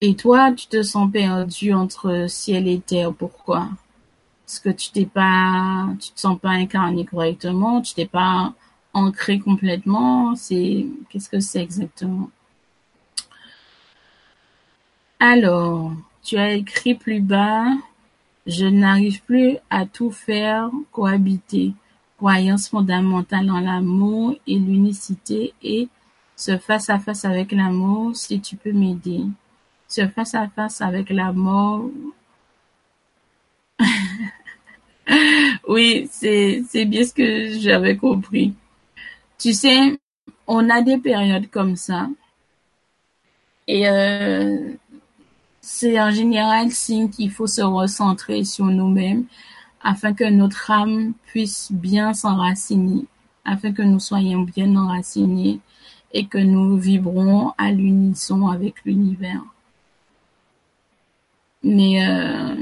Et 0.00 0.14
toi, 0.14 0.52
tu 0.52 0.66
te 0.66 0.82
sens 0.82 1.10
perdu 1.10 1.72
entre 1.72 2.26
ciel 2.28 2.68
et 2.68 2.80
terre. 2.80 3.12
Pourquoi? 3.12 3.68
Parce 4.44 4.60
que 4.60 4.70
tu 4.70 4.90
t'es 4.90 5.06
pas, 5.06 5.88
te 5.98 6.20
sens 6.20 6.38
pas 6.38 6.50
incarné 6.50 7.04
correctement, 7.04 7.82
tu 7.82 7.94
t'es 7.94 8.06
pas 8.06 8.54
ancré 8.92 9.38
complètement? 9.38 10.36
C'est 10.36 10.86
qu'est-ce 11.08 11.28
que 11.28 11.40
c'est 11.40 11.62
exactement? 11.62 12.30
Alors, 15.18 15.92
tu 16.22 16.36
as 16.36 16.52
écrit 16.52 16.94
plus 16.94 17.20
bas. 17.20 17.66
Je 18.46 18.66
n'arrive 18.66 19.22
plus 19.22 19.56
à 19.70 19.86
tout 19.86 20.10
faire 20.10 20.70
cohabiter. 20.92 21.72
Croyance 22.18 22.68
fondamentale 22.68 23.50
en 23.50 23.60
l'amour 23.60 24.36
et 24.46 24.58
l'unicité 24.58 25.52
et 25.62 25.88
ce 26.36 26.58
face 26.58 26.90
à 26.90 26.98
face 26.98 27.24
avec 27.24 27.52
l'amour, 27.52 28.14
si 28.14 28.40
tu 28.40 28.56
peux 28.56 28.72
m'aider. 28.72 29.24
Ce 29.88 30.06
face 30.08 30.34
à 30.34 30.48
face 30.48 30.80
avec 30.80 31.10
la 31.10 31.32
mort. 31.32 31.90
oui, 35.68 36.08
c'est, 36.10 36.62
c'est 36.68 36.84
bien 36.84 37.04
ce 37.04 37.12
que 37.12 37.58
j'avais 37.58 37.96
compris. 37.96 38.54
Tu 39.38 39.52
sais, 39.52 39.98
on 40.46 40.68
a 40.70 40.82
des 40.82 40.98
périodes 40.98 41.48
comme 41.50 41.76
ça. 41.76 42.08
Et 43.68 43.88
euh, 43.88 44.72
c'est 45.60 46.00
en 46.00 46.10
général 46.10 46.70
signe 46.70 47.10
qu'il 47.10 47.30
faut 47.30 47.46
se 47.48 47.62
recentrer 47.62 48.44
sur 48.44 48.66
nous-mêmes 48.66 49.24
afin 49.82 50.14
que 50.14 50.24
notre 50.24 50.70
âme 50.70 51.12
puisse 51.26 51.70
bien 51.72 52.14
s'enraciner, 52.14 53.06
afin 53.44 53.72
que 53.72 53.82
nous 53.82 54.00
soyons 54.00 54.42
bien 54.42 54.74
enracinés 54.76 55.60
et 56.12 56.26
que 56.26 56.38
nous 56.38 56.76
vibrons 56.76 57.52
à 57.58 57.72
l'unisson 57.72 58.46
avec 58.46 58.84
l'univers. 58.84 59.42
Mais 61.66 62.06
euh, 62.06 62.54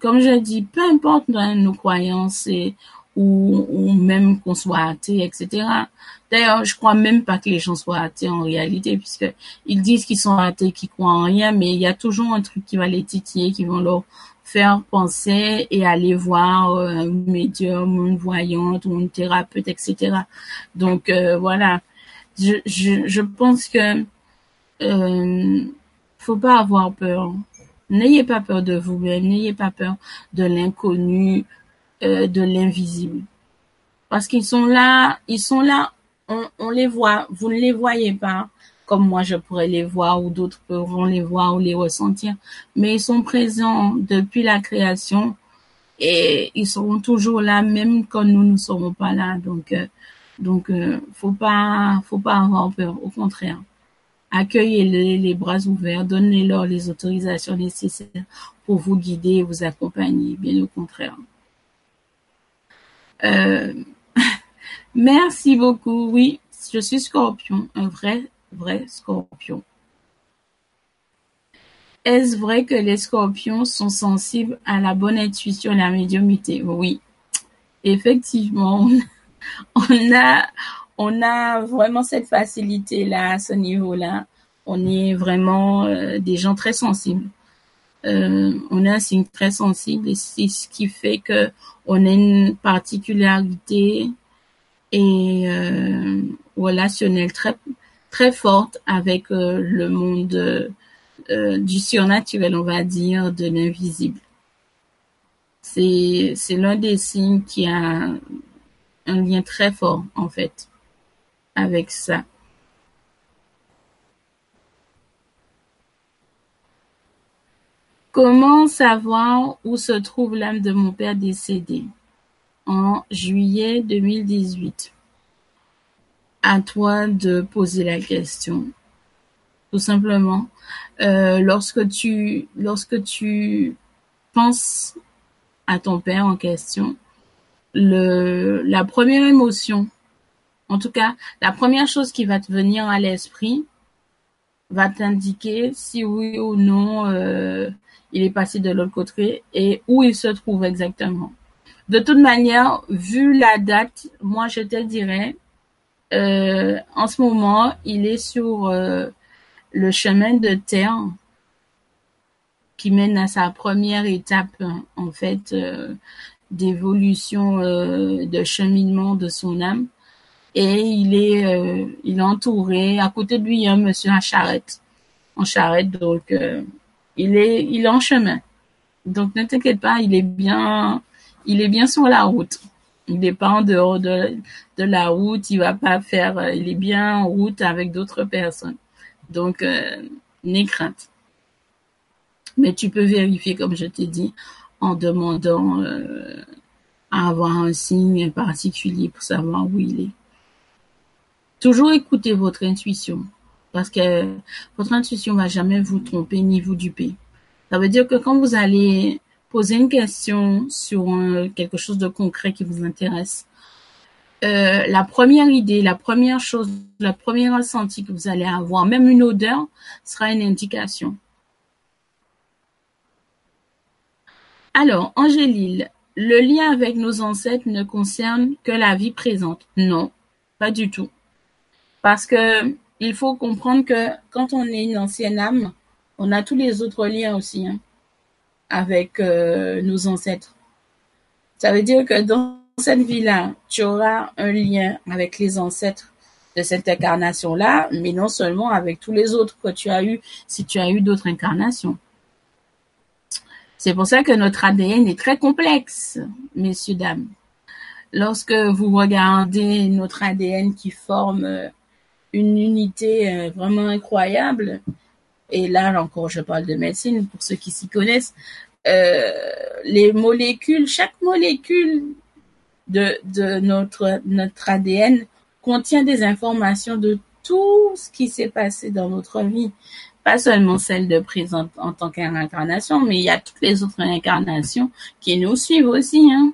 comme 0.00 0.20
je 0.20 0.38
dis, 0.38 0.62
peu 0.62 0.80
importe 0.80 1.28
nos 1.28 1.74
croyances 1.74 2.46
et 2.46 2.74
ou, 3.16 3.66
ou 3.68 3.92
même 3.92 4.40
qu'on 4.40 4.54
soit 4.54 4.78
athée, 4.78 5.22
etc. 5.24 5.66
D'ailleurs, 6.30 6.64
je 6.64 6.74
crois 6.76 6.94
même 6.94 7.24
pas 7.24 7.38
que 7.38 7.50
les 7.50 7.58
gens 7.58 7.74
soient 7.74 7.98
athées 7.98 8.28
en 8.28 8.42
réalité, 8.42 8.96
puisque 8.96 9.30
ils 9.66 9.82
disent 9.82 10.06
qu'ils 10.06 10.18
sont 10.18 10.36
athées, 10.36 10.72
qu'ils 10.72 10.88
croient 10.88 11.12
en 11.12 11.24
rien, 11.24 11.52
mais 11.52 11.74
il 11.74 11.80
y 11.80 11.86
a 11.86 11.92
toujours 11.92 12.32
un 12.32 12.40
truc 12.40 12.64
qui 12.64 12.78
va 12.78 12.86
les 12.86 13.04
titiller, 13.04 13.52
qui 13.52 13.66
vont 13.66 13.80
leur 13.80 14.04
faire 14.44 14.82
penser 14.90 15.66
et 15.70 15.86
aller 15.86 16.14
voir 16.14 16.74
euh, 16.74 16.88
un 16.88 17.06
médium, 17.10 18.06
une 18.06 18.16
voyante 18.16 18.86
ou 18.86 18.98
une 19.00 19.10
thérapeute, 19.10 19.68
etc. 19.68 20.16
Donc 20.74 21.08
euh, 21.08 21.38
voilà, 21.38 21.80
je, 22.38 22.54
je, 22.66 23.06
je 23.06 23.20
pense 23.20 23.68
que 23.68 24.04
euh, 24.82 25.64
faut 26.18 26.36
pas 26.36 26.60
avoir 26.60 26.92
peur. 26.92 27.34
N'ayez 27.92 28.24
pas 28.24 28.40
peur 28.40 28.62
de 28.62 28.74
vous-même, 28.74 29.24
n'ayez 29.24 29.52
pas 29.52 29.70
peur 29.70 29.96
de 30.32 30.44
l'inconnu, 30.44 31.44
euh, 32.02 32.26
de 32.26 32.40
l'invisible. 32.40 33.20
Parce 34.08 34.26
qu'ils 34.26 34.44
sont 34.44 34.64
là, 34.64 35.18
ils 35.28 35.38
sont 35.38 35.60
là, 35.60 35.92
on, 36.58 36.70
les 36.70 36.86
voit, 36.86 37.26
vous 37.28 37.50
ne 37.50 37.54
les 37.54 37.72
voyez 37.72 38.14
pas 38.14 38.48
comme 38.86 39.06
moi 39.06 39.22
je 39.22 39.36
pourrais 39.36 39.68
les 39.68 39.84
voir 39.84 40.22
ou 40.24 40.30
d'autres 40.30 40.60
pourront 40.66 41.04
les 41.04 41.22
voir 41.22 41.54
ou 41.54 41.58
les 41.58 41.74
ressentir, 41.74 42.34
mais 42.76 42.94
ils 42.94 43.00
sont 43.00 43.22
présents 43.22 43.94
depuis 43.94 44.42
la 44.42 44.60
création 44.60 45.36
et 45.98 46.50
ils 46.54 46.66
seront 46.66 46.98
toujours 47.00 47.42
là 47.42 47.60
même 47.62 48.06
quand 48.06 48.24
nous 48.24 48.42
ne 48.42 48.56
serons 48.56 48.94
pas 48.94 49.12
là. 49.12 49.36
Donc, 49.38 49.72
euh, 49.72 49.86
donc, 50.38 50.70
euh, 50.70 50.98
faut 51.14 51.32
pas 51.32 52.00
avoir 52.24 52.72
peur. 52.72 52.96
Au 53.02 53.10
contraire, 53.10 53.58
accueillez-les 54.32 55.18
les 55.18 55.34
bras 55.34 55.58
ouverts, 55.66 56.04
donnez-leur 56.04 56.64
les 56.66 56.90
autorisations 56.90 57.56
nécessaires 57.56 58.24
pour 58.66 58.78
vous 58.78 58.96
guider 58.96 59.36
et 59.36 59.42
vous 59.42 59.62
accompagner. 59.62 60.36
Bien 60.36 60.62
au 60.62 60.66
contraire. 60.66 61.16
Euh, 63.24 63.74
merci 64.94 65.56
beaucoup. 65.56 66.10
Oui, 66.10 66.40
je 66.72 66.80
suis 66.80 67.00
scorpion, 67.00 67.68
un 67.74 67.88
vrai, 67.88 68.24
vrai 68.52 68.84
scorpion. 68.88 69.62
Est-ce 72.04 72.36
vrai 72.36 72.64
que 72.64 72.74
les 72.74 72.96
scorpions 72.96 73.64
sont 73.64 73.90
sensibles 73.90 74.58
à 74.64 74.80
la 74.80 74.94
bonne 74.94 75.18
intuition 75.18 75.72
et 75.72 75.76
la 75.76 75.90
médiumité 75.90 76.62
Oui, 76.62 77.00
effectivement, 77.84 78.88
on 79.76 80.12
a, 80.14 80.48
on 81.02 81.20
a 81.22 81.60
vraiment 81.60 82.04
cette 82.04 82.28
facilité-là 82.28 83.32
à 83.32 83.38
ce 83.38 83.52
niveau-là. 83.54 84.26
On 84.66 84.86
est 84.86 85.14
vraiment 85.14 85.84
euh, 85.84 86.18
des 86.18 86.36
gens 86.36 86.54
très 86.54 86.72
sensibles. 86.72 87.28
Euh, 88.04 88.54
on 88.70 88.86
a 88.86 88.92
un 88.94 88.98
signe 89.00 89.24
très 89.24 89.50
sensible 89.50 90.08
et 90.08 90.14
c'est 90.14 90.48
ce 90.48 90.68
qui 90.68 90.86
fait 90.88 91.18
que 91.18 91.50
on 91.86 92.06
a 92.06 92.10
une 92.10 92.56
particularité 92.56 94.10
et 94.92 95.50
euh, 95.50 96.22
relationnelle 96.56 97.32
très 98.10 98.32
forte 98.32 98.78
avec 98.86 99.24
le 99.30 99.88
monde 99.88 100.70
du 101.28 101.78
surnaturel, 101.78 102.54
on 102.54 102.62
va 102.62 102.84
dire, 102.84 103.32
de 103.32 103.46
l'invisible. 103.46 104.20
C'est 105.62 106.34
l'un 106.50 106.76
des 106.76 106.96
signes 106.96 107.42
qui 107.42 107.66
a 107.66 108.10
un 109.06 109.20
lien 109.22 109.42
très 109.42 109.72
fort 109.72 110.04
en 110.14 110.28
fait 110.28 110.68
avec 111.54 111.90
ça. 111.90 112.24
Comment 118.12 118.66
savoir 118.66 119.56
où 119.64 119.78
se 119.78 119.92
trouve 119.92 120.36
l'âme 120.36 120.60
de 120.60 120.72
mon 120.72 120.92
père 120.92 121.16
décédé? 121.16 121.84
En 122.66 123.02
juillet 123.10 123.80
2018. 123.82 124.92
À 126.42 126.60
toi 126.60 127.06
de 127.06 127.40
poser 127.40 127.84
la 127.84 127.98
question. 128.00 128.66
Tout 129.72 129.78
simplement. 129.78 130.46
Euh, 131.00 131.40
lorsque 131.40 131.88
tu, 131.88 132.48
penses 134.34 134.94
à 135.66 135.78
ton 135.78 135.98
père 135.98 136.26
en 136.26 136.36
question, 136.36 136.96
la 137.72 138.84
première 138.84 139.26
émotion, 139.26 139.88
en 140.72 140.78
tout 140.78 140.90
cas, 140.90 141.16
la 141.42 141.52
première 141.52 141.86
chose 141.86 142.12
qui 142.12 142.24
va 142.24 142.40
te 142.40 142.50
venir 142.50 142.88
à 142.88 142.98
l'esprit 142.98 143.66
va 144.70 144.88
t'indiquer 144.88 145.72
si 145.74 146.02
oui 146.02 146.38
ou 146.38 146.56
non 146.56 147.04
euh, 147.04 147.68
il 148.12 148.22
est 148.22 148.30
passé 148.30 148.58
de 148.58 148.70
l'autre 148.70 148.90
côté 148.90 149.42
et 149.52 149.82
où 149.86 150.02
il 150.02 150.14
se 150.14 150.28
trouve 150.28 150.64
exactement. 150.64 151.30
De 151.90 151.98
toute 151.98 152.16
manière, 152.16 152.80
vu 152.88 153.38
la 153.38 153.58
date, 153.58 154.06
moi 154.22 154.48
je 154.48 154.62
te 154.62 154.82
dirais, 154.82 155.36
euh, 156.14 156.78
en 156.94 157.06
ce 157.06 157.20
moment, 157.20 157.74
il 157.84 158.06
est 158.06 158.16
sur 158.32 158.68
euh, 158.68 159.08
le 159.72 159.90
chemin 159.90 160.34
de 160.38 160.54
terre 160.54 160.96
qui 162.78 162.90
mène 162.90 163.18
à 163.18 163.26
sa 163.26 163.50
première 163.50 164.06
étape, 164.06 164.62
en 164.96 165.12
fait, 165.12 165.54
d'évolution, 166.50 167.58
de 167.58 168.44
cheminement 168.44 169.14
de 169.14 169.28
son 169.28 169.60
âme. 169.60 169.86
Et 170.54 170.80
il 170.80 171.14
est, 171.14 171.44
euh, 171.46 171.86
il 172.04 172.18
est 172.18 172.22
entouré. 172.22 172.98
À 172.98 173.08
côté 173.08 173.38
de 173.38 173.44
lui, 173.44 173.58
il 173.58 173.62
y 173.64 173.68
a 173.68 173.72
un 173.72 173.76
monsieur 173.76 174.10
en 174.10 174.20
charrette, 174.20 174.80
en 175.36 175.44
charrette, 175.44 175.90
donc 175.90 176.30
euh, 176.32 176.62
il 177.16 177.36
est, 177.36 177.64
il 177.64 177.84
est 177.84 177.88
en 177.88 178.00
chemin. 178.00 178.40
Donc 179.06 179.34
ne 179.34 179.44
t'inquiète 179.44 179.80
pas, 179.80 180.00
il 180.00 180.14
est 180.14 180.22
bien, 180.22 181.02
il 181.46 181.60
est 181.60 181.68
bien 181.68 181.86
sur 181.86 182.04
la 182.04 182.24
route. 182.24 182.60
Il 183.08 183.18
n'est 183.18 183.32
pas 183.32 183.48
en 183.48 183.62
dehors 183.62 183.98
de, 183.98 184.36
de 184.78 184.84
la 184.84 185.08
route, 185.08 185.50
il 185.50 185.58
va 185.58 185.74
pas 185.74 186.00
faire, 186.00 186.38
euh, 186.38 186.52
il 186.52 186.68
est 186.68 186.74
bien 186.74 187.18
en 187.18 187.28
route 187.28 187.60
avec 187.60 187.90
d'autres 187.92 188.24
personnes. 188.24 188.76
Donc, 189.30 189.62
euh, 189.62 190.02
n'aie 190.44 190.64
crainte. 190.64 191.08
Mais 192.56 192.74
tu 192.74 192.90
peux 192.90 193.04
vérifier, 193.04 193.54
comme 193.54 193.74
je 193.74 193.86
t'ai 193.86 194.06
dit, 194.06 194.34
en 194.80 194.94
demandant 194.94 195.80
euh, 195.80 196.42
à 197.10 197.28
avoir 197.28 197.56
un 197.58 197.72
signe 197.72 198.30
particulier 198.30 199.08
pour 199.08 199.22
savoir 199.22 199.66
où 199.66 199.78
il 199.78 200.00
est. 200.00 200.10
Toujours 201.62 201.92
écoutez 201.92 202.32
votre 202.32 202.64
intuition, 202.64 203.24
parce 203.70 203.88
que 203.88 204.34
votre 204.76 204.92
intuition 204.92 205.36
va 205.36 205.46
jamais 205.46 205.80
vous 205.80 206.00
tromper 206.00 206.40
ni 206.40 206.60
vous 206.60 206.74
duper. 206.74 207.14
Ça 207.70 207.78
veut 207.78 207.88
dire 207.88 208.08
que 208.08 208.16
quand 208.16 208.36
vous 208.36 208.56
allez 208.56 209.20
poser 209.48 209.76
une 209.76 209.88
question 209.88 210.66
sur 210.68 211.06
quelque 211.54 211.76
chose 211.76 211.98
de 211.98 212.08
concret 212.08 212.52
qui 212.52 212.64
vous 212.64 212.84
intéresse, 212.84 213.46
euh, 214.42 214.88
la 214.88 215.04
première 215.04 215.48
idée, 215.48 215.82
la 215.82 215.94
première 215.94 216.40
chose, 216.40 216.68
la 216.98 217.12
première 217.12 217.56
ressenti 217.56 218.02
que 218.02 218.10
vous 218.10 218.26
allez 218.26 218.44
avoir, 218.44 218.84
même 218.84 219.08
une 219.08 219.22
odeur, 219.22 219.68
sera 220.02 220.32
une 220.32 220.42
indication. 220.42 221.16
Alors, 224.74 225.12
Angélile, 225.14 225.92
le 226.16 226.40
lien 226.40 226.72
avec 226.72 226.96
nos 226.96 227.20
ancêtres 227.20 227.68
ne 227.68 227.84
concerne 227.84 228.56
que 228.64 228.72
la 228.72 228.96
vie 228.96 229.12
présente. 229.12 229.68
Non, 229.76 230.10
pas 230.58 230.72
du 230.72 230.90
tout. 230.90 231.08
Parce 232.02 232.26
que 232.26 232.76
il 233.00 233.14
faut 233.14 233.34
comprendre 233.34 233.84
que 233.84 234.10
quand 234.30 234.52
on 234.52 234.64
est 234.64 234.84
une 234.84 234.98
ancienne 234.98 235.38
âme, 235.38 235.72
on 236.18 236.30
a 236.30 236.42
tous 236.42 236.54
les 236.54 236.82
autres 236.82 237.06
liens 237.08 237.36
aussi 237.36 237.66
hein, 237.66 237.78
avec 238.68 239.18
euh, 239.18 239.82
nos 239.82 240.06
ancêtres. 240.06 240.54
Ça 241.58 241.72
veut 241.72 241.82
dire 241.82 242.04
que 242.04 242.20
dans 242.22 242.58
cette 242.78 243.02
vie-là, 243.02 243.54
tu 243.68 243.82
auras 243.82 244.30
un 244.36 244.52
lien 244.52 244.98
avec 245.10 245.38
les 245.38 245.58
ancêtres 245.58 246.12
de 246.56 246.62
cette 246.62 246.88
incarnation-là, 246.88 247.88
mais 247.92 248.12
non 248.12 248.28
seulement 248.28 248.70
avec 248.70 249.00
tous 249.00 249.12
les 249.12 249.34
autres 249.34 249.56
que 249.62 249.70
tu 249.70 249.90
as 249.90 250.04
eu 250.04 250.20
si 250.46 250.64
tu 250.64 250.78
as 250.78 250.90
eu 250.90 251.00
d'autres 251.00 251.26
incarnations. 251.26 251.98
C'est 253.78 253.94
pour 253.94 254.06
ça 254.06 254.22
que 254.22 254.32
notre 254.32 254.64
ADN 254.64 255.08
est 255.08 255.18
très 255.18 255.38
complexe, 255.38 256.20
messieurs, 256.54 256.94
dames. 256.94 257.26
Lorsque 258.12 258.52
vous 258.52 258.96
regardez 258.96 259.88
notre 259.88 260.22
ADN 260.22 260.74
qui 260.74 260.90
forme 260.90 261.44
euh, 261.44 261.68
une 262.32 262.58
unité 262.58 263.32
euh, 263.32 263.50
vraiment 263.50 263.86
incroyable, 263.88 264.80
et 265.50 265.68
là 265.68 266.00
encore 266.02 266.28
je 266.28 266.40
parle 266.40 266.66
de 266.66 266.74
médecine 266.74 267.26
pour 267.26 267.42
ceux 267.42 267.56
qui 267.56 267.70
s'y 267.70 267.88
connaissent, 267.88 268.34
euh, 268.86 269.30
les 269.84 270.12
molécules, 270.12 270.86
chaque 270.86 271.14
molécule 271.22 272.04
de, 272.88 273.18
de 273.24 273.60
notre, 273.60 274.20
notre 274.24 274.68
ADN 274.68 275.26
contient 275.60 276.02
des 276.02 276.24
informations 276.24 276.96
de 276.96 277.18
tout 277.44 277.92
ce 277.94 278.10
qui 278.10 278.28
s'est 278.28 278.48
passé 278.48 278.90
dans 278.90 279.08
notre 279.08 279.42
vie. 279.42 279.70
Pas 280.24 280.38
seulement 280.38 280.78
celle 280.78 281.08
de 281.08 281.18
présente 281.18 281.70
en 281.76 281.92
tant 281.92 282.10
qu'incarnation, 282.10 283.00
mais 283.00 283.18
il 283.18 283.24
y 283.24 283.30
a 283.30 283.38
toutes 283.38 283.60
les 283.60 283.82
autres 283.82 284.00
incarnations 284.00 284.90
qui 285.20 285.36
nous 285.38 285.56
suivent 285.56 285.88
aussi. 285.88 286.30
Hein. 286.32 286.52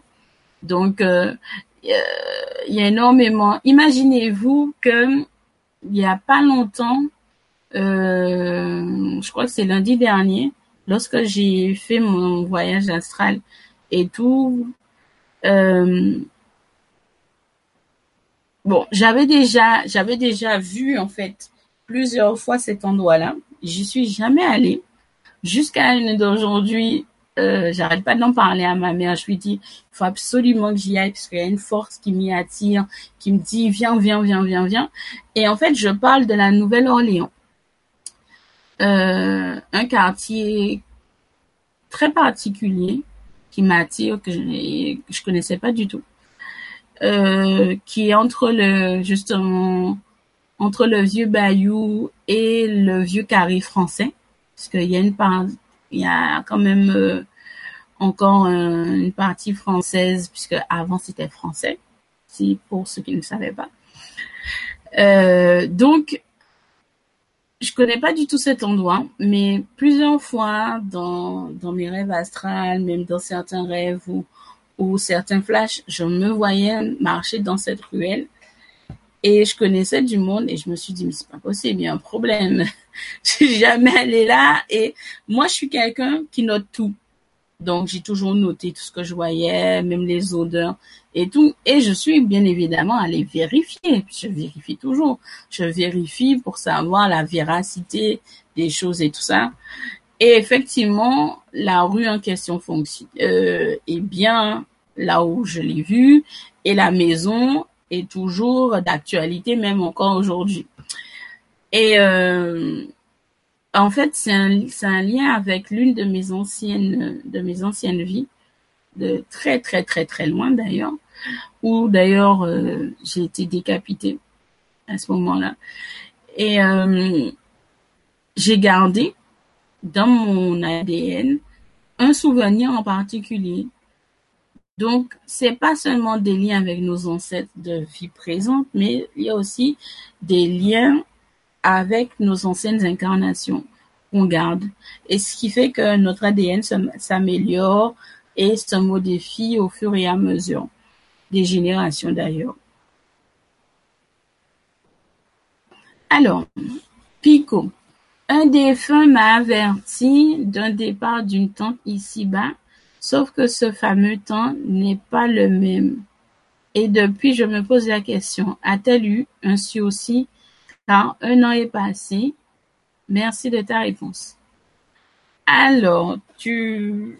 Donc, 0.63 1.01
euh, 1.03 1.35
il 1.83 2.75
y 2.75 2.81
a 2.81 2.87
énormément. 2.89 3.61
Imaginez-vous 3.65 4.75
que 4.81 5.25
il 5.91 5.97
y 5.97 6.05
a 6.05 6.21
pas 6.27 6.43
longtemps, 6.43 7.03
euh, 7.75 9.21
je 9.21 9.31
crois 9.31 9.45
que 9.45 9.51
c'est 9.51 9.65
lundi 9.65 9.97
dernier, 9.97 10.53
lorsque 10.87 11.23
j'ai 11.25 11.75
fait 11.75 12.01
mon 12.01 12.45
voyage 12.45 12.89
astral 12.89 13.41
et 13.91 14.09
tout, 14.09 14.73
euh, 15.45 16.19
bon, 18.65 18.87
j'avais 18.93 19.27
déjà, 19.27 19.83
vu 20.59 20.99
en 20.99 21.09
fait 21.09 21.51
plusieurs 21.87 22.39
fois 22.39 22.59
cet 22.59 22.85
endroit-là. 22.85 23.35
J'y 23.63 23.85
suis 23.85 24.07
jamais 24.07 24.45
allée 24.45 24.83
jusqu'à 25.43 25.99
d'aujourd'hui. 26.17 27.07
Euh, 27.39 27.73
j'arrête 27.73 28.03
pas 28.05 28.17
d'en 28.17 28.33
parler 28.33 28.65
à 28.65 28.75
ma 28.75 28.93
mère. 28.93 29.15
Je 29.15 29.27
lui 29.27 29.37
dis, 29.37 29.61
il 29.63 29.87
faut 29.93 30.05
absolument 30.05 30.71
que 30.71 30.77
j'y 30.77 30.99
aille 30.99 31.13
parce 31.13 31.29
qu'il 31.29 31.39
y 31.39 31.43
a 31.43 31.45
une 31.45 31.59
force 31.59 31.99
qui 31.99 32.13
m'y 32.13 32.33
attire, 32.33 32.87
qui 33.19 33.33
me 33.33 33.39
dit, 33.39 33.71
viens, 33.71 33.99
viens, 33.99 34.23
viens, 34.23 34.43
viens, 34.43 34.67
viens. 34.67 34.91
Et 35.35 35.47
en 35.49 35.57
fait, 35.57 35.75
je 35.75 35.89
parle 35.89 36.27
de 36.27 36.35
la 36.35 36.51
Nouvelle-Orléans, 36.51 37.31
euh, 38.83 39.61
un 39.73 39.85
quartier 39.87 40.83
très 41.91 42.11
particulier 42.11 43.03
qui 43.51 43.63
m'attire, 43.63 44.21
que 44.21 44.31
je, 44.31 44.97
je 45.09 45.23
connaissais 45.23 45.59
pas 45.59 45.73
du 45.73 45.87
tout, 45.87 46.03
euh, 47.03 47.77
qui 47.87 48.09
est 48.11 48.15
entre 48.15 48.51
le 48.51 49.03
justement 49.03 49.99
entre 50.59 50.87
le 50.87 51.03
vieux 51.03 51.27
Bayou 51.27 52.11
et 52.27 52.67
le 52.67 53.03
vieux 53.03 53.23
carré 53.23 53.61
français, 53.61 54.13
parce 54.57 54.69
qu'il 54.69 54.91
y 54.91 54.97
a 54.97 54.99
une 55.01 55.15
part, 55.15 55.47
il 55.91 56.01
y 56.01 56.07
a 56.07 56.43
quand 56.45 56.59
même 56.59 56.91
euh, 56.91 57.23
encore 57.99 58.47
une 58.47 59.13
partie 59.13 59.55
française, 59.55 60.29
puisque 60.29 60.57
avant 60.69 60.99
c'était 60.99 61.29
français, 61.29 61.79
si 62.27 62.59
pour 62.69 62.87
ceux 62.89 63.03
qui 63.03 63.17
ne 63.17 63.23
savaient 63.23 63.53
pas. 63.53 63.69
Euh, 64.99 65.67
donc 65.67 66.23
je 67.61 67.73
connais 67.73 67.99
pas 67.99 68.13
du 68.13 68.27
tout 68.27 68.39
cet 68.39 68.63
endroit, 68.63 69.05
mais 69.19 69.65
plusieurs 69.77 70.23
fois 70.23 70.81
dans, 70.85 71.51
dans 71.51 71.73
mes 71.73 71.91
rêves 71.91 72.11
astrales, 72.11 72.81
même 72.83 73.05
dans 73.05 73.19
certains 73.19 73.67
rêves 73.67 74.03
ou, 74.07 74.25
ou 74.79 74.97
certains 74.97 75.43
flashs, 75.43 75.83
je 75.89 76.05
me 76.05 76.29
voyais 76.29 76.81
marcher 77.01 77.41
dans 77.41 77.57
cette 77.57 77.83
ruelle 77.83 78.27
et 79.23 79.45
je 79.45 79.57
connaissais 79.57 80.03
du 80.03 80.19
monde 80.19 80.49
et 80.49 80.57
je 80.57 80.71
me 80.71 80.77
suis 80.77 80.93
dit, 80.93 81.05
mais 81.05 81.13
c'est 81.13 81.29
pas 81.29 81.39
possible, 81.39 81.81
il 81.81 81.85
y 81.85 81.89
a 81.89 81.93
un 81.93 81.99
problème. 81.99 82.65
je 83.25 83.31
suis 83.31 83.55
jamais 83.57 83.97
allée 83.97 84.27
là 84.27 84.63
et 84.71 84.95
moi, 85.29 85.47
je 85.47 85.55
suis 85.55 85.69
quelqu'un 85.69 86.23
qui 86.31 86.43
note 86.43 86.67
tout. 86.73 86.95
Donc, 87.61 87.89
j'ai 87.89 88.01
toujours 88.01 88.37
noté 88.37 88.71
tout 88.71 88.81
ce 88.81 88.93
que 88.93 89.03
je 89.03 89.17
voyais, 89.17 89.83
même 89.83 90.07
les 90.07 90.33
odeurs 90.33 90.77
et 91.13 91.29
tout. 91.29 91.55
Et 91.67 91.81
je 91.81 91.93
suis 91.93 92.21
bien 92.21 92.45
évidemment 92.45 92.97
allée 92.97 93.25
vérifier. 93.25 94.05
Je 94.09 94.29
vérifie 94.29 94.77
toujours. 94.77 95.19
Je 95.51 95.65
vérifie 95.65 96.37
pour 96.37 96.57
savoir 96.59 97.09
la 97.09 97.25
véracité 97.25 98.21
des 98.57 98.71
choses 98.71 99.03
et 99.03 99.11
tout 99.11 99.23
ça. 99.23 99.51
Et 100.21 100.37
effectivement, 100.37 101.43
la 101.53 101.83
rue 101.83 102.09
en 102.09 102.21
question 102.21 102.61
fonctionne, 102.61 103.09
euh, 103.21 103.77
est 103.89 104.01
bien 104.01 104.65
là 104.97 105.25
où 105.25 105.45
je 105.45 105.61
l'ai 105.61 105.83
vue 105.83 106.25
et 106.65 106.75
la 106.75 106.91
maison 106.91 107.65
est 107.91 108.09
toujours 108.09 108.81
d'actualité, 108.83 109.57
même 109.57 109.83
encore 109.83 110.17
aujourd'hui. 110.17 110.67
Et 111.73 111.99
euh, 111.99 112.85
en 113.75 113.91
fait, 113.91 114.15
c'est 114.15 114.33
un, 114.33 114.61
un 114.83 115.03
lien 115.03 115.31
avec 115.35 115.71
l'une 115.71 115.95
de 115.95 116.05
mes 116.05 116.33
anciennes, 116.33 117.21
de 117.25 117.41
mes 117.41 117.65
anciennes 117.65 118.03
vies, 118.03 118.29
de 118.97 119.25
très 119.31 119.61
très 119.61 119.85
très 119.85 120.07
très 120.07 120.27
loin 120.27 120.51
d'ailleurs, 120.51 120.95
où 121.63 121.89
d'ailleurs 121.89 122.43
euh, 122.43 122.91
j'ai 123.05 123.25
été 123.25 123.47
décapitée 123.47 124.19
à 124.89 124.99
ce 124.99 125.13
moment-là. 125.13 125.55
Et 126.37 126.63
euh, 126.63 127.31
j'ai 128.37 128.59
gardé 128.59 129.15
dans 129.83 130.07
mon 130.07 130.63
ADN 130.63 131.39
un 131.99 132.13
souvenir 132.13 132.71
en 132.71 132.83
particulier. 132.83 133.67
Donc, 134.79 135.15
c'est 135.27 135.55
pas 135.57 135.75
seulement 135.75 136.19
des 136.19 136.37
liens 136.37 136.61
avec 136.61 136.81
nos 136.81 137.09
ancêtres 137.09 137.51
de 137.57 137.85
vie 137.99 138.09
présente, 138.09 138.69
mais 138.75 139.09
il 139.17 139.25
y 139.25 139.31
a 139.31 139.35
aussi 139.35 139.77
des 140.23 140.47
liens 140.47 141.03
avec 141.63 142.11
nos 142.21 142.47
anciennes 142.47 142.85
incarnations 142.85 143.65
qu'on 144.11 144.27
garde. 144.27 144.65
Et 145.09 145.19
ce 145.19 145.37
qui 145.37 145.51
fait 145.51 145.71
que 145.71 145.97
notre 145.97 146.25
ADN 146.25 146.63
s'améliore 146.63 147.95
et 148.37 148.57
se 148.57 148.77
modifie 148.77 149.59
au 149.59 149.69
fur 149.69 149.95
et 149.95 150.07
à 150.07 150.17
mesure 150.17 150.69
des 151.31 151.45
générations 151.45 152.13
d'ailleurs. 152.13 152.57
Alors, 156.11 156.47
Pico. 157.21 157.71
Un 158.31 158.45
défunt 158.45 159.07
m'a 159.07 159.37
averti 159.37 160.37
d'un 160.45 160.71
départ 160.71 161.23
d'une 161.23 161.51
tante 161.51 161.79
ici-bas, 161.87 162.53
sauf 163.01 163.31
que 163.31 163.47
ce 163.47 163.73
fameux 163.73 164.19
temps 164.19 164.55
n'est 164.67 164.99
pas 165.11 165.27
le 165.27 165.49
même. 165.49 166.03
Et 166.75 166.89
depuis, 166.89 167.33
je 167.33 167.45
me 167.45 167.63
pose 167.63 167.89
la 167.89 168.03
question, 168.03 168.59
a-t-elle 168.63 169.07
eu 169.07 169.27
un 169.43 169.55
aussi 169.81 170.29
un 170.89 171.43
an 171.43 171.51
est 171.51 171.67
passé. 171.67 172.35
Merci 173.09 173.51
de 173.51 173.61
ta 173.61 173.81
réponse. 173.81 174.37
Alors, 175.47 176.19
tu, 176.37 177.19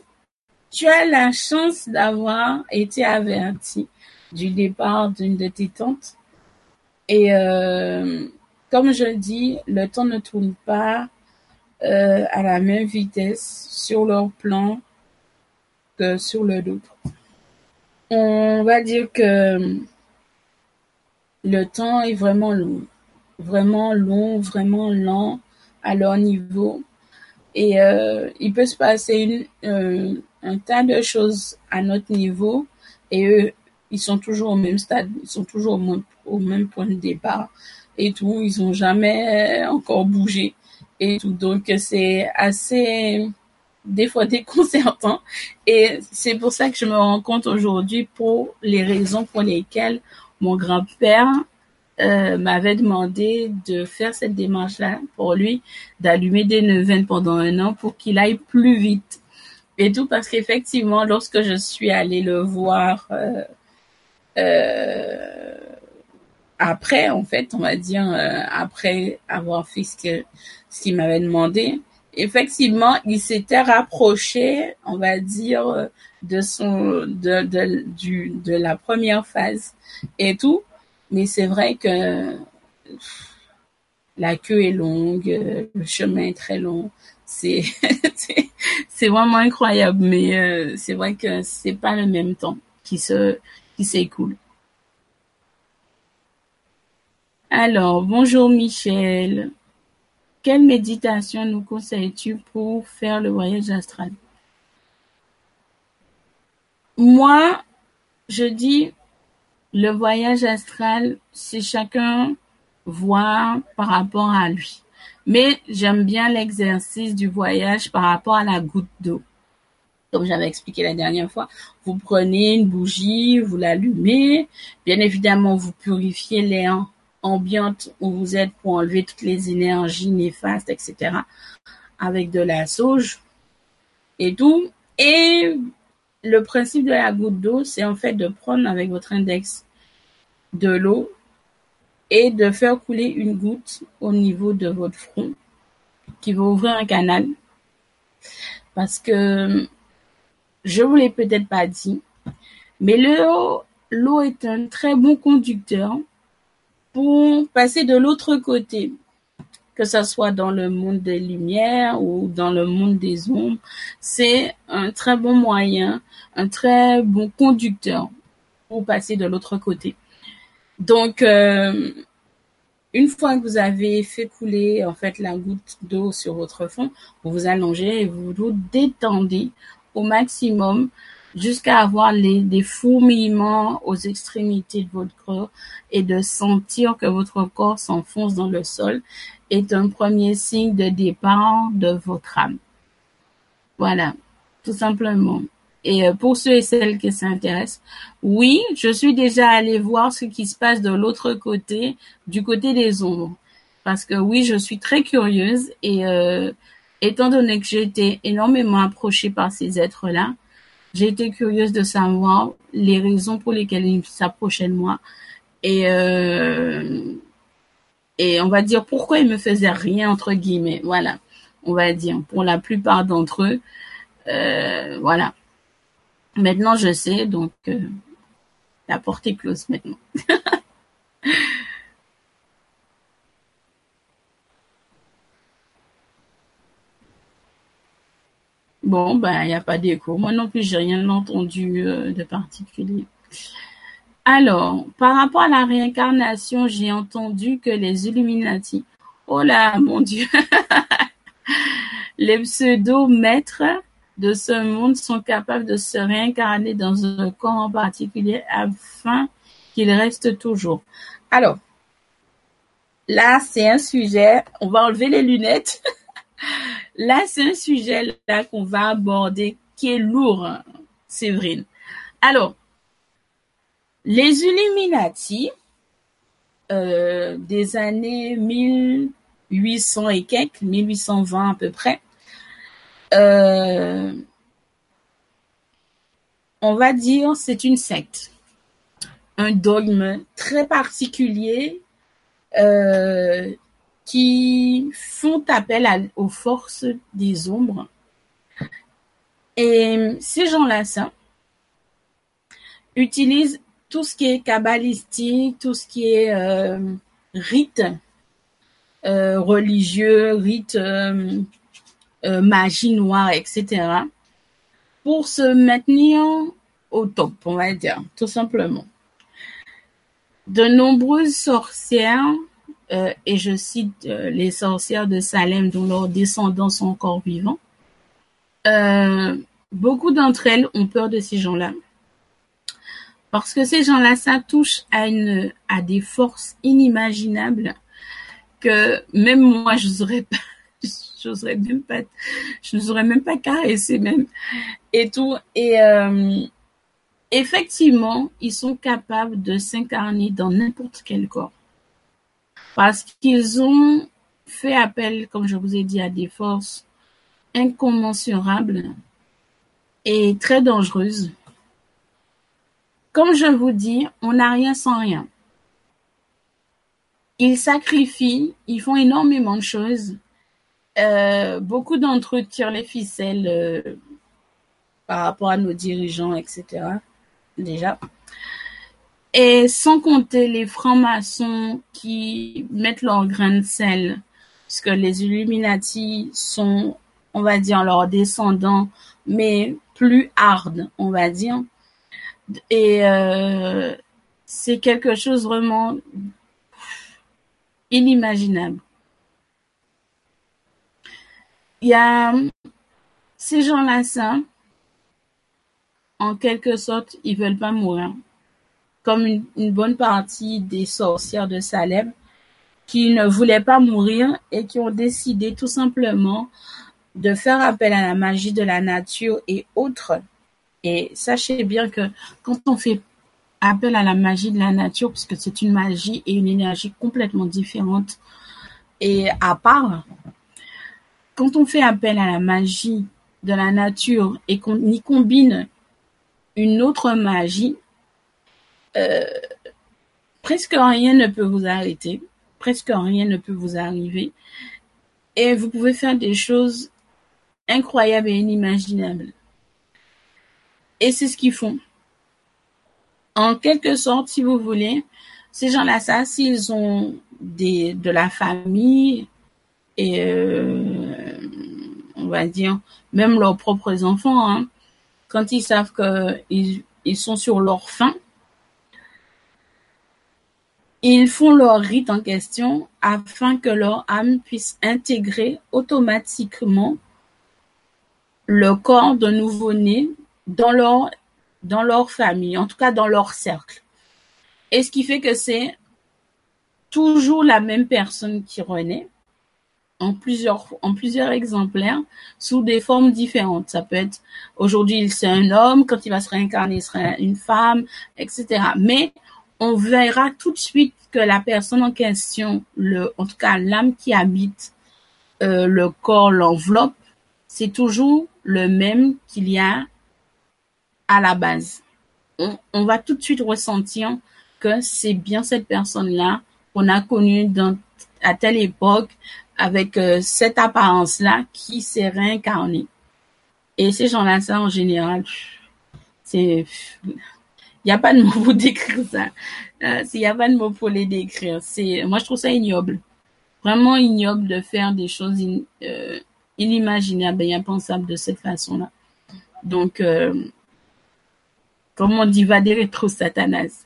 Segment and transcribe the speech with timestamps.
[0.71, 3.89] tu as la chance d'avoir été averti
[4.33, 6.15] du départ d'une de tes tantes.
[7.09, 8.29] Et euh,
[8.71, 11.09] comme je dis, le temps ne tourne pas
[11.83, 14.81] euh, à la même vitesse sur leur plan
[15.97, 16.97] que sur le d'autre.
[18.11, 19.79] On va dire que
[21.45, 22.83] le temps est vraiment long,
[23.39, 25.41] vraiment long, vraiment lent
[25.83, 26.83] à leur niveau.
[27.55, 32.67] Et euh, il peut se passer euh, un tas de choses à notre niveau
[33.11, 33.53] et eux,
[33.91, 36.95] ils sont toujours au même stade, ils sont toujours au même, au même point de
[36.95, 37.49] départ
[37.97, 38.41] et tout.
[38.43, 40.55] Ils ont jamais encore bougé
[41.01, 41.33] et tout.
[41.33, 43.29] Donc c'est assez
[43.85, 45.21] des fois déconcertant
[45.67, 50.01] et c'est pour ça que je me rends compte aujourd'hui pour les raisons pour lesquelles
[50.41, 51.33] mon grand-père
[52.01, 55.63] euh, m'avait demandé de faire cette démarche-là pour lui,
[56.01, 59.21] d'allumer des neuvaines pendant un an pour qu'il aille plus vite.
[59.79, 63.45] Et tout parce qu'effectivement, lorsque je suis allée le voir euh,
[64.37, 65.55] euh,
[66.59, 69.97] après, en fait, on va dire, euh, après avoir fait ce
[70.83, 71.81] qu'il m'avait demandé,
[72.15, 75.89] effectivement, il s'était rapproché, on va dire,
[76.23, 79.75] de son de, de, du, de la première phase
[80.19, 80.63] et tout.
[81.11, 82.39] Mais c'est vrai que
[84.19, 85.25] la queue est longue,
[85.75, 86.91] le chemin est très long.
[87.31, 87.63] C'est
[88.89, 93.39] c'est vraiment incroyable, mais euh, c'est vrai que c'est pas le même temps qui se
[93.77, 94.37] qui s'écoule.
[97.51, 99.51] Alors, bonjour Michel.
[100.43, 104.13] Quelle méditation nous conseilles-tu pour faire le voyage astral?
[106.99, 107.63] Moi,
[108.29, 108.93] je dis
[109.73, 112.35] le voyage astral, c'est chacun
[112.87, 114.83] voir par rapport à lui.
[115.27, 119.23] Mais j'aime bien l'exercice du voyage par rapport à la goutte d'eau.
[120.11, 121.49] Comme j'avais expliqué la dernière fois,
[121.85, 124.49] vous prenez une bougie, vous l'allumez.
[124.87, 126.87] Bien évidemment, vous purifiez l'air
[127.23, 131.19] ambiante où vous êtes pour enlever toutes les énergies néfastes, etc.
[131.99, 133.21] Avec de la sauge
[134.19, 134.71] et tout.
[134.97, 135.59] Et
[136.23, 139.65] le principe de la goutte d'eau, c'est en fait de prendre avec votre index
[140.53, 141.11] de l'eau
[142.11, 145.33] et de faire couler une goutte au niveau de votre front
[146.21, 147.27] qui va ouvrir un canal.
[148.75, 149.69] Parce que
[150.65, 152.01] je vous l'ai peut-être pas dit,
[152.81, 155.99] mais l'eau est un très bon conducteur
[156.93, 158.93] pour passer de l'autre côté,
[159.79, 163.59] que ce soit dans le monde des lumières ou dans le monde des ombres.
[164.01, 166.03] C'est un très bon moyen,
[166.35, 168.11] un très bon conducteur
[168.69, 169.95] pour passer de l'autre côté.
[170.81, 171.93] Donc, euh,
[172.93, 176.91] une fois que vous avez fait couler en fait la goutte d'eau sur votre fond,
[177.23, 179.53] vous vous allongez et vous vous détendez
[179.95, 180.89] au maximum
[181.37, 185.51] jusqu'à avoir les, des fourmillements aux extrémités de votre corps
[185.93, 189.03] et de sentir que votre corps s'enfonce dans le sol
[189.51, 192.59] est un premier signe de départ de votre âme.
[193.79, 194.15] Voilà,
[194.65, 195.43] tout simplement.
[195.85, 197.81] Et euh, pour ceux et celles qui s'intéressent,
[198.23, 201.97] oui, je suis déjà allée voir ce qui se passe de l'autre côté,
[202.27, 203.35] du côté des ombres.
[203.85, 206.53] Parce que oui, je suis très curieuse et euh,
[207.01, 210.35] étant donné que j'ai été énormément approchée par ces êtres-là,
[210.95, 214.99] j'ai été curieuse de savoir les raisons pour lesquelles ils s'approchaient de moi
[215.63, 217.15] et euh,
[218.19, 220.81] et on va dire pourquoi ils me faisaient rien entre guillemets.
[220.85, 221.19] Voilà,
[221.65, 223.61] on va dire pour la plupart d'entre eux,
[224.29, 225.35] euh, voilà.
[226.37, 227.81] Maintenant, je sais, donc euh,
[228.89, 229.99] la porte est close maintenant.
[238.83, 240.17] bon, ben, il n'y a pas d'écho.
[240.17, 243.07] Moi non plus, j'ai rien entendu euh, de particulier.
[244.31, 248.85] Alors, par rapport à la réincarnation, j'ai entendu que les Illuminati,
[249.27, 250.27] oh là, mon Dieu,
[252.19, 253.63] les pseudo-maîtres
[254.19, 259.31] de ce monde sont capables de se réincarner dans un corps en particulier afin
[259.73, 260.83] qu'il reste toujours.
[261.31, 261.57] Alors,
[263.09, 265.83] là, c'est un sujet, on va enlever les lunettes.
[266.99, 270.47] là, c'est un sujet là qu'on va aborder qui est lourd,
[271.07, 271.65] Séverine.
[272.21, 272.58] Alors,
[274.09, 275.51] les Illuminati
[276.73, 282.01] euh, des années 1800 et quelques, 1820 à peu près,
[283.13, 284.15] euh,
[286.63, 288.33] on va dire c'est une secte,
[289.37, 291.83] un dogme très particulier
[292.57, 293.53] euh,
[294.07, 297.89] qui font appel aux forces des ombres.
[299.59, 301.13] Et ces gens-là, ça,
[302.97, 306.79] utilisent tout ce qui est kabbalistique, tout ce qui est euh,
[307.35, 307.83] rite
[309.07, 311.41] euh, religieux, rite euh,
[312.25, 313.87] euh, magie noire, etc.
[315.05, 316.21] pour se maintenir
[316.91, 318.85] au top, on va dire, tout simplement.
[320.49, 322.35] De nombreuses sorcières,
[322.91, 327.59] et je cite les sorcières de Salem dont leurs descendants sont encore vivants,
[329.71, 331.73] beaucoup d'entre elles ont peur de ces gens-là.
[333.31, 337.75] Parce que ces gens-là, ça touche à une, à des forces inimaginables
[338.61, 340.37] que même moi, je n'oserais pas,
[341.23, 342.01] j'oserais même pas,
[342.63, 344.27] je n'oserais même pas caresser même,
[344.93, 345.37] et tout.
[345.55, 346.41] Et euh,
[347.31, 351.53] effectivement, ils sont capables de s'incarner dans n'importe quel corps.
[352.75, 354.09] Parce qu'ils ont
[354.47, 356.87] fait appel, comme je vous ai dit, à des forces
[357.55, 358.95] incommensurables
[360.05, 361.31] et très dangereuses.
[363.13, 365.27] Comme je vous dis, on n'a rien sans rien.
[367.39, 370.17] Ils sacrifient, ils font énormément de choses.
[370.99, 373.97] Euh, beaucoup d'entre eux tirent les ficelles euh,
[375.07, 376.65] par rapport à nos dirigeants, etc.
[377.57, 377.99] Déjà.
[379.33, 384.21] Et sans compter les francs-maçons qui mettent leur grain de sel,
[384.67, 386.97] puisque les Illuminati sont,
[387.35, 388.89] on va dire, leurs descendants,
[389.27, 391.63] mais plus hard, on va dire.
[392.71, 393.95] Et euh,
[394.47, 395.97] c'est quelque chose vraiment
[397.91, 398.79] inimaginable.
[401.81, 402.33] Il y a
[403.37, 404.39] ces gens-là, ça,
[406.19, 408.13] en quelque sorte, ils veulent pas mourir.
[409.03, 412.13] Comme une, une bonne partie des sorcières de Salem
[412.87, 416.49] qui ne voulaient pas mourir et qui ont décidé tout simplement
[417.15, 420.21] de faire appel à la magie de la nature et autres.
[420.85, 422.03] Et sachez bien que
[422.43, 423.01] quand on fait
[423.61, 427.47] appel à la magie de la nature, puisque c'est une magie et une énergie complètement
[427.47, 428.19] différente
[429.01, 430.05] et à part,
[431.35, 433.05] quand on fait appel à la magie
[433.43, 435.69] de la nature et qu'on y combine
[436.57, 437.77] une autre magie,
[438.97, 439.25] euh,
[440.43, 442.21] presque rien ne peut vous arrêter,
[442.59, 444.33] presque rien ne peut vous arriver,
[445.37, 446.91] et vous pouvez faire des choses
[447.69, 449.33] incroyables et inimaginables.
[451.01, 451.79] Et c'est ce qu'ils font.
[453.35, 455.05] En quelque sorte, si vous voulez,
[455.53, 459.29] ces gens-là, ça, s'ils ont de la famille
[459.97, 461.39] et euh,
[462.17, 462.81] on va dire
[463.13, 464.69] même leurs propres enfants, hein,
[465.29, 468.15] quand ils savent qu'ils ils sont sur leur fin,
[471.03, 476.97] ils font leur rite en question afin que leur âme puisse intégrer automatiquement
[478.47, 480.11] le corps d'un nouveau-né
[480.49, 481.11] dans leur,
[481.63, 483.83] dans leur famille, en tout cas dans leur cercle.
[484.73, 485.79] Et ce qui fait que c'est
[486.91, 489.09] toujours la même personne qui renaît
[490.01, 492.01] en plusieurs, en plusieurs exemplaires
[492.39, 493.71] sous des formes différentes.
[493.71, 494.21] Ça peut être
[494.57, 497.85] aujourd'hui c'est un homme, quand il va se réincarner, il sera une femme,
[498.17, 498.47] etc.
[498.77, 499.13] Mais
[499.61, 503.95] on verra tout de suite que la personne en question, le, en tout cas l'âme
[503.97, 504.73] qui habite
[505.43, 506.95] euh, le corps, l'enveloppe,
[507.49, 509.85] c'est toujours le même qu'il y a
[511.09, 511.83] à la base.
[512.39, 514.17] On, va tout de suite ressentir
[514.61, 517.77] que c'est bien cette personne-là qu'on a connue dans,
[518.23, 519.11] à telle époque
[519.57, 522.87] avec euh, cette apparence-là qui s'est réincarnée.
[523.77, 525.25] Et ces gens-là, ça en général,
[526.23, 526.67] c'est,
[527.05, 527.17] il
[527.87, 529.27] n'y a pas de mot pour décrire ça.
[529.83, 531.59] Euh, Il n'y a pas de mot pour les décrire.
[531.63, 533.01] C'est, moi, je trouve ça ignoble.
[533.65, 535.41] Vraiment ignoble de faire des choses
[535.83, 536.21] euh,
[536.59, 538.91] inimaginables et impensables de cette façon-là.
[539.63, 540.35] Donc, euh,
[541.99, 543.85] comme on dit, va des rétro satanas.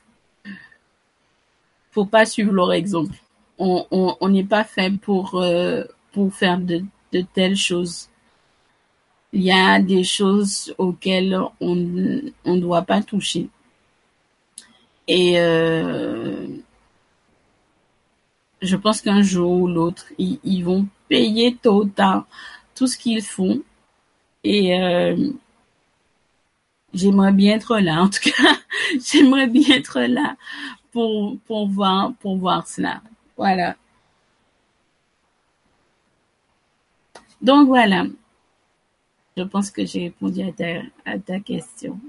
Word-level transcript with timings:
Faut 1.91 2.05
pas 2.05 2.25
suivre 2.25 2.53
leur 2.53 2.71
exemple. 2.73 3.15
On 3.57 3.85
on 3.91 4.15
on 4.21 4.29
n'est 4.29 4.43
pas 4.43 4.63
fait 4.63 4.91
pour 4.91 5.41
euh, 5.41 5.83
pour 6.11 6.33
faire 6.33 6.59
de 6.59 6.83
de 7.11 7.21
telles 7.33 7.55
choses. 7.57 8.09
Il 9.33 9.41
y 9.41 9.51
a 9.51 9.79
des 9.79 10.03
choses 10.03 10.75
auxquelles 10.77 11.39
on 11.59 11.75
on 12.45 12.55
ne 12.55 12.61
doit 12.61 12.83
pas 12.83 13.01
toucher. 13.01 13.49
Et 15.07 15.39
euh, 15.39 16.47
je 18.61 18.75
pense 18.75 19.01
qu'un 19.01 19.21
jour 19.21 19.51
ou 19.61 19.67
l'autre, 19.67 20.05
ils, 20.17 20.39
ils 20.43 20.63
vont 20.63 20.87
payer 21.09 21.55
tôt 21.55 21.81
ou 21.83 21.85
tard 21.85 22.25
tout 22.75 22.87
ce 22.87 22.97
qu'ils 22.97 23.23
font. 23.23 23.61
Et 24.43 24.79
euh, 24.79 25.31
j'aimerais 26.93 27.31
bien 27.31 27.55
être 27.55 27.77
là. 27.79 28.01
En 28.03 28.09
tout 28.09 28.21
cas, 28.21 28.57
j'aimerais 29.05 29.47
bien 29.47 29.75
être 29.75 30.01
là 30.01 30.35
pour 30.91 31.37
pour 31.45 31.67
voir 31.67 32.13
pour 32.19 32.37
voir 32.37 32.67
cela. 32.67 33.01
Voilà. 33.37 33.75
Donc 37.41 37.67
voilà. 37.67 38.05
Je 39.35 39.43
pense 39.43 39.71
que 39.71 39.85
j'ai 39.85 40.03
répondu 40.03 40.41
à 40.43 40.51
ta 40.51 40.65
à 41.05 41.19
ta 41.19 41.39
question. 41.39 41.99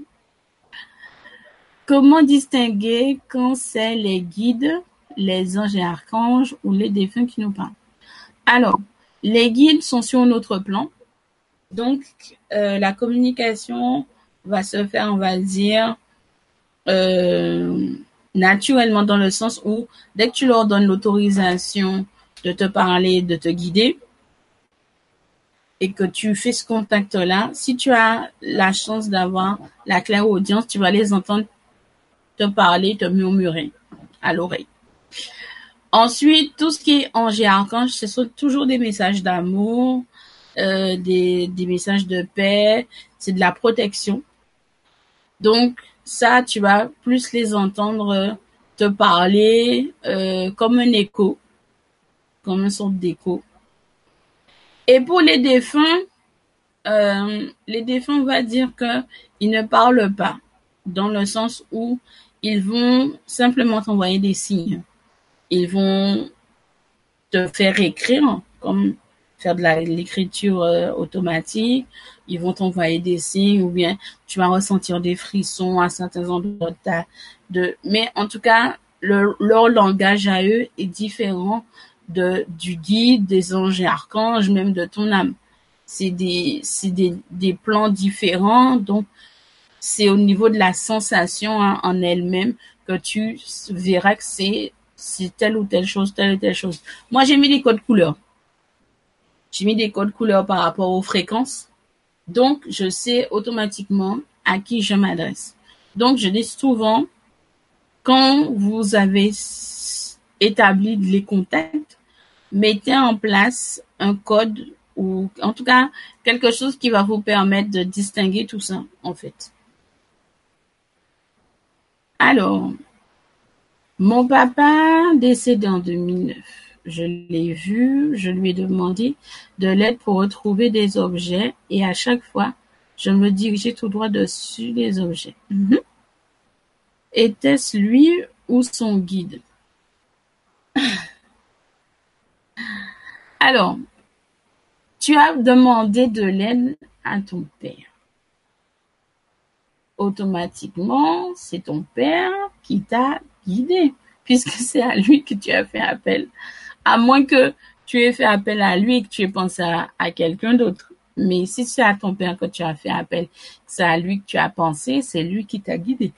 Comment 1.85 2.23
distinguer 2.23 3.19
quand 3.27 3.55
c'est 3.55 3.95
les 3.95 4.21
guides, 4.21 4.81
les 5.17 5.57
anges 5.57 5.75
et 5.75 5.83
archanges 5.83 6.55
ou 6.63 6.71
les 6.73 6.89
défunts 6.89 7.27
qui 7.27 7.41
nous 7.41 7.51
parlent? 7.51 7.73
Alors, 8.47 8.79
les 9.21 9.51
guides 9.51 9.83
sont 9.83 10.01
sur 10.01 10.19
un 10.21 10.31
autre 10.31 10.57
plan. 10.57 10.89
Donc, 11.71 12.03
euh, 12.53 12.79
la 12.79 12.93
communication 12.93 14.07
va 14.45 14.63
se 14.63 14.85
faire, 14.87 15.13
on 15.13 15.17
va 15.17 15.37
dire, 15.37 15.95
euh, 16.87 17.93
naturellement 18.33 19.03
dans 19.03 19.17
le 19.17 19.29
sens 19.31 19.61
où 19.65 19.87
dès 20.15 20.29
que 20.29 20.33
tu 20.33 20.45
leur 20.45 20.65
donnes 20.65 20.85
l'autorisation 20.85 22.05
de 22.43 22.51
te 22.51 22.65
parler, 22.65 23.21
de 23.21 23.35
te 23.35 23.49
guider, 23.49 23.97
et 25.79 25.91
que 25.91 26.03
tu 26.03 26.35
fais 26.35 26.51
ce 26.51 26.65
contact-là, 26.65 27.49
si 27.53 27.75
tu 27.75 27.91
as 27.91 28.31
la 28.41 28.71
chance 28.71 29.09
d'avoir 29.09 29.59
la 29.85 30.01
claire 30.01 30.29
audience, 30.29 30.67
tu 30.67 30.79
vas 30.79 30.91
les 30.91 31.11
entendre 31.11 31.45
te 32.37 32.45
parler, 32.45 32.97
te 32.97 33.05
murmurer 33.05 33.71
à 34.21 34.33
l'oreille. 34.33 34.67
Ensuite, 35.91 36.55
tout 36.57 36.71
ce 36.71 36.79
qui 36.79 37.01
est 37.01 37.09
ange 37.13 37.39
et 37.39 37.45
archange, 37.45 37.91
ce 37.91 38.07
sont 38.07 38.27
toujours 38.35 38.65
des 38.65 38.77
messages 38.77 39.23
d'amour, 39.23 40.03
euh, 40.57 40.97
des, 40.97 41.47
des 41.47 41.65
messages 41.65 42.07
de 42.07 42.25
paix, 42.35 42.87
c'est 43.17 43.31
de 43.31 43.39
la 43.39 43.51
protection. 43.51 44.21
Donc, 45.39 45.79
ça, 46.03 46.43
tu 46.43 46.59
vas 46.59 46.89
plus 47.03 47.31
les 47.33 47.53
entendre 47.53 48.37
te 48.77 48.85
parler 48.85 49.93
euh, 50.05 50.51
comme 50.51 50.79
un 50.79 50.91
écho, 50.91 51.37
comme 52.43 52.63
une 52.63 52.69
sorte 52.69 52.95
d'écho. 52.95 53.41
Et 54.87 55.01
pour 55.01 55.21
les 55.21 55.39
défunts, 55.39 55.99
euh, 56.87 57.49
les 57.67 57.81
défunts, 57.81 58.19
on 58.19 58.25
va 58.25 58.43
dire 58.43 58.69
que 58.75 59.01
ils 59.39 59.49
ne 59.49 59.63
parlent 59.63 60.13
pas, 60.13 60.37
dans 60.85 61.07
le 61.07 61.25
sens 61.25 61.63
où 61.71 61.99
ils 62.43 62.61
vont 62.61 63.17
simplement 63.25 63.81
t'envoyer 63.81 64.19
des 64.19 64.35
signes. 64.35 64.81
Ils 65.49 65.67
vont 65.67 66.29
te 67.31 67.47
faire 67.47 67.79
écrire, 67.79 68.41
comme 68.59 68.95
faire 69.37 69.55
de 69.55 69.61
l'écriture 69.89 70.61
euh, 70.61 70.91
automatique. 70.93 71.87
Ils 72.27 72.39
vont 72.39 72.53
t'envoyer 72.53 72.99
des 72.99 73.17
signes 73.17 73.61
ou 73.61 73.69
bien 73.69 73.97
tu 74.27 74.39
vas 74.39 74.47
ressentir 74.47 74.99
des 75.01 75.15
frissons 75.15 75.79
à 75.79 75.89
certains 75.89 76.29
endroits 76.29 76.71
de 76.71 76.75
ta, 76.83 77.05
de, 77.49 77.75
mais 77.83 78.09
en 78.15 78.27
tout 78.27 78.39
cas, 78.39 78.77
leur 79.01 79.69
langage 79.69 80.27
à 80.27 80.43
eux 80.43 80.67
est 80.77 80.87
différent 80.87 81.65
de, 82.09 82.45
du 82.47 82.75
guide, 82.75 83.25
des 83.25 83.53
anges 83.55 83.81
et 83.81 83.85
archanges, 83.85 84.49
même 84.49 84.73
de 84.73 84.85
ton 84.85 85.11
âme. 85.11 85.33
C'est 85.85 86.09
des, 86.09 86.59
c'est 86.63 86.91
des, 86.91 87.15
des 87.29 87.53
plans 87.53 87.89
différents, 87.89 88.77
donc 88.77 89.05
c'est 89.79 90.09
au 90.09 90.17
niveau 90.17 90.49
de 90.49 90.57
la 90.57 90.73
sensation 90.73 91.61
hein, 91.61 91.79
en 91.83 92.01
elle-même 92.01 92.55
que 92.87 92.97
tu 92.97 93.39
verras 93.69 94.15
que 94.15 94.23
c'est, 94.23 94.73
c'est 94.95 95.35
telle 95.35 95.57
ou 95.57 95.65
telle 95.65 95.85
chose, 95.85 96.13
telle 96.13 96.35
ou 96.35 96.37
telle 96.37 96.55
chose. 96.55 96.81
Moi, 97.11 97.23
j'ai 97.23 97.37
mis 97.37 97.49
des 97.49 97.61
codes 97.61 97.81
couleurs. 97.81 98.15
J'ai 99.51 99.65
mis 99.65 99.75
des 99.75 99.91
codes 99.91 100.11
couleurs 100.11 100.45
par 100.45 100.59
rapport 100.59 100.89
aux 100.89 101.01
fréquences. 101.01 101.69
Donc, 102.27 102.63
je 102.67 102.89
sais 102.89 103.27
automatiquement 103.31 104.19
à 104.43 104.59
qui 104.59 104.81
je 104.81 104.95
m'adresse. 104.95 105.55
Donc, 105.95 106.17
je 106.17 106.27
dis 106.29 106.43
souvent, 106.43 107.05
quand 108.03 108.51
vous 108.51 108.95
avez 108.95 109.31
établi 110.39 110.95
les 110.95 111.23
contacts, 111.23 111.97
mettez 112.51 112.95
en 112.95 113.15
place 113.15 113.81
un 113.99 114.15
code 114.15 114.67
ou 114.95 115.29
en 115.41 115.53
tout 115.53 115.63
cas 115.63 115.89
quelque 116.23 116.51
chose 116.51 116.77
qui 116.77 116.89
va 116.89 117.03
vous 117.03 117.21
permettre 117.21 117.69
de 117.69 117.83
distinguer 117.83 118.45
tout 118.45 118.59
ça 118.59 118.83
en 119.03 119.13
fait. 119.13 119.51
Alors, 122.17 122.71
mon 123.99 124.27
papa 124.27 125.11
décédé 125.15 125.67
en 125.67 125.79
2009. 125.79 126.64
Je 126.85 127.03
l'ai 127.03 127.53
vu, 127.53 128.15
je 128.15 128.29
lui 128.29 128.51
ai 128.51 128.53
demandé 128.53 129.15
de 129.57 129.67
l'aide 129.67 129.97
pour 129.97 130.15
retrouver 130.15 130.69
des 130.69 130.97
objets 130.97 131.55
et 131.69 131.83
à 131.83 131.93
chaque 131.93 132.23
fois, 132.23 132.53
je 132.97 133.09
me 133.09 133.31
dirigeais 133.31 133.73
tout 133.73 133.89
droit 133.89 134.09
dessus 134.09 134.71
les 134.71 134.99
objets. 134.99 135.35
Mhm. 135.49 135.79
Était-ce 137.13 137.77
lui 137.77 138.11
ou 138.47 138.61
son 138.61 138.97
guide? 138.99 139.41
Alors, 143.39 143.77
tu 144.99 145.15
as 145.15 145.35
demandé 145.35 146.07
de 146.07 146.23
l'aide 146.23 146.77
à 147.03 147.21
ton 147.21 147.45
père. 147.59 147.93
Automatiquement, 149.97 151.33
c'est 151.35 151.65
ton 151.65 151.83
père 151.93 152.31
qui 152.63 152.81
t'a 152.81 153.21
guidé, 153.47 153.93
puisque 154.23 154.49
c'est 154.49 154.81
à 154.81 154.95
lui 154.95 155.23
que 155.23 155.35
tu 155.35 155.51
as 155.51 155.63
fait 155.65 155.79
appel. 155.79 156.27
À 156.85 156.97
moins 156.97 157.25
que 157.25 157.53
tu 157.85 158.01
aies 158.01 158.13
fait 158.13 158.25
appel 158.25 158.61
à 158.61 158.77
lui 158.77 158.97
et 158.97 159.03
que 159.03 159.09
tu 159.09 159.21
aies 159.23 159.27
pensé 159.27 159.63
à, 159.63 160.11
quelqu'un 160.11 160.53
d'autre. 160.53 160.91
Mais 161.17 161.45
si 161.45 161.65
c'est 161.65 161.81
à 161.81 161.93
ton 161.93 162.13
père 162.13 162.37
que 162.37 162.45
tu 162.45 162.63
as 162.63 162.75
fait 162.75 162.89
appel, 162.89 163.27
c'est 163.65 163.83
à 163.83 163.97
lui 163.97 164.19
que 164.19 164.25
tu 164.25 164.37
as 164.37 164.49
pensé, 164.49 165.01
c'est 165.01 165.23
lui 165.23 165.45
qui 165.45 165.61
t'a 165.61 165.77
guidé. 165.77 166.13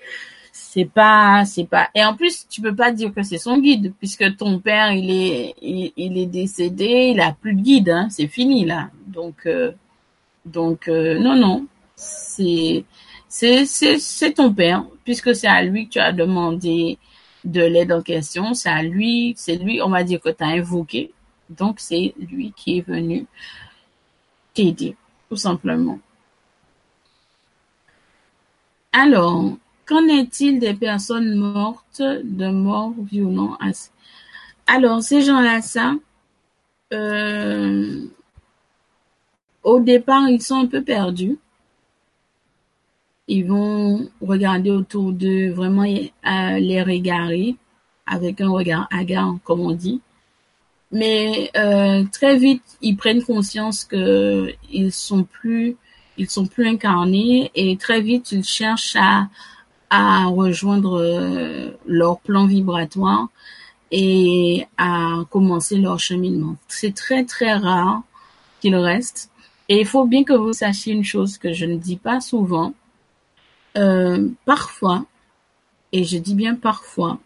C'est 0.52 0.86
pas 0.86 1.46
c'est 1.46 1.66
pas 1.66 1.90
et 1.94 2.04
en 2.04 2.16
plus 2.16 2.48
tu 2.50 2.62
peux 2.62 2.76
pas 2.76 2.92
dire 2.92 3.14
que 3.14 3.22
c'est 3.22 3.38
son 3.38 3.60
guide 3.60 3.94
puisque 4.00 4.36
ton 4.38 4.60
père 4.60 4.92
il 4.92 5.12
est 5.12 5.56
il, 5.62 6.18
est 6.18 6.26
décédé 6.26 7.12
il 7.14 7.20
a 7.20 7.32
plus 7.32 7.54
de 7.54 7.62
guide 7.62 7.90
hein, 7.90 8.08
c'est 8.10 8.28
fini 8.28 8.66
là. 8.66 8.90
Donc 9.08 9.46
euh, 9.46 9.72
donc 10.46 10.88
euh, 10.88 11.20
non 11.20 11.36
non. 11.36 11.68
C'est 11.96 12.86
c'est 13.28 13.66
c'est 13.66 14.00
c'est 14.00 14.34
ton 14.34 14.54
père 14.54 14.84
puisque 15.04 15.36
c'est 15.36 15.48
à 15.48 15.62
lui 15.64 15.88
que 15.88 15.94
tu 15.94 16.00
as 16.00 16.12
demandé 16.12 16.98
de 17.48 17.62
l'aide 17.62 17.92
en 17.92 18.02
question 18.02 18.54
c'est 18.54 18.70
à 18.70 18.84
lui 18.84 19.34
c'est 19.38 19.56
lui 19.56 19.82
on 19.82 19.90
va 19.90 20.04
dire 20.04 20.22
que 20.22 20.30
tu 20.30 20.44
as 20.44 20.48
invoqué 20.48 21.12
donc 21.50 21.80
c'est 21.80 22.14
lui 22.20 22.54
qui 22.56 22.78
est 22.78 22.88
venu 22.88 23.26
t'aider 24.54 24.96
tout 25.30 25.36
simplement 25.36 26.00
alors 28.92 29.58
Qu'en 29.88 30.06
est-il 30.08 30.60
des 30.60 30.74
personnes 30.74 31.36
mortes 31.36 32.02
de 32.02 32.50
mort 32.50 32.94
violente 33.10 33.58
Alors, 34.68 35.02
ces 35.02 35.22
gens-là, 35.22 35.62
ça, 35.62 35.94
euh, 36.94 38.06
au 39.64 39.80
départ, 39.80 40.28
ils 40.28 40.42
sont 40.42 40.56
un 40.56 40.66
peu 40.66 40.84
perdus. 40.84 41.40
Ils 43.28 43.46
vont 43.46 44.10
regarder 44.22 44.72
autour 44.72 45.12
d'eux, 45.12 45.50
vraiment 45.52 45.84
euh, 45.84 46.60
les 46.60 46.82
regarder 46.82 47.56
avec 48.06 48.40
un 48.42 48.50
regard 48.50 48.88
hagard, 48.92 49.36
comme 49.44 49.60
on 49.60 49.72
dit. 49.72 50.02
Mais 50.92 51.52
euh, 51.58 52.06
très 52.12 52.38
vite, 52.38 52.64
ils 52.82 52.96
prennent 52.96 53.24
conscience 53.24 53.84
que 53.84 54.54
ils 54.72 54.94
sont 54.94 55.24
plus, 55.24 55.76
ils 56.18 56.30
sont 56.30 56.46
plus 56.46 56.68
incarnés 56.68 57.52
et 57.56 57.76
très 57.76 58.00
vite, 58.02 58.32
ils 58.32 58.46
cherchent 58.46 58.96
à 58.96 59.28
à 59.90 60.26
rejoindre 60.26 61.00
euh, 61.00 61.72
leur 61.86 62.20
plan 62.20 62.46
vibratoire 62.46 63.28
et 63.92 64.66
à 64.78 65.24
commencer 65.30 65.78
leur 65.78 66.00
cheminement. 66.00 66.56
C'est 66.68 66.94
très 66.94 67.24
très 67.24 67.54
rare 67.54 68.02
qu'il 68.60 68.76
reste. 68.76 69.32
Et 69.70 69.80
il 69.82 69.86
faut 69.86 70.06
bien 70.06 70.24
que 70.24 70.34
vous 70.34 70.54
sachiez 70.54 70.94
une 70.94 71.04
chose 71.04 71.38
que 71.38 71.54
je 71.54 71.66
ne 71.66 71.78
dis 71.78 71.98
pas 71.98 72.20
souvent. 72.20 72.74
Euh, 73.78 74.30
parfois, 74.46 75.06
et 75.92 76.04
je 76.04 76.18
dis 76.18 76.36
bien 76.36 76.56
parfois, 76.56 77.20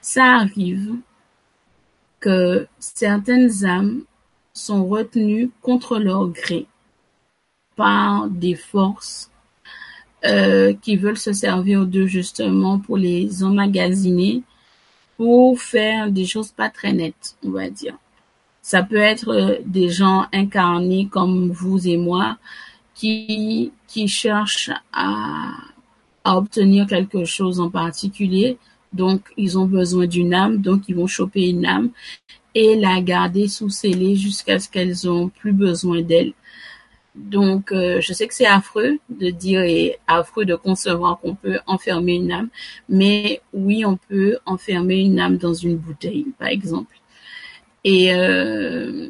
ça 0.00 0.36
arrive 0.36 0.94
que 2.20 2.66
certaines 2.78 3.64
âmes 3.64 4.02
sont 4.52 4.86
retenues 4.86 5.50
contre 5.60 5.98
leur 5.98 6.28
gré 6.28 6.66
par 7.76 8.28
des 8.28 8.54
forces 8.54 9.30
euh, 10.24 10.74
qui 10.74 10.96
veulent 10.96 11.18
se 11.18 11.32
servir 11.32 11.86
d'eux 11.86 12.06
justement 12.06 12.78
pour 12.78 12.96
les 12.96 13.42
emmagasiner, 13.42 14.42
pour 15.16 15.60
faire 15.60 16.10
des 16.10 16.26
choses 16.26 16.50
pas 16.50 16.70
très 16.70 16.92
nettes, 16.92 17.36
on 17.44 17.50
va 17.50 17.68
dire. 17.68 17.96
Ça 18.62 18.82
peut 18.82 18.96
être 18.96 19.28
euh, 19.28 19.58
des 19.64 19.88
gens 19.88 20.26
incarnés 20.32 21.08
comme 21.08 21.50
vous 21.50 21.88
et 21.88 21.96
moi 21.96 22.38
qui, 22.98 23.72
qui 23.86 24.08
cherchent 24.08 24.70
à, 24.92 25.52
à 26.24 26.36
obtenir 26.36 26.86
quelque 26.86 27.24
chose 27.24 27.60
en 27.60 27.70
particulier. 27.70 28.58
Donc, 28.92 29.20
ils 29.36 29.58
ont 29.58 29.66
besoin 29.66 30.06
d'une 30.06 30.34
âme, 30.34 30.58
donc 30.58 30.88
ils 30.88 30.96
vont 30.96 31.06
choper 31.06 31.48
une 31.48 31.66
âme 31.66 31.90
et 32.54 32.74
la 32.76 33.00
garder 33.00 33.46
sous 33.46 33.70
scellée 33.70 34.16
jusqu'à 34.16 34.58
ce 34.58 34.68
qu'elles 34.68 35.08
ont 35.08 35.28
plus 35.28 35.52
besoin 35.52 36.02
d'elle. 36.02 36.32
Donc, 37.14 37.72
euh, 37.72 38.00
je 38.00 38.12
sais 38.12 38.26
que 38.26 38.34
c'est 38.34 38.46
affreux 38.46 38.98
de 39.10 39.30
dire 39.30 39.62
et 39.62 39.98
affreux 40.06 40.44
de 40.44 40.54
concevoir 40.54 41.18
qu'on 41.20 41.34
peut 41.34 41.58
enfermer 41.66 42.14
une 42.14 42.32
âme, 42.32 42.48
mais 42.88 43.40
oui, 43.52 43.84
on 43.84 43.96
peut 43.96 44.38
enfermer 44.46 45.00
une 45.00 45.18
âme 45.20 45.36
dans 45.36 45.54
une 45.54 45.76
bouteille, 45.76 46.26
par 46.38 46.48
exemple. 46.48 46.96
Et 47.84 48.14
euh, 48.14 49.08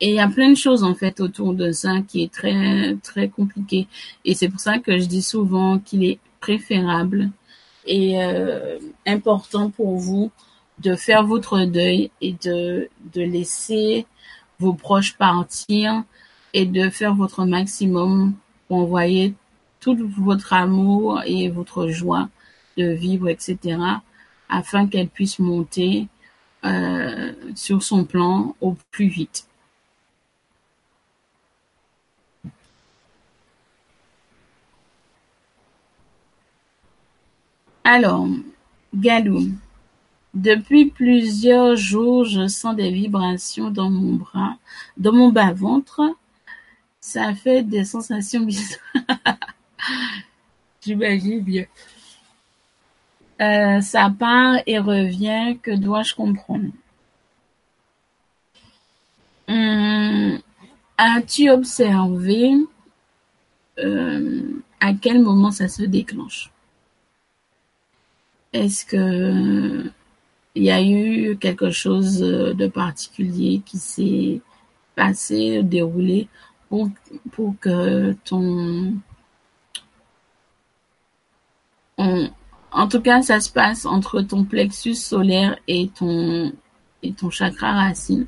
et 0.00 0.10
il 0.10 0.14
y 0.14 0.20
a 0.20 0.28
plein 0.28 0.50
de 0.50 0.56
choses 0.56 0.84
en 0.84 0.94
fait 0.94 1.20
autour 1.20 1.54
de 1.54 1.72
ça 1.72 2.00
qui 2.06 2.22
est 2.22 2.32
très 2.32 2.96
très 3.02 3.28
compliqué. 3.28 3.88
Et 4.24 4.34
c'est 4.34 4.48
pour 4.48 4.60
ça 4.60 4.78
que 4.78 4.98
je 4.98 5.06
dis 5.06 5.22
souvent 5.22 5.78
qu'il 5.78 6.04
est 6.04 6.18
préférable 6.40 7.30
et 7.86 8.22
euh, 8.22 8.78
important 9.06 9.70
pour 9.70 9.96
vous 9.96 10.30
de 10.80 10.94
faire 10.94 11.24
votre 11.24 11.64
deuil 11.64 12.10
et 12.20 12.34
de 12.44 12.88
de 13.14 13.22
laisser 13.22 14.06
vos 14.60 14.74
proches 14.74 15.16
partir 15.16 16.04
et 16.54 16.66
de 16.66 16.90
faire 16.90 17.14
votre 17.14 17.44
maximum 17.44 18.34
pour 18.66 18.78
envoyer 18.78 19.34
tout 19.80 19.96
votre 20.18 20.52
amour 20.52 21.22
et 21.26 21.48
votre 21.48 21.88
joie 21.88 22.28
de 22.76 22.86
vivre, 22.90 23.28
etc., 23.28 23.78
afin 24.48 24.86
qu'elle 24.86 25.08
puisse 25.08 25.38
monter 25.38 26.08
euh, 26.64 27.32
sur 27.54 27.82
son 27.82 28.04
plan 28.04 28.56
au 28.60 28.76
plus 28.90 29.08
vite. 29.08 29.46
Alors, 37.90 38.28
Galou, 38.94 39.48
depuis 40.34 40.90
plusieurs 40.90 41.74
jours, 41.74 42.26
je 42.26 42.46
sens 42.46 42.76
des 42.76 42.90
vibrations 42.90 43.70
dans 43.70 43.88
mon 43.88 44.16
bras, 44.16 44.58
dans 44.98 45.14
mon 45.14 45.32
bas-ventre. 45.32 46.02
Ça 47.00 47.34
fait 47.34 47.62
des 47.62 47.86
sensations 47.86 48.42
bizarres. 48.42 48.78
J'imagine 50.84 51.40
bien. 51.40 51.64
Euh, 53.40 53.80
ça 53.80 54.10
part 54.10 54.56
et 54.66 54.78
revient, 54.78 55.56
que 55.62 55.74
dois-je 55.74 56.14
comprendre? 56.14 56.68
Hum, 59.48 60.38
as-tu 60.98 61.48
observé 61.48 62.52
euh, 63.78 64.62
à 64.78 64.92
quel 64.92 65.22
moment 65.22 65.50
ça 65.50 65.68
se 65.68 65.84
déclenche? 65.84 66.50
Est-ce 68.52 68.84
que 68.84 69.90
il 70.54 70.64
y 70.64 70.70
a 70.70 70.82
eu 70.82 71.36
quelque 71.38 71.70
chose 71.70 72.18
de 72.20 72.66
particulier 72.66 73.62
qui 73.64 73.78
s'est 73.78 74.40
passé, 74.96 75.62
déroulé 75.62 76.28
pour, 76.68 76.90
pour 77.32 77.54
que 77.60 78.12
ton 78.24 78.94
en 82.70 82.86
tout 82.88 83.00
cas, 83.00 83.22
ça 83.22 83.40
se 83.40 83.50
passe 83.50 83.86
entre 83.86 84.20
ton 84.20 84.44
plexus 84.44 84.94
solaire 84.94 85.58
et 85.66 85.88
ton 85.88 86.52
et 87.02 87.12
ton 87.12 87.30
chakra 87.30 87.72
racine. 87.72 88.26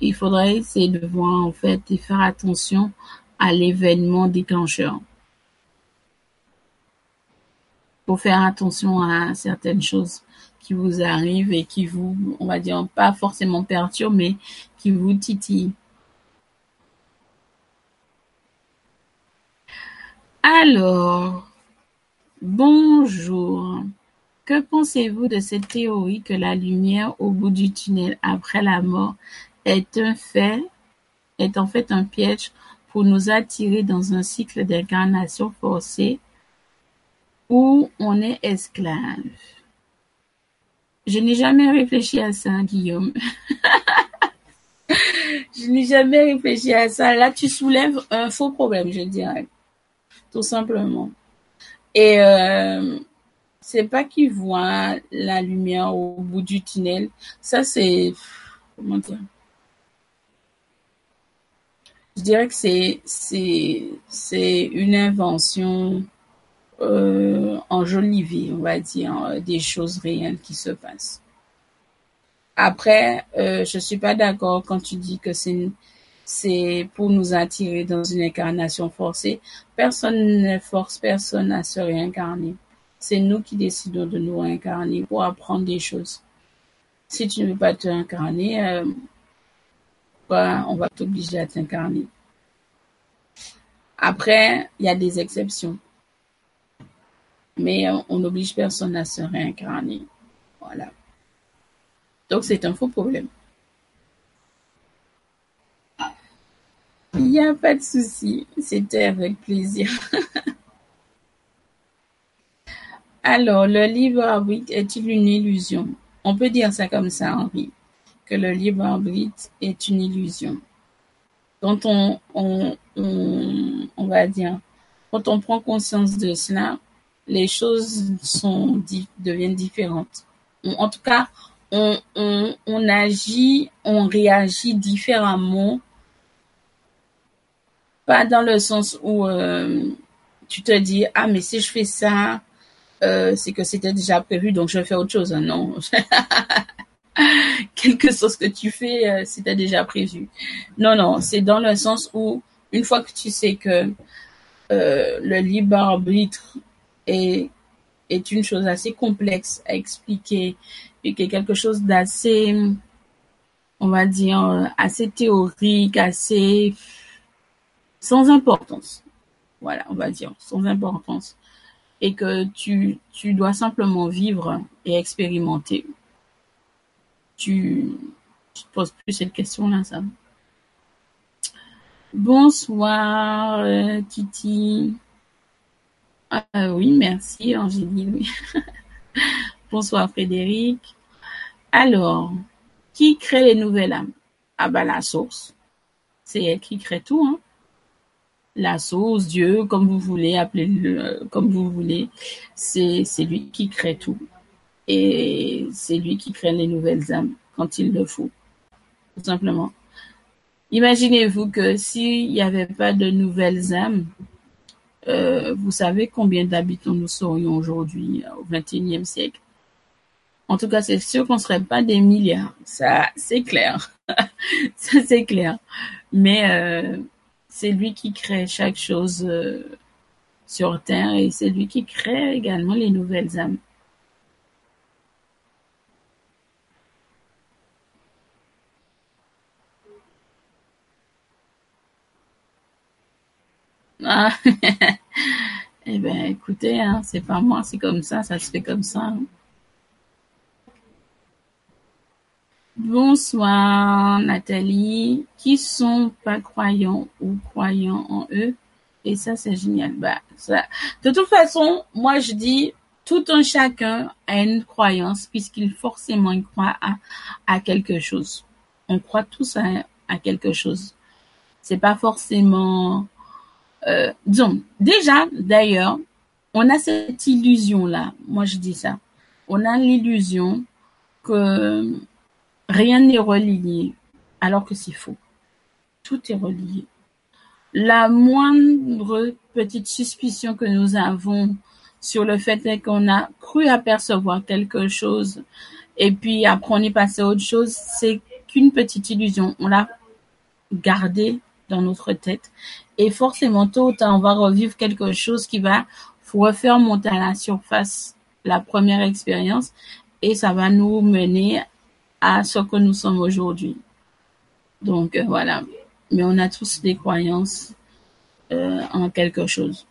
Il 0.00 0.14
faudrait 0.14 0.56
essayer 0.56 0.88
de 0.88 1.06
voir 1.06 1.44
en 1.44 1.52
fait 1.52 1.80
et 1.90 1.96
faire 1.96 2.20
attention 2.20 2.92
à 3.38 3.52
l'événement 3.52 4.28
déclencheur. 4.28 5.00
Faire 8.16 8.42
attention 8.42 9.00
à 9.02 9.34
certaines 9.34 9.82
choses 9.82 10.22
qui 10.60 10.74
vous 10.74 11.02
arrivent 11.02 11.52
et 11.52 11.64
qui 11.64 11.86
vous, 11.86 12.36
on 12.38 12.46
va 12.46 12.58
dire, 12.58 12.86
pas 12.94 13.12
forcément 13.12 13.64
perturbent, 13.64 14.16
mais 14.16 14.36
qui 14.78 14.90
vous 14.90 15.14
titillent. 15.14 15.72
Alors, 20.42 21.50
Bonjour. 22.42 23.84
Que 24.46 24.62
pensez-vous 24.62 25.28
de 25.28 25.40
cette 25.40 25.68
théorie 25.68 26.22
que 26.22 26.32
la 26.32 26.54
lumière 26.54 27.14
au 27.20 27.32
bout 27.32 27.50
du 27.50 27.70
tunnel 27.70 28.18
après 28.22 28.62
la 28.62 28.80
mort 28.80 29.14
est 29.66 29.98
un 29.98 30.14
fait, 30.14 30.64
est 31.38 31.58
en 31.58 31.66
fait 31.66 31.92
un 31.92 32.04
piège 32.04 32.52
pour 32.88 33.04
nous 33.04 33.28
attirer 33.28 33.82
dans 33.82 34.14
un 34.14 34.22
cycle 34.22 34.64
d'incarnation 34.64 35.52
forcée 35.60 36.18
où 37.50 37.90
on 37.98 38.22
est 38.22 38.38
esclave? 38.42 39.18
Je 41.06 41.18
n'ai 41.18 41.34
jamais 41.34 41.70
réfléchi 41.70 42.20
à 42.20 42.32
ça, 42.32 42.50
Guillaume. 42.62 43.12
je 44.88 45.66
n'ai 45.66 45.84
jamais 45.84 46.32
réfléchi 46.32 46.72
à 46.72 46.88
ça. 46.88 47.14
Là, 47.14 47.30
tu 47.32 47.48
soulèves 47.48 48.00
un 48.10 48.30
faux 48.30 48.52
problème, 48.52 48.92
je 48.92 49.02
dirais. 49.02 49.46
Tout 50.32 50.42
simplement. 50.42 51.10
Et 51.94 52.20
euh, 52.20 52.98
c'est 53.60 53.88
pas 53.88 54.04
qu'ils 54.04 54.32
voient 54.32 54.96
la 55.10 55.42
lumière 55.42 55.94
au 55.94 56.16
bout 56.20 56.42
du 56.42 56.62
tunnel. 56.62 57.10
Ça, 57.40 57.64
c'est 57.64 58.12
comment 58.76 58.98
dire? 58.98 59.18
Je 62.16 62.22
dirais 62.22 62.48
que 62.48 62.54
c'est 62.54 63.00
une 64.72 64.94
invention 64.94 66.04
euh, 66.80 67.58
enjolivée, 67.68 68.50
on 68.52 68.62
va 68.62 68.80
dire, 68.80 69.40
des 69.44 69.58
choses 69.60 69.98
réelles 69.98 70.38
qui 70.38 70.54
se 70.54 70.70
passent. 70.70 71.22
Après, 72.56 73.24
euh, 73.38 73.64
je 73.64 73.78
suis 73.78 73.96
pas 73.96 74.14
d'accord 74.14 74.62
quand 74.66 74.80
tu 74.82 74.96
dis 74.96 75.18
que 75.18 75.32
c'est 75.32 75.70
c'est 76.26 76.88
pour 76.94 77.10
nous 77.10 77.34
attirer 77.34 77.84
dans 77.84 78.04
une 78.04 78.22
incarnation 78.22 78.90
forcée. 78.90 79.40
Personne 79.76 80.42
ne 80.42 80.58
force 80.58 80.98
personne 80.98 81.50
à 81.52 81.64
se 81.64 81.80
réincarner. 81.80 82.54
C'est 82.98 83.18
nous 83.18 83.40
qui 83.40 83.56
décidons 83.56 84.06
de 84.06 84.18
nous 84.18 84.38
réincarner 84.38 85.04
pour 85.04 85.24
apprendre 85.24 85.64
des 85.64 85.80
choses. 85.80 86.22
Si 87.08 87.26
tu 87.28 87.42
ne 87.42 87.48
veux 87.48 87.58
pas 87.58 87.74
te 87.74 87.88
réincarner, 87.88 88.64
euh, 88.64 88.84
bah, 90.28 90.66
on 90.68 90.76
va 90.76 90.88
t'obliger 90.88 91.40
à 91.40 91.46
t'incarner. 91.46 92.06
Après, 93.98 94.70
il 94.78 94.86
y 94.86 94.88
a 94.88 94.94
des 94.94 95.18
exceptions. 95.18 95.78
Mais 97.60 97.88
euh, 97.88 97.98
on 98.08 98.18
n'oblige 98.18 98.54
personne 98.54 98.96
à 98.96 99.04
se 99.04 99.22
réincarner. 99.22 100.02
Voilà. 100.60 100.90
Donc 102.28 102.44
c'est 102.44 102.64
un 102.64 102.74
faux 102.74 102.88
problème. 102.88 103.26
Il 107.14 107.24
n'y 107.24 107.40
a 107.40 107.54
pas 107.54 107.74
de 107.74 107.82
souci, 107.82 108.46
c'était 108.58 109.04
avec 109.04 109.40
plaisir. 109.40 109.90
Alors, 113.22 113.66
le 113.66 113.86
libre 113.86 114.22
arbitre 114.22 114.72
est-il 114.72 115.10
une 115.10 115.28
illusion? 115.28 115.88
On 116.24 116.36
peut 116.36 116.50
dire 116.50 116.72
ça 116.72 116.88
comme 116.88 117.10
ça, 117.10 117.36
Henri, 117.36 117.70
que 118.24 118.34
le 118.34 118.52
libre 118.52 118.84
arbitre 118.84 119.50
est 119.60 119.88
une 119.88 120.00
illusion. 120.00 120.56
Quand 121.60 121.84
on, 121.84 122.18
va 123.98 124.26
dire, 124.26 124.58
quand 125.10 125.28
on 125.28 125.40
prend 125.40 125.60
conscience 125.60 126.16
de 126.16 126.32
cela, 126.32 126.78
les 127.26 127.46
choses 127.46 128.04
sont 128.22 128.82
deviennent 129.18 129.54
différentes. 129.54 130.24
En 130.64 130.88
tout 130.88 131.00
cas, 131.00 131.28
on, 131.72 131.98
on, 132.14 132.54
on 132.66 132.88
agit, 132.88 133.70
on 133.84 134.06
réagit 134.06 134.74
différemment 134.74 135.80
pas 138.06 138.24
dans 138.24 138.42
le 138.42 138.58
sens 138.58 138.98
où 139.02 139.24
euh, 139.24 139.84
tu 140.48 140.62
te 140.62 140.76
dis 140.76 141.06
ah 141.14 141.28
mais 141.28 141.40
si 141.40 141.60
je 141.60 141.70
fais 141.70 141.84
ça, 141.84 142.40
euh, 143.04 143.36
c'est 143.36 143.52
que 143.52 143.62
c'était 143.62 143.92
déjà 143.92 144.20
prévu 144.20 144.50
donc 144.50 144.68
je 144.68 144.80
vais 144.80 144.84
faire 144.84 144.98
autre 144.98 145.12
chose. 145.12 145.32
Non, 145.32 145.76
quelque 147.76 148.12
chose 148.12 148.36
que 148.36 148.46
tu 148.46 148.72
fais, 148.72 149.08
euh, 149.08 149.22
c'était 149.24 149.54
déjà 149.54 149.84
prévu. 149.84 150.28
Non 150.76 150.96
non, 150.96 151.20
c'est 151.20 151.40
dans 151.40 151.60
le 151.60 151.76
sens 151.76 152.10
où 152.12 152.42
une 152.72 152.82
fois 152.82 153.02
que 153.02 153.12
tu 153.12 153.30
sais 153.30 153.54
que 153.54 153.92
le 154.70 155.40
libre 155.40 155.76
arbitre 155.76 156.56
est 158.10 158.30
une 158.32 158.44
chose 158.44 158.66
assez 158.66 158.92
complexe 158.92 159.62
à 159.66 159.74
expliquer 159.74 160.56
et 161.04 161.14
quelque 161.14 161.54
chose 161.54 161.82
d'assez, 161.82 162.54
on 163.78 163.88
va 163.88 164.06
dire, 164.06 164.72
assez 164.76 165.08
théorique, 165.08 165.96
assez 165.96 166.74
sans 168.00 168.30
importance. 168.30 169.02
Voilà, 169.60 169.84
on 169.90 169.94
va 169.94 170.10
dire, 170.10 170.32
sans 170.38 170.64
importance. 170.64 171.36
Et 172.00 172.14
que 172.14 172.44
tu, 172.44 172.98
tu 173.12 173.34
dois 173.34 173.52
simplement 173.52 174.08
vivre 174.08 174.60
et 174.86 174.96
expérimenter. 174.96 175.86
Tu, 177.36 177.92
tu 178.54 178.62
te 178.64 178.68
poses 178.72 178.92
plus 179.04 179.12
cette 179.12 179.32
question-là, 179.32 179.84
ça. 179.84 180.02
Bonsoir, 182.12 183.60
euh, 183.60 184.00
Titi. 184.08 184.94
Euh, 186.32 186.72
oui, 186.72 186.92
merci, 186.92 187.56
Angéline. 187.56 188.22
Bonsoir, 189.70 190.10
Frédéric. 190.10 190.78
Alors, 191.72 192.32
qui 192.94 193.16
crée 193.18 193.44
les 193.44 193.54
nouvelles 193.54 193.92
âmes 193.92 194.12
Ah 194.58 194.68
bah 194.68 194.84
la 194.84 195.00
source. 195.02 195.54
C'est 196.24 196.44
elle 196.44 196.60
qui 196.60 196.78
crée 196.78 197.00
tout, 197.00 197.24
hein 197.26 197.40
la 198.56 198.78
source, 198.78 199.26
Dieu, 199.26 199.64
comme 199.64 199.86
vous 199.88 199.98
voulez, 199.98 200.36
appelez-le 200.36 201.00
euh, 201.00 201.24
comme 201.30 201.50
vous 201.50 201.70
voulez, 201.70 202.08
c'est 202.54 203.04
lui 203.20 203.46
qui 203.46 203.68
crée 203.68 203.96
tout. 203.96 204.18
Et 204.88 205.68
c'est 205.72 205.98
lui 205.98 206.16
qui 206.16 206.32
crée 206.32 206.52
les 206.52 206.66
nouvelles 206.66 207.12
âmes 207.12 207.32
quand 207.56 207.78
il 207.78 207.92
le 207.92 208.04
faut. 208.04 208.30
Tout 209.16 209.24
simplement. 209.24 209.72
Imaginez-vous 210.72 211.50
que 211.50 211.76
s'il 211.76 212.32
n'y 212.32 212.42
avait 212.42 212.66
pas 212.66 212.92
de 212.92 213.10
nouvelles 213.10 213.74
âmes, 213.74 214.06
euh, 215.10 215.54
vous 215.54 215.70
savez 215.70 216.08
combien 216.08 216.44
d'habitants 216.44 216.94
nous 216.94 217.08
serions 217.08 217.56
aujourd'hui 217.56 218.24
euh, 218.26 218.40
au 218.40 218.44
XXIe 218.50 219.04
siècle? 219.04 219.40
En 220.48 220.58
tout 220.58 220.68
cas, 220.68 220.82
c'est 220.82 220.98
sûr 220.98 221.26
qu'on 221.26 221.34
ne 221.34 221.38
serait 221.40 221.60
pas 221.60 221.82
des 221.82 222.00
milliards. 222.00 222.54
Ça, 222.64 223.10
c'est 223.16 223.42
clair. 223.42 223.92
ça, 224.76 224.98
c'est 225.06 225.24
clair. 225.24 225.58
Mais 226.12 227.00
c'est 227.50 227.72
lui 227.72 227.92
qui 227.92 228.12
crée 228.12 228.46
chaque 228.46 228.76
chose 228.76 229.26
euh, 229.28 229.64
sur 230.46 230.80
Terre 230.82 231.14
et 231.14 231.30
c'est 231.30 231.50
lui 231.50 231.66
qui 231.66 231.84
crée 231.84 232.34
également 232.34 232.74
les 232.74 232.90
nouvelles 232.90 233.38
âmes. 233.38 233.58
Ah, 244.04 244.30
eh 245.86 245.98
ben, 245.98 246.24
écoutez, 246.26 246.80
hein, 246.80 247.02
c'est 247.04 247.20
pas 247.20 247.40
moi, 247.40 247.62
c'est 247.62 247.78
comme 247.78 248.02
ça, 248.02 248.22
ça 248.22 248.38
se 248.38 248.50
fait 248.50 248.62
comme 248.62 248.82
ça. 248.82 249.00
Hein. 249.00 249.20
Bonsoir 252.76 254.20
Nathalie, 254.20 255.26
qui 255.36 255.58
sont 255.58 256.12
pas 256.24 256.40
croyants 256.40 257.08
ou 257.20 257.36
croyants 257.50 258.06
en 258.08 258.26
eux? 258.32 258.54
Et 259.04 259.16
ça, 259.16 259.36
c'est 259.36 259.56
génial. 259.56 259.92
Bah. 259.92 260.20
De 261.02 261.10
toute 261.10 261.28
façon, 261.28 261.84
moi 261.94 262.20
je 262.20 262.32
dis, 262.32 262.72
tout 263.04 263.24
un 263.28 263.42
chacun 263.42 264.12
a 264.26 264.40
une 264.40 264.64
croyance 264.64 265.26
puisqu'il 265.26 265.72
forcément 265.74 266.32
il 266.32 266.44
croit 266.44 266.76
à, 266.80 266.94
à 267.46 267.60
quelque 267.60 267.98
chose. 267.98 268.44
On 268.88 268.98
croit 268.98 269.24
tous 269.24 269.56
à, 269.56 269.84
à 270.08 270.18
quelque 270.18 270.52
chose. 270.52 270.94
C'est 271.62 271.78
pas 271.78 271.96
forcément, 271.96 273.06
euh, 273.86 274.12
disons, 274.26 274.60
déjà, 274.78 275.26
d'ailleurs, 275.32 275.98
on 276.54 276.68
a 276.68 276.78
cette 276.78 277.26
illusion-là. 277.26 278.12
Moi, 278.26 278.44
je 278.44 278.56
dis 278.56 278.74
ça. 278.74 278.98
On 279.48 279.64
a 279.64 279.76
l'illusion 279.78 280.64
que 281.22 281.94
rien 282.68 283.00
n'est 283.00 283.18
relié, 283.18 283.94
alors 284.40 284.64
que 284.64 284.74
c'est 284.74 284.92
faux. 284.92 285.16
Tout 286.02 286.20
est 286.30 286.36
relié. 286.36 286.86
La 287.72 288.08
moindre 288.08 289.34
petite 289.54 289.86
suspicion 289.86 290.54
que 290.54 290.64
nous 290.64 290.96
avons 290.96 291.56
sur 292.00 292.24
le 292.24 292.38
fait 292.38 292.80
qu'on 292.80 293.08
a 293.08 293.28
cru 293.40 293.68
apercevoir 293.68 294.44
quelque 294.44 294.88
chose 294.88 295.42
et 295.96 296.12
puis 296.12 296.46
après 296.46 296.74
on 296.74 296.82
est 296.82 296.90
passé 296.90 297.20
à 297.22 297.26
autre 297.26 297.42
chose, 297.42 297.70
c'est 297.70 298.20
qu'une 298.48 298.72
petite 298.72 299.10
illusion. 299.10 299.54
On 299.58 299.68
l'a 299.68 299.86
gardé 300.72 301.40
dans 301.70 301.80
notre 301.80 302.12
tête 302.12 302.50
et 302.98 303.10
forcément 303.10 303.66
tôt 303.66 303.88
ou 303.88 303.92
tard 303.92 304.14
on 304.14 304.18
va 304.18 304.34
revivre 304.34 304.76
quelque 304.76 305.12
chose 305.12 305.46
qui 305.46 305.58
va 305.58 305.86
refaire 306.32 306.78
monter 306.78 307.08
à 307.08 307.18
la 307.18 307.34
surface 307.34 308.14
la 308.44 308.60
première 308.60 309.02
expérience 309.02 309.72
et 310.22 310.34
ça 310.34 310.52
va 310.52 310.70
nous 310.70 311.00
mener 311.00 311.62
à 312.20 312.44
ce 312.44 312.58
que 312.58 312.76
nous 312.76 312.92
sommes 312.92 313.18
aujourd'hui. 313.18 313.76
Donc 314.82 315.16
euh, 315.16 315.24
voilà. 315.26 315.62
Mais 316.12 316.22
on 316.24 316.38
a 316.38 316.48
tous 316.48 316.80
des 316.82 316.96
croyances 316.96 317.72
euh, 318.52 318.82
en 318.92 319.10
quelque 319.10 319.46
chose. 319.46 319.86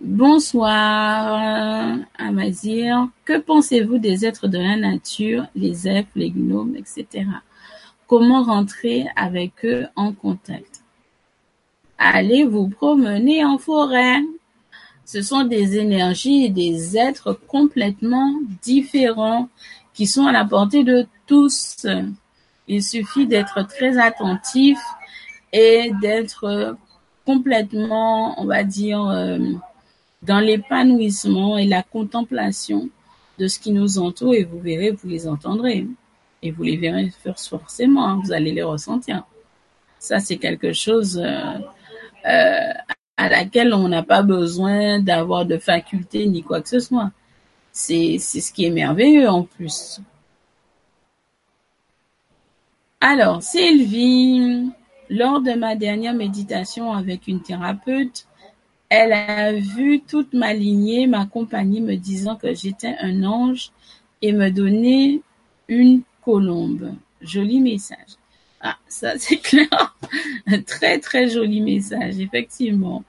Bonsoir, 0.00 1.98
Amazir. 2.18 3.08
Que 3.24 3.38
pensez-vous 3.38 3.98
des 3.98 4.24
êtres 4.26 4.48
de 4.48 4.58
la 4.58 4.76
nature, 4.76 5.44
les 5.54 5.86
elfes, 5.86 6.08
les 6.16 6.30
gnomes, 6.30 6.74
etc. 6.76 7.26
Comment 8.12 8.42
rentrer 8.42 9.06
avec 9.16 9.64
eux 9.64 9.86
en 9.96 10.12
contact 10.12 10.82
Allez 11.96 12.44
vous 12.44 12.68
promener 12.68 13.42
en 13.42 13.56
forêt. 13.56 14.20
Ce 15.06 15.22
sont 15.22 15.44
des 15.44 15.78
énergies 15.78 16.44
et 16.44 16.50
des 16.50 16.98
êtres 16.98 17.32
complètement 17.32 18.34
différents 18.60 19.48
qui 19.94 20.06
sont 20.06 20.26
à 20.26 20.32
la 20.32 20.44
portée 20.44 20.84
de 20.84 21.06
tous. 21.26 21.86
Il 22.68 22.84
suffit 22.84 23.26
d'être 23.26 23.66
très 23.66 23.96
attentif 23.96 24.78
et 25.54 25.90
d'être 26.02 26.76
complètement, 27.24 28.38
on 28.38 28.44
va 28.44 28.62
dire, 28.62 29.08
euh, 29.08 29.38
dans 30.20 30.40
l'épanouissement 30.40 31.56
et 31.56 31.64
la 31.64 31.82
contemplation 31.82 32.90
de 33.38 33.48
ce 33.48 33.58
qui 33.58 33.72
nous 33.72 33.98
entoure 33.98 34.34
et 34.34 34.44
vous 34.44 34.60
verrez, 34.60 34.90
vous 34.90 35.08
les 35.08 35.26
entendrez 35.26 35.86
et 36.42 36.50
vous 36.50 36.62
les 36.64 36.76
verrez 36.76 37.10
forcément, 37.36 38.06
hein, 38.06 38.20
vous 38.22 38.32
allez 38.32 38.52
les 38.52 38.62
ressentir. 38.62 39.24
Ça, 39.98 40.18
c'est 40.18 40.36
quelque 40.36 40.72
chose 40.72 41.18
euh, 41.24 41.58
euh, 42.26 42.72
à 43.16 43.28
laquelle 43.28 43.72
on 43.72 43.88
n'a 43.88 44.02
pas 44.02 44.22
besoin 44.22 45.00
d'avoir 45.00 45.46
de 45.46 45.58
faculté 45.58 46.26
ni 46.26 46.42
quoi 46.42 46.60
que 46.60 46.68
ce 46.68 46.80
soit. 46.80 47.12
C'est 47.70 48.18
ce 48.18 48.52
qui 48.52 48.64
est 48.64 48.70
merveilleux 48.70 49.28
en 49.28 49.44
plus. 49.44 50.00
Alors, 53.00 53.42
Sylvie, 53.42 54.70
lors 55.08 55.40
de 55.40 55.52
ma 55.52 55.76
dernière 55.76 56.14
méditation 56.14 56.92
avec 56.92 57.28
une 57.28 57.40
thérapeute, 57.40 58.26
elle 58.88 59.12
a 59.12 59.52
vu 59.52 60.00
toute 60.00 60.34
ma 60.34 60.52
lignée 60.52 61.06
m'accompagner 61.06 61.80
me 61.80 61.96
disant 61.96 62.36
que 62.36 62.54
j'étais 62.54 62.94
un 63.00 63.24
ange 63.24 63.70
et 64.20 64.32
me 64.32 64.50
donner 64.50 65.22
une 65.68 66.02
colombe. 66.24 66.94
Joli 67.20 67.60
message. 67.60 68.16
Ah, 68.60 68.78
ça 68.88 69.18
c'est 69.18 69.38
clair. 69.38 69.96
Un 70.46 70.62
très 70.62 70.98
très 70.98 71.28
joli 71.28 71.60
message, 71.60 72.18
effectivement. 72.18 73.04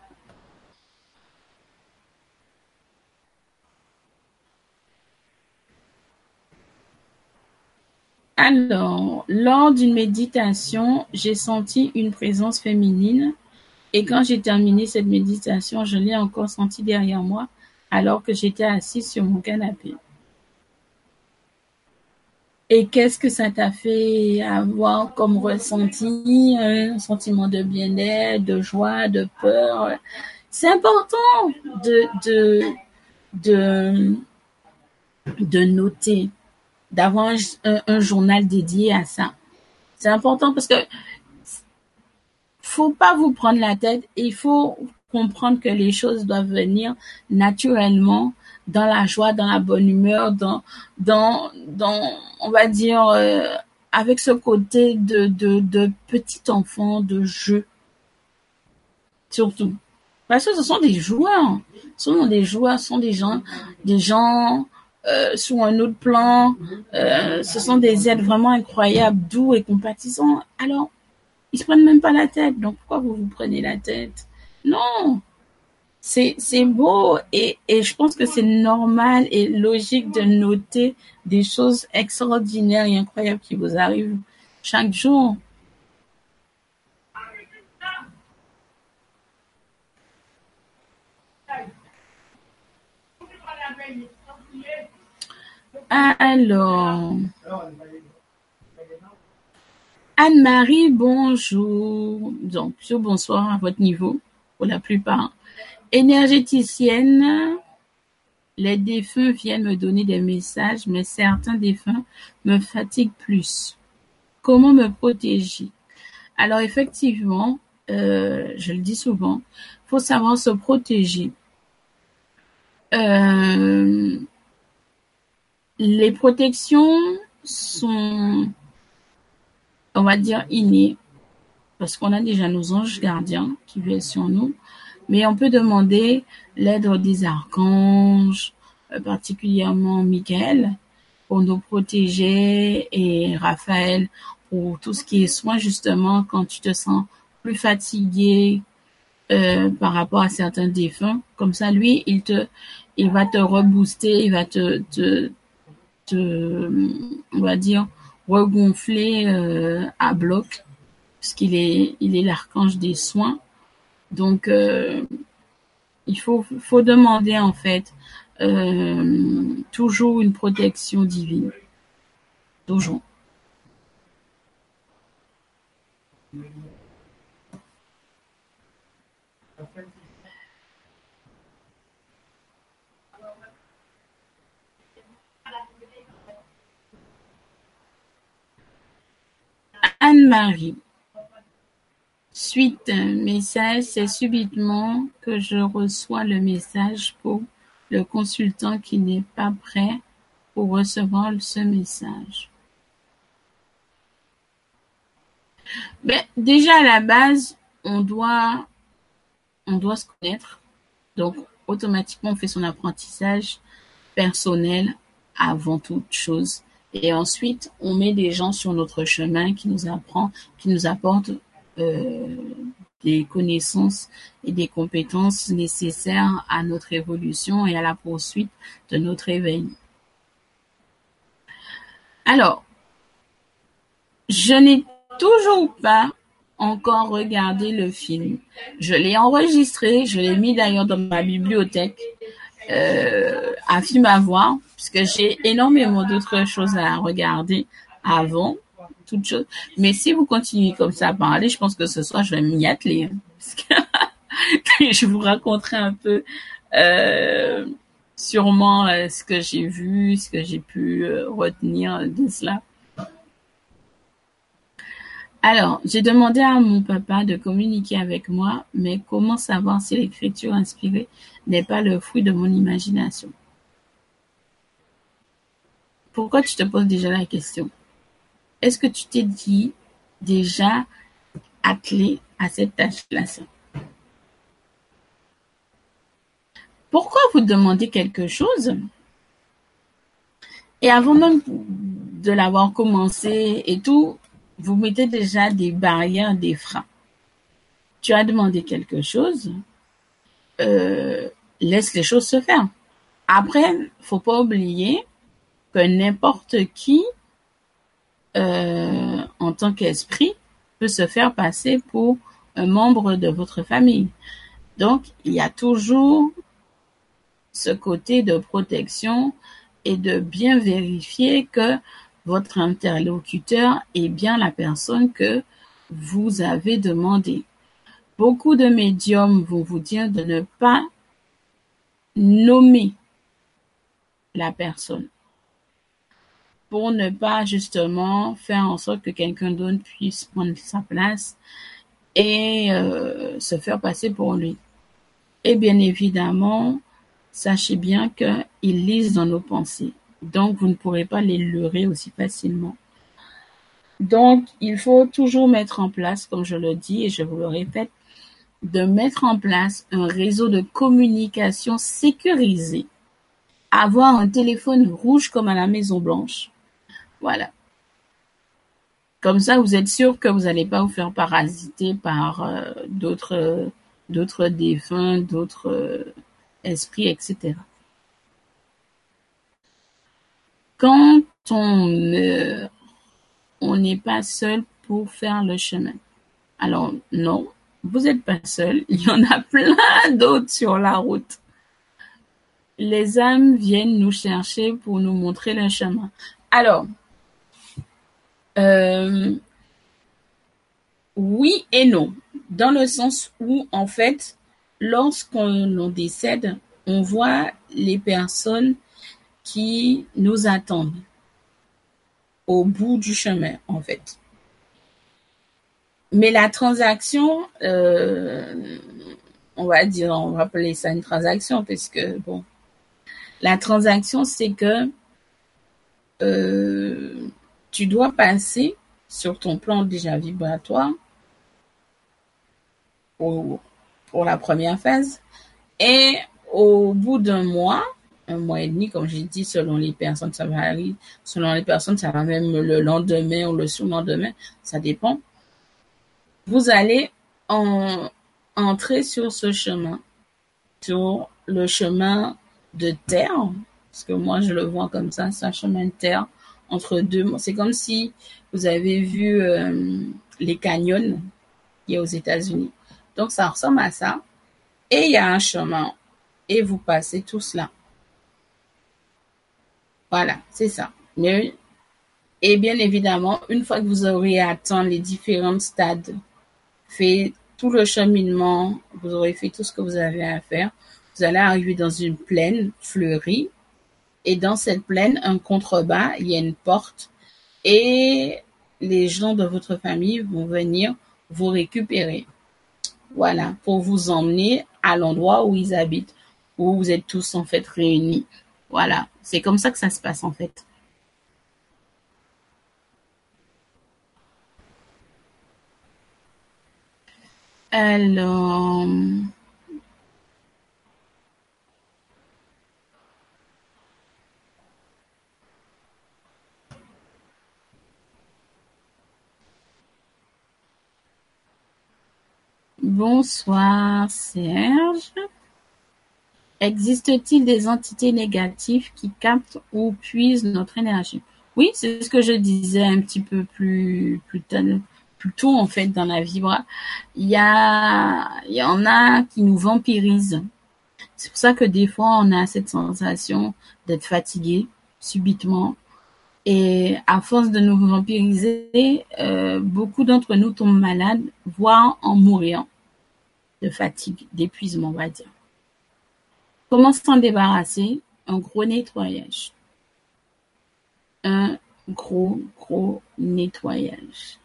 Alors, 8.37 9.25
lors 9.27 9.73
d'une 9.73 9.93
méditation, 9.93 11.05
j'ai 11.13 11.33
senti 11.35 11.91
une 11.95 12.11
présence 12.11 12.59
féminine 12.59 13.33
et 13.93 14.05
quand 14.05 14.23
j'ai 14.23 14.41
terminé 14.41 14.85
cette 14.85 15.05
méditation, 15.05 15.85
je 15.85 15.97
l'ai 15.97 16.15
encore 16.15 16.49
senti 16.49 16.83
derrière 16.83 17.23
moi 17.23 17.47
alors 17.91 18.23
que 18.23 18.33
j'étais 18.33 18.63
assise 18.65 19.09
sur 19.09 19.23
mon 19.23 19.39
canapé. 19.39 19.95
Et 22.69 22.87
qu'est-ce 22.87 23.19
que 23.19 23.29
ça 23.29 23.51
t'a 23.51 23.71
fait 23.71 24.41
avoir 24.41 25.13
comme 25.13 25.37
ressenti, 25.37 26.57
un 26.59 26.97
sentiment 26.97 27.47
de 27.47 27.61
bien-être, 27.61 28.43
de 28.43 28.61
joie, 28.61 29.07
de 29.07 29.27
peur? 29.41 29.91
C'est 30.49 30.71
important 30.71 31.17
de, 31.83 32.03
de, 32.25 32.61
de, 33.33 34.15
de 35.39 35.59
noter 35.65 36.29
d'avoir 36.91 37.33
un, 37.63 37.99
journal 37.99 38.47
dédié 38.47 38.93
à 38.93 39.03
ça. 39.03 39.33
C'est 39.97 40.09
important 40.09 40.53
parce 40.53 40.67
que 40.67 40.75
faut 42.61 42.91
pas 42.91 43.15
vous 43.15 43.31
prendre 43.33 43.59
la 43.59 43.75
tête. 43.75 44.07
Il 44.15 44.33
faut 44.33 44.77
comprendre 45.11 45.59
que 45.59 45.69
les 45.69 45.91
choses 45.91 46.25
doivent 46.25 46.51
venir 46.51 46.95
naturellement 47.29 48.33
dans 48.67 48.85
la 48.85 49.05
joie, 49.05 49.33
dans 49.33 49.47
la 49.47 49.59
bonne 49.59 49.89
humeur, 49.89 50.31
dans, 50.31 50.63
dans, 50.97 51.51
dans, 51.67 52.01
on 52.39 52.49
va 52.49 52.67
dire, 52.67 53.05
euh, 53.07 53.47
avec 53.91 54.19
ce 54.19 54.31
côté 54.31 54.95
de, 54.95 55.27
de, 55.27 55.59
de 55.59 55.91
petit 56.07 56.41
enfant, 56.49 57.01
de 57.01 57.23
jeu. 57.23 57.65
Surtout. 59.29 59.73
Parce 60.27 60.45
que 60.45 60.55
ce 60.55 60.63
sont 60.63 60.79
des 60.79 60.93
joueurs. 60.93 61.59
Ce 61.97 62.11
sont 62.11 62.25
des 62.25 62.43
joueurs, 62.43 62.79
ce 62.79 62.87
sont 62.87 62.97
des 62.97 63.11
gens, 63.11 63.41
des 63.85 63.99
gens 63.99 64.67
euh, 65.05 65.35
sur 65.35 65.63
un 65.63 65.79
autre 65.79 65.95
plan. 65.95 66.55
Euh, 66.93 67.43
ce 67.43 67.59
sont 67.59 67.77
des 67.77 68.09
êtres 68.09 68.23
vraiment 68.23 68.51
incroyables, 68.51 69.19
doux 69.29 69.53
et 69.53 69.61
compatissants. 69.63 70.41
Alors, 70.57 70.89
ils 71.51 71.59
se 71.59 71.65
prennent 71.65 71.83
même 71.83 72.01
pas 72.01 72.11
la 72.11 72.27
tête. 72.27 72.59
Donc, 72.59 72.77
pourquoi 72.77 72.99
vous 72.99 73.15
vous 73.15 73.27
prenez 73.27 73.61
la 73.61 73.77
tête? 73.77 74.27
Non 74.65 75.21
c'est 76.05 76.65
beau 76.65 77.17
et, 77.31 77.57
et 77.69 77.81
je 77.81 77.95
pense 77.95 78.15
que 78.15 78.25
c'est 78.25 78.41
normal 78.43 79.25
et 79.31 79.47
logique 79.47 80.11
de 80.11 80.21
noter 80.21 80.95
des 81.25 81.43
choses 81.43 81.87
extraordinaires 81.93 82.85
et 82.85 82.97
incroyables 82.97 83.39
qui 83.39 83.55
vous 83.55 83.77
arrivent 83.77 84.17
chaque 84.61 84.91
jour. 84.93 85.37
Alors, 95.89 97.15
Anne-Marie, 100.17 100.89
bonjour. 100.89 102.33
Donc, 102.41 102.73
bonsoir 102.91 103.53
à 103.53 103.57
votre 103.57 103.79
niveau, 103.79 104.19
pour 104.57 104.65
la 104.65 104.79
plupart. 104.79 105.31
Énergéticienne, 105.93 107.59
les 108.57 108.77
défunts 108.77 109.31
viennent 109.31 109.63
me 109.63 109.75
donner 109.75 110.03
des 110.03 110.21
messages, 110.21 110.87
mais 110.87 111.03
certains 111.03 111.53
défunts 111.53 112.03
me 112.45 112.59
fatiguent 112.59 113.13
plus. 113.19 113.77
Comment 114.41 114.73
me 114.73 114.87
protéger? 114.87 115.69
Alors, 116.35 116.61
effectivement, 116.61 117.59
euh, 117.91 118.53
je 118.57 118.73
le 118.73 118.79
dis 118.79 118.95
souvent, 118.95 119.43
faut 119.85 119.99
savoir 119.99 120.35
se 120.35 120.49
protéger. 120.49 121.31
Euh, 122.95 124.19
les 125.77 126.11
protections 126.11 126.97
sont, 127.43 128.51
on 129.93 130.01
va 130.01 130.17
dire, 130.17 130.47
innées, 130.49 130.97
parce 131.77 131.97
qu'on 131.97 132.13
a 132.13 132.21
déjà 132.21 132.47
nos 132.47 132.73
anges 132.73 132.99
gardiens 132.99 133.55
qui 133.67 133.79
veillent 133.79 134.01
sur 134.01 134.27
nous. 134.27 134.55
Mais 135.09 135.25
on 135.25 135.35
peut 135.35 135.49
demander 135.49 136.23
l'aide 136.55 136.89
des 137.01 137.25
archanges, 137.25 138.53
euh, 138.91 138.99
particulièrement 138.99 140.03
Michael, 140.03 140.71
pour 141.27 141.41
nous 141.41 141.57
protéger 141.57 142.87
et 142.91 143.37
Raphaël 143.37 144.09
pour 144.49 144.79
tout 144.79 144.93
ce 144.93 145.03
qui 145.03 145.23
est 145.23 145.27
soin 145.27 145.57
justement 145.57 146.23
quand 146.23 146.45
tu 146.45 146.61
te 146.61 146.73
sens 146.73 147.05
plus 147.41 147.55
fatigué 147.55 148.61
euh, 149.31 149.69
par 149.71 149.93
rapport 149.93 150.21
à 150.21 150.29
certains 150.29 150.67
défunts. 150.67 151.21
Comme 151.37 151.53
ça, 151.53 151.71
lui, 151.71 152.03
il 152.05 152.21
te, 152.21 152.47
il 152.97 153.09
va 153.09 153.25
te 153.25 153.37
rebooster, 153.37 154.25
il 154.25 154.31
va 154.31 154.45
te, 154.45 154.83
te, 154.91 155.31
on 157.33 157.39
va 157.39 157.55
dire, 157.55 157.87
regonfler 158.27 159.25
euh, 159.27 159.85
à 159.97 160.13
bloc, 160.13 160.63
puisqu'il 161.19 161.55
est, 161.55 161.95
il 161.99 162.15
est 162.15 162.21
l'archange 162.21 162.77
des 162.77 162.95
soins. 162.95 163.39
Donc, 164.13 164.47
euh, 164.47 165.03
il 166.05 166.19
faut, 166.19 166.45
demander 166.81 167.37
en 167.39 167.51
fait 167.51 167.93
euh, 168.41 169.55
toujours 169.71 170.21
une 170.21 170.33
protection 170.33 171.03
divine. 171.03 171.51
Toujours. 172.67 173.01
Anne-Marie. 189.99 190.75
Suite 192.35 192.87
message, 192.87 193.83
c'est 193.83 194.07
subitement 194.07 195.07
que 195.21 195.39
je 195.39 195.57
reçois 195.57 196.23
le 196.23 196.41
message 196.41 197.15
pour 197.21 197.43
le 197.91 198.03
consultant 198.03 198.79
qui 198.79 198.97
n'est 198.97 199.23
pas 199.35 199.53
prêt 199.61 200.01
pour 200.55 200.69
recevoir 200.69 201.31
ce 201.39 201.59
message. 201.59 202.49
Ben, 206.03 206.23
déjà 206.35 206.79
à 206.79 206.83
la 206.83 207.01
base, 207.01 207.55
on 207.83 208.01
doit, 208.01 208.67
on 209.67 209.77
doit 209.77 209.95
se 209.95 210.07
connaître. 210.07 210.59
Donc, 211.15 211.35
automatiquement, 211.67 212.31
on 212.31 212.35
fait 212.35 212.47
son 212.47 212.63
apprentissage 212.63 213.59
personnel 214.15 214.95
avant 215.37 215.77
toute 215.77 216.11
chose. 216.11 216.63
Et 216.93 217.13
ensuite, 217.13 217.71
on 217.79 217.93
met 217.93 218.13
des 218.13 218.31
gens 218.31 218.51
sur 218.51 218.73
notre 218.73 219.05
chemin 219.05 219.53
qui 219.53 219.67
nous 219.67 219.87
apprend, 219.87 220.31
qui 220.57 220.69
nous 220.69 220.87
apportent 220.87 221.31
des 221.77 223.25
connaissances 223.25 224.09
et 224.43 224.51
des 224.51 224.67
compétences 224.67 225.49
nécessaires 225.49 226.45
à 226.49 226.63
notre 226.63 226.93
évolution 226.93 227.67
et 227.67 227.75
à 227.75 227.81
la 227.81 227.95
poursuite 227.95 228.51
de 228.89 228.97
notre 228.97 229.29
éveil. 229.29 229.67
Alors, 232.25 232.63
je 234.29 234.53
n'ai 234.53 234.85
toujours 235.19 235.75
pas 235.75 236.09
encore 236.57 237.09
regardé 237.09 237.71
le 237.71 237.91
film. 237.91 238.37
Je 238.79 238.95
l'ai 238.95 239.17
enregistré, 239.17 240.05
je 240.05 240.19
l'ai 240.19 240.37
mis 240.37 240.55
d'ailleurs 240.55 240.85
dans 240.85 240.97
ma 240.97 241.21
bibliothèque 241.21 241.99
euh, 242.69 243.51
à 243.67 243.81
film 243.81 244.05
à 244.05 244.19
voir, 244.19 244.55
puisque 244.75 245.03
j'ai 245.03 245.37
énormément 245.43 246.07
d'autres 246.07 246.45
choses 246.47 246.77
à 246.77 246.95
regarder 246.97 247.67
avant 248.03 248.55
Mais 249.77 249.93
si 249.93 250.13
vous 250.13 250.25
continuez 250.25 250.73
comme 250.73 250.91
ça 250.91 251.09
à 251.09 251.13
parler, 251.13 251.49
je 251.49 251.57
pense 251.57 251.75
que 251.75 251.85
ce 251.85 252.03
soir 252.03 252.23
je 252.23 252.35
vais 252.35 252.41
m'y 252.41 252.65
atteler. 252.65 253.09
Hein, 253.11 253.85
je 254.91 255.05
vous 255.05 255.19
raconterai 255.19 255.77
un 255.77 255.93
peu 255.93 256.23
euh, 256.75 257.65
sûrement 258.15 258.87
euh, 258.87 259.09
ce 259.09 259.23
que 259.23 259.41
j'ai 259.41 259.67
vu, 259.67 260.17
ce 260.17 260.29
que 260.29 260.43
j'ai 260.43 260.59
pu 260.59 261.05
euh, 261.05 261.29
retenir 261.29 262.07
de 262.09 262.27
cela. 262.27 262.61
Alors, 265.45 265.81
j'ai 265.83 266.01
demandé 266.01 266.39
à 266.39 266.59
mon 266.61 266.81
papa 266.81 267.25
de 267.25 267.35
communiquer 267.35 267.97
avec 267.97 268.29
moi, 268.29 268.65
mais 268.73 269.01
comment 269.09 269.35
savoir 269.35 269.81
si 269.81 269.97
l'écriture 269.97 270.53
inspirée 270.53 271.09
n'est 271.47 271.63
pas 271.63 271.81
le 271.81 271.99
fruit 271.99 272.23
de 272.23 272.31
mon 272.31 272.45
imagination? 272.45 273.29
Pourquoi 276.13 276.41
tu 276.43 276.55
te 276.55 276.63
poses 276.63 276.85
déjà 276.85 277.09
la 277.09 277.25
question? 277.25 277.69
Est-ce 278.63 278.79
que 278.79 278.87
tu 278.87 279.07
t'es 279.07 279.23
dit 279.23 279.73
déjà 280.21 280.85
attelé 281.63 282.21
à 282.39 282.47
cette 282.47 282.73
tâche-là? 282.77 283.23
Pourquoi 286.89 287.19
vous 287.33 287.41
demandez 287.41 287.89
quelque 287.89 288.25
chose? 288.27 288.73
Et 290.81 290.89
avant 290.89 291.13
même 291.13 291.41
de 291.45 292.31
l'avoir 292.31 292.71
commencé 292.71 293.63
et 293.65 293.81
tout, 293.81 294.17
vous 294.59 294.77
mettez 294.77 295.07
déjà 295.07 295.49
des 295.49 295.73
barrières, 295.73 296.33
des 296.33 296.55
freins. 296.55 296.85
Tu 298.01 298.13
as 298.13 298.23
demandé 298.23 298.63
quelque 298.63 299.01
chose, 299.01 299.51
euh, 300.61 301.27
laisse 301.59 301.93
les 301.95 302.03
choses 302.03 302.27
se 302.27 302.39
faire. 302.39 302.69
Après, 303.27 303.91
faut 303.99 304.19
pas 304.19 304.39
oublier 304.39 305.05
que 305.73 305.79
n'importe 305.79 306.55
qui, 306.73 307.03
en 308.35 309.53
tant 309.53 309.73
qu'esprit, 309.73 310.33
peut 310.79 310.87
se 310.87 311.07
faire 311.07 311.33
passer 311.33 311.79
pour 311.91 312.17
un 312.55 312.67
membre 312.67 313.15
de 313.15 313.29
votre 313.29 313.63
famille. 313.63 314.07
Donc, 314.77 315.05
il 315.23 315.33
y 315.33 315.39
a 315.39 315.49
toujours 315.49 316.31
ce 317.51 317.69
côté 317.69 318.23
de 318.23 318.37
protection 318.37 319.33
et 319.85 319.97
de 319.97 320.19
bien 320.19 320.59
vérifier 320.59 321.45
que 321.45 321.77
votre 322.25 322.57
interlocuteur 322.57 323.79
est 323.95 324.09
bien 324.09 324.37
la 324.37 324.51
personne 324.51 325.11
que 325.11 325.43
vous 325.89 326.41
avez 326.41 326.77
demandé. 326.77 327.43
Beaucoup 328.17 328.55
de 328.55 328.65
médiums 328.65 329.43
vont 329.43 329.63
vous 329.63 329.79
dire 329.79 330.09
de 330.09 330.23
ne 330.23 330.41
pas 330.59 330.83
nommer 332.15 332.93
la 334.35 334.51
personne 334.51 335.07
pour 336.73 336.91
ne 336.91 337.11
pas 337.11 337.45
justement 337.45 338.33
faire 338.33 338.67
en 338.67 338.79
sorte 338.79 339.03
que 339.03 339.11
quelqu'un 339.11 339.51
d'autre 339.51 339.83
puisse 339.83 340.23
prendre 340.23 340.57
sa 340.57 340.79
place 340.79 341.37
et 342.15 342.71
euh, 342.71 343.39
se 343.39 343.59
faire 343.59 343.79
passer 343.79 344.09
pour 344.09 344.33
lui. 344.33 344.57
Et 345.43 345.55
bien 345.55 345.77
évidemment, 345.77 346.79
sachez 347.31 347.75
bien 347.75 348.09
qu'ils 348.09 348.85
lisent 348.87 349.13
dans 349.13 349.27
nos 349.27 349.39
pensées. 349.39 349.93
Donc, 350.23 350.57
vous 350.57 350.67
ne 350.67 350.73
pourrez 350.73 351.05
pas 351.05 351.21
les 351.21 351.37
leurrer 351.37 351.85
aussi 351.85 352.09
facilement. 352.09 352.75
Donc, 353.99 354.47
il 354.59 354.79
faut 354.79 355.05
toujours 355.05 355.47
mettre 355.47 355.79
en 355.79 355.91
place, 355.91 356.25
comme 356.25 356.43
je 356.43 356.55
le 356.55 356.73
dis 356.73 357.05
et 357.05 357.09
je 357.09 357.21
vous 357.21 357.37
le 357.37 357.45
répète, 357.45 357.91
de 358.63 358.81
mettre 358.81 359.25
en 359.25 359.37
place 359.37 359.85
un 359.91 360.07
réseau 360.07 360.47
de 360.49 360.61
communication 360.61 361.77
sécurisé. 361.77 362.87
Avoir 363.69 364.15
un 364.15 364.27
téléphone 364.27 364.91
rouge 364.91 365.29
comme 365.29 365.49
à 365.49 365.53
la 365.53 365.67
Maison 365.67 365.99
Blanche. 365.99 366.49
Voilà. 367.23 367.51
Comme 369.21 369.39
ça, 369.39 369.57
vous 369.57 369.75
êtes 369.75 369.87
sûr 369.87 370.19
que 370.19 370.27
vous 370.27 370.41
n'allez 370.41 370.65
pas 370.65 370.81
vous 370.81 370.89
faire 370.89 371.13
parasiter 371.13 371.93
par 371.93 372.43
euh, 372.43 372.73
d'autres 372.89 373.71
d'autres 374.09 374.49
défunts, 374.49 375.19
d'autres 375.21 375.69
euh, 375.71 376.13
esprits, 376.65 377.07
etc. 377.07 377.55
Quand 380.77 381.21
on 381.49 381.87
meurt, 381.87 382.69
on 383.61 383.77
n'est 383.77 384.01
pas 384.09 384.21
seul 384.21 384.63
pour 384.85 385.09
faire 385.09 385.45
le 385.45 385.55
chemin. 385.55 385.93
Alors 386.59 386.93
non, 387.13 387.47
vous 387.85 388.01
n'êtes 388.01 388.23
pas 388.23 388.41
seul. 388.43 388.83
Il 388.89 389.01
y 389.01 389.09
en 389.09 389.23
a 389.31 389.39
plein 389.39 389.77
d'autres 390.11 390.49
sur 390.49 390.77
la 390.77 390.97
route. 390.97 391.39
Les 392.77 393.17
âmes 393.17 393.55
viennent 393.55 393.97
nous 393.97 394.11
chercher 394.11 394.73
pour 394.73 394.99
nous 394.99 395.13
montrer 395.13 395.53
le 395.53 395.69
chemin. 395.69 396.11
Alors, 396.51 396.85
euh, 398.57 399.35
oui 401.15 401.65
et 401.71 401.85
non, 401.85 402.13
dans 402.49 402.71
le 402.71 402.87
sens 402.87 403.31
où 403.39 403.67
en 403.71 403.87
fait, 403.87 404.37
lorsqu'on 404.79 405.89
décède, 405.89 406.57
on 406.85 407.01
voit 407.01 407.51
les 407.73 407.97
personnes 407.97 408.75
qui 409.43 410.05
nous 410.15 410.47
attendent 410.47 410.95
au 412.47 412.65
bout 412.65 412.97
du 412.97 413.13
chemin, 413.13 413.55
en 413.67 413.81
fait. 413.81 414.17
Mais 416.11 416.31
la 416.31 416.49
transaction, 416.49 417.47
euh, 417.61 418.77
on 419.55 419.65
va 419.65 419.85
dire, 419.85 420.11
on 420.11 420.31
va 420.31 420.43
appeler 420.43 420.73
ça 420.73 420.91
une 420.91 421.01
transaction, 421.01 421.63
parce 421.63 421.89
que, 421.89 422.17
bon, 422.19 422.43
la 423.41 423.57
transaction, 423.57 424.23
c'est 424.23 424.51
que 424.51 424.89
euh, 426.21 427.27
tu 427.73 427.87
dois 427.87 428.13
passer 428.13 428.75
sur 429.09 429.37
ton 429.37 429.57
plan 429.57 429.83
déjà 429.83 430.17
vibratoire 430.17 430.91
pour 433.17 433.59
la 434.25 434.37
première 434.37 434.79
phase. 434.79 435.19
Et 435.79 436.17
au 436.51 436.93
bout 436.93 437.17
d'un 437.17 437.43
mois, 437.43 437.83
un 438.27 438.37
mois 438.37 438.61
et 438.61 438.67
demi, 438.67 438.89
comme 438.89 439.07
j'ai 439.07 439.23
dit, 439.23 439.43
selon 439.43 439.77
les 439.77 439.91
personnes, 439.91 440.33
ça 440.33 440.45
varie. 440.45 440.95
Selon 441.23 441.53
les 441.53 441.63
personnes, 441.63 441.97
ça 441.97 442.11
va 442.11 442.23
même 442.23 442.51
le 442.51 442.79
lendemain 442.79 443.47
ou 443.47 443.55
le 443.55 443.67
surlendemain, 443.67 444.31
ça 444.61 444.79
dépend. 444.79 445.19
Vous 446.45 446.69
allez 446.69 447.11
en, 447.49 448.09
entrer 448.55 449.03
sur 449.03 449.31
ce 449.31 449.51
chemin, 449.51 449.99
sur 450.81 451.29
le 451.47 451.65
chemin 451.67 452.37
de 452.73 452.93
terre, 453.07 453.51
parce 453.91 454.03
que 454.03 454.13
moi 454.13 454.41
je 454.41 454.53
le 454.53 454.63
vois 454.63 454.89
comme 454.89 455.11
ça, 455.11 455.31
c'est 455.31 455.45
un 455.45 455.51
chemin 455.51 455.85
de 455.85 455.91
terre 455.91 456.27
entre 456.73 457.01
deux. 457.01 457.25
C'est 457.37 457.53
comme 457.53 457.73
si 457.73 458.13
vous 458.51 458.65
avez 458.65 459.01
vu 459.01 459.41
euh, 459.41 460.03
les 460.39 460.57
canyons 460.57 461.19
qui 461.85 461.95
est 461.95 461.99
aux 461.99 462.05
États-Unis. 462.05 462.71
Donc 463.15 463.31
ça 463.31 463.49
ressemble 463.49 463.79
à 463.79 463.91
ça. 463.91 464.21
Et 464.89 465.05
il 465.05 465.11
y 465.11 465.17
a 465.17 465.27
un 465.27 465.39
chemin. 465.39 465.93
Et 466.49 466.61
vous 466.61 466.77
passez 466.77 467.21
tout 467.21 467.39
cela. 467.39 467.69
Voilà, 470.11 470.37
c'est 470.51 470.69
ça. 470.69 470.91
Et 472.41 472.57
bien 472.57 472.77
évidemment, 472.77 473.39
une 473.49 473.63
fois 473.63 473.79
que 473.79 473.85
vous 473.85 474.05
aurez 474.05 474.39
atteint 474.39 474.83
les 474.83 474.99
différents 474.99 475.59
stades, 475.59 476.15
fait 476.87 477.33
tout 477.57 477.69
le 477.69 477.85
cheminement, 477.85 478.79
vous 479.01 479.13
aurez 479.13 479.33
fait 479.33 479.49
tout 479.49 479.63
ce 479.63 479.71
que 479.71 479.81
vous 479.81 479.95
avez 479.95 480.23
à 480.23 480.41
faire, 480.41 480.71
vous 481.15 481.23
allez 481.23 481.37
arriver 481.37 481.75
dans 481.75 481.89
une 481.89 482.17
plaine 482.17 482.71
fleurie. 482.79 483.49
Et 484.25 484.35
dans 484.35 484.55
cette 484.55 484.83
plaine, 484.83 485.19
un 485.23 485.37
contrebas, 485.37 486.15
il 486.19 486.27
y 486.27 486.35
a 486.35 486.39
une 486.39 486.55
porte. 486.55 487.09
Et 487.63 488.39
les 488.81 489.07
gens 489.07 489.35
de 489.35 489.45
votre 489.45 489.77
famille 489.77 490.19
vont 490.19 490.45
venir 490.45 490.95
vous 491.29 491.47
récupérer. 491.47 492.25
Voilà, 493.15 493.55
pour 493.63 493.81
vous 493.81 494.09
emmener 494.09 494.65
à 494.81 494.97
l'endroit 494.97 495.45
où 495.45 495.55
ils 495.55 495.75
habitent, 495.75 496.15
où 496.57 496.75
vous 496.75 496.91
êtes 496.91 497.07
tous 497.07 497.35
en 497.35 497.45
fait 497.45 497.65
réunis. 497.67 498.25
Voilà, 498.69 499.07
c'est 499.21 499.41
comme 499.41 499.57
ça 499.57 499.71
que 499.71 499.77
ça 499.77 499.89
se 499.89 500.01
passe 500.01 500.23
en 500.23 500.31
fait. 500.31 500.65
Alors, 507.71 508.87
Bonsoir 522.83 524.11
Serge. 524.11 525.13
Existe-t-il 526.59 527.45
des 527.45 527.69
entités 527.69 528.11
négatives 528.11 528.91
qui 528.93 529.09
captent 529.21 529.57
ou 529.71 529.93
puisent 530.01 530.43
notre 530.43 530.77
énergie? 530.77 531.21
Oui, 531.55 531.69
c'est 531.75 532.03
ce 532.03 532.09
que 532.09 532.21
je 532.21 532.33
disais 532.33 532.83
un 532.83 532.99
petit 532.99 533.21
peu 533.21 533.45
plus 533.45 534.19
plus, 534.27 534.43
tôt 535.31 535.57
en 535.57 535.65
fait 535.65 535.87
dans 535.87 536.03
la 536.03 536.21
vibra. 536.21 536.65
Il 537.15 537.29
y 537.29 537.37
a 537.37 538.29
il 538.49 538.55
y 538.55 538.61
en 538.61 538.85
a 538.85 539.23
qui 539.23 539.43
nous 539.43 539.57
vampirisent. 539.57 540.43
C'est 541.15 541.29
pour 541.29 541.37
ça 541.37 541.53
que 541.53 541.63
des 541.63 541.87
fois 541.87 542.19
on 542.19 542.33
a 542.33 542.45
cette 542.47 542.67
sensation 542.67 543.53
d'être 543.87 544.05
fatigué 544.05 544.67
subitement 544.99 545.77
et 546.45 546.97
à 547.07 547.21
force 547.21 547.49
de 547.49 547.61
nous 547.61 547.77
vampiriser, 547.77 549.05
euh, 549.19 549.61
beaucoup 549.61 550.03
d'entre 550.03 550.35
nous 550.35 550.51
tombent 550.51 550.77
malades, 550.77 551.23
voire 551.45 551.97
en 552.01 552.17
mourant 552.17 552.67
de 553.63 553.69
fatigue, 553.69 554.27
d'épuisement, 554.33 554.89
on 554.89 554.91
va 554.91 555.09
dire. 555.09 555.31
Comment 556.69 556.91
s'en 556.91 557.17
débarrasser? 557.17 558.01
Un 558.27 558.39
gros 558.39 558.65
nettoyage. 558.65 559.51
Un 561.23 561.57
gros, 561.89 562.41
gros 562.59 563.01
nettoyage 563.17 564.37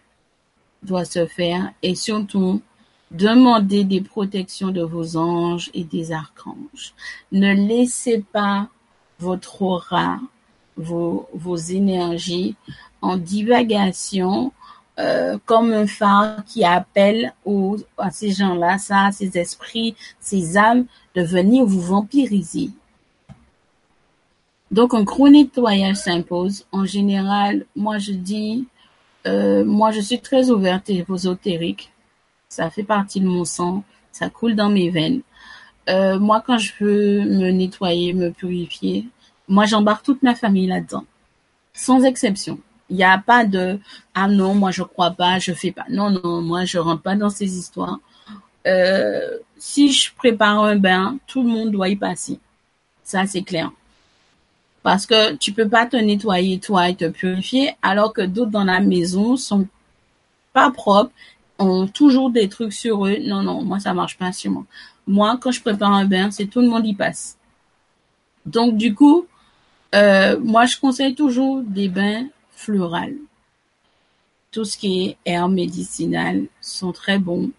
doit 0.82 1.04
se 1.04 1.26
faire 1.26 1.72
et 1.82 1.94
surtout 1.94 2.62
demandez 3.10 3.84
des 3.84 4.00
protections 4.00 4.70
de 4.70 4.82
vos 4.82 5.16
anges 5.16 5.70
et 5.74 5.84
des 5.84 6.12
archanges. 6.12 6.94
Ne 7.32 7.52
laissez 7.54 8.24
pas 8.32 8.68
votre 9.18 9.62
aura, 9.62 10.20
vos, 10.76 11.28
vos 11.34 11.56
énergies 11.56 12.54
en 13.00 13.16
divagation 13.16 14.52
euh, 14.98 15.38
comme 15.46 15.72
un 15.72 15.86
phare 15.86 16.44
qui 16.44 16.64
appelle 16.64 17.32
aux, 17.44 17.76
à 17.98 18.10
ces 18.10 18.32
gens-là, 18.32 18.78
ça, 18.78 19.10
ces 19.12 19.38
esprits, 19.38 19.94
ces 20.18 20.56
âmes, 20.56 20.86
de 21.14 21.22
venir 21.22 21.64
vous 21.64 21.80
vampiriser. 21.80 22.70
Donc 24.70 24.94
un 24.94 25.02
gros 25.02 25.28
nettoyage 25.28 25.96
s'impose. 25.96 26.66
En 26.72 26.84
général, 26.84 27.64
moi 27.76 27.98
je 27.98 28.12
dis, 28.12 28.66
euh, 29.26 29.64
moi 29.64 29.92
je 29.92 30.00
suis 30.00 30.20
très 30.20 30.50
ouverte 30.50 30.90
et 30.90 31.04
ésotérique. 31.08 31.92
Ça 32.48 32.68
fait 32.68 32.82
partie 32.82 33.20
de 33.20 33.26
mon 33.26 33.44
sang, 33.44 33.84
ça 34.10 34.28
coule 34.30 34.56
dans 34.56 34.68
mes 34.68 34.90
veines. 34.90 35.22
Euh, 35.88 36.18
moi 36.18 36.42
quand 36.44 36.58
je 36.58 36.72
veux 36.80 37.20
me 37.24 37.50
nettoyer, 37.50 38.12
me 38.14 38.30
purifier, 38.30 39.06
moi 39.46 39.64
j'embarque 39.64 40.04
toute 40.04 40.22
ma 40.22 40.34
famille 40.34 40.66
là-dedans, 40.66 41.04
sans 41.72 42.02
exception. 42.02 42.58
Il 42.90 42.96
n'y 42.96 43.04
a 43.04 43.18
pas 43.18 43.44
de 43.44 43.78
ah 44.14 44.28
non, 44.28 44.54
moi 44.54 44.70
je 44.70 44.82
crois 44.82 45.10
pas, 45.10 45.38
je 45.38 45.52
fais 45.52 45.72
pas. 45.72 45.84
Non, 45.90 46.10
non, 46.10 46.40
moi 46.42 46.64
je 46.64 46.78
rentre 46.78 47.02
pas 47.02 47.16
dans 47.16 47.30
ces 47.30 47.58
histoires. 47.58 47.98
Euh, 48.66 49.38
si 49.58 49.92
je 49.92 50.12
prépare 50.14 50.62
un 50.64 50.76
bain, 50.76 51.18
tout 51.26 51.42
le 51.42 51.48
monde 51.48 51.70
doit 51.70 51.88
y 51.88 51.96
passer. 51.96 52.38
Ça 53.04 53.26
c'est 53.26 53.42
clair. 53.42 53.70
Parce 54.82 55.06
que 55.06 55.34
tu 55.34 55.52
peux 55.52 55.68
pas 55.68 55.86
te 55.86 55.96
nettoyer 55.96 56.58
toi 56.60 56.88
et 56.88 56.96
te 56.96 57.08
purifier 57.08 57.72
alors 57.82 58.12
que 58.12 58.22
d'autres 58.22 58.50
dans 58.50 58.64
la 58.64 58.80
maison 58.80 59.36
sont 59.36 59.66
pas 60.52 60.70
propres, 60.70 61.12
ont 61.58 61.86
toujours 61.86 62.30
des 62.30 62.48
trucs 62.48 62.72
sur 62.72 63.06
eux. 63.06 63.18
Non, 63.22 63.42
non, 63.42 63.62
moi 63.64 63.80
ça 63.80 63.92
marche 63.94 64.16
pas 64.18 64.32
sur 64.32 64.50
moi. 64.52 64.64
Moi, 65.06 65.38
quand 65.40 65.50
je 65.50 65.60
prépare 65.62 65.92
un 65.92 66.04
bain, 66.04 66.30
c'est 66.30 66.46
tout 66.46 66.60
le 66.60 66.68
monde 66.68 66.86
y 66.86 66.94
passe. 66.94 67.36
Donc 68.46 68.76
du 68.76 68.94
coup, 68.94 69.26
euh, 69.94 70.38
moi 70.40 70.66
je 70.66 70.78
conseille 70.78 71.14
toujours 71.14 71.62
des 71.62 71.88
bains 71.88 72.26
floral. 72.58 73.14
Tout 74.50 74.64
ce 74.64 74.76
qui 74.76 74.92
est 75.04 75.16
herbes 75.24 75.52
médicinales 75.52 76.46
sont 76.60 76.92
très 76.92 77.18
bons. 77.18 77.50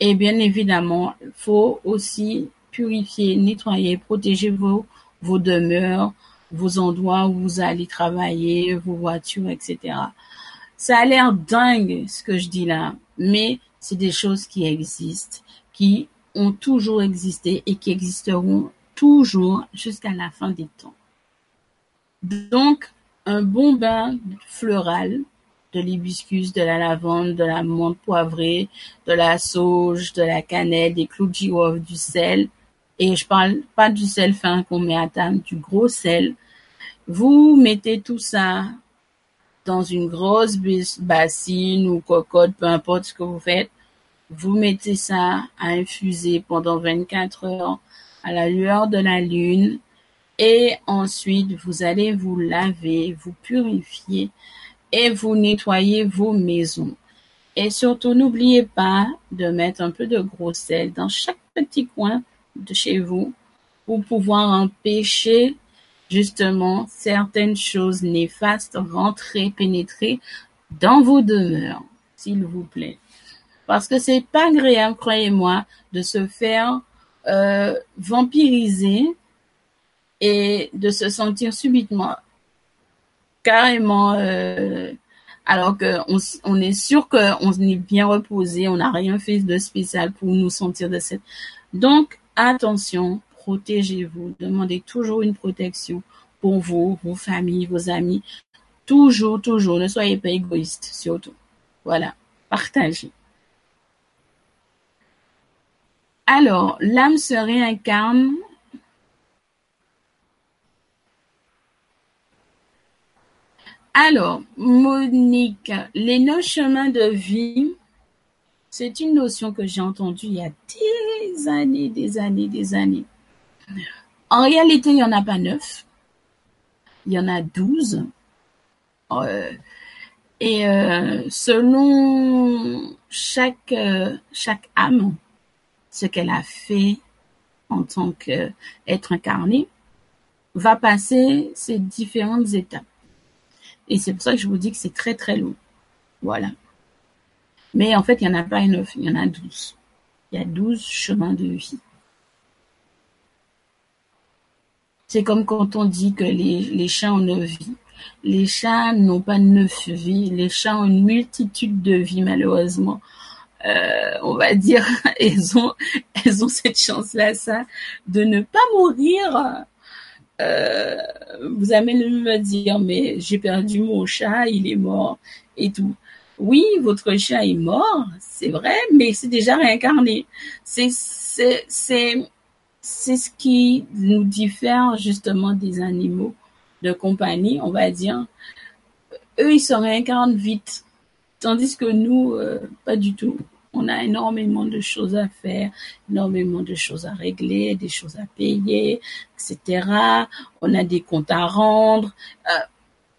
Et 0.00 0.14
bien 0.14 0.38
évidemment, 0.38 1.14
faut 1.34 1.80
aussi 1.84 2.48
purifier, 2.70 3.36
nettoyer, 3.36 3.98
protéger 3.98 4.50
vos, 4.50 4.86
vos 5.20 5.38
demeures, 5.38 6.12
vos 6.50 6.78
endroits 6.78 7.26
où 7.26 7.34
vous 7.34 7.60
allez 7.60 7.86
travailler, 7.86 8.74
vos 8.74 8.94
voitures, 8.94 9.50
etc. 9.50 9.78
Ça 10.76 10.98
a 10.98 11.04
l'air 11.04 11.32
dingue 11.32 12.06
ce 12.08 12.22
que 12.22 12.38
je 12.38 12.48
dis 12.48 12.64
là, 12.64 12.94
mais 13.18 13.58
c'est 13.80 13.96
des 13.96 14.12
choses 14.12 14.46
qui 14.46 14.64
existent, 14.64 15.38
qui 15.72 16.08
ont 16.34 16.52
toujours 16.52 17.02
existé 17.02 17.62
et 17.66 17.74
qui 17.74 17.90
existeront 17.90 18.70
toujours 18.94 19.64
jusqu'à 19.74 20.12
la 20.12 20.30
fin 20.30 20.50
des 20.50 20.68
temps. 20.78 20.94
Donc, 22.22 22.90
un 23.28 23.42
bon 23.42 23.74
bain 23.74 24.18
floral, 24.46 25.20
de 25.74 25.80
l'hibiscus, 25.80 26.54
de 26.54 26.62
la 26.62 26.78
lavande, 26.78 27.34
de 27.34 27.44
la 27.44 27.62
menthe 27.62 27.98
poivrée, 27.98 28.70
de 29.06 29.12
la 29.12 29.36
sauge, 29.36 30.14
de 30.14 30.22
la 30.22 30.40
cannelle, 30.40 30.94
des 30.94 31.06
clous 31.06 31.26
de 31.26 31.34
girofle, 31.34 31.80
du 31.80 31.96
sel. 31.96 32.48
Et 32.98 33.14
je 33.14 33.26
parle 33.26 33.58
pas 33.76 33.90
du 33.90 34.06
sel 34.06 34.32
fin 34.32 34.62
qu'on 34.62 34.78
met 34.78 34.96
à 34.96 35.08
table, 35.08 35.40
du 35.42 35.56
gros 35.56 35.88
sel. 35.88 36.36
Vous 37.06 37.54
mettez 37.56 38.00
tout 38.00 38.18
ça 38.18 38.64
dans 39.66 39.82
une 39.82 40.08
grosse 40.08 40.56
bassine 40.98 41.86
ou 41.86 42.00
cocotte, 42.00 42.54
peu 42.58 42.66
importe 42.66 43.04
ce 43.04 43.14
que 43.14 43.24
vous 43.24 43.40
faites. 43.40 43.70
Vous 44.30 44.56
mettez 44.56 44.96
ça 44.96 45.44
à 45.58 45.68
infuser 45.68 46.42
pendant 46.48 46.78
24 46.78 47.44
heures 47.44 47.78
à 48.24 48.32
la 48.32 48.48
lueur 48.48 48.88
de 48.88 48.98
la 48.98 49.20
lune 49.20 49.80
et 50.38 50.76
ensuite, 50.86 51.52
vous 51.64 51.82
allez 51.82 52.12
vous 52.12 52.38
laver, 52.38 53.16
vous 53.20 53.34
purifier 53.42 54.30
et 54.92 55.10
vous 55.10 55.34
nettoyer 55.34 56.04
vos 56.04 56.32
maisons. 56.32 56.96
Et 57.56 57.70
surtout, 57.70 58.14
n'oubliez 58.14 58.62
pas 58.62 59.08
de 59.32 59.50
mettre 59.50 59.80
un 59.80 59.90
peu 59.90 60.06
de 60.06 60.20
gros 60.20 60.54
sel 60.54 60.92
dans 60.92 61.08
chaque 61.08 61.38
petit 61.54 61.86
coin 61.86 62.22
de 62.54 62.72
chez 62.72 63.00
vous 63.00 63.32
pour 63.84 64.04
pouvoir 64.04 64.50
empêcher 64.50 65.56
justement 66.08 66.86
certaines 66.88 67.56
choses 67.56 68.02
néfastes 68.02 68.78
rentrer, 68.78 69.50
pénétrer 69.50 70.20
dans 70.80 71.02
vos 71.02 71.20
demeures, 71.20 71.82
s'il 72.14 72.44
vous 72.44 72.62
plaît. 72.62 72.98
Parce 73.66 73.88
que 73.88 73.98
c'est 73.98 74.24
pas 74.30 74.48
agréable, 74.48 74.96
croyez-moi, 74.96 75.66
de 75.92 76.02
se 76.02 76.26
faire 76.26 76.80
euh, 77.26 77.74
vampiriser 77.98 79.04
et 80.20 80.70
de 80.72 80.90
se 80.90 81.08
sentir 81.08 81.52
subitement 81.52 82.16
carrément 83.42 84.14
euh, 84.14 84.92
alors 85.46 85.78
qu'on 85.78 86.18
on 86.44 86.60
est 86.60 86.72
sûr 86.72 87.08
qu'on 87.08 87.52
est 87.52 87.76
bien 87.76 88.06
reposé, 88.06 88.68
on 88.68 88.76
n'a 88.76 88.90
rien 88.90 89.18
fait 89.18 89.38
de 89.38 89.56
spécial 89.56 90.12
pour 90.12 90.28
nous 90.28 90.50
sentir 90.50 90.90
de 90.90 90.98
cette. 90.98 91.22
Donc, 91.72 92.18
attention, 92.36 93.22
protégez-vous. 93.38 94.34
Demandez 94.38 94.82
toujours 94.84 95.22
une 95.22 95.34
protection 95.34 96.02
pour 96.42 96.60
vous, 96.60 96.98
vos 97.02 97.14
familles, 97.14 97.64
vos 97.64 97.88
amis. 97.88 98.22
Toujours, 98.84 99.40
toujours. 99.40 99.78
Ne 99.78 99.88
soyez 99.88 100.18
pas 100.18 100.28
égoïste, 100.28 100.84
surtout. 100.92 101.34
Voilà. 101.84 102.14
Partagez. 102.50 103.10
Alors, 106.26 106.76
l'âme 106.80 107.16
se 107.16 107.34
réincarne 107.34 108.32
Alors, 114.00 114.42
Monique, 114.56 115.72
les 115.92 116.20
neuf 116.20 116.44
chemins 116.44 116.88
de 116.88 117.10
vie, 117.10 117.74
c'est 118.70 119.00
une 119.00 119.14
notion 119.14 119.52
que 119.52 119.66
j'ai 119.66 119.80
entendue 119.80 120.26
il 120.26 120.34
y 120.34 120.40
a 120.40 120.50
des 120.68 121.48
années, 121.48 121.88
des 121.88 122.16
années, 122.16 122.46
des 122.46 122.74
années. 122.74 123.04
En 124.30 124.44
réalité, 124.44 124.90
il 124.90 124.96
n'y 124.96 125.02
en 125.02 125.10
a 125.10 125.20
pas 125.20 125.36
neuf. 125.38 125.84
Il 127.06 127.14
y 127.14 127.18
en 127.18 127.26
a 127.26 127.42
douze. 127.42 128.04
Euh, 129.10 129.50
et 130.38 130.68
euh, 130.68 131.24
selon 131.28 132.94
chaque, 133.10 133.72
euh, 133.72 134.16
chaque 134.30 134.70
âme, 134.76 135.16
ce 135.90 136.06
qu'elle 136.06 136.30
a 136.30 136.44
fait 136.44 136.98
en 137.68 137.82
tant 137.82 138.12
qu'être 138.12 139.10
incarné, 139.10 139.66
va 140.54 140.76
passer 140.76 141.50
ces 141.56 141.80
différentes 141.80 142.54
étapes. 142.54 142.84
Et 143.88 143.98
c'est 143.98 144.12
pour 144.12 144.22
ça 144.22 144.32
que 144.32 144.38
je 144.38 144.48
vous 144.48 144.58
dis 144.58 144.70
que 144.70 144.76
c'est 144.76 144.94
très 144.94 145.14
très 145.14 145.36
lourd. 145.36 145.54
Voilà. 146.22 146.50
Mais 147.74 147.94
en 147.96 148.02
fait, 148.02 148.20
il 148.20 148.28
n'y 148.28 148.34
en 148.34 148.38
a 148.38 148.42
pas 148.42 148.66
neuf, 148.66 148.94
il 148.96 149.04
y 149.04 149.10
en 149.10 149.16
a 149.16 149.26
douze. 149.26 149.76
Il 150.32 150.38
y 150.38 150.42
a 150.42 150.44
douze 150.44 150.82
chemins 150.82 151.32
de 151.32 151.46
vie. 151.46 151.78
C'est 155.06 155.22
comme 155.22 155.46
quand 155.46 155.74
on 155.76 155.86
dit 155.86 156.12
que 156.12 156.24
les, 156.24 156.60
les 156.60 156.88
chats 156.88 157.14
ont 157.14 157.18
neuf 157.18 157.44
vies. 157.44 157.74
Les 158.24 158.46
chats 158.46 158.92
n'ont 158.92 159.20
pas 159.20 159.38
neuf 159.38 159.88
vies. 159.88 160.30
Les 160.30 160.48
chats 160.48 160.78
ont 160.78 160.84
une 160.84 161.04
multitude 161.04 161.80
de 161.82 161.94
vies, 161.94 162.22
malheureusement. 162.22 163.00
Euh, 163.64 164.12
on 164.22 164.36
va 164.36 164.54
dire, 164.54 164.86
elles 165.20 165.58
ont, 165.58 165.72
elles 166.14 166.44
ont 166.44 166.48
cette 166.48 166.78
chance-là, 166.78 167.34
ça, 167.34 167.64
de 168.06 168.22
ne 168.22 168.42
pas 168.42 168.58
mourir 168.74 169.64
euh, 170.40 170.96
vous 171.50 171.72
allez 171.72 171.94
me 171.94 172.38
dire, 172.38 172.78
mais 172.78 173.16
j'ai 173.18 173.38
perdu 173.38 173.80
mon 173.82 174.06
chat, 174.06 174.46
il 174.48 174.66
est 174.70 174.76
mort 174.76 175.18
et 175.56 175.70
tout. 175.70 175.94
Oui, 176.38 176.64
votre 176.80 177.16
chat 177.16 177.44
est 177.44 177.54
mort, 177.54 178.06
c'est 178.20 178.50
vrai, 178.50 178.76
mais 178.94 179.12
c'est 179.12 179.28
déjà 179.28 179.56
réincarné. 179.56 180.26
C'est 180.64 180.88
c'est 180.90 181.64
c'est 181.68 182.28
c'est 182.80 183.16
ce 183.16 183.30
qui 183.36 183.86
nous 183.94 184.24
diffère 184.24 184.96
justement 184.96 185.52
des 185.54 185.80
animaux 185.80 186.34
de 186.82 186.92
compagnie, 186.92 187.60
on 187.62 187.70
va 187.70 187.90
dire. 187.90 188.26
Eux, 189.40 189.54
ils 189.54 189.60
se 189.60 189.74
réincarnent 189.74 190.36
vite, 190.36 190.84
tandis 191.40 191.76
que 191.76 191.84
nous, 191.84 192.34
euh, 192.34 192.60
pas 192.84 192.96
du 192.96 193.14
tout. 193.14 193.36
On 193.72 193.88
a 193.88 194.02
énormément 194.02 194.64
de 194.64 194.80
choses 194.80 195.14
à 195.14 195.28
faire, 195.28 195.70
énormément 196.10 196.62
de 196.62 196.74
choses 196.74 197.06
à 197.06 197.12
régler, 197.12 197.74
des 197.74 197.88
choses 197.88 198.16
à 198.16 198.24
payer, 198.36 199.00
etc. 199.34 199.86
On 200.62 200.74
a 200.74 200.84
des 200.84 201.00
comptes 201.00 201.30
à 201.30 201.46
rendre. 201.46 202.14
Euh, 202.46 202.60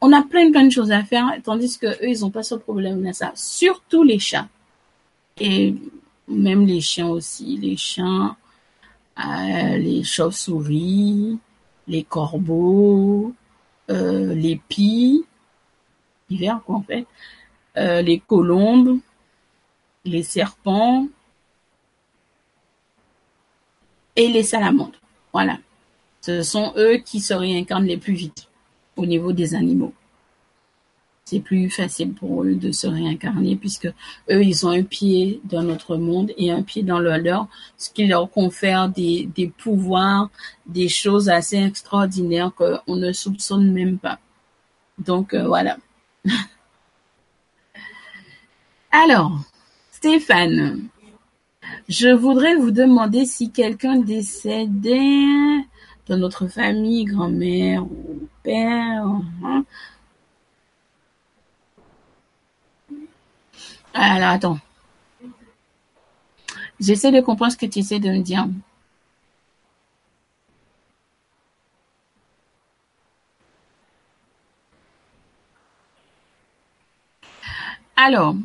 on 0.01 0.11
a 0.11 0.23
plein, 0.23 0.51
plein 0.51 0.65
de 0.65 0.71
choses 0.71 0.91
à 0.91 1.03
faire, 1.03 1.29
tandis 1.43 1.77
que 1.77 1.87
eux, 1.87 2.09
ils 2.09 2.21
n'ont 2.21 2.31
pas 2.31 2.43
ce 2.43 2.55
problème-là. 2.55 3.13
Ça. 3.13 3.31
Surtout 3.35 4.03
les 4.03 4.19
chats. 4.19 4.47
Et 5.39 5.75
même 6.27 6.65
les 6.65 6.81
chiens 6.81 7.07
aussi. 7.07 7.57
Les 7.57 7.77
chiens, 7.77 8.35
euh, 9.19 9.77
les 9.77 10.03
chauves-souris, 10.03 11.37
les 11.87 12.03
corbeaux, 12.03 13.33
euh, 13.91 14.33
les 14.33 14.59
pies, 14.67 15.25
hiver 16.29 16.61
quoi 16.65 16.75
en 16.77 16.83
fait, 16.83 17.05
les 17.75 18.19
colombes, 18.19 18.99
les 20.05 20.23
serpents 20.23 21.07
et 24.15 24.27
les 24.27 24.43
salamandres. 24.43 24.99
Voilà. 25.33 25.57
Ce 26.21 26.43
sont 26.43 26.73
eux 26.77 26.97
qui 26.97 27.19
se 27.19 27.33
réincarnent 27.33 27.85
les 27.85 27.97
plus 27.97 28.13
vite 28.13 28.47
au 28.97 29.05
niveau 29.05 29.31
des 29.31 29.55
animaux. 29.55 29.93
C'est 31.25 31.39
plus 31.39 31.69
facile 31.69 32.13
pour 32.13 32.43
eux 32.43 32.55
de 32.55 32.71
se 32.71 32.87
réincarner 32.87 33.55
puisque 33.55 33.85
eux, 33.85 34.43
ils 34.43 34.65
ont 34.65 34.71
un 34.71 34.81
pied 34.81 35.39
dans 35.43 35.61
notre 35.61 35.95
monde 35.95 36.31
et 36.37 36.51
un 36.51 36.63
pied 36.63 36.81
dans 36.81 36.99
le 36.99 37.15
leur, 37.17 37.47
ce 37.77 37.91
qui 37.91 38.07
leur 38.07 38.31
confère 38.31 38.89
des, 38.89 39.29
des 39.35 39.47
pouvoirs, 39.47 40.31
des 40.65 40.89
choses 40.89 41.29
assez 41.29 41.57
extraordinaires 41.57 42.51
qu'on 42.55 42.95
ne 42.95 43.11
soupçonne 43.11 43.71
même 43.71 43.99
pas. 43.99 44.17
Donc 44.97 45.33
euh, 45.33 45.47
voilà. 45.47 45.77
Alors, 48.91 49.39
Stéphane, 49.99 50.87
je 51.89 52.07
voudrais 52.07 52.55
vous 52.55 52.71
demander 52.71 53.25
si 53.25 53.51
quelqu'un 53.51 53.97
décédait 53.97 55.65
dans 56.07 56.15
notre 56.15 56.47
famille, 56.47 57.03
grand-mère 57.03 57.83
ou 57.83 58.29
père. 58.41 59.03
Hein. 59.43 59.65
Alors, 63.93 64.29
attends. 64.29 64.59
J'essaie 66.79 67.11
de 67.11 67.19
comprendre 67.19 67.51
ce 67.51 67.57
que 67.57 67.65
tu 67.65 67.79
essaies 67.79 67.99
de 67.99 68.09
me 68.09 68.21
dire. 68.21 68.47
Alors, 77.97 78.35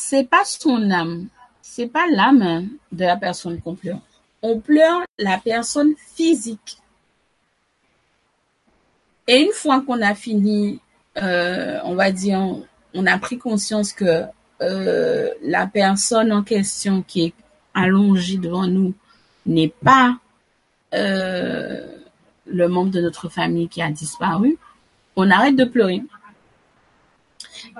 c'est 0.00 0.24
pas 0.24 0.44
son 0.44 0.90
âme, 0.90 1.28
c'est 1.60 1.86
pas 1.86 2.06
l'âme 2.10 2.68
de 2.90 3.04
la 3.04 3.16
personne 3.16 3.60
qu'on 3.60 3.74
pleure. 3.74 4.00
On 4.42 4.58
pleure 4.58 5.02
la 5.18 5.38
personne 5.38 5.94
physique. 6.14 6.78
Et 9.28 9.42
une 9.42 9.52
fois 9.52 9.82
qu'on 9.82 10.00
a 10.00 10.14
fini, 10.14 10.80
euh, 11.18 11.78
on 11.84 11.94
va 11.94 12.10
dire, 12.10 12.40
on 12.94 13.06
a 13.06 13.18
pris 13.18 13.38
conscience 13.38 13.92
que 13.92 14.24
euh, 14.62 15.30
la 15.42 15.66
personne 15.66 16.32
en 16.32 16.42
question 16.42 17.02
qui 17.06 17.26
est 17.26 17.34
allongée 17.74 18.38
devant 18.38 18.66
nous 18.66 18.94
n'est 19.44 19.72
pas 19.84 20.16
euh, 20.94 21.86
le 22.46 22.68
membre 22.68 22.90
de 22.90 23.00
notre 23.02 23.28
famille 23.28 23.68
qui 23.68 23.82
a 23.82 23.90
disparu, 23.90 24.58
on 25.14 25.30
arrête 25.30 25.56
de 25.56 25.64
pleurer. 25.64 26.02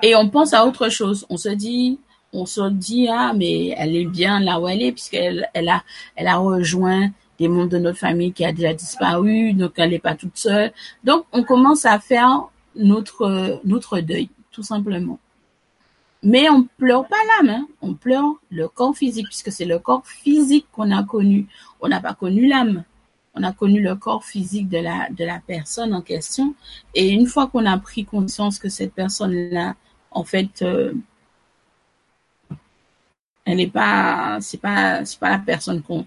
Et 0.02 0.14
on 0.14 0.28
pense 0.28 0.52
à 0.52 0.66
autre 0.66 0.90
chose. 0.90 1.26
On 1.30 1.38
se 1.38 1.48
dit, 1.48 1.98
on 2.32 2.46
se 2.46 2.68
dit 2.70 3.08
ah 3.08 3.32
mais 3.36 3.68
elle 3.76 3.96
est 3.96 4.04
bien 4.04 4.40
là 4.40 4.60
où 4.60 4.68
elle 4.68 4.82
est 4.82 4.92
puisqu'elle 4.92 5.48
elle 5.54 5.68
a 5.68 5.82
elle 6.16 6.28
a 6.28 6.36
rejoint 6.36 7.10
des 7.38 7.48
membres 7.48 7.70
de 7.70 7.78
notre 7.78 7.98
famille 7.98 8.32
qui 8.32 8.44
a 8.44 8.52
déjà 8.52 8.74
disparu 8.74 9.52
donc 9.54 9.72
elle 9.76 9.90
n'est 9.90 9.98
pas 9.98 10.14
toute 10.14 10.36
seule. 10.36 10.72
Donc 11.04 11.24
on 11.32 11.42
commence 11.42 11.86
à 11.86 11.98
faire 11.98 12.48
notre 12.76 13.60
notre 13.64 14.00
deuil 14.00 14.30
tout 14.52 14.62
simplement. 14.62 15.18
Mais 16.22 16.50
on 16.50 16.68
pleure 16.76 17.08
pas 17.08 17.16
l'âme 17.28 17.48
hein. 17.50 17.68
on 17.80 17.94
pleure 17.94 18.34
le 18.50 18.68
corps 18.68 18.94
physique 18.94 19.26
puisque 19.26 19.50
c'est 19.50 19.64
le 19.64 19.78
corps 19.78 20.06
physique 20.06 20.66
qu'on 20.72 20.90
a 20.90 21.02
connu. 21.02 21.48
On 21.80 21.88
n'a 21.88 22.00
pas 22.00 22.14
connu 22.14 22.46
l'âme. 22.46 22.84
On 23.34 23.42
a 23.42 23.52
connu 23.52 23.80
le 23.80 23.94
corps 23.94 24.24
physique 24.24 24.68
de 24.68 24.78
la 24.78 25.08
de 25.10 25.24
la 25.24 25.40
personne 25.44 25.94
en 25.94 26.02
question. 26.02 26.54
Et 26.94 27.08
une 27.08 27.26
fois 27.26 27.46
qu'on 27.48 27.64
a 27.66 27.78
pris 27.78 28.04
conscience 28.04 28.58
que 28.58 28.68
cette 28.68 28.92
personne 28.92 29.34
là 29.50 29.76
en 30.10 30.24
fait 30.24 30.62
euh, 30.62 30.92
elle 33.50 33.56
n'est 33.56 33.66
pas, 33.66 34.38
c'est 34.40 34.60
pas, 34.60 35.04
c'est 35.04 35.18
pas 35.18 35.30
la 35.30 35.38
personne 35.38 35.82
qu'on 35.82 36.06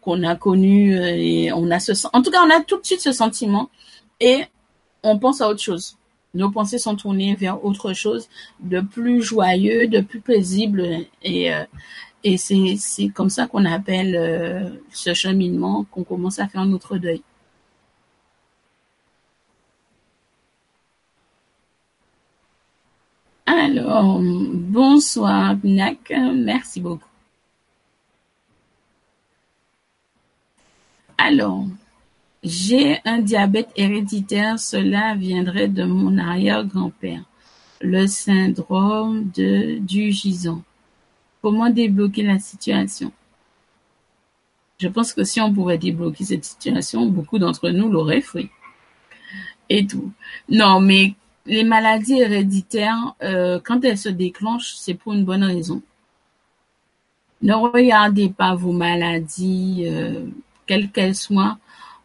qu'on 0.00 0.22
a 0.22 0.36
connue 0.36 0.94
euh, 0.94 1.50
on 1.56 1.70
a 1.70 1.80
ce, 1.80 1.92
en 2.12 2.20
tout 2.20 2.30
cas, 2.30 2.42
on 2.44 2.50
a 2.50 2.62
tout 2.62 2.78
de 2.78 2.84
suite 2.84 3.00
ce 3.00 3.12
sentiment 3.12 3.70
et 4.20 4.44
on 5.02 5.18
pense 5.18 5.40
à 5.40 5.48
autre 5.48 5.62
chose. 5.62 5.96
Nos 6.34 6.50
pensées 6.50 6.78
sont 6.78 6.94
tournées 6.96 7.34
vers 7.34 7.64
autre 7.64 7.94
chose 7.94 8.28
de 8.60 8.80
plus 8.80 9.22
joyeux, 9.22 9.86
de 9.88 10.00
plus 10.00 10.20
paisible 10.20 11.06
et 11.22 11.54
euh, 11.54 11.64
et 12.22 12.36
c'est 12.36 12.76
c'est 12.78 13.08
comme 13.08 13.30
ça 13.30 13.46
qu'on 13.46 13.64
appelle 13.64 14.14
euh, 14.16 14.68
ce 14.92 15.14
cheminement 15.14 15.86
qu'on 15.90 16.04
commence 16.04 16.38
à 16.38 16.48
faire 16.48 16.66
notre 16.66 16.98
deuil. 16.98 17.22
Alors, 23.66 24.20
bonsoir 24.20 25.56
Bnak, 25.56 26.12
merci 26.34 26.82
beaucoup. 26.82 27.08
Alors, 31.16 31.64
j'ai 32.42 32.98
un 33.06 33.20
diabète 33.20 33.70
héréditaire, 33.74 34.58
cela 34.58 35.14
viendrait 35.14 35.68
de 35.68 35.84
mon 35.84 36.18
arrière-grand-père. 36.18 37.22
le 37.80 38.06
syndrome 38.06 39.30
de, 39.34 39.78
du 39.78 40.12
gisant. 40.12 40.62
Comment 41.40 41.70
débloquer 41.70 42.22
la 42.22 42.38
situation? 42.38 43.12
Je 44.78 44.88
pense 44.88 45.14
que 45.14 45.24
si 45.24 45.40
on 45.40 45.52
pouvait 45.54 45.78
débloquer 45.78 46.24
cette 46.24 46.44
situation, 46.44 47.06
beaucoup 47.06 47.38
d'entre 47.38 47.70
nous 47.70 47.90
l'auraient 47.90 48.20
fait. 48.20 48.50
Et 49.70 49.86
tout. 49.86 50.12
Non, 50.50 50.80
mais 50.80 51.14
les 51.46 51.64
maladies 51.64 52.20
héréditaires, 52.20 53.14
euh, 53.22 53.60
quand 53.62 53.84
elles 53.84 53.98
se 53.98 54.08
déclenchent, 54.08 54.74
c'est 54.76 54.94
pour 54.94 55.12
une 55.12 55.24
bonne 55.24 55.44
raison. 55.44 55.82
Ne 57.42 57.54
regardez 57.54 58.30
pas 58.30 58.54
vos 58.54 58.72
maladies, 58.72 59.84
euh, 59.86 60.26
quelles 60.66 60.90
qu'elles 60.90 61.14
soient, 61.14 61.58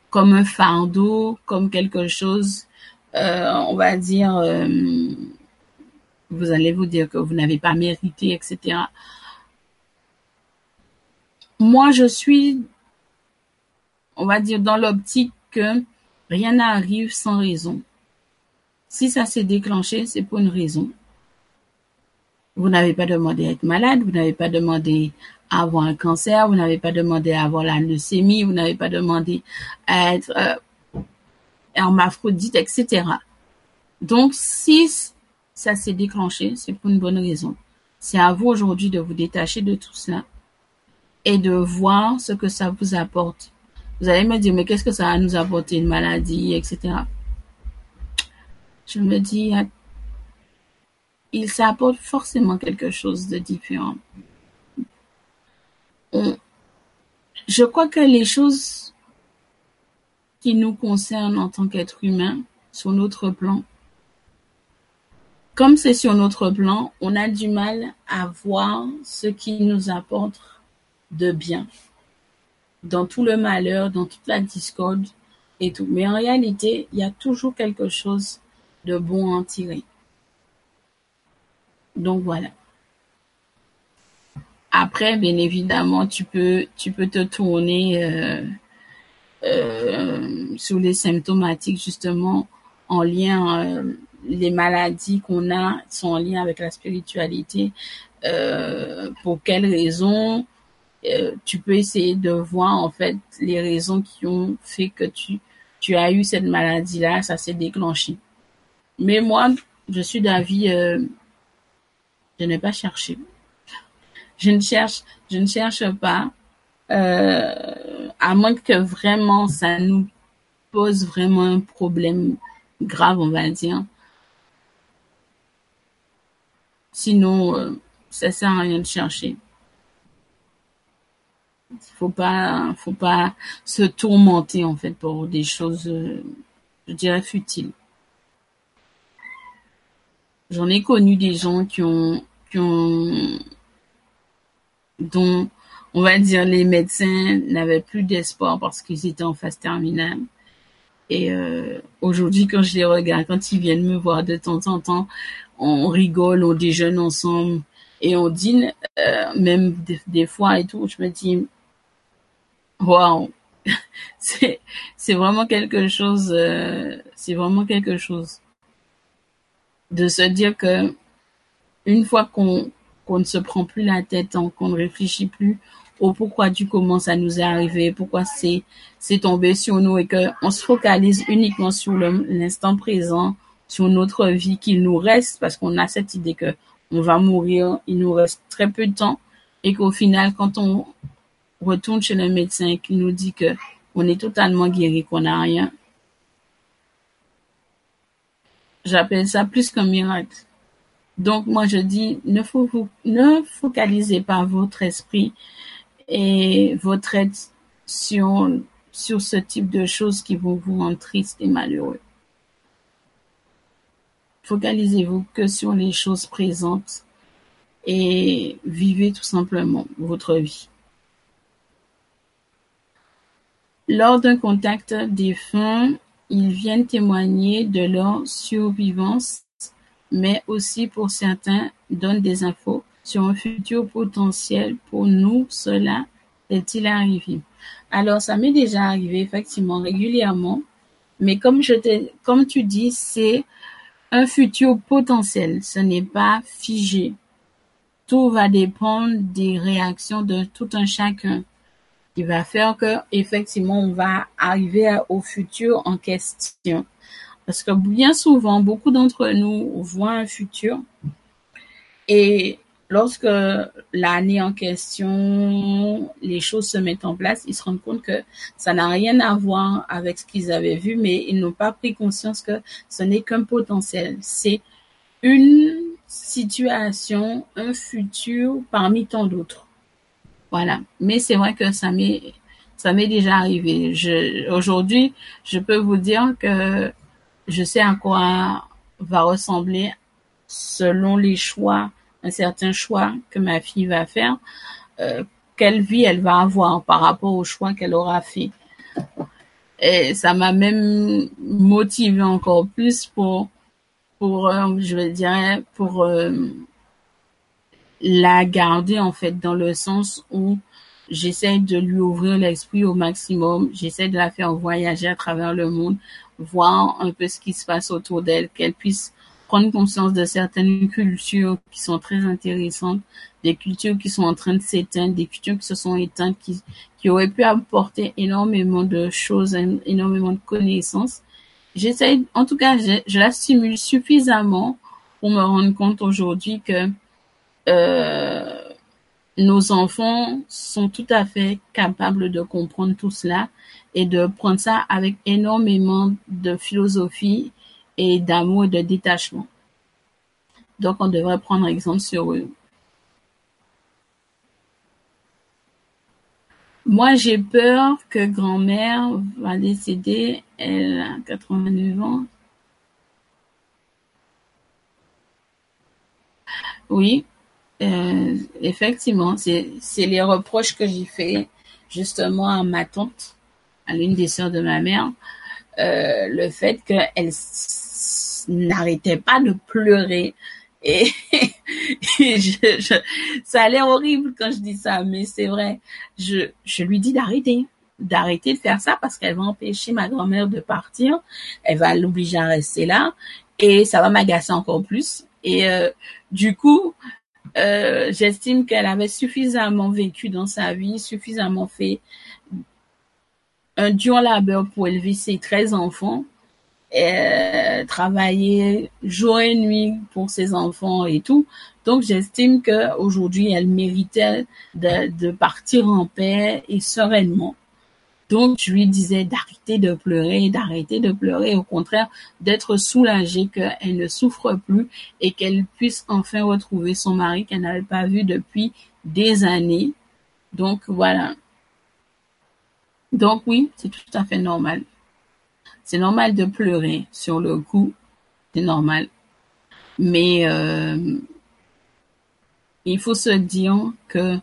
comme 0.09 0.33
un 0.33 0.43
fardeau, 0.43 1.39
comme 1.45 1.69
quelque 1.69 2.07
chose, 2.07 2.65
euh, 3.15 3.53
on 3.67 3.75
va 3.75 3.95
dire, 3.97 4.33
vous 6.29 6.51
allez 6.51 6.73
vous 6.73 6.85
dire 6.85 7.09
que 7.09 7.17
vous 7.17 7.33
n'avez 7.33 7.57
pas 7.57 7.73
mérité, 7.73 8.33
etc. 8.33 8.79
Moi, 11.59 11.91
je 11.91 12.05
suis, 12.05 12.61
on 14.15 14.25
va 14.25 14.39
dire, 14.39 14.59
dans 14.59 14.77
l'optique 14.77 15.33
que 15.51 15.83
rien 16.29 16.53
n'arrive 16.53 17.13
sans 17.13 17.39
raison. 17.39 17.81
Si 18.89 19.11
ça 19.11 19.25
s'est 19.25 19.43
déclenché, 19.43 20.07
c'est 20.07 20.23
pour 20.23 20.39
une 20.39 20.49
raison. 20.49 20.89
Vous 22.55 22.69
n'avez 22.69 22.93
pas 22.93 23.05
demandé 23.05 23.47
à 23.47 23.51
être 23.51 23.63
malade, 23.63 24.01
vous 24.03 24.11
n'avez 24.11 24.33
pas 24.33 24.49
demandé 24.49 25.11
à 25.51 25.61
avoir 25.61 25.85
un 25.85 25.95
cancer, 25.95 26.47
vous 26.47 26.55
n'avez 26.55 26.79
pas 26.79 26.91
demandé 26.91 27.31
à 27.31 27.43
avoir 27.43 27.63
la 27.63 27.79
leucémie, 27.79 28.43
vous 28.43 28.51
n'avez 28.51 28.75
pas 28.75 28.89
demandé 28.89 29.43
à 29.85 30.15
être 30.15 30.31
euh, 30.35 30.55
hermaphrodite, 31.75 32.55
etc. 32.55 33.03
Donc, 34.01 34.33
si 34.33 34.89
ça 35.53 35.75
s'est 35.75 35.93
déclenché, 35.93 36.55
c'est 36.55 36.73
pour 36.73 36.89
une 36.89 36.99
bonne 36.99 37.19
raison. 37.19 37.55
C'est 37.99 38.19
à 38.19 38.33
vous 38.33 38.47
aujourd'hui 38.47 38.89
de 38.89 38.99
vous 38.99 39.13
détacher 39.13 39.61
de 39.61 39.75
tout 39.75 39.93
cela 39.93 40.23
et 41.25 41.37
de 41.37 41.51
voir 41.51 42.19
ce 42.19 42.33
que 42.33 42.47
ça 42.47 42.71
vous 42.71 42.95
apporte. 42.95 43.51
Vous 44.01 44.09
allez 44.09 44.27
me 44.27 44.37
dire, 44.37 44.53
mais 44.53 44.65
qu'est-ce 44.65 44.83
que 44.83 44.91
ça 44.91 45.05
va 45.05 45.17
nous 45.19 45.35
apporter, 45.35 45.77
une 45.77 45.87
maladie, 45.87 46.55
etc. 46.55 46.95
Je 48.89 48.99
me 48.99 49.19
dis, 49.19 49.53
il 51.31 51.47
s'apporte 51.47 51.97
forcément 51.97 52.57
quelque 52.57 52.89
chose 52.89 53.27
de 53.27 53.37
différent. 53.37 53.95
je 57.47 57.63
crois 57.63 57.87
que 57.87 57.99
les 57.99 58.25
choses 58.25 58.95
qui 60.41 60.55
nous 60.55 60.73
concernent 60.73 61.37
en 61.37 61.49
tant 61.49 61.67
qu'être 61.67 61.99
humain 62.03 62.39
sur 62.71 62.91
notre 62.91 63.29
plan, 63.29 63.63
comme 65.53 65.77
c'est 65.77 65.93
sur 65.93 66.15
notre 66.15 66.49
plan, 66.49 66.91
on 66.99 67.15
a 67.15 67.27
du 67.27 67.47
mal 67.47 67.93
à 68.07 68.25
voir 68.43 68.87
ce 69.03 69.27
qui 69.27 69.61
nous 69.61 69.91
apporte 69.91 70.41
de 71.11 71.31
bien 71.31 71.67
dans 72.81 73.05
tout 73.05 73.23
le 73.23 73.37
malheur, 73.37 73.91
dans 73.91 74.05
toute 74.05 74.25
la 74.25 74.39
discorde 74.39 75.05
et 75.59 75.73
tout. 75.73 75.85
Mais 75.87 76.07
en 76.07 76.15
réalité, 76.15 76.87
il 76.91 76.99
y 76.99 77.03
a 77.03 77.11
toujours 77.11 77.53
quelque 77.53 77.87
chose 77.89 78.39
de 78.85 78.97
bon 78.97 79.33
en 79.33 79.43
tirer. 79.43 79.83
Donc 81.95 82.23
voilà. 82.23 82.49
Après, 84.71 85.17
bien 85.17 85.37
évidemment, 85.37 86.05
tu 86.07 86.23
peux, 86.23 86.67
tu 86.77 86.91
peux 86.91 87.07
te 87.07 87.23
tourner 87.23 88.03
euh, 88.03 88.43
euh, 89.43 90.45
sur 90.57 90.79
les 90.79 90.93
symptomatiques 90.93 91.83
justement 91.83 92.47
en 92.87 93.03
lien, 93.03 93.65
euh, 93.65 93.93
les 94.27 94.51
maladies 94.51 95.21
qu'on 95.21 95.51
a 95.51 95.81
sont 95.89 96.09
en 96.09 96.19
lien 96.19 96.41
avec 96.41 96.59
la 96.59 96.71
spiritualité. 96.71 97.71
pour 99.23 99.39
quelles 99.43 99.65
raisons 99.65 100.45
Tu 101.45 101.59
peux 101.59 101.75
essayer 101.75 102.15
de 102.15 102.31
voir 102.31 102.73
en 102.83 102.91
fait 102.91 103.17
les 103.41 103.61
raisons 103.61 104.01
qui 104.01 104.27
ont 104.27 104.57
fait 104.61 104.89
que 104.89 105.05
tu, 105.05 105.39
tu 105.79 105.95
as 105.95 106.11
eu 106.11 106.23
cette 106.23 106.43
maladie-là, 106.43 107.21
ça 107.21 107.37
s'est 107.37 107.53
déclenché. 107.53 108.17
Mais 108.99 109.21
moi, 109.21 109.49
je 109.89 110.01
suis 110.01 110.21
d'avis, 110.21 110.67
je 112.39 112.45
n'ai 112.45 112.59
pas 112.59 112.71
cherché. 112.71 113.17
Je 114.37 114.51
ne 114.51 114.61
cherche, 114.61 115.03
je 115.29 115.37
ne 115.37 115.45
cherche 115.45 115.89
pas, 115.91 116.31
euh, 116.91 118.09
à 118.19 118.35
moins 118.35 118.55
que 118.55 118.79
vraiment 118.79 119.47
ça 119.47 119.79
nous 119.79 120.07
pose 120.71 121.05
vraiment 121.05 121.43
un 121.43 121.59
problème 121.59 122.37
grave, 122.81 123.19
on 123.19 123.29
va 123.29 123.49
dire. 123.49 123.83
Sinon, 126.91 127.55
euh, 127.57 127.71
ça 128.09 128.31
sert 128.31 128.49
à 128.49 128.61
rien 128.61 128.79
de 128.79 128.85
chercher. 128.85 129.35
Faut 131.97 132.09
pas, 132.09 132.73
faut 132.77 132.93
pas 132.93 133.35
se 133.63 133.83
tourmenter 133.83 134.65
en 134.65 134.75
fait 134.75 134.91
pour 134.91 135.27
des 135.27 135.43
choses, 135.43 135.87
euh, 135.87 136.23
je 136.87 136.93
dirais 136.93 137.21
futiles. 137.21 137.71
J'en 140.51 140.67
ai 140.67 140.81
connu 140.81 141.15
des 141.15 141.35
gens 141.35 141.63
qui 141.65 141.83
ont, 141.83 142.23
qui 142.49 142.57
ont, 142.57 143.39
dont, 144.99 145.47
on 145.93 146.01
va 146.01 146.17
dire, 146.17 146.43
les 146.45 146.63
médecins 146.63 147.39
n'avaient 147.47 147.81
plus 147.81 148.01
d'espoir 148.03 148.59
parce 148.59 148.81
qu'ils 148.81 149.05
étaient 149.05 149.23
en 149.23 149.35
phase 149.35 149.59
terminale. 149.59 150.19
Et 151.09 151.31
euh, 151.31 151.79
aujourd'hui, 152.01 152.47
quand 152.47 152.63
je 152.63 152.75
les 152.75 152.85
regarde, 152.85 153.25
quand 153.27 153.51
ils 153.51 153.59
viennent 153.59 153.85
me 153.85 153.95
voir 153.97 154.23
de 154.23 154.37
temps 154.37 154.61
en 154.67 154.79
temps, 154.79 155.07
on 155.59 155.87
rigole, 155.89 156.43
on 156.43 156.53
déjeune 156.53 156.99
ensemble 156.99 157.61
et 158.01 158.15
on 158.15 158.29
dîne, 158.29 158.73
euh, 158.99 159.39
même 159.39 159.75
des, 160.07 160.25
fois 160.25 160.59
et 160.59 160.65
tout. 160.65 160.87
Je 160.87 161.03
me 161.03 161.09
dis, 161.09 161.47
waouh, 162.79 163.31
c'est 164.19 164.59
c'est 164.97 165.13
vraiment 165.13 165.45
quelque 165.47 165.87
chose, 165.87 166.31
euh, 166.35 166.97
c'est 167.15 167.35
vraiment 167.35 167.65
quelque 167.65 167.97
chose 167.97 168.41
de 169.91 170.07
se 170.07 170.21
dire 170.21 170.55
que 170.55 170.93
une 171.85 172.05
fois 172.05 172.25
qu'on 172.25 172.71
qu'on 173.05 173.19
ne 173.19 173.23
se 173.23 173.39
prend 173.39 173.65
plus 173.65 173.83
la 173.83 174.03
tête, 174.03 174.37
qu'on 174.55 174.69
ne 174.69 174.75
réfléchit 174.75 175.25
plus 175.25 175.57
au 175.99 176.13
pourquoi 176.13 176.49
du 176.49 176.67
comment 176.67 176.99
ça 176.99 177.15
nous 177.15 177.39
est 177.39 177.43
arrivé, 177.43 177.91
pourquoi 177.91 178.23
c'est 178.23 178.63
c'est 178.99 179.19
tombé 179.19 179.55
sur 179.55 179.75
nous 179.81 179.97
et 179.97 180.05
que 180.05 180.27
on 180.41 180.51
se 180.51 180.63
focalise 180.63 181.23
uniquement 181.27 181.71
sur 181.71 181.93
l'instant 181.93 182.77
présent, 182.77 183.35
sur 183.67 183.87
notre 183.89 184.27
vie 184.27 184.57
qu'il 184.57 184.83
nous 184.83 184.97
reste 184.97 185.39
parce 185.39 185.57
qu'on 185.57 185.77
a 185.77 185.87
cette 185.87 186.13
idée 186.13 186.35
que 186.35 186.55
on 186.91 187.01
va 187.01 187.19
mourir, 187.19 187.79
il 187.87 187.99
nous 187.99 188.13
reste 188.13 188.41
très 188.49 188.69
peu 188.69 188.87
de 188.87 188.93
temps 188.93 189.19
et 189.63 189.73
qu'au 189.73 189.91
final 189.91 190.33
quand 190.33 190.57
on 190.57 190.85
retourne 191.61 192.01
chez 192.01 192.15
le 192.15 192.29
médecin 192.29 192.67
et 192.67 192.77
qu'il 192.77 192.97
nous 192.97 193.11
dit 193.11 193.33
que 193.33 193.55
on 193.95 194.07
est 194.07 194.21
totalement 194.21 194.69
guéri, 194.69 195.03
qu'on 195.03 195.21
n'a 195.21 195.41
rien, 195.41 195.71
J'appelle 198.89 199.27
ça 199.27 199.45
plus 199.45 199.69
qu'un 199.69 199.85
miracle. 199.85 200.35
Donc 201.17 201.45
moi 201.45 201.67
je 201.67 201.77
dis, 201.77 202.19
ne, 202.25 203.41
focalisez 203.43 204.21
pas 204.21 204.43
votre 204.45 204.81
esprit 204.81 205.33
et 206.07 206.75
votre 206.81 207.13
aide 207.13 207.35
sur, 207.85 208.49
sur 208.91 209.21
ce 209.21 209.37
type 209.37 209.69
de 209.69 209.85
choses 209.85 210.23
qui 210.23 210.35
vont 210.37 210.55
vous 210.55 210.79
rendre 210.79 210.97
triste 210.97 211.37
et 211.39 211.47
malheureux. 211.47 211.99
Focalisez-vous 214.43 215.25
que 215.33 215.45
sur 215.45 215.73
les 215.73 215.91
choses 215.91 216.25
présentes 216.25 217.03
et 217.85 218.57
vivez 218.65 219.11
tout 219.11 219.23
simplement 219.23 219.85
votre 219.99 220.35
vie. 220.35 220.69
Lors 223.87 224.19
d'un 224.19 224.37
contact 224.37 224.93
défunt, 224.93 225.93
ils 226.29 226.51
viennent 226.51 226.85
témoigner 226.85 227.65
de 227.65 227.81
leur 227.81 228.27
survivance, 228.27 229.41
mais 230.11 230.43
aussi 230.47 230.87
pour 230.87 231.09
certains 231.09 231.71
donnent 231.89 232.21
des 232.21 232.43
infos 232.43 232.83
sur 233.03 233.23
un 233.23 233.33
futur 233.33 233.87
potentiel. 233.87 234.75
Pour 234.89 235.07
nous, 235.07 235.47
cela 235.49 236.05
est-il 236.49 236.85
arrivé? 236.87 237.41
Alors, 237.91 238.21
ça 238.21 238.37
m'est 238.37 238.51
déjà 238.51 238.83
arrivé 238.83 239.21
effectivement 239.21 239.81
régulièrement, 239.81 240.61
mais 241.19 241.37
comme 241.37 241.61
je 241.61 241.73
comme 242.23 242.45
tu 242.45 242.63
dis, 242.63 242.91
c'est 242.91 243.43
un 244.11 244.25
futur 244.25 244.79
potentiel. 244.87 245.63
Ce 245.63 245.79
n'est 245.79 246.03
pas 246.03 246.41
figé. 246.45 247.13
Tout 248.07 248.29
va 248.29 248.49
dépendre 248.49 249.15
des 249.19 249.59
réactions 249.59 250.21
de 250.21 250.43
tout 250.43 250.69
un 250.73 250.85
chacun 250.85 251.43
qui 252.15 252.23
va 252.23 252.43
faire 252.43 252.75
que 252.77 252.95
effectivement 253.11 253.79
on 253.79 253.93
va 253.93 254.27
arriver 254.37 254.97
au 255.09 255.21
futur 255.21 255.81
en 255.85 255.97
question. 255.97 256.85
Parce 257.45 257.63
que 257.63 257.71
bien 257.71 258.13
souvent, 258.13 258.61
beaucoup 258.61 258.91
d'entre 258.91 259.29
nous 259.29 259.81
voient 259.81 260.11
un 260.11 260.27
futur 260.27 260.79
et 262.07 262.59
lorsque 262.89 263.27
l'année 263.93 264.41
en 264.41 264.51
question, 264.51 266.11
les 266.21 266.39
choses 266.39 266.69
se 266.69 266.77
mettent 266.77 267.05
en 267.05 267.15
place, 267.15 267.43
ils 267.47 267.53
se 267.53 267.63
rendent 267.63 267.81
compte 267.81 268.01
que 268.01 268.23
ça 268.57 268.73
n'a 268.73 268.87
rien 268.87 269.19
à 269.19 269.35
voir 269.35 269.85
avec 269.89 270.17
ce 270.17 270.25
qu'ils 270.25 270.51
avaient 270.51 270.75
vu, 270.75 270.95
mais 270.95 271.25
ils 271.27 271.39
n'ont 271.39 271.51
pas 271.51 271.71
pris 271.71 271.93
conscience 271.93 272.41
que 272.41 272.61
ce 272.89 273.03
n'est 273.03 273.21
qu'un 273.21 273.43
potentiel. 273.43 274.17
C'est 274.21 274.61
une 275.21 275.77
situation, 276.07 277.45
un 277.55 277.73
futur 277.73 278.57
parmi 278.71 279.05
tant 279.05 279.27
d'autres. 279.27 279.67
Voilà. 280.51 280.79
Mais 280.99 281.19
c'est 281.19 281.35
vrai 281.35 281.53
que 281.53 281.71
ça 281.71 281.91
m'est 281.91 282.33
ça 282.77 282.93
m'est 282.93 283.07
déjà 283.07 283.35
arrivé. 283.35 283.93
Aujourd'hui, 284.51 285.13
je 285.43 285.59
peux 285.59 285.75
vous 285.75 285.97
dire 285.97 286.33
que 286.39 286.93
je 287.47 287.63
sais 287.63 287.81
à 287.81 287.95
quoi 287.95 288.67
va 288.99 289.21
ressembler 289.23 289.91
selon 290.47 291.17
les 291.17 291.35
choix, 291.35 291.91
un 292.23 292.31
certain 292.31 292.71
choix 292.71 293.13
que 293.29 293.39
ma 293.39 293.59
fille 293.59 293.85
va 293.85 294.05
faire, 294.05 294.37
euh, 295.01 295.23
quelle 295.57 295.81
vie 295.81 296.03
elle 296.03 296.21
va 296.21 296.39
avoir 296.39 296.81
par 296.83 297.01
rapport 297.01 297.33
au 297.33 297.43
choix 297.43 297.73
qu'elle 297.73 297.93
aura 297.93 298.21
fait. 298.21 298.51
Et 299.81 300.13
ça 300.13 300.33
m'a 300.33 300.53
même 300.53 301.29
motivé 301.37 302.21
encore 302.21 302.65
plus 302.67 303.05
pour, 303.07 303.49
pour, 304.19 304.47
euh, 304.47 304.75
je 304.79 305.09
dire, 305.09 305.61
pour 305.75 306.03
euh, 306.03 306.31
la 308.01 308.45
garder 308.45 308.99
en 308.99 309.11
fait 309.11 309.39
dans 309.39 309.53
le 309.53 309.73
sens 309.73 310.25
où 310.31 310.57
j'essaie 311.09 311.59
de 311.59 311.77
lui 311.77 311.99
ouvrir 311.99 312.37
l'esprit 312.37 312.83
au 312.85 312.93
maximum, 312.93 313.69
j'essaie 313.73 314.09
de 314.09 314.15
la 314.15 314.31
faire 314.31 314.53
voyager 314.53 315.07
à 315.07 315.15
travers 315.15 315.53
le 315.53 315.69
monde, 315.69 315.97
voir 316.37 316.97
un 317.01 317.11
peu 317.11 317.27
ce 317.27 317.39
qui 317.39 317.53
se 317.53 317.65
passe 317.65 317.91
autour 317.91 318.21
d'elle, 318.21 318.49
qu'elle 318.49 318.73
puisse 318.73 319.13
prendre 319.47 319.71
conscience 319.71 320.13
de 320.13 320.25
certaines 320.25 320.87
cultures 320.89 321.57
qui 321.71 321.81
sont 321.81 321.97
très 321.97 322.23
intéressantes, 322.23 323.01
des 323.43 323.55
cultures 323.55 323.97
qui 323.97 324.09
sont 324.09 324.23
en 324.23 324.35
train 324.35 324.53
de 324.53 324.61
s'éteindre, 324.61 325.15
des 325.15 325.25
cultures 325.25 325.57
qui 325.57 325.65
se 325.65 325.75
sont 325.75 325.95
éteintes, 325.95 326.37
qui, 326.39 326.61
qui 326.99 327.09
auraient 327.09 327.29
pu 327.29 327.43
apporter 327.43 328.13
énormément 328.15 328.83
de 328.83 329.09
choses, 329.09 329.55
énormément 329.85 330.33
de 330.33 330.39
connaissances. 330.45 331.21
J'essaie, 331.75 332.21
en 332.35 332.45
tout 332.45 332.57
cas, 332.57 332.77
je, 332.77 333.01
je, 333.07 333.17
la 333.17 333.31
stimule 333.31 333.77
suffisamment 333.77 334.77
pour 335.19 335.31
me 335.31 335.41
rendre 335.41 335.73
compte 335.73 336.01
aujourd'hui 336.03 336.61
que 336.61 336.87
euh, 337.67 338.69
nos 339.37 339.71
enfants 339.71 340.41
sont 340.47 340.89
tout 340.89 341.07
à 341.09 341.25
fait 341.25 341.59
capables 341.73 342.29
de 342.31 342.41
comprendre 342.41 342.95
tout 342.95 343.11
cela 343.11 343.49
et 343.93 344.05
de 344.05 344.27
prendre 344.27 344.59
ça 344.59 344.85
avec 344.89 345.15
énormément 345.25 346.13
de 346.27 346.57
philosophie 346.57 347.51
et 347.97 348.19
d'amour 348.19 348.65
et 348.65 348.67
de 348.69 348.81
détachement. 348.81 349.47
Donc, 350.79 350.97
on 350.99 351.07
devrait 351.09 351.39
prendre 351.39 351.67
exemple 351.67 351.99
sur 351.99 352.33
eux. 352.33 352.49
Moi, 356.85 357.15
j'ai 357.15 357.37
peur 357.37 357.97
que 358.09 358.25
grand-mère 358.25 359.21
va 359.37 359.57
décéder, 359.57 360.43
elle 360.57 360.99
a 361.01 361.17
89 361.25 362.01
ans. 362.01 362.25
Oui, 366.89 367.25
euh, 367.81 368.35
effectivement, 368.61 369.35
c'est 369.37 370.05
les 370.05 370.21
reproches 370.21 370.75
que 370.75 370.85
j'ai 370.85 371.05
fait 371.05 371.47
justement 371.89 372.49
à 372.49 372.63
ma 372.63 372.85
tante, 372.85 373.35
à 373.87 373.93
l'une 373.93 374.15
des 374.15 374.27
sœurs 374.27 374.51
de 374.51 374.61
ma 374.61 374.81
mère, 374.81 375.11
euh, 375.79 376.27
le 376.27 376.49
fait 376.49 376.81
qu'elle 376.85 377.31
n'arrêtait 378.47 379.17
pas 379.17 379.39
de 379.39 379.55
pleurer. 379.67 380.35
Et, 380.83 381.07
je, 382.19 382.79
je, 382.79 382.95
ça 383.43 383.63
a 383.63 383.69
l'air 383.69 383.87
horrible 383.87 384.33
quand 384.37 384.49
je 384.49 384.59
dis 384.59 384.77
ça, 384.77 385.03
mais 385.03 385.25
c'est 385.25 385.47
vrai. 385.47 385.81
Je, 386.17 386.51
je 386.63 386.83
lui 386.83 386.99
dis 386.99 387.11
d'arrêter, 387.11 387.65
d'arrêter 387.99 388.53
de 388.53 388.59
faire 388.59 388.79
ça 388.79 388.97
parce 388.99 389.17
qu'elle 389.17 389.35
va 389.35 389.43
empêcher 389.43 389.91
ma 389.91 390.07
grand-mère 390.07 390.47
de 390.47 390.61
partir. 390.61 391.19
Elle 391.63 391.79
va 391.79 391.95
l'obliger 391.95 392.37
à 392.37 392.45
rester 392.45 392.85
là 392.85 393.13
et 393.57 393.83
ça 393.83 394.01
va 394.01 394.09
m'agacer 394.09 394.53
encore 394.53 394.83
plus. 394.83 395.25
Et 395.43 395.69
euh, 395.69 395.89
du 396.31 396.55
coup, 396.55 396.93
euh, 397.57 398.11
j'estime 398.11 398.65
qu'elle 398.65 398.85
avait 398.85 399.07
suffisamment 399.07 399.89
vécu 399.89 400.29
dans 400.29 400.47
sa 400.47 400.73
vie, 400.73 400.99
suffisamment 400.99 401.67
fait 401.67 401.99
un 403.77 403.91
dur 403.91 404.21
labeur 404.21 404.67
pour 404.69 404.87
élever 404.87 405.13
ses 405.13 405.37
13 405.37 405.73
enfants, 405.73 406.25
et 406.91 407.85
travailler 407.87 408.91
jour 409.03 409.39
et 409.39 409.55
nuit 409.55 409.93
pour 410.11 410.29
ses 410.29 410.53
enfants 410.53 411.05
et 411.05 411.21
tout. 411.21 411.45
Donc 411.85 412.03
j'estime 412.03 412.61
que 412.61 412.95
aujourd'hui 412.97 413.51
elle 413.51 413.67
méritait 413.67 414.45
de, 414.75 415.11
de 415.17 415.31
partir 415.31 415.87
en 415.87 416.05
paix 416.07 416.63
et 416.67 416.79
sereinement. 416.79 417.55
Donc, 418.29 418.59
je 418.59 418.71
lui 418.71 418.85
disais 418.85 419.25
d'arrêter 419.25 419.79
de 419.79 419.93
pleurer, 419.95 420.49
d'arrêter 420.49 420.99
de 420.99 421.11
pleurer, 421.11 421.55
au 421.55 421.63
contraire, 421.63 422.07
d'être 422.41 422.77
soulagée 422.77 423.47
qu'elle 423.47 423.97
ne 423.97 424.07
souffre 424.07 424.59
plus 424.67 424.87
et 425.19 425.31
qu'elle 425.31 425.65
puisse 425.65 426.05
enfin 426.07 426.43
retrouver 426.43 426.93
son 426.93 427.15
mari 427.15 427.45
qu'elle 427.45 427.61
n'avait 427.61 427.81
pas 427.81 428.05
vu 428.05 428.23
depuis 428.23 428.71
des 429.03 429.43
années. 429.43 429.93
Donc, 430.53 430.83
voilà. 430.87 431.33
Donc, 433.11 433.41
oui, 433.47 433.71
c'est 433.75 433.89
tout 433.89 433.99
à 434.13 434.23
fait 434.23 434.37
normal. 434.37 434.83
C'est 435.83 435.97
normal 435.97 436.35
de 436.35 436.45
pleurer 436.45 437.07
sur 437.11 437.39
le 437.39 437.57
coup. 437.57 437.93
C'est 438.53 438.61
normal. 438.61 439.09
Mais 439.97 440.47
euh, 440.47 441.17
il 442.85 442.99
faut 442.99 443.15
se 443.15 443.31
dire 443.31 443.91
que 444.07 444.37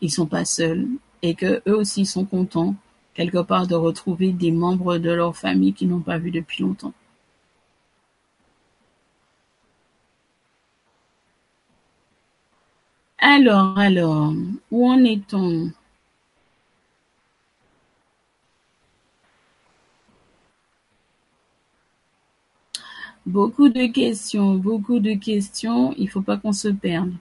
ils 0.00 0.10
sont 0.10 0.26
pas 0.26 0.46
seuls 0.46 0.86
et 1.22 1.34
que 1.34 1.62
eux 1.66 1.76
aussi 1.76 2.06
sont 2.06 2.24
contents 2.24 2.74
quelque 3.16 3.42
part 3.42 3.66
de 3.66 3.74
retrouver 3.74 4.30
des 4.32 4.52
membres 4.52 4.98
de 4.98 5.10
leur 5.10 5.34
famille 5.36 5.72
qu'ils 5.72 5.88
n'ont 5.88 6.00
pas 6.00 6.18
vus 6.18 6.30
depuis 6.30 6.62
longtemps. 6.62 6.92
Alors, 13.18 13.78
alors, 13.78 14.32
où 14.70 14.88
en 14.88 15.04
est-on? 15.04 15.70
Beaucoup 23.26 23.68
de 23.68 23.86
questions, 23.92 24.54
beaucoup 24.54 25.00
de 25.00 25.12
questions, 25.12 25.92
il 25.98 26.08
faut 26.08 26.22
pas 26.22 26.38
qu'on 26.38 26.52
se 26.54 26.68
perde. 26.68 27.12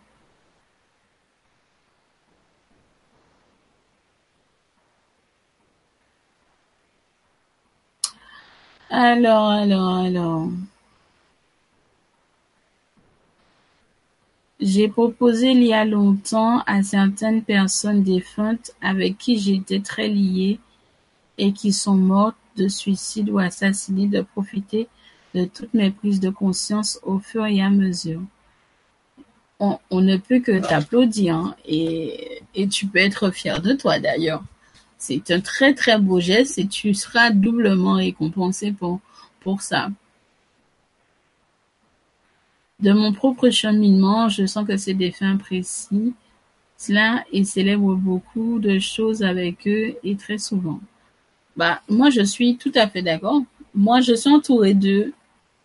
Alors, 8.89 9.49
alors, 9.49 9.95
alors. 9.95 10.49
J'ai 14.59 14.87
proposé 14.87 15.51
il 15.51 15.63
y 15.63 15.73
a 15.73 15.85
longtemps 15.85 16.61
à 16.65 16.81
certaines 16.81 17.43
personnes 17.43 18.03
défuntes 18.03 18.71
avec 18.81 19.17
qui 19.17 19.37
j'étais 19.37 19.81
très 19.81 20.07
liée 20.07 20.59
et 21.37 21.51
qui 21.51 21.73
sont 21.73 21.95
mortes 21.95 22.37
de 22.55 22.67
suicide 22.67 23.29
ou 23.29 23.39
assassinées 23.39 24.07
de 24.07 24.21
profiter 24.21 24.87
de 25.33 25.45
toutes 25.45 25.73
mes 25.73 25.91
prises 25.91 26.21
de 26.21 26.29
conscience 26.29 26.99
au 27.03 27.19
fur 27.19 27.45
et 27.45 27.61
à 27.61 27.69
mesure. 27.69 28.21
On, 29.59 29.79
ne 29.91 30.17
peut 30.17 30.39
que 30.39 30.59
t'applaudir 30.59 31.35
hein, 31.35 31.55
et, 31.65 32.41
et 32.53 32.67
tu 32.67 32.87
peux 32.87 32.99
être 32.99 33.31
fier 33.31 33.61
de 33.61 33.73
toi 33.73 33.99
d'ailleurs. 33.99 34.43
C'est 35.07 35.29
un 35.29 35.39
très 35.39 35.75
très 35.75 35.99
beau 35.99 36.19
geste 36.19 36.57
et 36.57 36.65
tu 36.65 36.95
seras 36.95 37.29
doublement 37.29 37.93
récompensé 37.93 38.73
pour, 38.73 39.61
ça. 39.61 39.91
De 42.79 42.91
mon 42.91 43.13
propre 43.13 43.51
cheminement, 43.51 44.29
je 44.29 44.47
sens 44.47 44.65
que 44.65 44.77
c'est 44.77 44.95
des 44.95 45.11
fins 45.11 45.37
précis. 45.37 46.15
Cela 46.77 47.23
et 47.31 47.43
célèbre 47.43 47.93
beaucoup 47.93 48.57
de 48.57 48.79
choses 48.79 49.21
avec 49.21 49.67
eux 49.67 49.95
et 50.03 50.15
très 50.15 50.39
souvent. 50.39 50.79
Bah, 51.55 51.81
moi, 51.87 52.09
je 52.09 52.23
suis 52.23 52.57
tout 52.57 52.71
à 52.73 52.87
fait 52.87 53.03
d'accord. 53.03 53.43
Moi, 53.75 54.01
je 54.01 54.15
suis 54.15 54.31
entourée 54.31 54.73
d'eux 54.73 55.13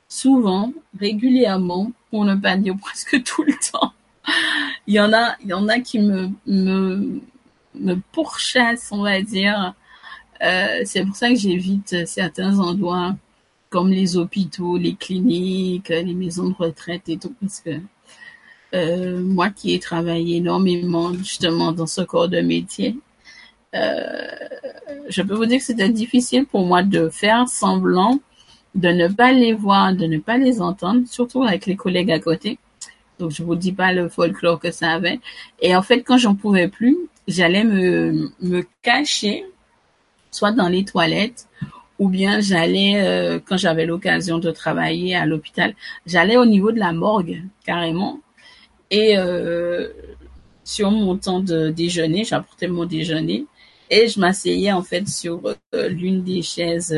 souvent, 0.06 0.74
régulièrement, 0.98 1.92
pour 2.10 2.26
ne 2.26 2.34
pas 2.34 2.58
dire 2.58 2.76
presque 2.82 3.22
tout 3.22 3.44
le 3.44 3.54
temps. 3.72 3.94
Il 4.86 4.92
y 4.92 5.00
en 5.00 5.12
a, 5.14 5.80
qui 5.80 5.98
me, 5.98 7.20
me 7.74 7.94
pourchasse, 8.12 8.90
on 8.92 9.02
va 9.02 9.20
dire. 9.22 9.74
Euh, 10.42 10.82
c'est 10.84 11.04
pour 11.04 11.16
ça 11.16 11.28
que 11.28 11.36
j'évite 11.36 12.06
certains 12.06 12.58
endroits 12.58 13.14
comme 13.68 13.90
les 13.90 14.16
hôpitaux, 14.16 14.76
les 14.76 14.94
cliniques, 14.94 15.90
les 15.90 16.14
maisons 16.14 16.48
de 16.48 16.54
retraite 16.54 17.08
et 17.08 17.18
tout, 17.18 17.34
parce 17.40 17.60
que 17.60 17.80
euh, 18.74 19.20
moi 19.20 19.50
qui 19.50 19.74
ai 19.74 19.78
travaillé 19.78 20.38
énormément 20.38 21.12
justement 21.14 21.72
dans 21.72 21.86
ce 21.86 22.02
corps 22.02 22.28
de 22.28 22.40
métier, 22.40 22.96
euh, 23.74 24.26
je 25.08 25.22
peux 25.22 25.34
vous 25.34 25.46
dire 25.46 25.58
que 25.58 25.64
c'était 25.64 25.88
difficile 25.88 26.46
pour 26.46 26.64
moi 26.66 26.82
de 26.82 27.08
faire 27.08 27.48
semblant 27.48 28.18
de 28.74 28.88
ne 28.88 29.08
pas 29.08 29.32
les 29.32 29.52
voir, 29.52 29.94
de 29.94 30.06
ne 30.06 30.18
pas 30.18 30.36
les 30.36 30.60
entendre, 30.60 31.06
surtout 31.06 31.42
avec 31.42 31.66
les 31.66 31.76
collègues 31.76 32.10
à 32.12 32.20
côté. 32.20 32.58
Donc 33.20 33.30
je 33.30 33.42
vous 33.42 33.54
dis 33.54 33.72
pas 33.72 33.92
le 33.92 34.08
folklore 34.08 34.58
que 34.58 34.70
ça 34.70 34.90
avait. 34.92 35.20
Et 35.60 35.76
en 35.76 35.82
fait, 35.82 36.02
quand 36.02 36.18
j'en 36.18 36.34
pouvais 36.34 36.68
plus, 36.68 36.96
j'allais 37.28 37.64
me, 37.64 38.30
me 38.40 38.62
cacher, 38.82 39.44
soit 40.30 40.52
dans 40.52 40.68
les 40.68 40.84
toilettes 40.84 41.46
ou 41.98 42.08
bien 42.08 42.40
j'allais, 42.40 42.94
euh, 43.02 43.38
quand 43.44 43.58
j'avais 43.58 43.84
l'occasion 43.84 44.38
de 44.38 44.50
travailler 44.50 45.14
à 45.14 45.26
l'hôpital, 45.26 45.74
j'allais 46.06 46.38
au 46.38 46.46
niveau 46.46 46.72
de 46.72 46.78
la 46.78 46.92
morgue, 46.92 47.42
carrément. 47.64 48.20
Et 48.90 49.18
euh, 49.18 49.88
sur 50.64 50.90
mon 50.90 51.16
temps 51.18 51.40
de 51.40 51.68
déjeuner, 51.68 52.24
j'apportais 52.24 52.68
mon 52.68 52.86
déjeuner 52.86 53.44
et 53.90 54.08
je 54.08 54.18
m'asseyais 54.18 54.72
en 54.72 54.82
fait 54.82 55.06
sur 55.08 55.42
euh, 55.74 55.88
l'une 55.88 56.22
des 56.24 56.42
chaises 56.42 56.96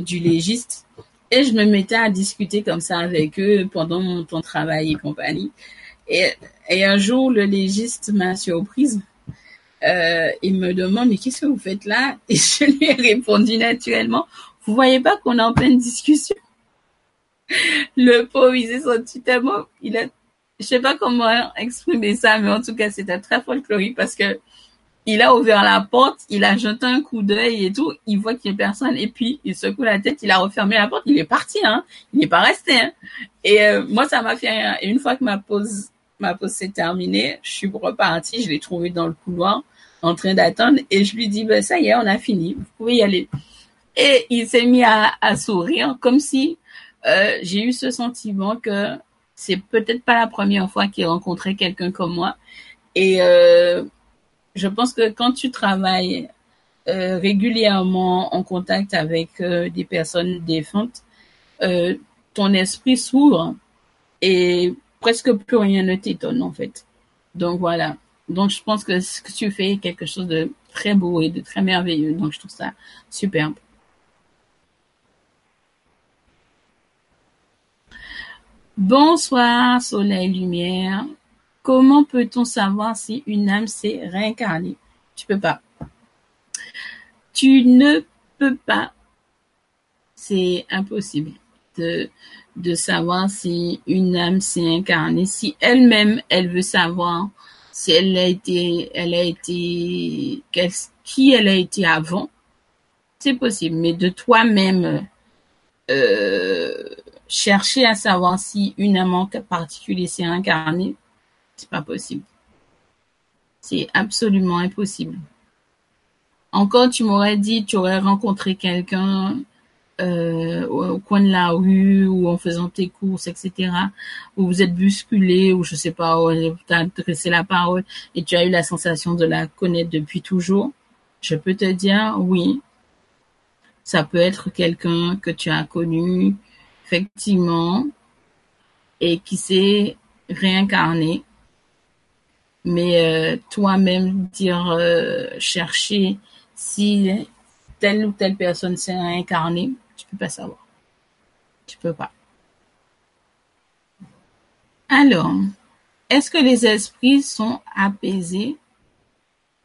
du 0.00 0.20
légiste 0.20 0.86
je 1.42 1.52
me 1.52 1.64
mettais 1.64 1.96
à 1.96 2.10
discuter 2.10 2.62
comme 2.62 2.80
ça 2.80 2.98
avec 2.98 3.38
eux 3.40 3.68
pendant 3.72 4.00
mon 4.00 4.24
temps 4.24 4.38
de 4.38 4.44
travail 4.44 4.92
et 4.92 4.94
compagnie. 4.94 5.50
Et, 6.06 6.32
et 6.68 6.84
un 6.84 6.98
jour, 6.98 7.30
le 7.30 7.44
légiste 7.44 8.12
m'a 8.12 8.36
surprise. 8.36 9.00
Euh, 9.84 10.30
il 10.42 10.58
me 10.58 10.72
demande 10.72 11.10
mais 11.10 11.18
qu'est-ce 11.18 11.42
que 11.42 11.46
vous 11.46 11.58
faites 11.58 11.84
là? 11.84 12.16
Et 12.28 12.36
je 12.36 12.64
lui 12.64 12.84
ai 12.86 12.94
répondu 12.94 13.58
naturellement, 13.58 14.26
vous 14.64 14.74
voyez 14.74 15.00
pas 15.00 15.16
qu'on 15.18 15.38
est 15.38 15.42
en 15.42 15.52
pleine 15.52 15.78
discussion? 15.78 16.36
Le 17.96 18.22
pauvre, 18.22 18.54
il 18.54 18.66
s'est 18.66 18.80
senti 18.80 19.20
tellement, 19.20 19.66
il 19.82 19.96
a, 19.98 20.06
je 20.58 20.64
sais 20.64 20.80
pas 20.80 20.96
comment 20.96 21.52
exprimer 21.56 22.16
ça, 22.16 22.38
mais 22.38 22.50
en 22.50 22.62
tout 22.62 22.74
cas 22.74 22.90
c'était 22.90 23.20
très 23.20 23.42
folklorique 23.42 23.96
parce 23.96 24.14
que 24.14 24.40
il 25.06 25.20
a 25.22 25.34
ouvert 25.34 25.62
la 25.62 25.80
porte, 25.80 26.20
il 26.30 26.44
a 26.44 26.56
jeté 26.56 26.86
un 26.86 27.02
coup 27.02 27.22
d'œil 27.22 27.66
et 27.66 27.72
tout, 27.72 27.92
il 28.06 28.18
voit 28.18 28.34
qu'il 28.34 28.50
y 28.50 28.54
a 28.54 28.56
personne 28.56 28.96
et 28.96 29.08
puis 29.08 29.40
il 29.44 29.54
secoue 29.54 29.82
la 29.82 29.98
tête, 29.98 30.22
il 30.22 30.30
a 30.30 30.38
refermé 30.38 30.76
la 30.76 30.88
porte, 30.88 31.02
il 31.06 31.18
est 31.18 31.24
parti, 31.24 31.58
hein, 31.62 31.84
il 32.12 32.20
n'est 32.20 32.26
pas 32.26 32.40
resté. 32.40 32.80
Hein. 32.80 32.92
Et 33.42 33.62
euh, 33.62 33.84
moi 33.88 34.08
ça 34.08 34.22
m'a 34.22 34.36
fait 34.36 34.50
rien. 34.50 34.76
Et 34.80 34.88
une 34.88 34.98
fois 34.98 35.16
que 35.16 35.24
ma 35.24 35.38
pause 35.38 35.88
ma 36.18 36.34
pause 36.34 36.52
s'est 36.52 36.68
terminée, 36.68 37.38
je 37.42 37.52
suis 37.52 37.70
repartie, 37.72 38.42
je 38.42 38.48
l'ai 38.48 38.60
trouvé 38.60 38.90
dans 38.90 39.06
le 39.06 39.14
couloir 39.24 39.62
en 40.02 40.14
train 40.14 40.34
d'attendre 40.34 40.80
et 40.90 41.04
je 41.04 41.16
lui 41.16 41.28
dis, 41.28 41.44
ben, 41.44 41.62
ça 41.62 41.78
y 41.78 41.88
est, 41.88 41.94
on 41.94 42.06
a 42.06 42.18
fini, 42.18 42.54
vous 42.54 42.64
pouvez 42.76 42.96
y 42.96 43.02
aller. 43.02 43.28
Et 43.96 44.26
il 44.30 44.46
s'est 44.48 44.66
mis 44.66 44.84
à, 44.84 45.36
sourire 45.36 45.96
comme 46.00 46.18
si 46.18 46.58
euh, 47.06 47.38
j'ai 47.42 47.62
eu 47.62 47.72
ce 47.72 47.90
sentiment 47.90 48.56
que 48.56 48.96
c'est 49.34 49.56
peut-être 49.56 50.02
pas 50.02 50.14
la 50.14 50.26
première 50.26 50.70
fois 50.70 50.88
qu'il 50.88 51.06
rencontrait 51.06 51.54
quelqu'un 51.54 51.90
comme 51.90 52.14
moi. 52.14 52.36
Et 52.94 53.20
euh, 53.20 53.84
je 54.54 54.68
pense 54.68 54.92
que 54.92 55.10
quand 55.10 55.32
tu 55.32 55.50
travailles 55.50 56.28
euh, 56.88 57.18
régulièrement 57.18 58.34
en 58.34 58.42
contact 58.42 58.94
avec 58.94 59.40
des 59.40 59.84
personnes 59.84 60.40
défuntes, 60.44 61.02
ton 62.34 62.52
esprit 62.52 62.96
s'ouvre 62.96 63.54
et 64.20 64.74
presque 65.00 65.32
plus 65.32 65.56
rien 65.56 65.82
ne 65.82 65.96
t'étonne 65.96 66.42
en 66.42 66.52
fait. 66.52 66.86
Donc 67.34 67.60
voilà. 67.60 67.96
Donc, 68.28 68.50
je 68.50 68.62
pense 68.62 68.84
que 68.84 69.00
ce 69.00 69.20
que 69.20 69.32
tu 69.32 69.50
fais 69.50 69.72
est 69.72 69.78
quelque 69.78 70.06
chose 70.06 70.26
de 70.26 70.50
très 70.72 70.94
beau 70.94 71.20
et 71.20 71.28
de 71.30 71.40
très 71.40 71.62
merveilleux. 71.62 72.14
Donc, 72.14 72.32
je 72.32 72.38
trouve 72.38 72.50
ça 72.50 72.72
superbe. 73.10 73.54
Bonsoir, 78.76 79.80
soleil, 79.82 80.28
lumière. 80.32 81.04
Comment 81.64 82.04
peut-on 82.04 82.44
savoir 82.44 82.94
si 82.94 83.22
une 83.26 83.48
âme 83.48 83.66
s'est 83.66 84.06
réincarnée? 84.12 84.76
Tu 85.16 85.24
peux 85.26 85.40
pas. 85.40 85.62
Tu 87.32 87.64
ne 87.64 88.04
peux 88.36 88.54
pas. 88.54 88.92
C'est 90.14 90.66
impossible 90.70 91.32
de, 91.78 92.10
de 92.56 92.74
savoir 92.74 93.30
si 93.30 93.80
une 93.86 94.14
âme 94.14 94.42
s'est 94.42 94.76
incarnée. 94.76 95.24
Si 95.24 95.56
elle-même, 95.58 96.20
elle 96.28 96.50
veut 96.50 96.60
savoir 96.60 97.30
si 97.72 97.92
elle 97.92 98.14
a 98.18 98.26
été, 98.26 98.90
elle 98.94 99.14
a 99.14 99.22
été, 99.22 100.42
qui 101.02 101.32
elle 101.32 101.48
a 101.48 101.54
été 101.54 101.86
avant, 101.86 102.28
c'est 103.18 103.36
possible. 103.36 103.76
Mais 103.76 103.94
de 103.94 104.10
toi-même 104.10 105.08
euh, 105.90 106.84
chercher 107.26 107.86
à 107.86 107.94
savoir 107.94 108.38
si 108.38 108.74
une 108.76 108.98
âme 108.98 109.30
particulier 109.48 110.06
s'est 110.06 110.24
incarnée, 110.24 110.94
c'est 111.64 111.70
pas 111.70 111.82
possible. 111.82 112.22
C'est 113.60 113.88
absolument 113.94 114.58
impossible. 114.58 115.18
Encore, 116.52 116.90
tu 116.90 117.04
m'aurais 117.04 117.38
dit, 117.38 117.64
tu 117.64 117.76
aurais 117.76 117.98
rencontré 117.98 118.54
quelqu'un 118.54 119.38
euh, 120.00 120.66
au 120.68 120.98
coin 120.98 121.22
de 121.22 121.30
la 121.30 121.48
rue 121.50 122.06
ou 122.06 122.28
en 122.28 122.36
faisant 122.36 122.68
tes 122.68 122.88
courses, 122.88 123.26
etc., 123.26 123.70
où 124.36 124.46
vous 124.46 124.60
êtes 124.62 124.74
bousculé 124.74 125.52
ou 125.54 125.64
je 125.64 125.74
sais 125.76 125.92
pas, 125.92 126.20
où 126.22 126.30
t'as 126.66 126.80
adressé 126.80 127.30
la 127.30 127.44
parole 127.44 127.84
et 128.14 128.22
tu 128.22 128.36
as 128.36 128.44
eu 128.44 128.50
la 128.50 128.62
sensation 128.62 129.14
de 129.14 129.24
la 129.24 129.46
connaître 129.46 129.90
depuis 129.90 130.20
toujours, 130.20 130.72
je 131.22 131.34
peux 131.34 131.54
te 131.54 131.70
dire 131.72 132.16
oui, 132.18 132.60
ça 133.82 134.04
peut 134.04 134.18
être 134.18 134.50
quelqu'un 134.50 135.16
que 135.16 135.30
tu 135.30 135.48
as 135.50 135.64
connu 135.64 136.36
effectivement 136.84 137.86
et 139.00 139.18
qui 139.18 139.36
s'est 139.36 139.96
réincarné. 140.28 141.24
Mais 142.64 143.04
euh, 143.04 143.36
toi-même 143.50 144.28
dire 144.32 144.70
euh, 144.70 145.28
chercher 145.38 146.18
si 146.54 147.28
telle 147.78 148.06
ou 148.06 148.12
telle 148.12 148.36
personne 148.36 148.76
s'est 148.76 148.98
réincarnée, 148.98 149.72
tu 149.96 150.06
peux 150.06 150.16
pas 150.16 150.28
savoir. 150.28 150.66
Tu 151.66 151.76
peux 151.78 151.92
pas. 151.92 152.12
Alors, 154.88 155.32
est-ce 156.08 156.30
que 156.30 156.38
les 156.38 156.66
esprits 156.66 157.22
sont 157.22 157.60
apaisés? 157.74 158.56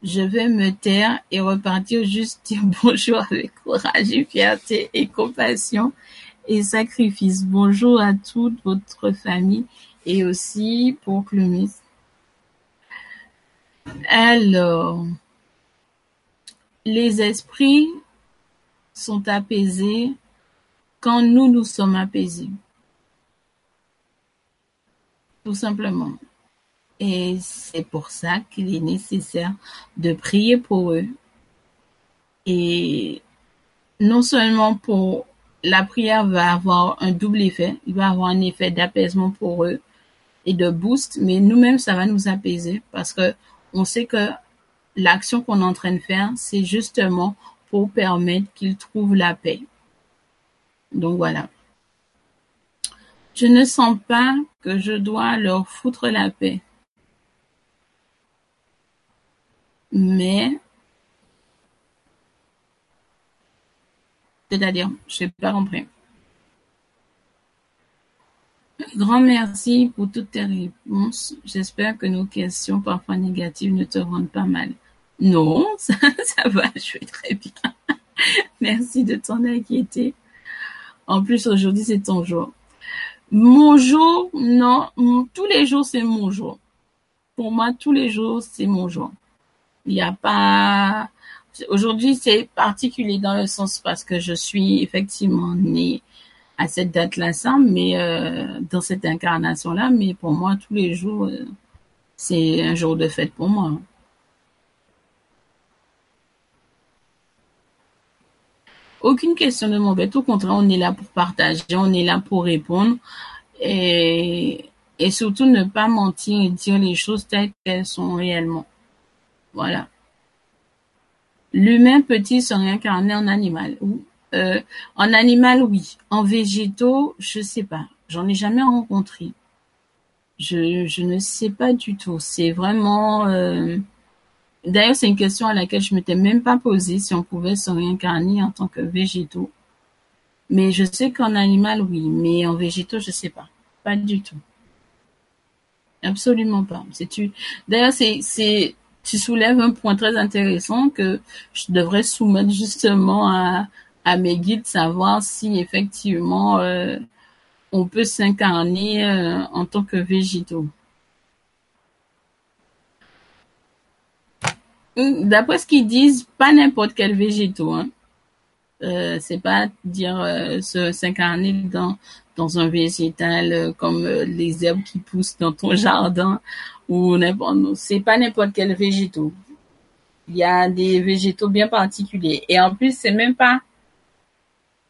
Je 0.02 0.22
vais 0.22 0.48
me 0.48 0.72
taire 0.72 1.20
et 1.30 1.42
repartir 1.42 2.06
juste 2.06 2.42
dire 2.46 2.62
bonjour 2.84 3.22
avec 3.30 3.54
courage 3.64 4.12
et 4.12 4.26
fierté 4.26 4.90
et 4.94 5.08
compassion 5.08 5.92
et 6.48 6.64
sacrifice. 6.64 7.46
Bonjour 7.46 8.02
à 8.02 8.14
toute 8.14 8.64
votre 8.64 9.12
famille 9.12 9.66
et 10.06 10.24
aussi 10.24 10.98
pour 11.04 11.26
Clumis. 11.26 11.72
Alors, 14.08 15.06
les 16.86 17.22
esprits 17.22 17.88
sont 18.94 19.28
apaisés 19.28 20.12
quand 21.00 21.22
nous 21.22 21.52
nous 21.52 21.64
sommes 21.64 21.96
apaisés. 21.96 22.50
Tout 25.44 25.56
simplement. 25.56 26.12
Et 27.00 27.38
c'est 27.42 27.86
pour 27.86 28.10
ça 28.10 28.40
qu'il 28.52 28.76
est 28.76 28.82
nécessaire 28.82 29.54
de 29.98 30.14
prier 30.14 30.58
pour 30.58 30.92
eux. 30.92 31.06
Et 32.46 33.22
non 34.00 34.22
seulement 34.22 34.76
pour 34.76 35.26
la 35.64 35.84
prière 35.84 36.26
va 36.26 36.54
avoir 36.54 36.98
un 37.02 37.12
double 37.12 37.42
effet, 37.42 37.78
il 37.86 37.94
va 37.94 38.10
avoir 38.10 38.30
un 38.30 38.42
effet 38.42 38.72
d'apaisement 38.72 39.32
pour 39.32 39.66
eux 39.66 39.82
et 40.46 40.54
de 40.54 40.70
boost, 40.70 41.20
mais 41.22 41.40
nous-mêmes 41.40 41.80
ça 41.80 41.96
va 41.96 42.06
nous 42.06 42.28
apaiser 42.28 42.82
parce 42.92 43.14
que 43.14 43.34
on 43.74 43.86
sait 43.86 44.06
que 44.06 44.30
l'action 44.96 45.42
qu'on 45.42 45.62
est 45.62 45.66
en 45.66 45.74
train 45.74 45.94
de 45.94 46.00
faire, 46.00 46.32
c'est 46.36 46.64
justement 46.64 47.36
pour 47.70 47.92
permettre 47.92 48.52
qu'ils 48.54 48.78
trouvent 48.78 49.16
la 49.16 49.36
paix. 49.36 49.62
Donc 50.92 51.18
voilà. 51.18 51.50
Je 53.36 53.46
ne 53.46 53.64
sens 53.64 53.98
pas 54.08 54.36
que 54.62 54.80
je 54.80 54.94
dois 54.94 55.38
leur 55.38 55.68
foutre 55.70 56.08
la 56.10 56.30
paix. 56.30 56.62
Mais, 59.92 60.60
c'est-à-dire, 64.52 64.90
je 65.08 65.24
n'ai 65.24 65.30
pas 65.30 65.52
compris. 65.52 65.88
Grand 68.96 69.20
merci 69.20 69.92
pour 69.96 70.10
toutes 70.10 70.32
tes 70.32 70.46
réponses. 70.46 71.36
J'espère 71.44 71.98
que 71.98 72.06
nos 72.06 72.26
questions, 72.26 72.80
parfois 72.80 73.18
négatives, 73.18 73.74
ne 73.74 73.84
te 73.84 74.00
rendent 74.00 74.30
pas 74.30 74.46
mal. 74.46 74.72
Non, 75.20 75.68
ça, 75.78 75.96
va, 76.46 76.64
je 76.76 76.94
vais 76.94 77.06
très 77.06 77.36
bien. 77.36 77.74
Merci 78.62 79.04
de 79.04 79.16
ton 79.16 79.44
inquiéter. 79.44 80.14
En 81.08 81.22
plus, 81.24 81.46
aujourd'hui, 81.48 81.84
c'est 81.84 82.04
ton 82.04 82.24
jour. 82.24 82.54
Mon 83.32 83.78
jour, 83.78 84.30
non, 84.34 84.90
tous 85.34 85.46
les 85.46 85.66
jours, 85.66 85.86
c'est 85.86 86.04
mon 86.04 86.32
jour. 86.32 86.58
Pour 87.36 87.52
moi, 87.52 87.74
tous 87.78 87.92
les 87.92 88.10
jours, 88.10 88.42
c'est 88.42 88.66
mon 88.66 88.88
jour. 88.88 89.12
Il 89.86 89.94
n'y 89.94 90.02
a 90.02 90.14
pas... 90.14 91.10
Aujourd'hui, 91.68 92.16
c'est 92.16 92.48
particulier 92.56 93.20
dans 93.20 93.36
le 93.36 93.46
sens 93.46 93.80
parce 93.80 94.06
que 94.06 94.20
je 94.20 94.34
suis 94.34 94.82
effectivement 94.82 95.54
née 95.56 96.02
à 96.60 96.68
cette 96.68 96.92
date-là, 96.92 97.32
mais 97.58 97.98
euh, 97.98 98.60
dans 98.70 98.82
cette 98.82 99.06
incarnation-là, 99.06 99.90
mais 99.90 100.14
pour 100.14 100.34
moi, 100.34 100.58
tous 100.58 100.74
les 100.74 100.94
jours, 100.94 101.26
euh, 101.26 101.46
c'est 102.18 102.62
un 102.62 102.76
jour 102.76 102.98
de 102.98 103.08
fête 103.08 103.34
pour 103.34 103.50
moi. 103.50 103.80
aucune 109.02 109.34
question 109.34 109.70
ne 109.70 109.80
m'embête. 109.80 110.14
Au 110.18 110.22
contraire, 110.22 110.54
on 110.54 110.68
est 110.68 110.78
là 110.78 110.92
pour 110.92 111.08
partager, 111.08 111.64
on 111.74 111.94
est 111.94 112.04
là 112.04 112.20
pour 112.20 112.44
répondre 112.44 112.98
et, 113.62 114.66
et 115.00 115.12
surtout 115.12 115.46
ne 115.46 115.64
pas 115.64 115.88
mentir 115.88 116.42
et 116.42 116.50
dire 116.50 116.78
les 116.78 116.96
choses 116.96 117.26
telles 117.26 117.52
qu'elles 117.64 117.86
sont 117.86 118.16
réellement. 118.16 118.66
Voilà. 119.54 119.88
L'humain 121.54 122.02
peut-il 122.02 122.42
se 122.42 122.54
réincarner 122.54 123.16
en 123.16 123.28
animal 123.28 123.78
En 124.34 125.14
animal, 125.14 125.64
oui. 125.64 125.98
En 126.10 126.24
végétaux, 126.24 127.16
je 127.20 127.42
sais 127.42 127.64
pas. 127.64 127.88
J'en 128.08 128.28
ai 128.28 128.36
jamais 128.36 128.64
rencontré. 128.64 129.32
Je, 130.40 130.86
je 130.88 131.04
ne 131.04 131.20
sais 131.20 131.50
pas 131.50 131.74
du 131.74 131.96
tout. 131.96 132.20
C'est 132.20 132.52
vraiment... 132.52 133.28
Euh... 133.28 133.78
D'ailleurs, 134.66 134.96
c'est 134.96 135.08
une 135.08 135.16
question 135.16 135.48
à 135.48 135.54
laquelle 135.54 135.82
je 135.82 135.96
m'étais 135.96 136.16
même 136.16 136.42
pas 136.44 136.58
posée 136.58 137.00
si 137.00 137.14
on 137.14 137.24
pouvait 137.24 137.56
se 137.56 137.72
réincarner 137.72 138.44
en 138.44 138.52
tant 138.52 138.68
que 138.68 138.82
végétaux. 138.82 139.52
Mais 140.50 140.72
je 140.72 140.84
sais 140.84 141.12
qu'en 141.12 141.36
animal, 141.36 141.82
oui. 141.82 142.02
Mais 142.10 142.46
en 142.46 142.56
végétaux, 142.56 143.00
je 143.00 143.12
sais 143.12 143.30
pas. 143.30 143.50
Pas 143.84 143.96
du 143.96 144.22
tout. 144.22 144.38
Absolument 146.04 146.64
pas. 146.64 146.86
C'est 146.92 147.08
tu. 147.08 147.32
D'ailleurs, 147.68 147.94
c'est 147.94 148.20
c'est 148.22 148.76
tu 149.04 149.18
soulèves 149.18 149.60
un 149.60 149.72
point 149.72 149.96
très 149.96 150.18
intéressant 150.18 150.90
que 150.90 151.20
je 151.54 151.66
devrais 151.70 152.04
soumettre 152.04 152.52
justement 152.52 153.30
à 153.30 153.68
à 154.06 154.18
mes 154.18 154.38
guides, 154.38 154.66
savoir 154.66 155.22
si 155.22 155.60
effectivement 155.60 156.60
euh, 156.60 156.98
on 157.72 157.86
peut 157.88 158.04
s'incarner 158.04 159.06
euh, 159.06 159.44
en 159.54 159.66
tant 159.66 159.84
que 159.84 159.98
végétaux. 159.98 160.66
D'après 164.98 165.60
ce 165.60 165.68
qu'ils 165.68 165.88
disent, 165.88 166.28
pas 166.38 166.52
n'importe 166.52 166.94
quel 166.94 167.16
végétaux. 167.16 167.74
Hein. 167.74 167.90
Euh, 168.84 169.18
c'est 169.22 169.40
pas 169.40 169.68
dire 169.86 170.20
euh, 170.20 170.62
s'incarner 170.62 171.54
dans 171.54 171.98
dans 172.38 172.60
un 172.60 172.70
végétal 172.70 173.74
comme 173.78 174.08
les 174.08 174.64
herbes 174.64 174.84
qui 174.84 175.00
poussent 175.00 175.38
dans 175.38 175.52
ton 175.52 175.76
jardin 175.76 176.40
ou 176.88 177.18
n'importe 177.18 177.76
c'est 177.76 178.00
pas 178.00 178.18
n'importe 178.18 178.52
quel 178.54 178.74
végétaux. 178.76 179.34
Il 180.30 180.38
y 180.38 180.44
a 180.44 180.70
des 180.70 181.02
végétaux 181.02 181.50
bien 181.50 181.68
particuliers 181.68 182.44
et 182.48 182.60
en 182.60 182.74
plus 182.74 182.98
c'est 182.98 183.12
même 183.12 183.36
pas 183.36 183.62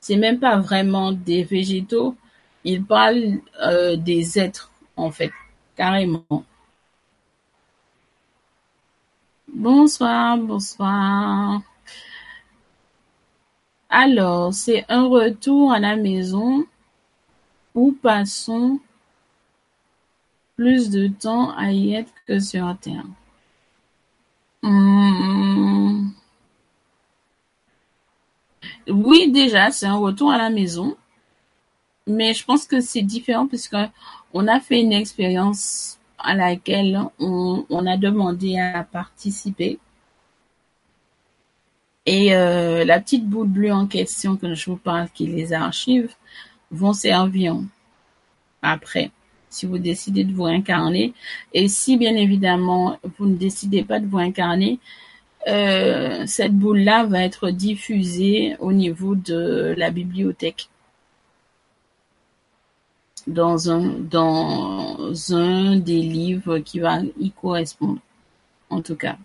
c'est 0.09 0.17
même 0.17 0.39
pas 0.39 0.57
vraiment 0.57 1.11
des 1.11 1.43
végétaux, 1.43 2.15
il 2.63 2.83
parle 2.83 3.41
euh, 3.61 3.95
des 3.95 4.39
êtres 4.39 4.71
en 4.95 5.11
fait, 5.11 5.31
carrément. 5.75 6.43
Bonsoir, 9.53 10.35
bonsoir. 10.39 11.61
Alors, 13.91 14.51
c'est 14.51 14.83
un 14.89 15.05
retour 15.05 15.73
à 15.73 15.79
la 15.79 15.95
maison 15.95 16.65
où 17.75 17.91
passons 17.91 18.79
plus 20.55 20.89
de 20.89 21.07
temps 21.07 21.51
à 21.55 21.71
y 21.71 21.93
être 21.93 22.13
que 22.25 22.39
sur 22.39 22.75
Terre. 22.81 23.05
Hmm. 24.63 26.09
Oui, 28.90 29.32
déjà, 29.32 29.72
c'est 29.72 29.85
un 29.85 29.98
retour 29.98 30.32
à 30.32 30.38
la 30.38 30.50
maison. 30.50 30.95
Mais 32.08 32.34
je 32.34 32.43
pense 32.43 32.66
que 32.66 32.80
c'est 32.80 33.03
différent 33.03 33.48
puisque 33.48 33.77
on 34.34 34.48
a 34.48 34.59
fait 34.59 34.82
une 34.82 34.93
expérience 34.93 36.00
à 36.18 36.35
laquelle 36.35 37.00
on, 37.19 37.85
a 37.85 37.98
demandé 37.98 38.58
à 38.58 38.84
participer. 38.84 39.80
Et 42.06 42.35
euh, 42.35 42.84
la 42.84 43.00
petite 43.00 43.27
boule 43.27 43.48
bleue 43.48 43.72
en 43.72 43.85
question 43.85 44.35
que 44.35 44.53
je 44.56 44.72
vous 44.72 44.77
parle, 44.77 45.09
qui 45.14 45.27
les 45.27 45.53
archives, 45.53 46.14
vont 46.72 46.93
servir 46.93 47.56
après 48.61 49.11
si 49.50 49.66
vous 49.66 49.77
décidez 49.80 50.24
de 50.24 50.34
vous 50.34 50.45
incarner. 50.45 51.14
Et 51.53 51.68
si 51.68 51.98
bien 51.98 52.16
évidemment 52.16 52.98
vous 53.18 53.27
ne 53.27 53.35
décidez 53.35 53.84
pas 53.84 54.00
de 54.00 54.08
vous 54.08 54.19
incarner, 54.19 54.80
cette 55.45 56.53
boule-là 56.53 57.06
va 57.06 57.24
être 57.24 57.50
diffusée 57.50 58.56
au 58.59 58.72
niveau 58.74 59.16
de 59.16 59.74
la 59.77 59.92
bibliothèque 59.92 60.69
dans 63.27 63.69
un 63.69 64.00
dans 64.00 65.14
un 65.34 65.77
des 65.77 66.01
livres 66.01 66.59
qui 66.59 66.80
va 66.80 67.00
y 67.19 67.32
correspondre, 67.32 68.00
en 68.69 68.82
tout 68.82 68.95
cas. 68.95 69.18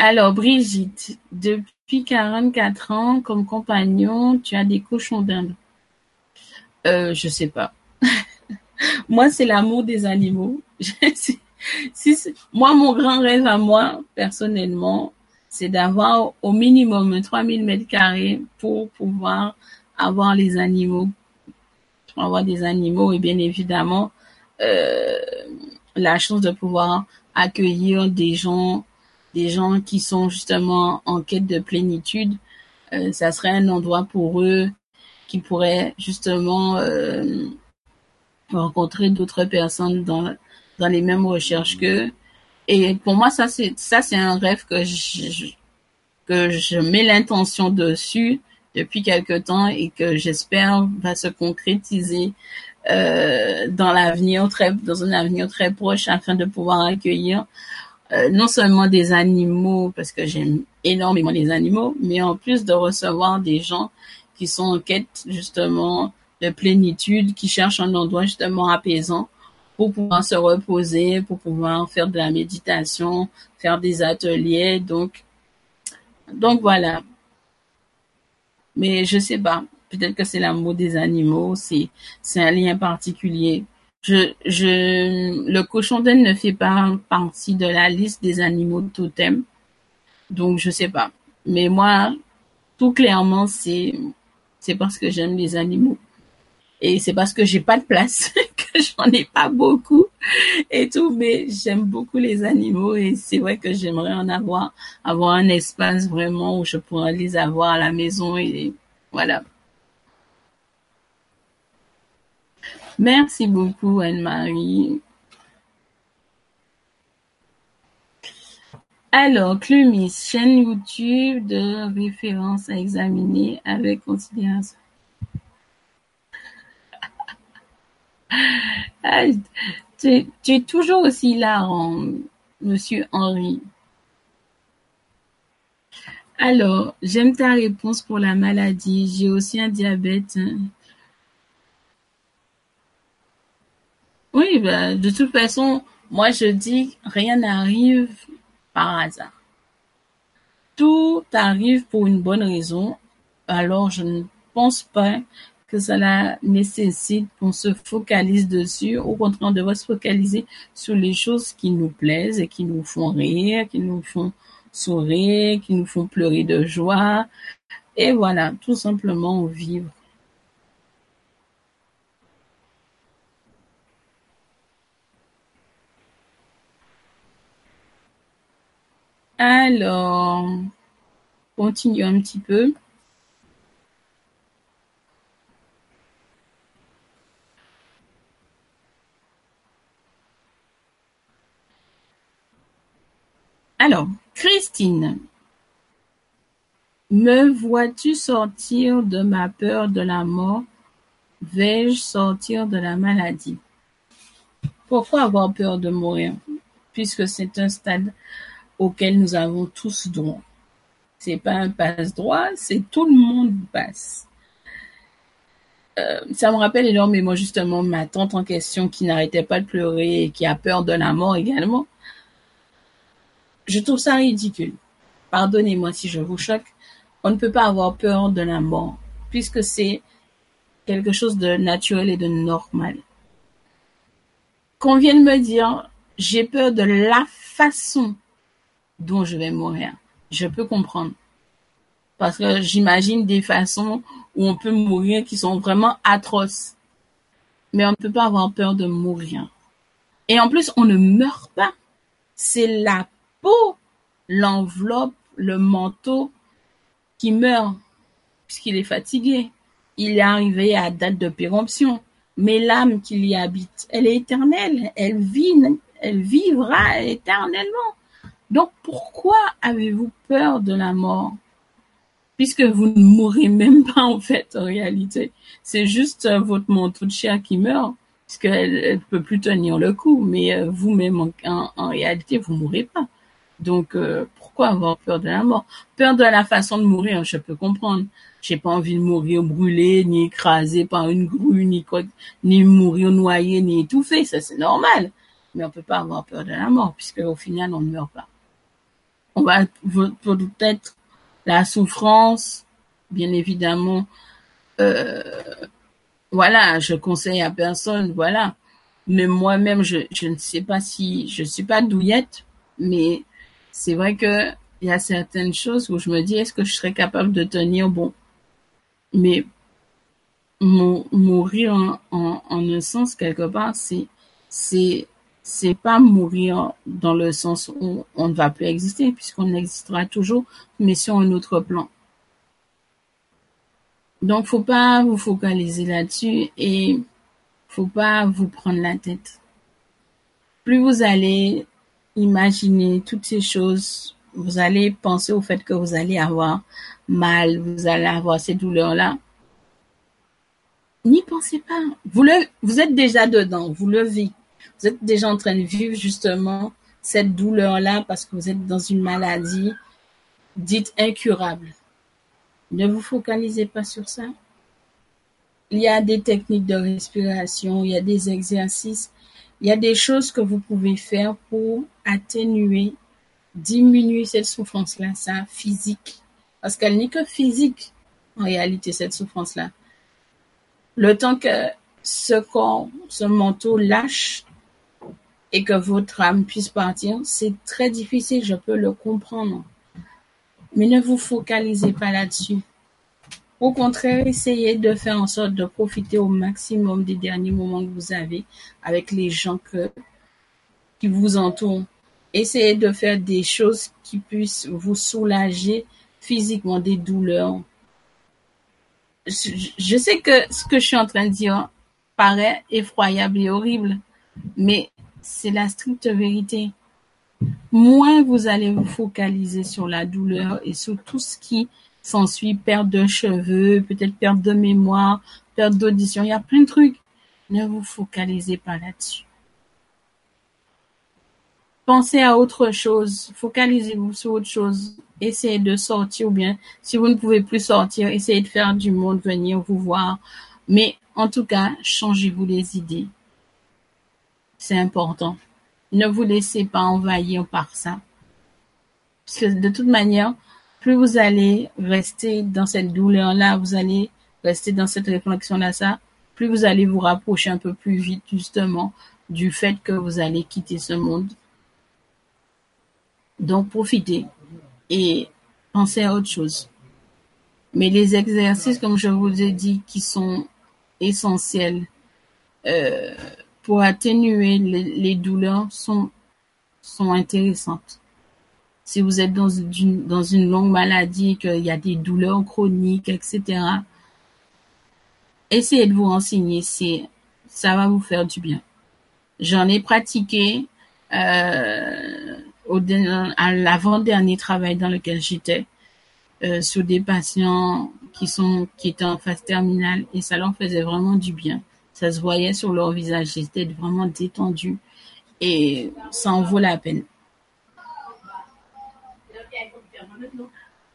Alors, 0.00 0.32
Brigitte, 0.32 1.18
depuis 1.30 2.02
44 2.04 2.90
ans, 2.90 3.20
comme 3.20 3.46
compagnon, 3.46 4.38
tu 4.38 4.56
as 4.56 4.64
des 4.64 4.80
cochons 4.80 5.22
d'Inde. 5.22 5.54
Euh, 6.88 7.14
je 7.14 7.28
sais 7.28 7.48
pas. 7.48 7.72
moi, 9.08 9.30
c'est 9.30 9.44
l'amour 9.44 9.84
des 9.84 10.06
animaux. 10.06 10.60
moi, 12.52 12.74
mon 12.74 12.92
grand 12.94 13.20
rêve 13.20 13.46
à 13.46 13.58
moi, 13.58 14.00
personnellement, 14.14 15.12
c'est 15.48 15.68
d'avoir 15.68 16.32
au 16.42 16.52
minimum 16.52 17.20
3000 17.20 17.64
mètres 17.64 17.86
carrés 17.86 18.42
pour 18.58 18.88
pouvoir 18.90 19.56
avoir 19.96 20.34
les 20.34 20.56
animaux, 20.58 21.08
pour 22.12 22.22
avoir 22.22 22.44
des 22.44 22.62
animaux 22.62 23.12
et 23.12 23.18
bien 23.18 23.38
évidemment 23.38 24.12
euh, 24.60 25.16
la 25.96 26.18
chance 26.18 26.40
de 26.40 26.50
pouvoir 26.50 27.04
accueillir 27.34 28.08
des 28.08 28.34
gens 28.34 28.84
des 29.34 29.48
gens 29.50 29.80
qui 29.80 30.00
sont 30.00 30.28
justement 30.28 31.02
en 31.04 31.20
quête 31.20 31.46
de 31.46 31.58
plénitude, 31.58 32.34
euh, 32.92 33.12
ça 33.12 33.30
serait 33.30 33.50
un 33.50 33.68
endroit 33.68 34.04
pour 34.04 34.42
eux 34.42 34.70
qui 35.28 35.38
pourraient 35.38 35.94
justement 35.98 36.78
euh, 36.78 37.46
rencontrer 38.50 39.10
d'autres 39.10 39.44
personnes 39.44 40.02
dans 40.02 40.34
dans 40.80 40.88
les 40.88 41.02
mêmes 41.02 41.26
recherches 41.26 41.76
qu'eux. 41.76 42.10
Et 42.66 42.94
pour 42.96 43.14
moi, 43.14 43.30
ça 43.30 43.46
c'est 43.46 43.74
ça 43.76 44.02
c'est 44.02 44.16
un 44.16 44.38
rêve 44.38 44.64
que 44.68 44.84
je, 44.84 45.46
que 46.26 46.50
je 46.50 46.78
mets 46.78 47.04
l'intention 47.04 47.70
dessus 47.70 48.40
depuis 48.74 49.02
quelque 49.02 49.38
temps 49.38 49.68
et 49.68 49.90
que 49.96 50.16
j'espère 50.16 50.88
va 51.00 51.14
se 51.14 51.28
concrétiser 51.28 52.32
euh, 52.90 53.68
dans 53.68 53.92
l'avenir 53.92 54.48
très 54.48 54.72
dans 54.72 55.04
un 55.04 55.12
avenir 55.12 55.48
très 55.48 55.70
proche 55.72 56.08
afin 56.08 56.34
de 56.34 56.44
pouvoir 56.44 56.80
accueillir 56.86 57.46
euh, 58.10 58.30
non 58.30 58.48
seulement 58.48 58.86
des 58.86 59.12
animaux, 59.12 59.92
parce 59.94 60.12
que 60.12 60.24
j'aime 60.24 60.62
énormément 60.82 61.30
les 61.30 61.50
animaux, 61.50 61.94
mais 62.00 62.22
en 62.22 62.36
plus 62.36 62.64
de 62.64 62.72
recevoir 62.72 63.38
des 63.38 63.60
gens 63.60 63.90
qui 64.38 64.46
sont 64.46 64.64
en 64.64 64.78
quête 64.78 65.24
justement 65.26 66.12
de 66.40 66.50
plénitude, 66.50 67.34
qui 67.34 67.48
cherchent 67.48 67.80
un 67.80 67.94
endroit 67.94 68.22
justement 68.22 68.68
apaisant 68.68 69.28
pour 69.76 69.92
pouvoir 69.92 70.24
se 70.24 70.36
reposer, 70.36 71.22
pour 71.22 71.38
pouvoir 71.40 71.90
faire 71.90 72.08
de 72.08 72.16
la 72.16 72.30
méditation, 72.30 73.28
faire 73.58 73.78
des 73.80 74.02
ateliers. 74.02 74.80
Donc, 74.80 75.24
donc 76.32 76.60
voilà. 76.60 77.02
Mais 78.76 79.04
je 79.04 79.18
sais 79.18 79.38
pas. 79.38 79.64
Peut-être 79.90 80.14
que 80.14 80.24
c'est 80.24 80.38
l'amour 80.38 80.74
des 80.74 80.96
animaux, 80.96 81.54
c'est 81.54 81.88
c'est 82.22 82.42
un 82.42 82.50
lien 82.50 82.76
particulier. 82.76 83.64
Je, 84.02 84.32
je, 84.46 85.50
le 85.50 85.62
cochon 85.62 86.00
d'Inde 86.00 86.20
ne 86.20 86.34
fait 86.34 86.52
pas 86.52 86.96
partie 87.08 87.54
de 87.54 87.66
la 87.66 87.88
liste 87.88 88.22
des 88.22 88.40
animaux 88.40 88.80
de 88.80 88.88
totem. 88.88 89.42
Donc, 90.30 90.58
je 90.58 90.70
sais 90.70 90.88
pas. 90.88 91.10
Mais 91.46 91.68
moi, 91.68 92.14
tout 92.78 92.92
clairement, 92.92 93.46
c'est, 93.46 93.94
c'est 94.68 94.74
parce 94.74 94.98
que 94.98 95.08
j'aime 95.10 95.34
les 95.34 95.56
animaux. 95.56 95.96
Et 96.82 96.98
c'est 96.98 97.14
parce 97.14 97.32
que 97.32 97.42
j'ai 97.46 97.60
pas 97.60 97.78
de 97.78 97.84
place, 97.84 98.30
que 98.56 98.78
j'en 98.82 99.10
ai 99.10 99.24
pas 99.24 99.48
beaucoup 99.48 100.04
et 100.70 100.90
tout, 100.90 101.10
mais 101.10 101.46
j'aime 101.48 101.84
beaucoup 101.84 102.18
les 102.18 102.44
animaux 102.44 102.94
et 102.94 103.14
c'est 103.14 103.38
vrai 103.38 103.56
que 103.56 103.72
j'aimerais 103.72 104.12
en 104.12 104.28
avoir, 104.28 104.74
avoir 105.02 105.30
un 105.36 105.48
espace 105.48 106.06
vraiment 106.06 106.60
où 106.60 106.66
je 106.66 106.76
pourrais 106.76 107.14
les 107.14 107.34
avoir 107.34 107.70
à 107.70 107.78
la 107.78 107.92
maison 107.92 108.36
et 108.36 108.74
voilà. 109.10 109.42
Merci 112.98 113.46
beaucoup, 113.46 114.00
Anne-Marie. 114.00 115.00
Alors, 119.12 119.58
Clumis, 119.58 120.10
chaîne 120.10 120.58
YouTube 120.58 121.46
de 121.46 121.94
référence 121.94 122.68
à 122.68 122.76
examiner 122.76 123.60
avec 123.64 124.04
considération. 124.04 124.76
Ah, 129.04 129.24
tu, 129.98 130.26
es 130.48 130.60
toujours 130.60 131.02
aussi 131.02 131.30
hilarant, 131.32 132.04
Monsieur 132.60 133.06
Henri. 133.12 133.60
Alors, 136.38 136.94
j'aime 137.02 137.34
ta 137.34 137.52
réponse 137.54 138.02
pour 138.02 138.18
la 138.18 138.34
maladie. 138.34 139.06
J'ai 139.08 139.28
aussi 139.28 139.60
un 139.60 139.68
diabète. 139.68 140.38
Oui, 144.32 144.58
bah, 144.62 144.94
de 144.94 145.10
toute 145.10 145.32
façon, 145.32 145.82
moi 146.10 146.30
je 146.30 146.46
dis 146.46 146.96
rien 147.04 147.36
n'arrive 147.36 148.08
hasard. 148.78 149.32
Tout 150.76 151.24
arrive 151.32 151.86
pour 151.86 152.06
une 152.06 152.20
bonne 152.20 152.42
raison. 152.42 152.96
Alors 153.46 153.90
je 153.90 154.04
ne 154.04 154.22
pense 154.54 154.82
pas 154.82 155.20
que 155.68 155.78
cela 155.78 156.38
nécessite 156.42 157.28
qu'on 157.38 157.52
se 157.52 157.74
focalise 157.74 158.48
dessus. 158.48 158.96
Au 158.96 159.14
contraire, 159.14 159.50
on 159.50 159.52
devrait 159.52 159.74
se 159.74 159.84
focaliser 159.84 160.46
sur 160.74 160.94
les 160.94 161.12
choses 161.12 161.52
qui 161.52 161.70
nous 161.70 161.90
plaisent 161.90 162.40
et 162.40 162.48
qui 162.48 162.64
nous 162.64 162.82
font 162.82 163.10
rire, 163.10 163.68
qui 163.68 163.78
nous 163.78 164.02
font 164.02 164.32
sourire, 164.72 165.60
qui 165.60 165.74
nous 165.74 165.86
font 165.86 166.06
pleurer 166.06 166.44
de 166.44 166.64
joie. 166.64 167.26
Et 167.96 168.12
voilà, 168.12 168.52
tout 168.60 168.74
simplement 168.76 169.44
vivre. 169.44 169.90
Alors, 179.38 180.48
continue 181.56 182.02
un 182.02 182.20
petit 182.20 182.40
peu. 182.40 182.74
Alors, 193.78 194.08
Christine, 194.34 195.18
me 197.10 197.48
vois-tu 197.52 198.16
sortir 198.16 199.04
de 199.04 199.22
ma 199.22 199.48
peur 199.48 199.88
de 199.88 200.00
la 200.00 200.24
mort? 200.24 200.64
Vais-je 201.40 202.00
sortir 202.00 202.66
de 202.66 202.76
la 202.76 202.96
maladie? 202.96 203.58
Pourquoi 204.88 205.22
avoir 205.22 205.54
peur 205.54 205.78
de 205.78 205.90
mourir? 205.90 206.34
Puisque 206.92 207.28
c'est 207.28 207.56
un 207.58 207.68
stade 207.68 208.12
auquel 208.78 209.18
nous 209.18 209.34
avons 209.34 209.66
tous 209.66 210.08
droit. 210.08 210.40
C'est 211.18 211.36
pas 211.36 211.52
un 211.52 211.70
passe-droit, 211.70 212.48
c'est 212.54 212.82
tout 212.90 213.06
le 213.06 213.16
monde 213.16 213.54
passe. 213.72 214.26
Euh, 215.98 216.20
ça 216.32 216.52
me 216.52 216.56
rappelle 216.56 216.86
énormément 216.86 217.34
justement 217.34 217.82
ma 217.82 218.06
tante 218.06 218.34
en 218.34 218.44
question 218.44 218.88
qui 218.88 219.04
n'arrêtait 219.04 219.42
pas 219.42 219.60
de 219.60 219.66
pleurer 219.66 220.24
et 220.24 220.30
qui 220.30 220.46
a 220.46 220.54
peur 220.54 220.84
de 220.84 220.92
la 220.92 221.12
mort 221.12 221.34
également. 221.34 221.86
Je 223.66 223.80
trouve 223.80 223.98
ça 223.98 224.14
ridicule. 224.14 224.74
Pardonnez-moi 225.30 225.92
si 225.92 226.08
je 226.08 226.20
vous 226.20 226.38
choque. 226.38 226.64
On 227.24 227.30
ne 227.30 227.36
peut 227.36 227.50
pas 227.50 227.66
avoir 227.66 227.96
peur 227.96 228.30
de 228.30 228.42
la 228.42 228.60
mort 228.60 228.96
puisque 229.30 229.62
c'est 229.64 230.02
quelque 230.86 231.12
chose 231.12 231.36
de 231.36 231.56
naturel 231.56 232.08
et 232.10 232.16
de 232.16 232.28
normal. 232.28 232.96
Qu'on 234.78 234.98
vienne 234.98 235.24
me 235.24 235.36
dire 235.38 235.90
j'ai 236.16 236.44
peur 236.44 236.72
de 236.72 236.82
la 236.82 237.26
façon 237.28 238.14
dont 238.98 239.24
je 239.24 239.36
vais 239.36 239.50
mourir. 239.50 239.92
Je 240.30 240.46
peux 240.46 240.64
comprendre. 240.64 241.12
Parce 242.18 242.38
que 242.38 242.60
j'imagine 242.60 243.26
des 243.26 243.42
façons 243.42 244.02
où 244.34 244.48
on 244.48 244.56
peut 244.56 244.72
mourir 244.72 245.24
qui 245.24 245.38
sont 245.38 245.58
vraiment 245.58 245.96
atroces. 246.04 246.74
Mais 247.72 247.86
on 247.86 247.90
ne 247.90 247.96
peut 247.96 248.10
pas 248.10 248.24
avoir 248.24 248.52
peur 248.52 248.74
de 248.74 248.86
mourir. 248.86 249.48
Et 250.26 250.40
en 250.40 250.48
plus, 250.48 250.72
on 250.76 250.84
ne 250.84 250.96
meurt 250.96 251.50
pas. 251.52 251.72
C'est 252.34 252.82
la 252.82 253.08
peau, 253.40 253.76
l'enveloppe, 254.28 255.14
le 255.36 255.58
manteau 255.58 256.32
qui 257.18 257.32
meurt 257.32 257.76
puisqu'il 258.46 258.76
est 258.76 258.84
fatigué. 258.84 259.50
Il 259.96 260.18
est 260.18 260.22
arrivé 260.22 260.76
à 260.76 260.90
date 260.90 261.18
de 261.18 261.28
péremption. 261.28 262.00
Mais 262.36 262.58
l'âme 262.58 263.00
qui 263.00 263.18
y 263.18 263.34
habite, 263.34 263.86
elle 263.90 264.06
est 264.06 264.16
éternelle. 264.16 264.92
Elle 264.96 265.18
vit, 265.18 265.54
elle 266.00 266.22
vivra 266.22 267.00
éternellement. 267.02 267.94
Donc 268.50 268.70
pourquoi 268.82 269.36
avez-vous 269.60 270.10
peur 270.26 270.60
de 270.60 270.74
la 270.74 270.92
mort? 270.94 271.34
Puisque 272.36 272.62
vous 272.62 272.86
ne 272.86 273.02
mourrez 273.02 273.48
même 273.48 273.84
pas 273.84 274.02
en 274.02 274.20
fait 274.20 274.56
en 274.56 274.64
réalité. 274.64 275.32
C'est 275.62 275.86
juste 275.86 276.26
euh, 276.26 276.38
votre 276.38 276.70
manteau 276.70 277.04
de 277.04 277.10
chair 277.10 277.42
qui 277.42 277.58
meurt, 277.58 277.94
puisqu'elle 278.26 278.94
ne 278.94 279.00
peut 279.10 279.22
plus 279.22 279.40
tenir 279.40 279.78
le 279.78 279.92
coup. 279.92 280.24
Mais 280.24 280.54
euh, 280.54 280.70
vous-même 280.70 281.32
en, 281.44 281.88
réalité, 281.88 282.38
vous 282.38 282.54
mourrez 282.54 282.84
pas. 282.84 283.06
Donc 283.60 283.96
euh, 283.96 284.24
pourquoi 284.36 284.68
avoir 284.68 284.96
peur 284.98 285.20
de 285.20 285.26
la 285.26 285.42
mort? 285.42 285.66
Peur 285.96 286.16
de 286.16 286.22
la 286.22 286.44
façon 286.44 286.78
de 286.78 286.84
mourir, 286.84 287.24
je 287.24 287.36
peux 287.38 287.56
comprendre. 287.56 288.04
J'ai 288.40 288.56
pas 288.56 288.70
envie 288.70 288.94
de 288.94 289.00
mourir 289.00 289.42
brûlé, 289.42 290.04
ni 290.04 290.26
écrasé 290.26 290.86
par 290.86 291.10
une 291.10 291.26
grue, 291.26 291.64
ni 291.64 291.84
quoi, 291.84 292.02
ni 292.44 292.62
mourir 292.64 293.10
noyé, 293.10 293.60
ni 293.60 293.80
étouffé. 293.80 294.24
Ça 294.24 294.40
c'est 294.40 294.58
normal. 294.58 295.10
Mais 295.54 295.64
on 295.64 295.70
peut 295.70 295.82
pas 295.82 295.98
avoir 295.98 296.24
peur 296.24 296.44
de 296.44 296.50
la 296.50 296.70
mort, 296.70 296.94
puisque 296.96 297.18
au 297.18 297.34
final 297.34 297.74
on 297.74 297.80
ne 297.80 297.90
meurt 297.90 298.10
pas 298.12 298.28
on 299.38 299.44
va 299.44 299.66
peut-être 300.22 300.96
la 301.46 301.64
souffrance, 301.64 302.64
bien 303.10 303.32
évidemment. 303.32 304.06
Euh, 304.80 305.22
voilà, 306.30 306.78
je 306.78 306.94
conseille 306.94 307.42
à 307.42 307.50
personne, 307.50 308.12
voilà. 308.12 308.54
Mais 309.06 309.26
moi-même, 309.26 309.82
je, 309.82 310.26
ne 310.26 310.36
sais 310.36 310.60
pas 310.62 310.80
si 310.80 311.28
je 311.28 311.42
suis 311.42 311.62
pas 311.62 311.80
douillette, 311.82 312.44
mais 312.78 313.24
c'est 313.72 313.94
vrai 313.94 314.16
que 314.16 314.50
il 314.80 314.88
y 314.88 314.92
a 314.92 314.98
certaines 314.98 315.54
choses 315.54 315.90
où 315.90 315.98
je 315.98 316.10
me 316.10 316.22
dis 316.22 316.36
est-ce 316.36 316.52
que 316.52 316.64
je 316.64 316.74
serais 316.74 316.92
capable 316.92 317.32
de 317.32 317.44
tenir 317.44 317.88
bon? 317.88 318.12
Mais 319.12 319.44
mourir 320.60 321.74
en, 321.74 322.00
en, 322.10 322.42
un 322.50 322.80
sens 322.80 323.14
quelque 323.14 323.46
part, 323.46 323.74
c'est 323.74 325.08
c'est 325.48 325.74
pas 325.74 325.98
mourir 325.98 326.74
dans 326.84 327.14
le 327.14 327.32
sens 327.32 327.72
où 327.80 328.04
on 328.14 328.28
ne 328.28 328.34
va 328.34 328.50
plus 328.50 328.66
exister, 328.66 329.12
puisqu'on 329.12 329.54
existera 329.54 330.04
toujours, 330.04 330.44
mais 330.78 330.94
sur 330.94 331.16
un 331.16 331.32
autre 331.32 331.60
plan. 331.60 331.88
Donc, 334.20 334.44
faut 334.44 334.60
pas 334.60 335.02
vous 335.02 335.16
focaliser 335.16 335.86
là-dessus 335.86 336.50
et 336.58 337.00
faut 337.66 337.86
pas 337.86 338.26
vous 338.26 338.48
prendre 338.48 338.82
la 338.82 338.98
tête. 338.98 339.40
Plus 340.64 340.80
vous 340.80 341.02
allez 341.02 341.66
imaginer 342.14 343.00
toutes 343.00 343.24
ces 343.24 343.40
choses, 343.40 344.14
vous 344.34 344.58
allez 344.58 344.90
penser 344.90 345.32
au 345.32 345.40
fait 345.40 345.64
que 345.64 345.72
vous 345.72 345.94
allez 345.94 346.18
avoir 346.18 346.60
mal, 347.08 347.58
vous 347.58 347.86
allez 347.86 348.04
avoir 348.04 348.38
ces 348.38 348.52
douleurs-là. 348.52 349.16
N'y 351.06 351.22
pensez 351.22 351.60
pas. 351.60 351.80
Vous 352.04 352.22
le, 352.22 352.34
vous 352.62 352.80
êtes 352.80 352.94
déjà 352.94 353.26
dedans, 353.26 353.72
vous 353.72 353.86
le 353.86 354.02
vivez 354.02 354.32
vous 354.78 354.88
êtes 354.88 355.02
déjà 355.02 355.28
en 355.28 355.36
train 355.36 355.54
de 355.54 355.62
vivre 355.62 355.94
justement 355.94 356.72
cette 357.02 357.34
douleur-là 357.34 358.04
parce 358.06 358.24
que 358.24 358.36
vous 358.36 358.48
êtes 358.48 358.66
dans 358.66 358.78
une 358.78 359.00
maladie 359.00 359.72
dite 360.56 360.92
incurable. 360.98 361.68
Ne 362.70 362.86
vous 362.86 363.00
focalisez 363.00 363.66
pas 363.66 363.84
sur 363.84 364.08
ça. 364.08 364.24
Il 365.70 365.78
y 365.78 365.88
a 365.88 366.00
des 366.00 366.20
techniques 366.20 366.66
de 366.66 366.74
respiration, 366.74 367.84
il 367.84 367.92
y 367.92 367.96
a 367.96 368.00
des 368.00 368.30
exercices, 368.30 369.10
il 369.60 369.68
y 369.68 369.72
a 369.72 369.76
des 369.76 369.94
choses 369.94 370.32
que 370.32 370.40
vous 370.40 370.58
pouvez 370.58 370.96
faire 370.96 371.34
pour 371.50 371.84
atténuer, 372.04 372.94
diminuer 373.54 374.24
cette 374.24 374.46
souffrance-là, 374.46 375.12
ça, 375.14 375.44
physique. 375.48 376.20
Parce 376.60 376.76
qu'elle 376.76 376.96
n'est 376.96 377.08
que 377.08 377.24
physique, 377.24 377.92
en 378.38 378.44
réalité, 378.44 378.92
cette 378.92 379.12
souffrance-là. 379.12 379.70
Le 380.96 381.16
temps 381.16 381.36
que 381.36 381.68
ce 382.02 382.40
corps, 382.40 382.88
ce 383.08 383.24
manteau 383.24 383.76
lâche 383.76 384.44
et 385.52 385.64
que 385.64 385.72
votre 385.72 386.20
âme 386.20 386.44
puisse 386.44 386.68
partir, 386.68 387.18
c'est 387.24 387.54
très 387.64 387.90
difficile, 387.90 388.44
je 388.44 388.54
peux 388.54 388.76
le 388.76 388.92
comprendre. 388.92 389.64
Mais 390.76 390.86
ne 390.86 391.00
vous 391.00 391.18
focalisez 391.18 391.92
pas 391.92 392.12
là-dessus. 392.12 392.58
Au 393.60 393.72
contraire, 393.72 394.26
essayez 394.26 394.76
de 394.76 394.94
faire 394.94 395.20
en 395.20 395.26
sorte 395.26 395.54
de 395.54 395.64
profiter 395.64 396.18
au 396.18 396.28
maximum 396.28 397.02
des 397.02 397.16
derniers 397.16 397.50
moments 397.50 397.84
que 397.84 397.90
vous 397.90 398.12
avez 398.12 398.44
avec 398.82 399.10
les 399.10 399.30
gens 399.30 399.58
que, 399.58 399.90
qui 401.00 401.08
vous 401.08 401.36
entourent. 401.36 401.82
Essayez 402.32 402.74
de 402.74 402.92
faire 402.92 403.18
des 403.18 403.42
choses 403.42 403.90
qui 404.04 404.18
puissent 404.18 404.68
vous 404.70 404.94
soulager 404.94 405.86
physiquement 406.20 406.78
des 406.78 406.96
douleurs. 406.96 407.60
Je 409.26 409.96
sais 409.96 410.20
que 410.20 410.52
ce 410.52 410.64
que 410.64 410.78
je 410.78 410.86
suis 410.86 410.96
en 410.96 411.06
train 411.06 411.26
de 411.26 411.32
dire 411.32 411.68
paraît 412.16 412.64
effroyable 412.70 413.38
et 413.38 413.50
horrible, 413.50 413.98
mais 414.56 414.90
c'est 415.28 415.50
la 415.50 415.68
stricte 415.68 416.08
vérité. 416.08 416.70
Moins 417.70 418.22
vous 418.22 418.48
allez 418.48 418.72
vous 418.72 418.84
focaliser 418.84 419.62
sur 419.62 419.86
la 419.86 420.06
douleur 420.06 420.58
et 420.64 420.72
sur 420.72 420.96
tout 421.04 421.18
ce 421.18 421.38
qui 421.38 421.68
s'ensuit, 422.02 422.54
perte 422.54 422.88
de 422.88 423.06
cheveux, 423.06 423.84
peut-être 423.86 424.16
perte 424.16 424.40
de 424.40 424.52
mémoire, 424.52 425.20
perte 425.54 425.74
d'audition, 425.74 426.24
il 426.24 426.28
y 426.28 426.32
a 426.32 426.40
plein 426.40 426.62
de 426.62 426.66
trucs. 426.66 427.00
Ne 427.50 427.66
vous 427.66 427.82
focalisez 427.82 428.56
pas 428.56 428.78
là-dessus. 428.78 429.24
Pensez 431.84 432.20
à 432.20 432.36
autre 432.36 432.70
chose, 432.70 433.30
focalisez-vous 433.34 434.14
sur 434.14 434.32
autre 434.32 434.46
chose, 434.46 434.96
essayez 435.20 435.58
de 435.58 435.76
sortir 435.76 436.28
ou 436.28 436.30
bien 436.30 436.58
si 436.82 436.96
vous 436.96 437.08
ne 437.08 437.14
pouvez 437.14 437.42
plus 437.42 437.64
sortir, 437.64 438.08
essayez 438.08 438.40
de 438.40 438.48
faire 438.48 438.74
du 438.74 438.90
monde 438.90 439.20
venir 439.22 439.60
vous 439.60 439.78
voir. 439.78 440.18
Mais 440.66 440.96
en 441.14 441.28
tout 441.28 441.44
cas, 441.44 441.72
changez-vous 441.82 442.46
les 442.46 442.76
idées. 442.76 443.06
C'est 444.58 444.78
important. 444.78 445.36
Ne 445.92 446.06
vous 446.06 446.24
laissez 446.24 446.64
pas 446.64 446.80
envahir 446.80 447.46
par 447.46 447.74
ça. 447.74 448.00
Parce 449.24 449.38
que 449.38 449.46
de 449.46 449.68
toute 449.68 449.86
manière, 449.86 450.34
plus 450.80 450.94
vous 450.94 451.16
allez 451.16 451.70
rester 451.78 452.42
dans 452.42 452.66
cette 452.66 452.92
douleur-là, 452.92 453.56
vous 453.56 453.74
allez 453.74 454.10
rester 454.44 454.72
dans 454.72 454.86
cette 454.86 455.06
réflexion-là, 455.06 455.72
ça, 455.72 456.00
plus 456.34 456.48
vous 456.48 456.64
allez 456.64 456.86
vous 456.86 457.00
rapprocher 457.00 457.50
un 457.50 457.58
peu 457.58 457.74
plus 457.74 457.96
vite, 457.96 458.22
justement, 458.30 458.92
du 459.28 459.50
fait 459.52 459.76
que 459.82 459.92
vous 459.92 460.20
allez 460.20 460.44
quitter 460.44 460.78
ce 460.78 460.92
monde. 460.92 461.28
Donc, 463.38 463.68
profitez 463.68 464.26
et 464.90 465.28
pensez 465.72 466.02
à 466.02 466.14
autre 466.14 466.28
chose. 466.28 466.68
Mais 467.74 467.90
les 467.90 468.16
exercices, 468.16 468.78
comme 468.78 468.96
je 468.96 469.08
vous 469.08 469.42
ai 469.42 469.52
dit, 469.52 469.82
qui 469.86 470.00
sont 470.00 470.46
essentiels 471.00 471.86
euh, 472.66 473.14
pour 473.68 473.82
atténuer 473.82 474.56
les, 474.56 475.14
douleurs 475.14 475.66
sont, 475.68 476.08
sont 476.80 477.12
intéressantes. 477.12 478.00
Si 478.82 479.02
vous 479.02 479.20
êtes 479.20 479.34
dans 479.34 479.50
une, 479.50 480.06
dans 480.06 480.22
une 480.22 480.48
longue 480.50 480.70
maladie, 480.70 481.36
qu'il 481.36 481.58
y 481.58 481.70
a 481.70 481.76
des 481.76 481.94
douleurs 481.94 482.42
chroniques, 482.46 483.10
etc., 483.10 483.60
essayez 485.50 485.86
de 485.86 485.92
vous 485.92 486.06
renseigner, 486.06 486.62
c'est, 486.62 487.10
ça 487.46 487.76
va 487.76 487.88
vous 487.88 488.00
faire 488.00 488.24
du 488.24 488.40
bien. 488.40 488.62
J'en 489.38 489.68
ai 489.68 489.80
pratiqué 489.80 490.64
euh, 491.12 492.38
au, 492.66 492.80
à 493.36 493.54
l'avant-dernier 493.54 494.38
travail 494.38 494.76
dans 494.76 494.88
lequel 494.88 495.20
j'étais 495.20 495.66
euh, 496.42 496.62
sur 496.62 496.84
des 496.84 497.00
patients 497.00 497.92
qui 498.14 498.26
sont 498.26 498.66
qui 498.78 498.88
étaient 498.88 499.04
en 499.04 499.18
phase 499.18 499.44
terminale 499.44 500.06
et 500.14 500.22
ça 500.22 500.38
leur 500.38 500.56
faisait 500.56 500.80
vraiment 500.80 501.16
du 501.16 501.34
bien. 501.34 501.60
Ça 501.98 502.12
se 502.12 502.20
voyait 502.20 502.52
sur 502.52 502.72
leur 502.72 502.92
visage, 502.92 503.36
ils 503.36 503.46
étaient 503.46 503.64
vraiment 503.64 504.06
détendus 504.06 504.78
et 505.40 505.92
ça 506.12 506.30
en 506.30 506.42
vaut 506.42 506.60
la 506.60 506.78
peine. 506.78 507.02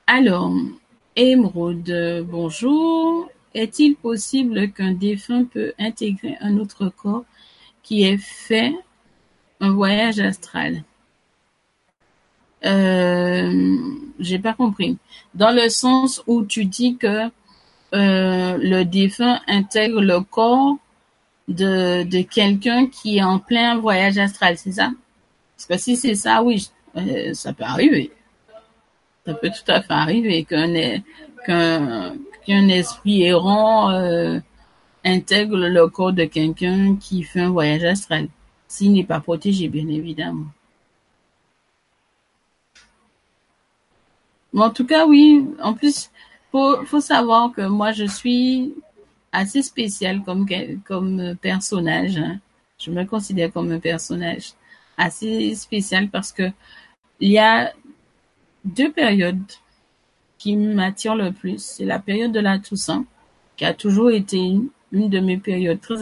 Alors, 0.07 0.53
Émeraude, 1.17 2.25
bonjour. 2.25 3.29
Est-il 3.53 3.97
possible 3.97 4.71
qu'un 4.71 4.93
défunt 4.93 5.43
peut 5.43 5.73
intégrer 5.77 6.37
un 6.39 6.57
autre 6.57 6.87
corps 6.87 7.25
qui 7.81 8.03
ait 8.03 8.17
fait 8.17 8.73
un 9.59 9.71
voyage 9.73 10.21
astral? 10.21 10.85
Euh, 12.63 13.77
j'ai 14.19 14.39
pas 14.39 14.53
compris. 14.53 14.97
Dans 15.33 15.51
le 15.51 15.67
sens 15.67 16.23
où 16.27 16.45
tu 16.45 16.63
dis 16.63 16.95
que 16.95 17.25
euh, 17.93 18.57
le 18.57 18.83
défunt 18.83 19.41
intègre 19.47 19.99
le 19.99 20.21
corps 20.21 20.77
de, 21.47 22.03
de 22.03 22.21
quelqu'un 22.21 22.87
qui 22.87 23.17
est 23.17 23.23
en 23.23 23.39
plein 23.39 23.77
voyage 23.77 24.17
astral, 24.17 24.57
c'est 24.57 24.73
ça? 24.73 24.91
Parce 25.55 25.65
que 25.67 25.77
si 25.77 25.97
c'est 25.97 26.15
ça, 26.15 26.43
oui, 26.43 26.69
euh, 26.97 27.33
ça 27.33 27.53
peut 27.53 27.63
arriver. 27.63 28.11
Ça 29.25 29.33
peut 29.33 29.49
tout 29.49 29.71
à 29.71 29.81
fait 29.81 29.93
arriver 29.93 30.43
qu'un 30.43 31.01
qu'un 31.45 32.15
qu'un 32.45 32.67
esprit 32.67 33.23
errant 33.23 33.91
euh, 33.91 34.39
intègre 35.05 35.57
le 35.57 35.87
corps 35.87 36.13
de 36.13 36.25
quelqu'un 36.25 36.95
qui 36.97 37.23
fait 37.23 37.41
un 37.41 37.49
voyage 37.49 37.83
astral, 37.83 38.27
s'il 38.67 38.93
n'est 38.93 39.05
pas 39.05 39.19
protégé, 39.19 39.67
bien 39.69 39.87
évidemment. 39.87 40.47
Mais 44.53 44.63
en 44.63 44.69
tout 44.69 44.85
cas, 44.85 45.05
oui. 45.07 45.45
En 45.61 45.73
plus, 45.73 46.11
faut 46.51 46.83
faut 46.85 47.01
savoir 47.01 47.51
que 47.53 47.61
moi, 47.61 47.91
je 47.91 48.05
suis 48.05 48.73
assez 49.33 49.61
spécial 49.63 50.23
comme 50.23 50.47
comme 50.85 51.35
personnage. 51.41 52.17
Hein. 52.17 52.39
Je 52.79 52.91
me 52.91 53.03
considère 53.03 53.51
comme 53.51 53.71
un 53.71 53.79
personnage 53.79 54.53
assez 54.97 55.55
spécial 55.55 56.09
parce 56.09 56.31
que 56.31 56.49
il 57.19 57.31
y 57.31 57.39
a 57.39 57.73
deux 58.63 58.91
périodes 58.91 59.51
qui 60.37 60.55
m'attirent 60.55 61.15
le 61.15 61.31
plus. 61.31 61.61
C'est 61.63 61.85
la 61.85 61.99
période 61.99 62.31
de 62.31 62.39
la 62.39 62.59
Toussaint, 62.59 63.05
qui 63.57 63.65
a 63.65 63.73
toujours 63.73 64.11
été 64.11 64.37
une, 64.37 64.69
de 64.91 65.19
mes 65.19 65.37
périodes 65.37 65.81
très, 65.81 65.95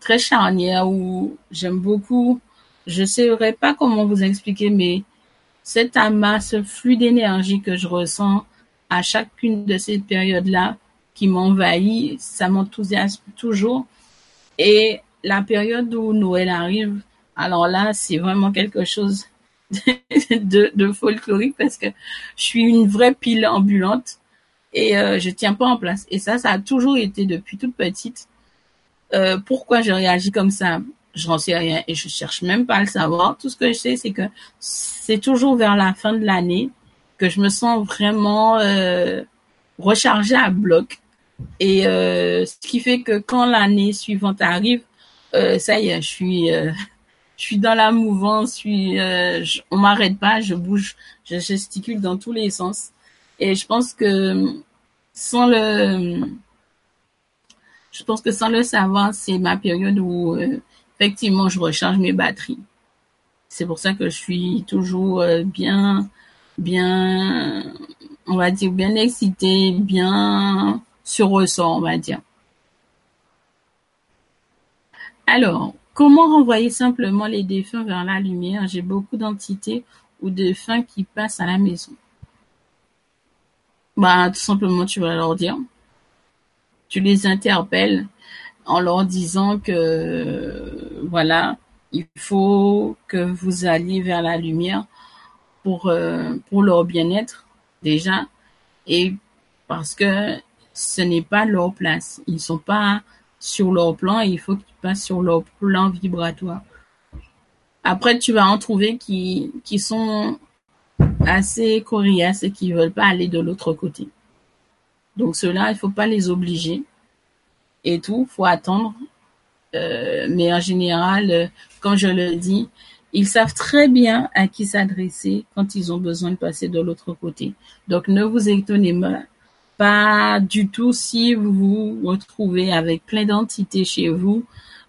très 0.00 0.18
charnières 0.18 0.88
où 0.88 1.36
j'aime 1.50 1.78
beaucoup. 1.78 2.40
Je 2.86 3.02
ne 3.02 3.06
saurais 3.06 3.52
pas 3.52 3.74
comment 3.74 4.06
vous 4.06 4.22
expliquer, 4.22 4.70
mais 4.70 5.02
cet 5.62 5.96
amas, 5.96 6.40
ce 6.40 6.62
flux 6.62 6.96
d'énergie 6.96 7.60
que 7.60 7.76
je 7.76 7.86
ressens 7.86 8.46
à 8.90 9.02
chacune 9.02 9.66
de 9.66 9.76
ces 9.76 9.98
périodes-là 9.98 10.78
qui 11.18 11.26
m'envahit, 11.26 12.20
ça 12.20 12.48
m'enthousiasme 12.48 13.24
toujours. 13.36 13.86
Et 14.56 15.00
la 15.24 15.42
période 15.42 15.92
où 15.92 16.12
Noël 16.12 16.48
arrive, 16.48 17.00
alors 17.34 17.66
là, 17.66 17.92
c'est 17.92 18.18
vraiment 18.18 18.52
quelque 18.52 18.84
chose 18.84 19.24
de, 20.30 20.92
folklorique 20.92 21.56
parce 21.58 21.76
que 21.76 21.88
je 22.36 22.42
suis 22.44 22.62
une 22.62 22.86
vraie 22.86 23.14
pile 23.14 23.48
ambulante 23.48 24.18
et 24.72 24.96
euh, 24.96 25.18
je 25.18 25.30
tiens 25.30 25.54
pas 25.54 25.66
en 25.66 25.76
place. 25.76 26.06
Et 26.08 26.20
ça, 26.20 26.38
ça 26.38 26.52
a 26.52 26.60
toujours 26.60 26.96
été 26.96 27.26
depuis 27.26 27.58
toute 27.58 27.74
petite. 27.74 28.28
Euh, 29.12 29.38
pourquoi 29.38 29.82
je 29.82 29.90
réagis 29.90 30.30
comme 30.30 30.52
ça? 30.52 30.80
J'en 31.16 31.38
sais 31.38 31.58
rien 31.58 31.82
et 31.88 31.96
je 31.96 32.08
cherche 32.08 32.42
même 32.42 32.64
pas 32.64 32.76
à 32.76 32.80
le 32.80 32.86
savoir. 32.86 33.36
Tout 33.38 33.48
ce 33.48 33.56
que 33.56 33.68
je 33.72 33.72
sais, 33.72 33.96
c'est 33.96 34.12
que 34.12 34.22
c'est 34.60 35.18
toujours 35.18 35.56
vers 35.56 35.74
la 35.74 35.94
fin 35.94 36.12
de 36.12 36.24
l'année 36.24 36.70
que 37.16 37.28
je 37.28 37.40
me 37.40 37.48
sens 37.48 37.84
vraiment 37.84 38.60
euh, 38.60 39.24
rechargée 39.78 40.36
à 40.36 40.50
bloc. 40.50 41.00
Et 41.60 41.86
euh, 41.86 42.44
ce 42.46 42.56
qui 42.58 42.80
fait 42.80 43.02
que 43.02 43.18
quand 43.18 43.46
l'année 43.46 43.92
suivante 43.92 44.40
arrive, 44.42 44.82
euh, 45.34 45.58
ça 45.58 45.78
y 45.78 45.88
est, 45.88 46.02
je 46.02 46.08
suis 46.08 46.50
je 47.38 47.44
suis 47.44 47.58
dans 47.58 47.74
la 47.74 47.92
mouvance, 47.92 48.54
je 48.54 48.56
suis, 48.56 49.00
euh, 49.00 49.44
on 49.70 49.78
m'arrête 49.78 50.18
pas, 50.18 50.40
je 50.40 50.54
bouge, 50.56 50.96
je 51.24 51.38
gesticule 51.38 52.00
dans 52.00 52.18
tous 52.18 52.32
les 52.32 52.50
sens. 52.50 52.90
Et 53.38 53.54
je 53.54 53.64
pense 53.66 53.94
que 53.94 54.60
sans 55.14 55.46
le, 55.46 56.26
je 57.92 58.04
pense 58.04 58.22
que 58.22 58.32
sans 58.32 58.48
le 58.48 58.64
savoir, 58.64 59.14
c'est 59.14 59.38
ma 59.38 59.56
période 59.56 59.98
où 60.00 60.34
euh, 60.34 60.60
effectivement 60.98 61.48
je 61.48 61.60
recharge 61.60 61.98
mes 61.98 62.12
batteries. 62.12 62.58
C'est 63.48 63.66
pour 63.66 63.78
ça 63.78 63.94
que 63.94 64.06
je 64.10 64.16
suis 64.16 64.64
toujours 64.66 65.20
euh, 65.20 65.44
bien, 65.44 66.10
bien, 66.58 67.62
on 68.26 68.36
va 68.36 68.50
dire 68.50 68.72
bien 68.72 68.94
excitée, 68.96 69.72
bien 69.72 70.82
sur 71.08 71.28
ressort, 71.28 71.76
on 71.76 71.80
va 71.80 71.96
dire. 71.98 72.20
Alors, 75.26 75.74
Comment 75.98 76.28
renvoyer 76.28 76.70
simplement 76.70 77.26
les 77.26 77.42
défunts 77.42 77.82
vers 77.82 78.04
la 78.04 78.20
lumière? 78.20 78.68
J'ai 78.68 78.82
beaucoup 78.82 79.16
d'entités 79.16 79.82
ou 80.22 80.30
défunts 80.30 80.82
qui 80.84 81.02
passent 81.02 81.40
à 81.40 81.46
la 81.46 81.58
maison. 81.58 81.90
Bah, 83.96 84.30
tout 84.30 84.38
simplement, 84.38 84.86
tu 84.86 85.00
vas 85.00 85.16
leur 85.16 85.34
dire. 85.34 85.56
Tu 86.88 87.00
les 87.00 87.26
interpelles 87.26 88.06
en 88.64 88.78
leur 88.78 89.04
disant 89.04 89.58
que, 89.58 91.02
voilà, 91.02 91.56
il 91.90 92.06
faut 92.16 92.96
que 93.08 93.16
vous 93.32 93.64
alliez 93.66 94.00
vers 94.00 94.22
la 94.22 94.36
lumière 94.36 94.86
pour, 95.64 95.88
euh, 95.88 96.36
pour 96.48 96.62
leur 96.62 96.84
bien-être, 96.84 97.44
déjà, 97.82 98.26
et 98.86 99.14
parce 99.66 99.96
que 99.96 100.36
ce 100.78 101.02
n'est 101.02 101.22
pas 101.22 101.44
leur 101.44 101.74
place. 101.74 102.22
Ils 102.28 102.38
sont 102.38 102.58
pas 102.58 103.02
sur 103.40 103.72
leur 103.72 103.96
plan 103.96 104.20
il 104.20 104.38
faut 104.38 104.56
qu'ils 104.56 104.74
passent 104.80 105.04
sur 105.04 105.22
leur 105.22 105.42
plan 105.42 105.90
vibratoire. 105.90 106.62
Après, 107.82 108.18
tu 108.18 108.32
vas 108.32 108.46
en 108.46 108.58
trouver 108.58 108.96
qui, 108.96 109.52
sont 109.78 110.38
assez 111.26 111.82
coriaces 111.82 112.42
et 112.44 112.50
qui 112.50 112.72
veulent 112.72 112.92
pas 112.92 113.06
aller 113.06 113.28
de 113.28 113.40
l'autre 113.40 113.72
côté. 113.72 114.08
Donc 115.16 115.34
ceux-là, 115.34 115.70
il 115.72 115.76
faut 115.76 115.88
pas 115.88 116.06
les 116.06 116.30
obliger 116.30 116.84
et 117.82 118.00
tout, 118.00 118.28
faut 118.30 118.44
attendre. 118.44 118.94
Euh, 119.74 120.28
mais 120.30 120.52
en 120.52 120.60
général, 120.60 121.30
euh, 121.30 121.46
quand 121.80 121.96
je 121.96 122.08
le 122.08 122.36
dis, 122.36 122.68
ils 123.12 123.26
savent 123.26 123.54
très 123.54 123.88
bien 123.88 124.30
à 124.34 124.48
qui 124.48 124.64
s'adresser 124.64 125.44
quand 125.54 125.74
ils 125.74 125.92
ont 125.92 125.98
besoin 125.98 126.30
de 126.30 126.36
passer 126.36 126.68
de 126.68 126.80
l'autre 126.80 127.14
côté. 127.14 127.54
Donc 127.88 128.08
ne 128.08 128.22
vous 128.22 128.48
étonnez 128.48 128.98
pas 128.98 129.22
pas 129.78 130.40
du 130.40 130.68
tout 130.68 130.92
si 130.92 131.34
vous 131.34 131.52
vous 131.52 132.00
retrouvez 132.08 132.72
avec 132.72 133.06
plein 133.06 133.24
d'entités 133.24 133.84
chez 133.84 134.08
vous, 134.10 134.44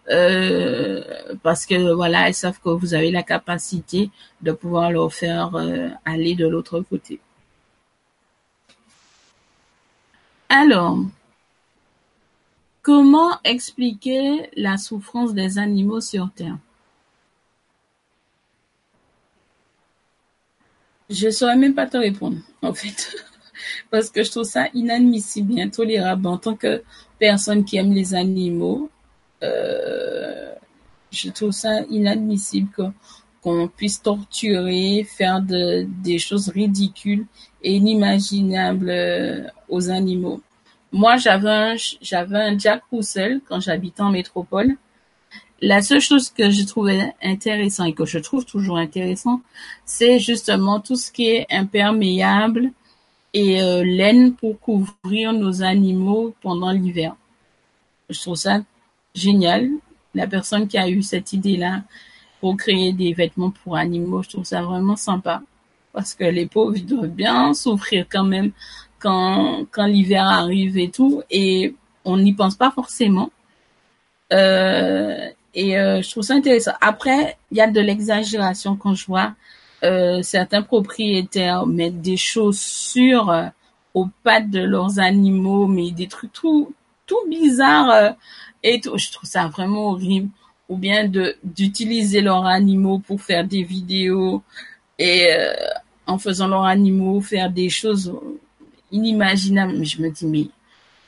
euh, 0.10 1.04
parce 1.44 1.66
que 1.66 1.94
voilà, 1.94 2.28
elles 2.28 2.34
savent 2.34 2.60
que 2.60 2.70
vous 2.70 2.94
avez 2.96 3.12
la 3.12 3.24
capacité 3.24 4.10
de 4.42 4.52
pouvoir 4.52 4.92
leur 4.92 5.14
faire 5.14 5.56
euh, 5.56 5.90
aller 6.06 6.36
de 6.36 6.48
l'autre 6.48 6.82
côté. 6.82 7.20
Alors, 10.50 10.98
comment 12.82 13.40
expliquer 13.44 14.50
la 14.58 14.78
souffrance 14.78 15.34
des 15.34 15.60
animaux 15.60 16.02
sur 16.02 16.32
Terre? 16.36 16.58
Je 21.10 21.30
saurais 21.30 21.58
même 21.58 21.76
pas 21.76 21.88
te 21.88 21.98
répondre, 21.98 22.38
en 22.62 22.74
fait. 22.74 23.16
parce 23.92 24.10
que 24.10 24.24
je 24.24 24.32
trouve 24.32 24.44
ça 24.44 24.68
inadmissible, 24.74 25.60
intolérable 25.60 26.28
en 26.28 26.38
tant 26.38 26.56
que 26.56 26.84
personne 27.20 27.66
qui 27.66 27.78
aime 27.78 27.94
les 27.94 28.14
animaux. 28.14 28.90
Euh, 29.44 30.54
je 31.12 31.30
trouve 31.30 31.52
ça 31.52 31.82
inadmissible 31.90 32.70
qu'on 33.42 33.68
puisse 33.68 34.02
torturer, 34.02 35.06
faire 35.08 35.42
de, 35.42 35.88
des 36.04 36.20
choses 36.20 36.50
ridicules 36.50 37.26
et 37.64 37.74
inimaginables 37.76 38.90
euh, 38.90 39.48
aux 39.70 39.90
animaux. 39.90 40.42
moi, 40.92 41.18
j'avais 41.18 41.50
un, 41.50 41.76
un 42.34 42.58
Jack 42.58 42.84
Russell 42.92 43.42
quand 43.48 43.60
j'habitais 43.60 44.02
en 44.02 44.12
métropole. 44.12 44.76
La 45.62 45.82
seule 45.82 46.00
chose 46.00 46.30
que 46.30 46.50
je 46.50 46.64
trouvais 46.64 47.14
intéressant 47.22 47.84
et 47.84 47.94
que 47.94 48.06
je 48.06 48.18
trouve 48.20 48.46
toujours 48.46 48.78
intéressant, 48.78 49.42
c'est 49.86 50.18
justement 50.18 50.80
tout 50.80 50.96
ce 50.96 51.12
qui 51.12 51.28
est 51.28 51.46
imperméable 51.50 52.72
et 53.34 53.62
euh, 53.62 53.84
laine 53.84 54.34
pour 54.34 54.60
couvrir 54.60 55.34
nos 55.34 55.64
animaux 55.64 56.34
pendant 56.42 56.72
l'hiver. 56.72 57.16
Je 58.10 58.20
trouve 58.20 58.36
ça 58.36 58.62
génial. 59.14 59.70
La 60.16 60.28
personne 60.28 60.68
qui 60.68 60.78
a 60.78 60.90
eu 60.90 61.04
cette 61.04 61.34
idée-là 61.34 61.84
pour 62.40 62.58
créer 62.58 62.94
des 62.94 63.14
vêtements 63.14 63.52
pour 63.52 63.78
animaux, 63.78 64.24
je 64.24 64.30
trouve 64.30 64.46
ça 64.46 64.62
vraiment 64.62 64.96
sympa. 64.96 65.42
Parce 65.94 66.14
que 66.14 66.24
les 66.24 66.46
pauvres, 66.46 66.80
doivent 66.80 67.08
bien 67.08 67.54
souffrir 67.54 68.06
quand 68.10 68.24
même 68.24 68.52
quand, 69.00 69.66
quand 69.72 69.86
l'hiver 69.86 70.26
arrive 70.26 70.78
et 70.78 70.90
tout. 70.90 71.22
Et 71.30 71.76
on 72.06 72.18
n'y 72.18 72.34
pense 72.34 72.56
pas 72.56 72.72
forcément. 72.72 73.32
Euh, 74.34 75.30
et 75.54 75.78
euh, 75.78 76.02
je 76.02 76.10
trouve 76.10 76.24
ça 76.24 76.36
intéressant. 76.36 76.74
Après, 76.82 77.38
il 77.52 77.58
y 77.58 77.62
a 77.62 77.70
de 77.70 77.82
l'exagération 77.82 78.76
quand 78.76 78.96
je 78.96 79.06
vois 79.06 79.34
euh, 79.84 80.22
certains 80.22 80.62
propriétaires 80.62 81.66
mettre 81.66 81.98
des 81.98 82.18
chaussures 82.18 83.30
euh, 83.30 83.46
aux 83.94 84.08
pattes 84.24 84.50
de 84.50 84.60
leurs 84.62 85.00
animaux, 85.00 85.68
mais 85.68 85.92
des 85.92 86.08
trucs 86.08 86.34
tout 86.34 86.74
tout 87.06 87.28
bizarres 87.30 87.90
euh, 87.92 88.12
et 88.64 88.80
tout. 88.82 88.98
Je 88.98 89.12
trouve 89.12 89.30
ça 89.30 89.48
vraiment 89.48 89.92
horrible. 89.92 90.30
Ou 90.70 90.78
bien 90.78 91.08
de 91.08 91.36
d'utiliser 91.44 92.22
leurs 92.22 92.46
animaux 92.46 93.00
pour 93.00 93.22
faire 93.22 93.44
des 93.48 93.64
vidéos 93.64 94.44
et 95.00 95.28
en 96.06 96.20
faisant 96.20 96.48
leurs 96.48 96.66
animaux 96.66 97.22
faire 97.22 97.50
des 97.50 97.70
choses 97.70 98.14
inimaginables. 98.92 99.84
Je 99.84 100.02
me 100.02 100.12
dis 100.12 100.28
mais 100.28 100.48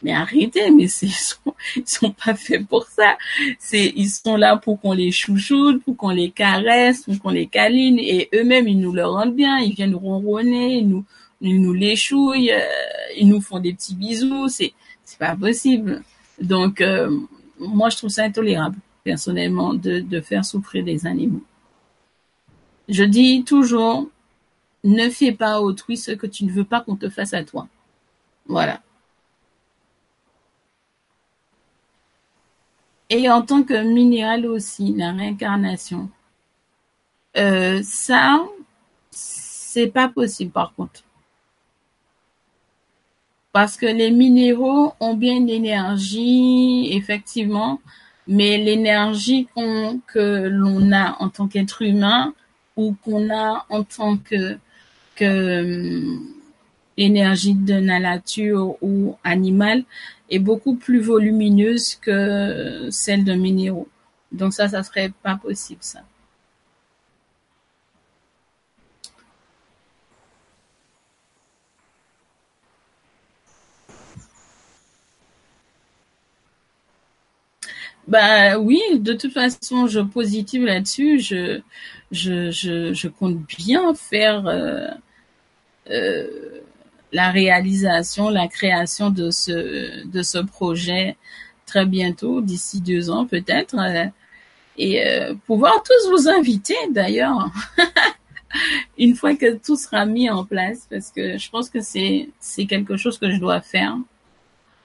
mais 0.03 0.13
arrêtez, 0.13 0.71
mais 0.71 0.85
ils 0.85 1.11
sont, 1.11 1.53
ils 1.75 1.87
sont 1.87 2.11
pas 2.11 2.35
faits 2.35 2.65
pour 2.67 2.85
ça. 2.85 3.17
C'est, 3.59 3.93
ils 3.95 4.09
sont 4.09 4.35
là 4.35 4.57
pour 4.57 4.79
qu'on 4.79 4.93
les 4.93 5.11
chouchoute, 5.11 5.83
pour 5.83 5.95
qu'on 5.97 6.09
les 6.09 6.31
caresse, 6.31 7.03
pour 7.03 7.19
qu'on 7.19 7.29
les 7.29 7.47
câline, 7.47 7.99
et 7.99 8.29
eux-mêmes, 8.33 8.67
ils 8.67 8.79
nous 8.79 8.93
le 8.93 9.05
rendent 9.05 9.35
bien, 9.35 9.59
ils 9.59 9.73
viennent 9.73 9.95
ronronner, 9.95 10.77
ils 10.77 10.87
nous, 10.87 11.05
ils 11.41 11.61
nous 11.61 11.73
léchouillent, 11.73 12.51
euh, 12.51 12.59
ils 13.17 13.27
nous 13.27 13.41
font 13.41 13.59
des 13.59 13.73
petits 13.73 13.95
bisous, 13.95 14.47
c'est, 14.47 14.73
c'est 15.03 15.19
pas 15.19 15.35
possible. 15.35 16.03
Donc, 16.39 16.81
euh, 16.81 17.15
moi, 17.59 17.89
je 17.89 17.97
trouve 17.97 18.09
ça 18.09 18.23
intolérable, 18.23 18.77
personnellement, 19.03 19.73
de, 19.73 19.99
de 19.99 20.21
faire 20.21 20.45
souffrir 20.45 20.83
des 20.83 21.05
animaux. 21.05 21.43
Je 22.89 23.03
dis 23.03 23.43
toujours, 23.43 24.09
ne 24.83 25.09
fais 25.09 25.31
pas 25.31 25.61
autrui 25.61 25.97
ce 25.97 26.11
que 26.11 26.27
tu 26.27 26.43
ne 26.45 26.51
veux 26.51 26.63
pas 26.63 26.81
qu'on 26.81 26.95
te 26.95 27.09
fasse 27.09 27.33
à 27.33 27.43
toi. 27.43 27.67
Voilà. 28.47 28.81
Et 33.11 33.29
en 33.29 33.41
tant 33.41 33.63
que 33.63 33.73
minéral 33.83 34.45
aussi, 34.45 34.93
la 34.95 35.11
réincarnation. 35.11 36.09
Euh, 37.35 37.81
ça, 37.83 38.41
c'est 39.11 39.87
pas 39.87 40.07
possible 40.07 40.51
par 40.51 40.73
contre. 40.73 41.03
Parce 43.51 43.75
que 43.75 43.85
les 43.85 44.11
minéraux 44.11 44.93
ont 45.01 45.15
bien 45.15 45.45
l'énergie, 45.45 46.87
effectivement, 46.93 47.81
mais 48.27 48.57
l'énergie 48.57 49.45
que 50.07 50.47
l'on 50.47 50.93
a 50.93 51.17
en 51.19 51.27
tant 51.27 51.49
qu'être 51.49 51.81
humain 51.81 52.33
ou 52.77 52.95
qu'on 53.03 53.29
a 53.29 53.65
en 53.69 53.83
tant 53.83 54.15
que, 54.15 54.57
que 55.15 56.17
énergie 56.97 57.53
de 57.55 57.73
la 57.75 57.99
nature 57.99 58.75
ou 58.81 59.15
animale 59.23 59.83
est 60.29 60.39
beaucoup 60.39 60.75
plus 60.75 60.99
volumineuse 60.99 61.95
que 61.95 62.87
celle 62.91 63.23
d'un 63.25 63.37
minéraux. 63.37 63.87
Donc 64.31 64.53
ça, 64.53 64.69
ça 64.69 64.83
serait 64.83 65.11
pas 65.23 65.35
possible, 65.37 65.81
ça. 65.81 66.01
Ben 78.07 78.57
oui, 78.57 78.79
de 78.99 79.13
toute 79.13 79.33
façon, 79.33 79.87
je 79.87 79.99
positive 79.99 80.63
là-dessus. 80.65 81.19
Je, 81.19 81.61
je, 82.11 82.51
je, 82.51 82.93
je 82.93 83.07
compte 83.07 83.37
bien 83.57 83.93
faire 83.93 84.47
euh, 84.47 84.87
euh, 85.89 86.61
la 87.11 87.31
réalisation, 87.31 88.29
la 88.29 88.47
création 88.47 89.09
de 89.09 89.31
ce 89.31 90.05
de 90.05 90.21
ce 90.21 90.37
projet 90.39 91.17
très 91.65 91.85
bientôt, 91.85 92.41
d'ici 92.41 92.81
deux 92.81 93.09
ans 93.09 93.25
peut-être, 93.25 93.75
euh, 93.77 94.05
et 94.77 95.05
euh, 95.05 95.33
pouvoir 95.47 95.83
tous 95.83 96.09
vous 96.11 96.29
inviter 96.29 96.75
d'ailleurs 96.91 97.49
une 98.97 99.15
fois 99.15 99.35
que 99.35 99.57
tout 99.57 99.75
sera 99.75 100.05
mis 100.05 100.29
en 100.29 100.45
place, 100.45 100.87
parce 100.89 101.11
que 101.11 101.37
je 101.37 101.49
pense 101.49 101.69
que 101.69 101.81
c'est 101.81 102.29
c'est 102.39 102.65
quelque 102.65 102.97
chose 102.97 103.17
que 103.17 103.31
je 103.31 103.37
dois 103.37 103.61
faire 103.61 103.97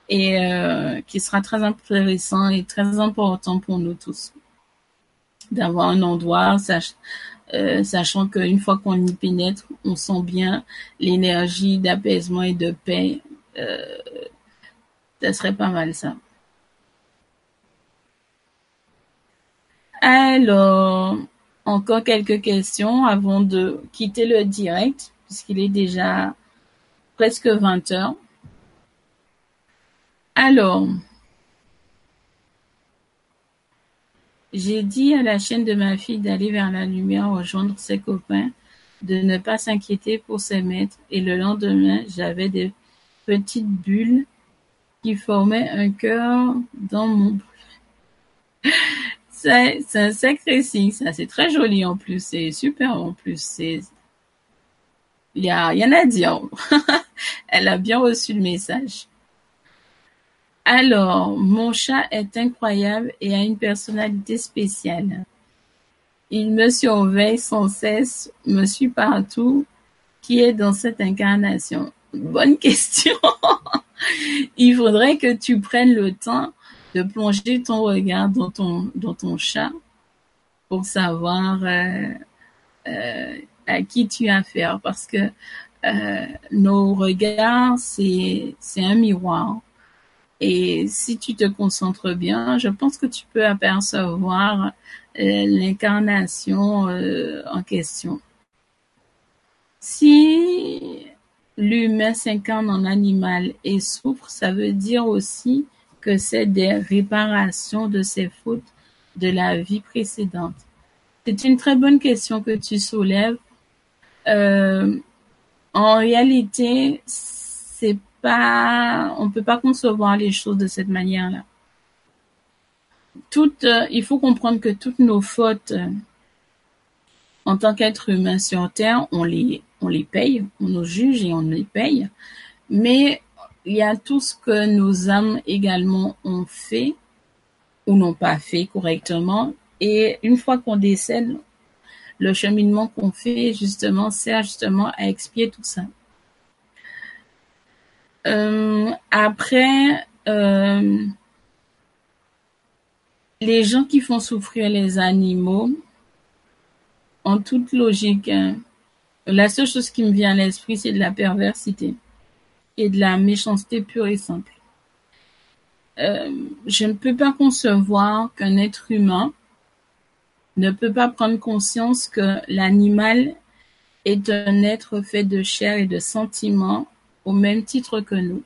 et 0.08 0.38
euh, 0.40 1.00
qui 1.06 1.20
sera 1.20 1.40
très 1.40 1.62
intéressant 1.62 2.48
et 2.48 2.64
très 2.64 3.00
important 3.00 3.58
pour 3.58 3.78
nous 3.78 3.94
tous 3.94 4.32
d'avoir 5.52 5.88
un 5.88 6.02
endroit, 6.02 6.56
euh, 7.54 7.84
sachant 7.84 8.26
qu'une 8.26 8.58
fois 8.58 8.78
qu'on 8.78 9.06
y 9.06 9.12
pénètre, 9.14 9.66
on 9.84 9.96
sent 9.96 10.22
bien 10.22 10.64
l'énergie 10.98 11.78
d'apaisement 11.78 12.42
et 12.42 12.54
de 12.54 12.72
paix. 12.72 13.20
Euh, 13.58 13.78
ça 15.22 15.32
serait 15.32 15.54
pas 15.54 15.68
mal 15.68 15.94
ça. 15.94 16.16
Alors, 20.00 21.16
encore 21.64 22.04
quelques 22.04 22.40
questions 22.42 23.06
avant 23.06 23.40
de 23.40 23.80
quitter 23.92 24.26
le 24.26 24.44
direct, 24.44 25.12
puisqu'il 25.26 25.58
est 25.58 25.68
déjà 25.68 26.34
presque 27.16 27.48
20 27.48 27.90
heures. 27.92 28.14
Alors, 30.34 30.86
J'ai 34.56 34.82
dit 34.82 35.12
à 35.12 35.22
la 35.22 35.38
chienne 35.38 35.64
de 35.64 35.74
ma 35.74 35.98
fille 35.98 36.18
d'aller 36.18 36.50
vers 36.50 36.70
la 36.72 36.86
lumière 36.86 37.30
rejoindre 37.30 37.74
ses 37.78 37.98
copains, 37.98 38.50
de 39.02 39.16
ne 39.16 39.36
pas 39.36 39.58
s'inquiéter 39.58 40.16
pour 40.16 40.40
ses 40.40 40.62
maîtres, 40.62 40.96
et 41.10 41.20
le 41.20 41.36
lendemain, 41.36 42.00
j'avais 42.08 42.48
des 42.48 42.72
petites 43.26 43.68
bulles 43.68 44.24
qui 45.02 45.14
formaient 45.14 45.68
un 45.68 45.90
cœur 45.90 46.54
dans 46.72 47.06
mon 47.06 47.38
c'est 49.30 49.98
un 49.98 50.12
sacré 50.12 50.62
signe, 50.62 50.90
ça. 50.90 51.12
C'est 51.12 51.26
très 51.26 51.50
joli 51.50 51.84
en 51.84 51.96
plus. 51.96 52.24
C'est 52.24 52.50
super 52.50 52.94
en 52.96 53.12
plus. 53.12 53.40
C'est, 53.40 53.80
il 55.34 55.44
y 55.44 55.50
a 55.50 55.68
rien 55.68 55.92
à 55.92 56.06
dire. 56.06 56.40
Elle 57.48 57.68
a 57.68 57.78
bien 57.78 57.98
reçu 57.98 58.32
le 58.32 58.40
message. 58.40 59.06
Alors, 60.68 61.38
mon 61.38 61.72
chat 61.72 62.08
est 62.10 62.36
incroyable 62.36 63.12
et 63.20 63.32
a 63.32 63.38
une 63.40 63.56
personnalité 63.56 64.36
spéciale. 64.36 65.24
Il 66.28 66.50
me 66.50 66.70
surveille 66.70 67.38
sans 67.38 67.68
cesse, 67.68 68.32
me 68.46 68.66
suit 68.66 68.88
partout. 68.88 69.64
Qui 70.22 70.40
est 70.40 70.52
dans 70.52 70.72
cette 70.72 71.00
incarnation? 71.00 71.92
Bonne 72.12 72.58
question. 72.58 73.14
Il 74.56 74.74
faudrait 74.74 75.18
que 75.18 75.34
tu 75.34 75.60
prennes 75.60 75.94
le 75.94 76.10
temps 76.10 76.52
de 76.96 77.04
plonger 77.04 77.62
ton 77.62 77.82
regard 77.84 78.28
dans 78.28 78.50
ton 78.50 78.90
dans 78.96 79.14
ton 79.14 79.36
chat 79.36 79.70
pour 80.68 80.84
savoir 80.84 81.62
euh, 81.62 82.08
euh, 82.88 83.38
à 83.68 83.82
qui 83.82 84.08
tu 84.08 84.28
as 84.28 84.38
affaire 84.38 84.80
parce 84.80 85.06
que 85.06 85.30
euh, 85.84 86.26
nos 86.50 86.94
regards 86.94 87.78
c'est 87.78 88.56
c'est 88.58 88.84
un 88.84 88.96
miroir 88.96 89.60
et 90.40 90.86
si 90.88 91.18
tu 91.18 91.34
te 91.34 91.44
concentres 91.44 92.14
bien, 92.14 92.58
je 92.58 92.68
pense 92.68 92.98
que 92.98 93.06
tu 93.06 93.24
peux 93.32 93.46
apercevoir 93.46 94.72
euh, 95.18 95.46
l'incarnation 95.46 96.88
euh, 96.88 97.42
en 97.50 97.62
question. 97.62 98.20
Si 99.80 101.06
l'humain 101.56 102.12
s'incarne 102.12 102.68
en 102.68 102.84
animal 102.84 103.54
et 103.64 103.80
souffre, 103.80 104.28
ça 104.28 104.52
veut 104.52 104.72
dire 104.72 105.06
aussi 105.06 105.66
que 106.00 106.18
c'est 106.18 106.46
des 106.46 106.74
réparations 106.74 107.88
de 107.88 108.02
ses 108.02 108.28
fautes 108.44 108.62
de 109.16 109.28
la 109.28 109.56
vie 109.56 109.80
précédente. 109.80 110.54
C'est 111.24 111.44
une 111.44 111.56
très 111.56 111.76
bonne 111.76 111.98
question 111.98 112.42
que 112.42 112.56
tu 112.56 112.78
soulèves. 112.78 113.38
Euh, 114.28 114.98
en 115.72 115.96
réalité, 115.96 117.02
c'est 117.06 117.96
pas, 118.22 119.14
on 119.18 119.30
peut 119.30 119.42
pas 119.42 119.58
concevoir 119.58 120.16
les 120.16 120.32
choses 120.32 120.58
de 120.58 120.66
cette 120.66 120.88
manière-là. 120.88 121.44
Toutes, 123.30 123.64
euh, 123.64 123.86
il 123.90 124.04
faut 124.04 124.18
comprendre 124.18 124.60
que 124.60 124.68
toutes 124.68 124.98
nos 124.98 125.20
fautes, 125.20 125.72
euh, 125.72 125.88
en 127.44 127.56
tant 127.56 127.74
qu'être 127.74 128.08
humain 128.08 128.38
sur 128.38 128.70
Terre, 128.72 129.06
on 129.12 129.24
les, 129.24 129.62
on 129.80 129.88
les 129.88 130.04
paye, 130.04 130.44
on 130.60 130.68
nous 130.68 130.84
juge 130.84 131.24
et 131.24 131.32
on 131.32 131.42
les 131.42 131.64
paye. 131.64 132.08
Mais 132.68 133.22
il 133.64 133.76
y 133.76 133.82
a 133.82 133.96
tout 133.96 134.20
ce 134.20 134.34
que 134.34 134.66
nos 134.66 135.10
âmes 135.10 135.40
également 135.46 136.16
ont 136.24 136.44
fait 136.46 136.94
ou 137.86 137.96
n'ont 137.96 138.14
pas 138.14 138.38
fait 138.38 138.66
correctement. 138.66 139.54
Et 139.80 140.18
une 140.22 140.36
fois 140.36 140.58
qu'on 140.58 140.76
décède, 140.76 141.36
le 142.18 142.32
cheminement 142.32 142.88
qu'on 142.88 143.12
fait 143.12 143.52
justement 143.52 144.10
sert 144.10 144.42
justement 144.42 144.90
à 144.96 145.08
expier 145.08 145.50
tout 145.50 145.62
ça. 145.64 145.82
Euh, 148.26 148.90
après, 149.10 150.04
euh, 150.26 151.06
les 153.40 153.62
gens 153.62 153.84
qui 153.84 154.00
font 154.00 154.18
souffrir 154.18 154.68
les 154.68 154.98
animaux, 154.98 155.70
en 157.24 157.38
toute 157.38 157.72
logique, 157.72 158.28
hein, 158.28 158.56
la 159.26 159.48
seule 159.48 159.66
chose 159.66 159.90
qui 159.90 160.02
me 160.04 160.10
vient 160.10 160.32
à 160.32 160.34
l'esprit, 160.34 160.76
c'est 160.76 160.92
de 160.92 160.98
la 160.98 161.10
perversité 161.10 161.94
et 162.76 162.88
de 162.88 162.98
la 162.98 163.16
méchanceté 163.16 163.80
pure 163.80 164.06
et 164.06 164.16
simple. 164.16 164.52
Euh, 165.98 166.30
je 166.66 166.84
ne 166.84 166.92
peux 166.92 167.16
pas 167.16 167.32
concevoir 167.32 168.34
qu'un 168.34 168.56
être 168.56 168.90
humain 168.90 169.32
ne 170.56 170.70
peut 170.70 170.92
pas 170.92 171.08
prendre 171.08 171.38
conscience 171.38 172.08
que 172.08 172.38
l'animal 172.48 173.34
est 174.04 174.28
un 174.30 174.62
être 174.62 175.00
fait 175.00 175.24
de 175.24 175.42
chair 175.42 175.78
et 175.78 175.86
de 175.86 175.98
sentiments 175.98 176.86
au 177.26 177.32
même 177.32 177.64
titre 177.64 178.00
que 178.00 178.14
nous. 178.14 178.42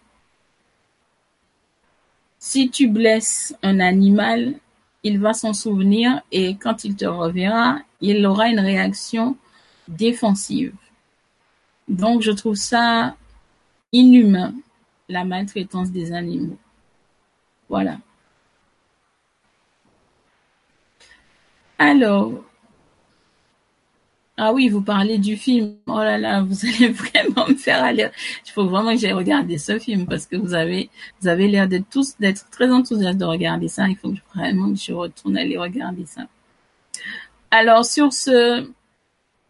Si 2.41 2.71
tu 2.71 2.89
blesses 2.89 3.55
un 3.63 3.79
animal, 3.79 4.55
il 5.05 5.21
va 5.21 5.35
s'en 5.35 5.53
souvenir 5.53 6.23
et 6.33 6.57
quand 6.57 6.83
il 6.85 6.97
te 6.97 7.05
reverra, 7.05 7.79
il 8.01 8.25
aura 8.27 8.49
une 8.49 8.59
réaction 8.59 9.37
défensive. 9.87 10.75
Donc 11.89 12.23
je 12.23 12.31
trouve 12.31 12.57
ça 12.57 13.17
inhumain, 13.93 14.55
la 15.09 15.25
maltraitance 15.25 15.91
des 15.91 16.13
animaux. 16.13 16.59
Voilà. 17.69 17.99
Alors, 21.79 22.33
ah 24.43 24.55
oui, 24.55 24.71
vous 24.71 24.81
parlez 24.81 25.19
du 25.19 25.37
film. 25.37 25.75
Oh 25.87 25.99
là 25.99 26.17
là, 26.17 26.41
vous 26.43 26.65
allez 26.65 26.89
vraiment 26.93 27.47
me 27.47 27.55
faire 27.55 27.85
aller. 27.85 28.09
Il 28.47 28.53
faut 28.53 28.67
vraiment 28.67 28.95
que 28.95 28.99
j'aille 28.99 29.13
regarder 29.13 29.59
ce 29.59 29.79
film 29.79 30.07
parce 30.07 30.25
que 30.25 30.37
vous 30.37 30.55
avez, 30.55 30.89
l'air 31.23 31.69
d'être 31.69 31.91
tous, 31.91 32.17
d'être 32.19 32.49
très 32.49 32.71
enthousiastes 32.71 33.19
de 33.19 33.27
regarder 33.27 33.69
ça. 33.69 33.87
Il 33.87 33.97
faut 33.97 34.15
vraiment 34.35 34.71
que 34.73 34.79
je 34.79 34.95
retourne 34.95 35.37
aller 35.37 35.59
regarder 35.59 36.07
ça. 36.07 36.23
Alors, 37.51 37.85
sur 37.85 38.15
ce, 38.15 38.67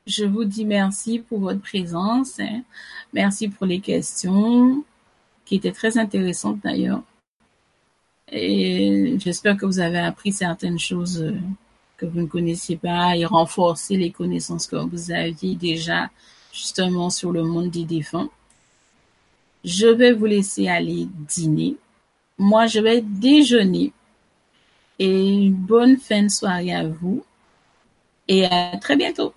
je 0.08 0.24
vous 0.24 0.44
dis 0.44 0.64
merci 0.64 1.20
pour 1.20 1.38
votre 1.38 1.60
présence. 1.60 2.40
Hein. 2.40 2.62
Merci 3.12 3.48
pour 3.48 3.66
les 3.66 3.78
questions 3.78 4.82
qui 5.44 5.54
étaient 5.54 5.70
très 5.70 5.98
intéressantes 5.98 6.58
d'ailleurs. 6.64 7.04
Et 8.32 9.14
j'espère 9.20 9.56
que 9.56 9.66
vous 9.66 9.78
avez 9.78 10.00
appris 10.00 10.32
certaines 10.32 10.80
choses 10.80 11.22
euh, 11.22 11.38
que 12.00 12.06
vous 12.06 12.20
ne 12.20 12.26
connaissiez 12.26 12.78
pas 12.78 13.14
et 13.14 13.26
renforcer 13.26 13.96
les 13.96 14.10
connaissances 14.10 14.66
que 14.66 14.76
vous 14.76 15.12
aviez 15.12 15.54
déjà 15.54 16.08
justement 16.50 17.10
sur 17.10 17.30
le 17.30 17.44
monde 17.44 17.70
des 17.70 17.84
défunts. 17.84 18.30
Je 19.64 19.86
vais 19.86 20.12
vous 20.12 20.24
laisser 20.24 20.66
aller 20.68 21.06
dîner. 21.28 21.76
Moi, 22.38 22.66
je 22.66 22.80
vais 22.80 23.02
déjeuner. 23.02 23.92
Et 24.98 25.50
bonne 25.50 25.98
fin 25.98 26.22
de 26.22 26.28
soirée 26.28 26.74
à 26.74 26.88
vous. 26.88 27.22
Et 28.28 28.46
à 28.46 28.78
très 28.78 28.96
bientôt. 28.96 29.34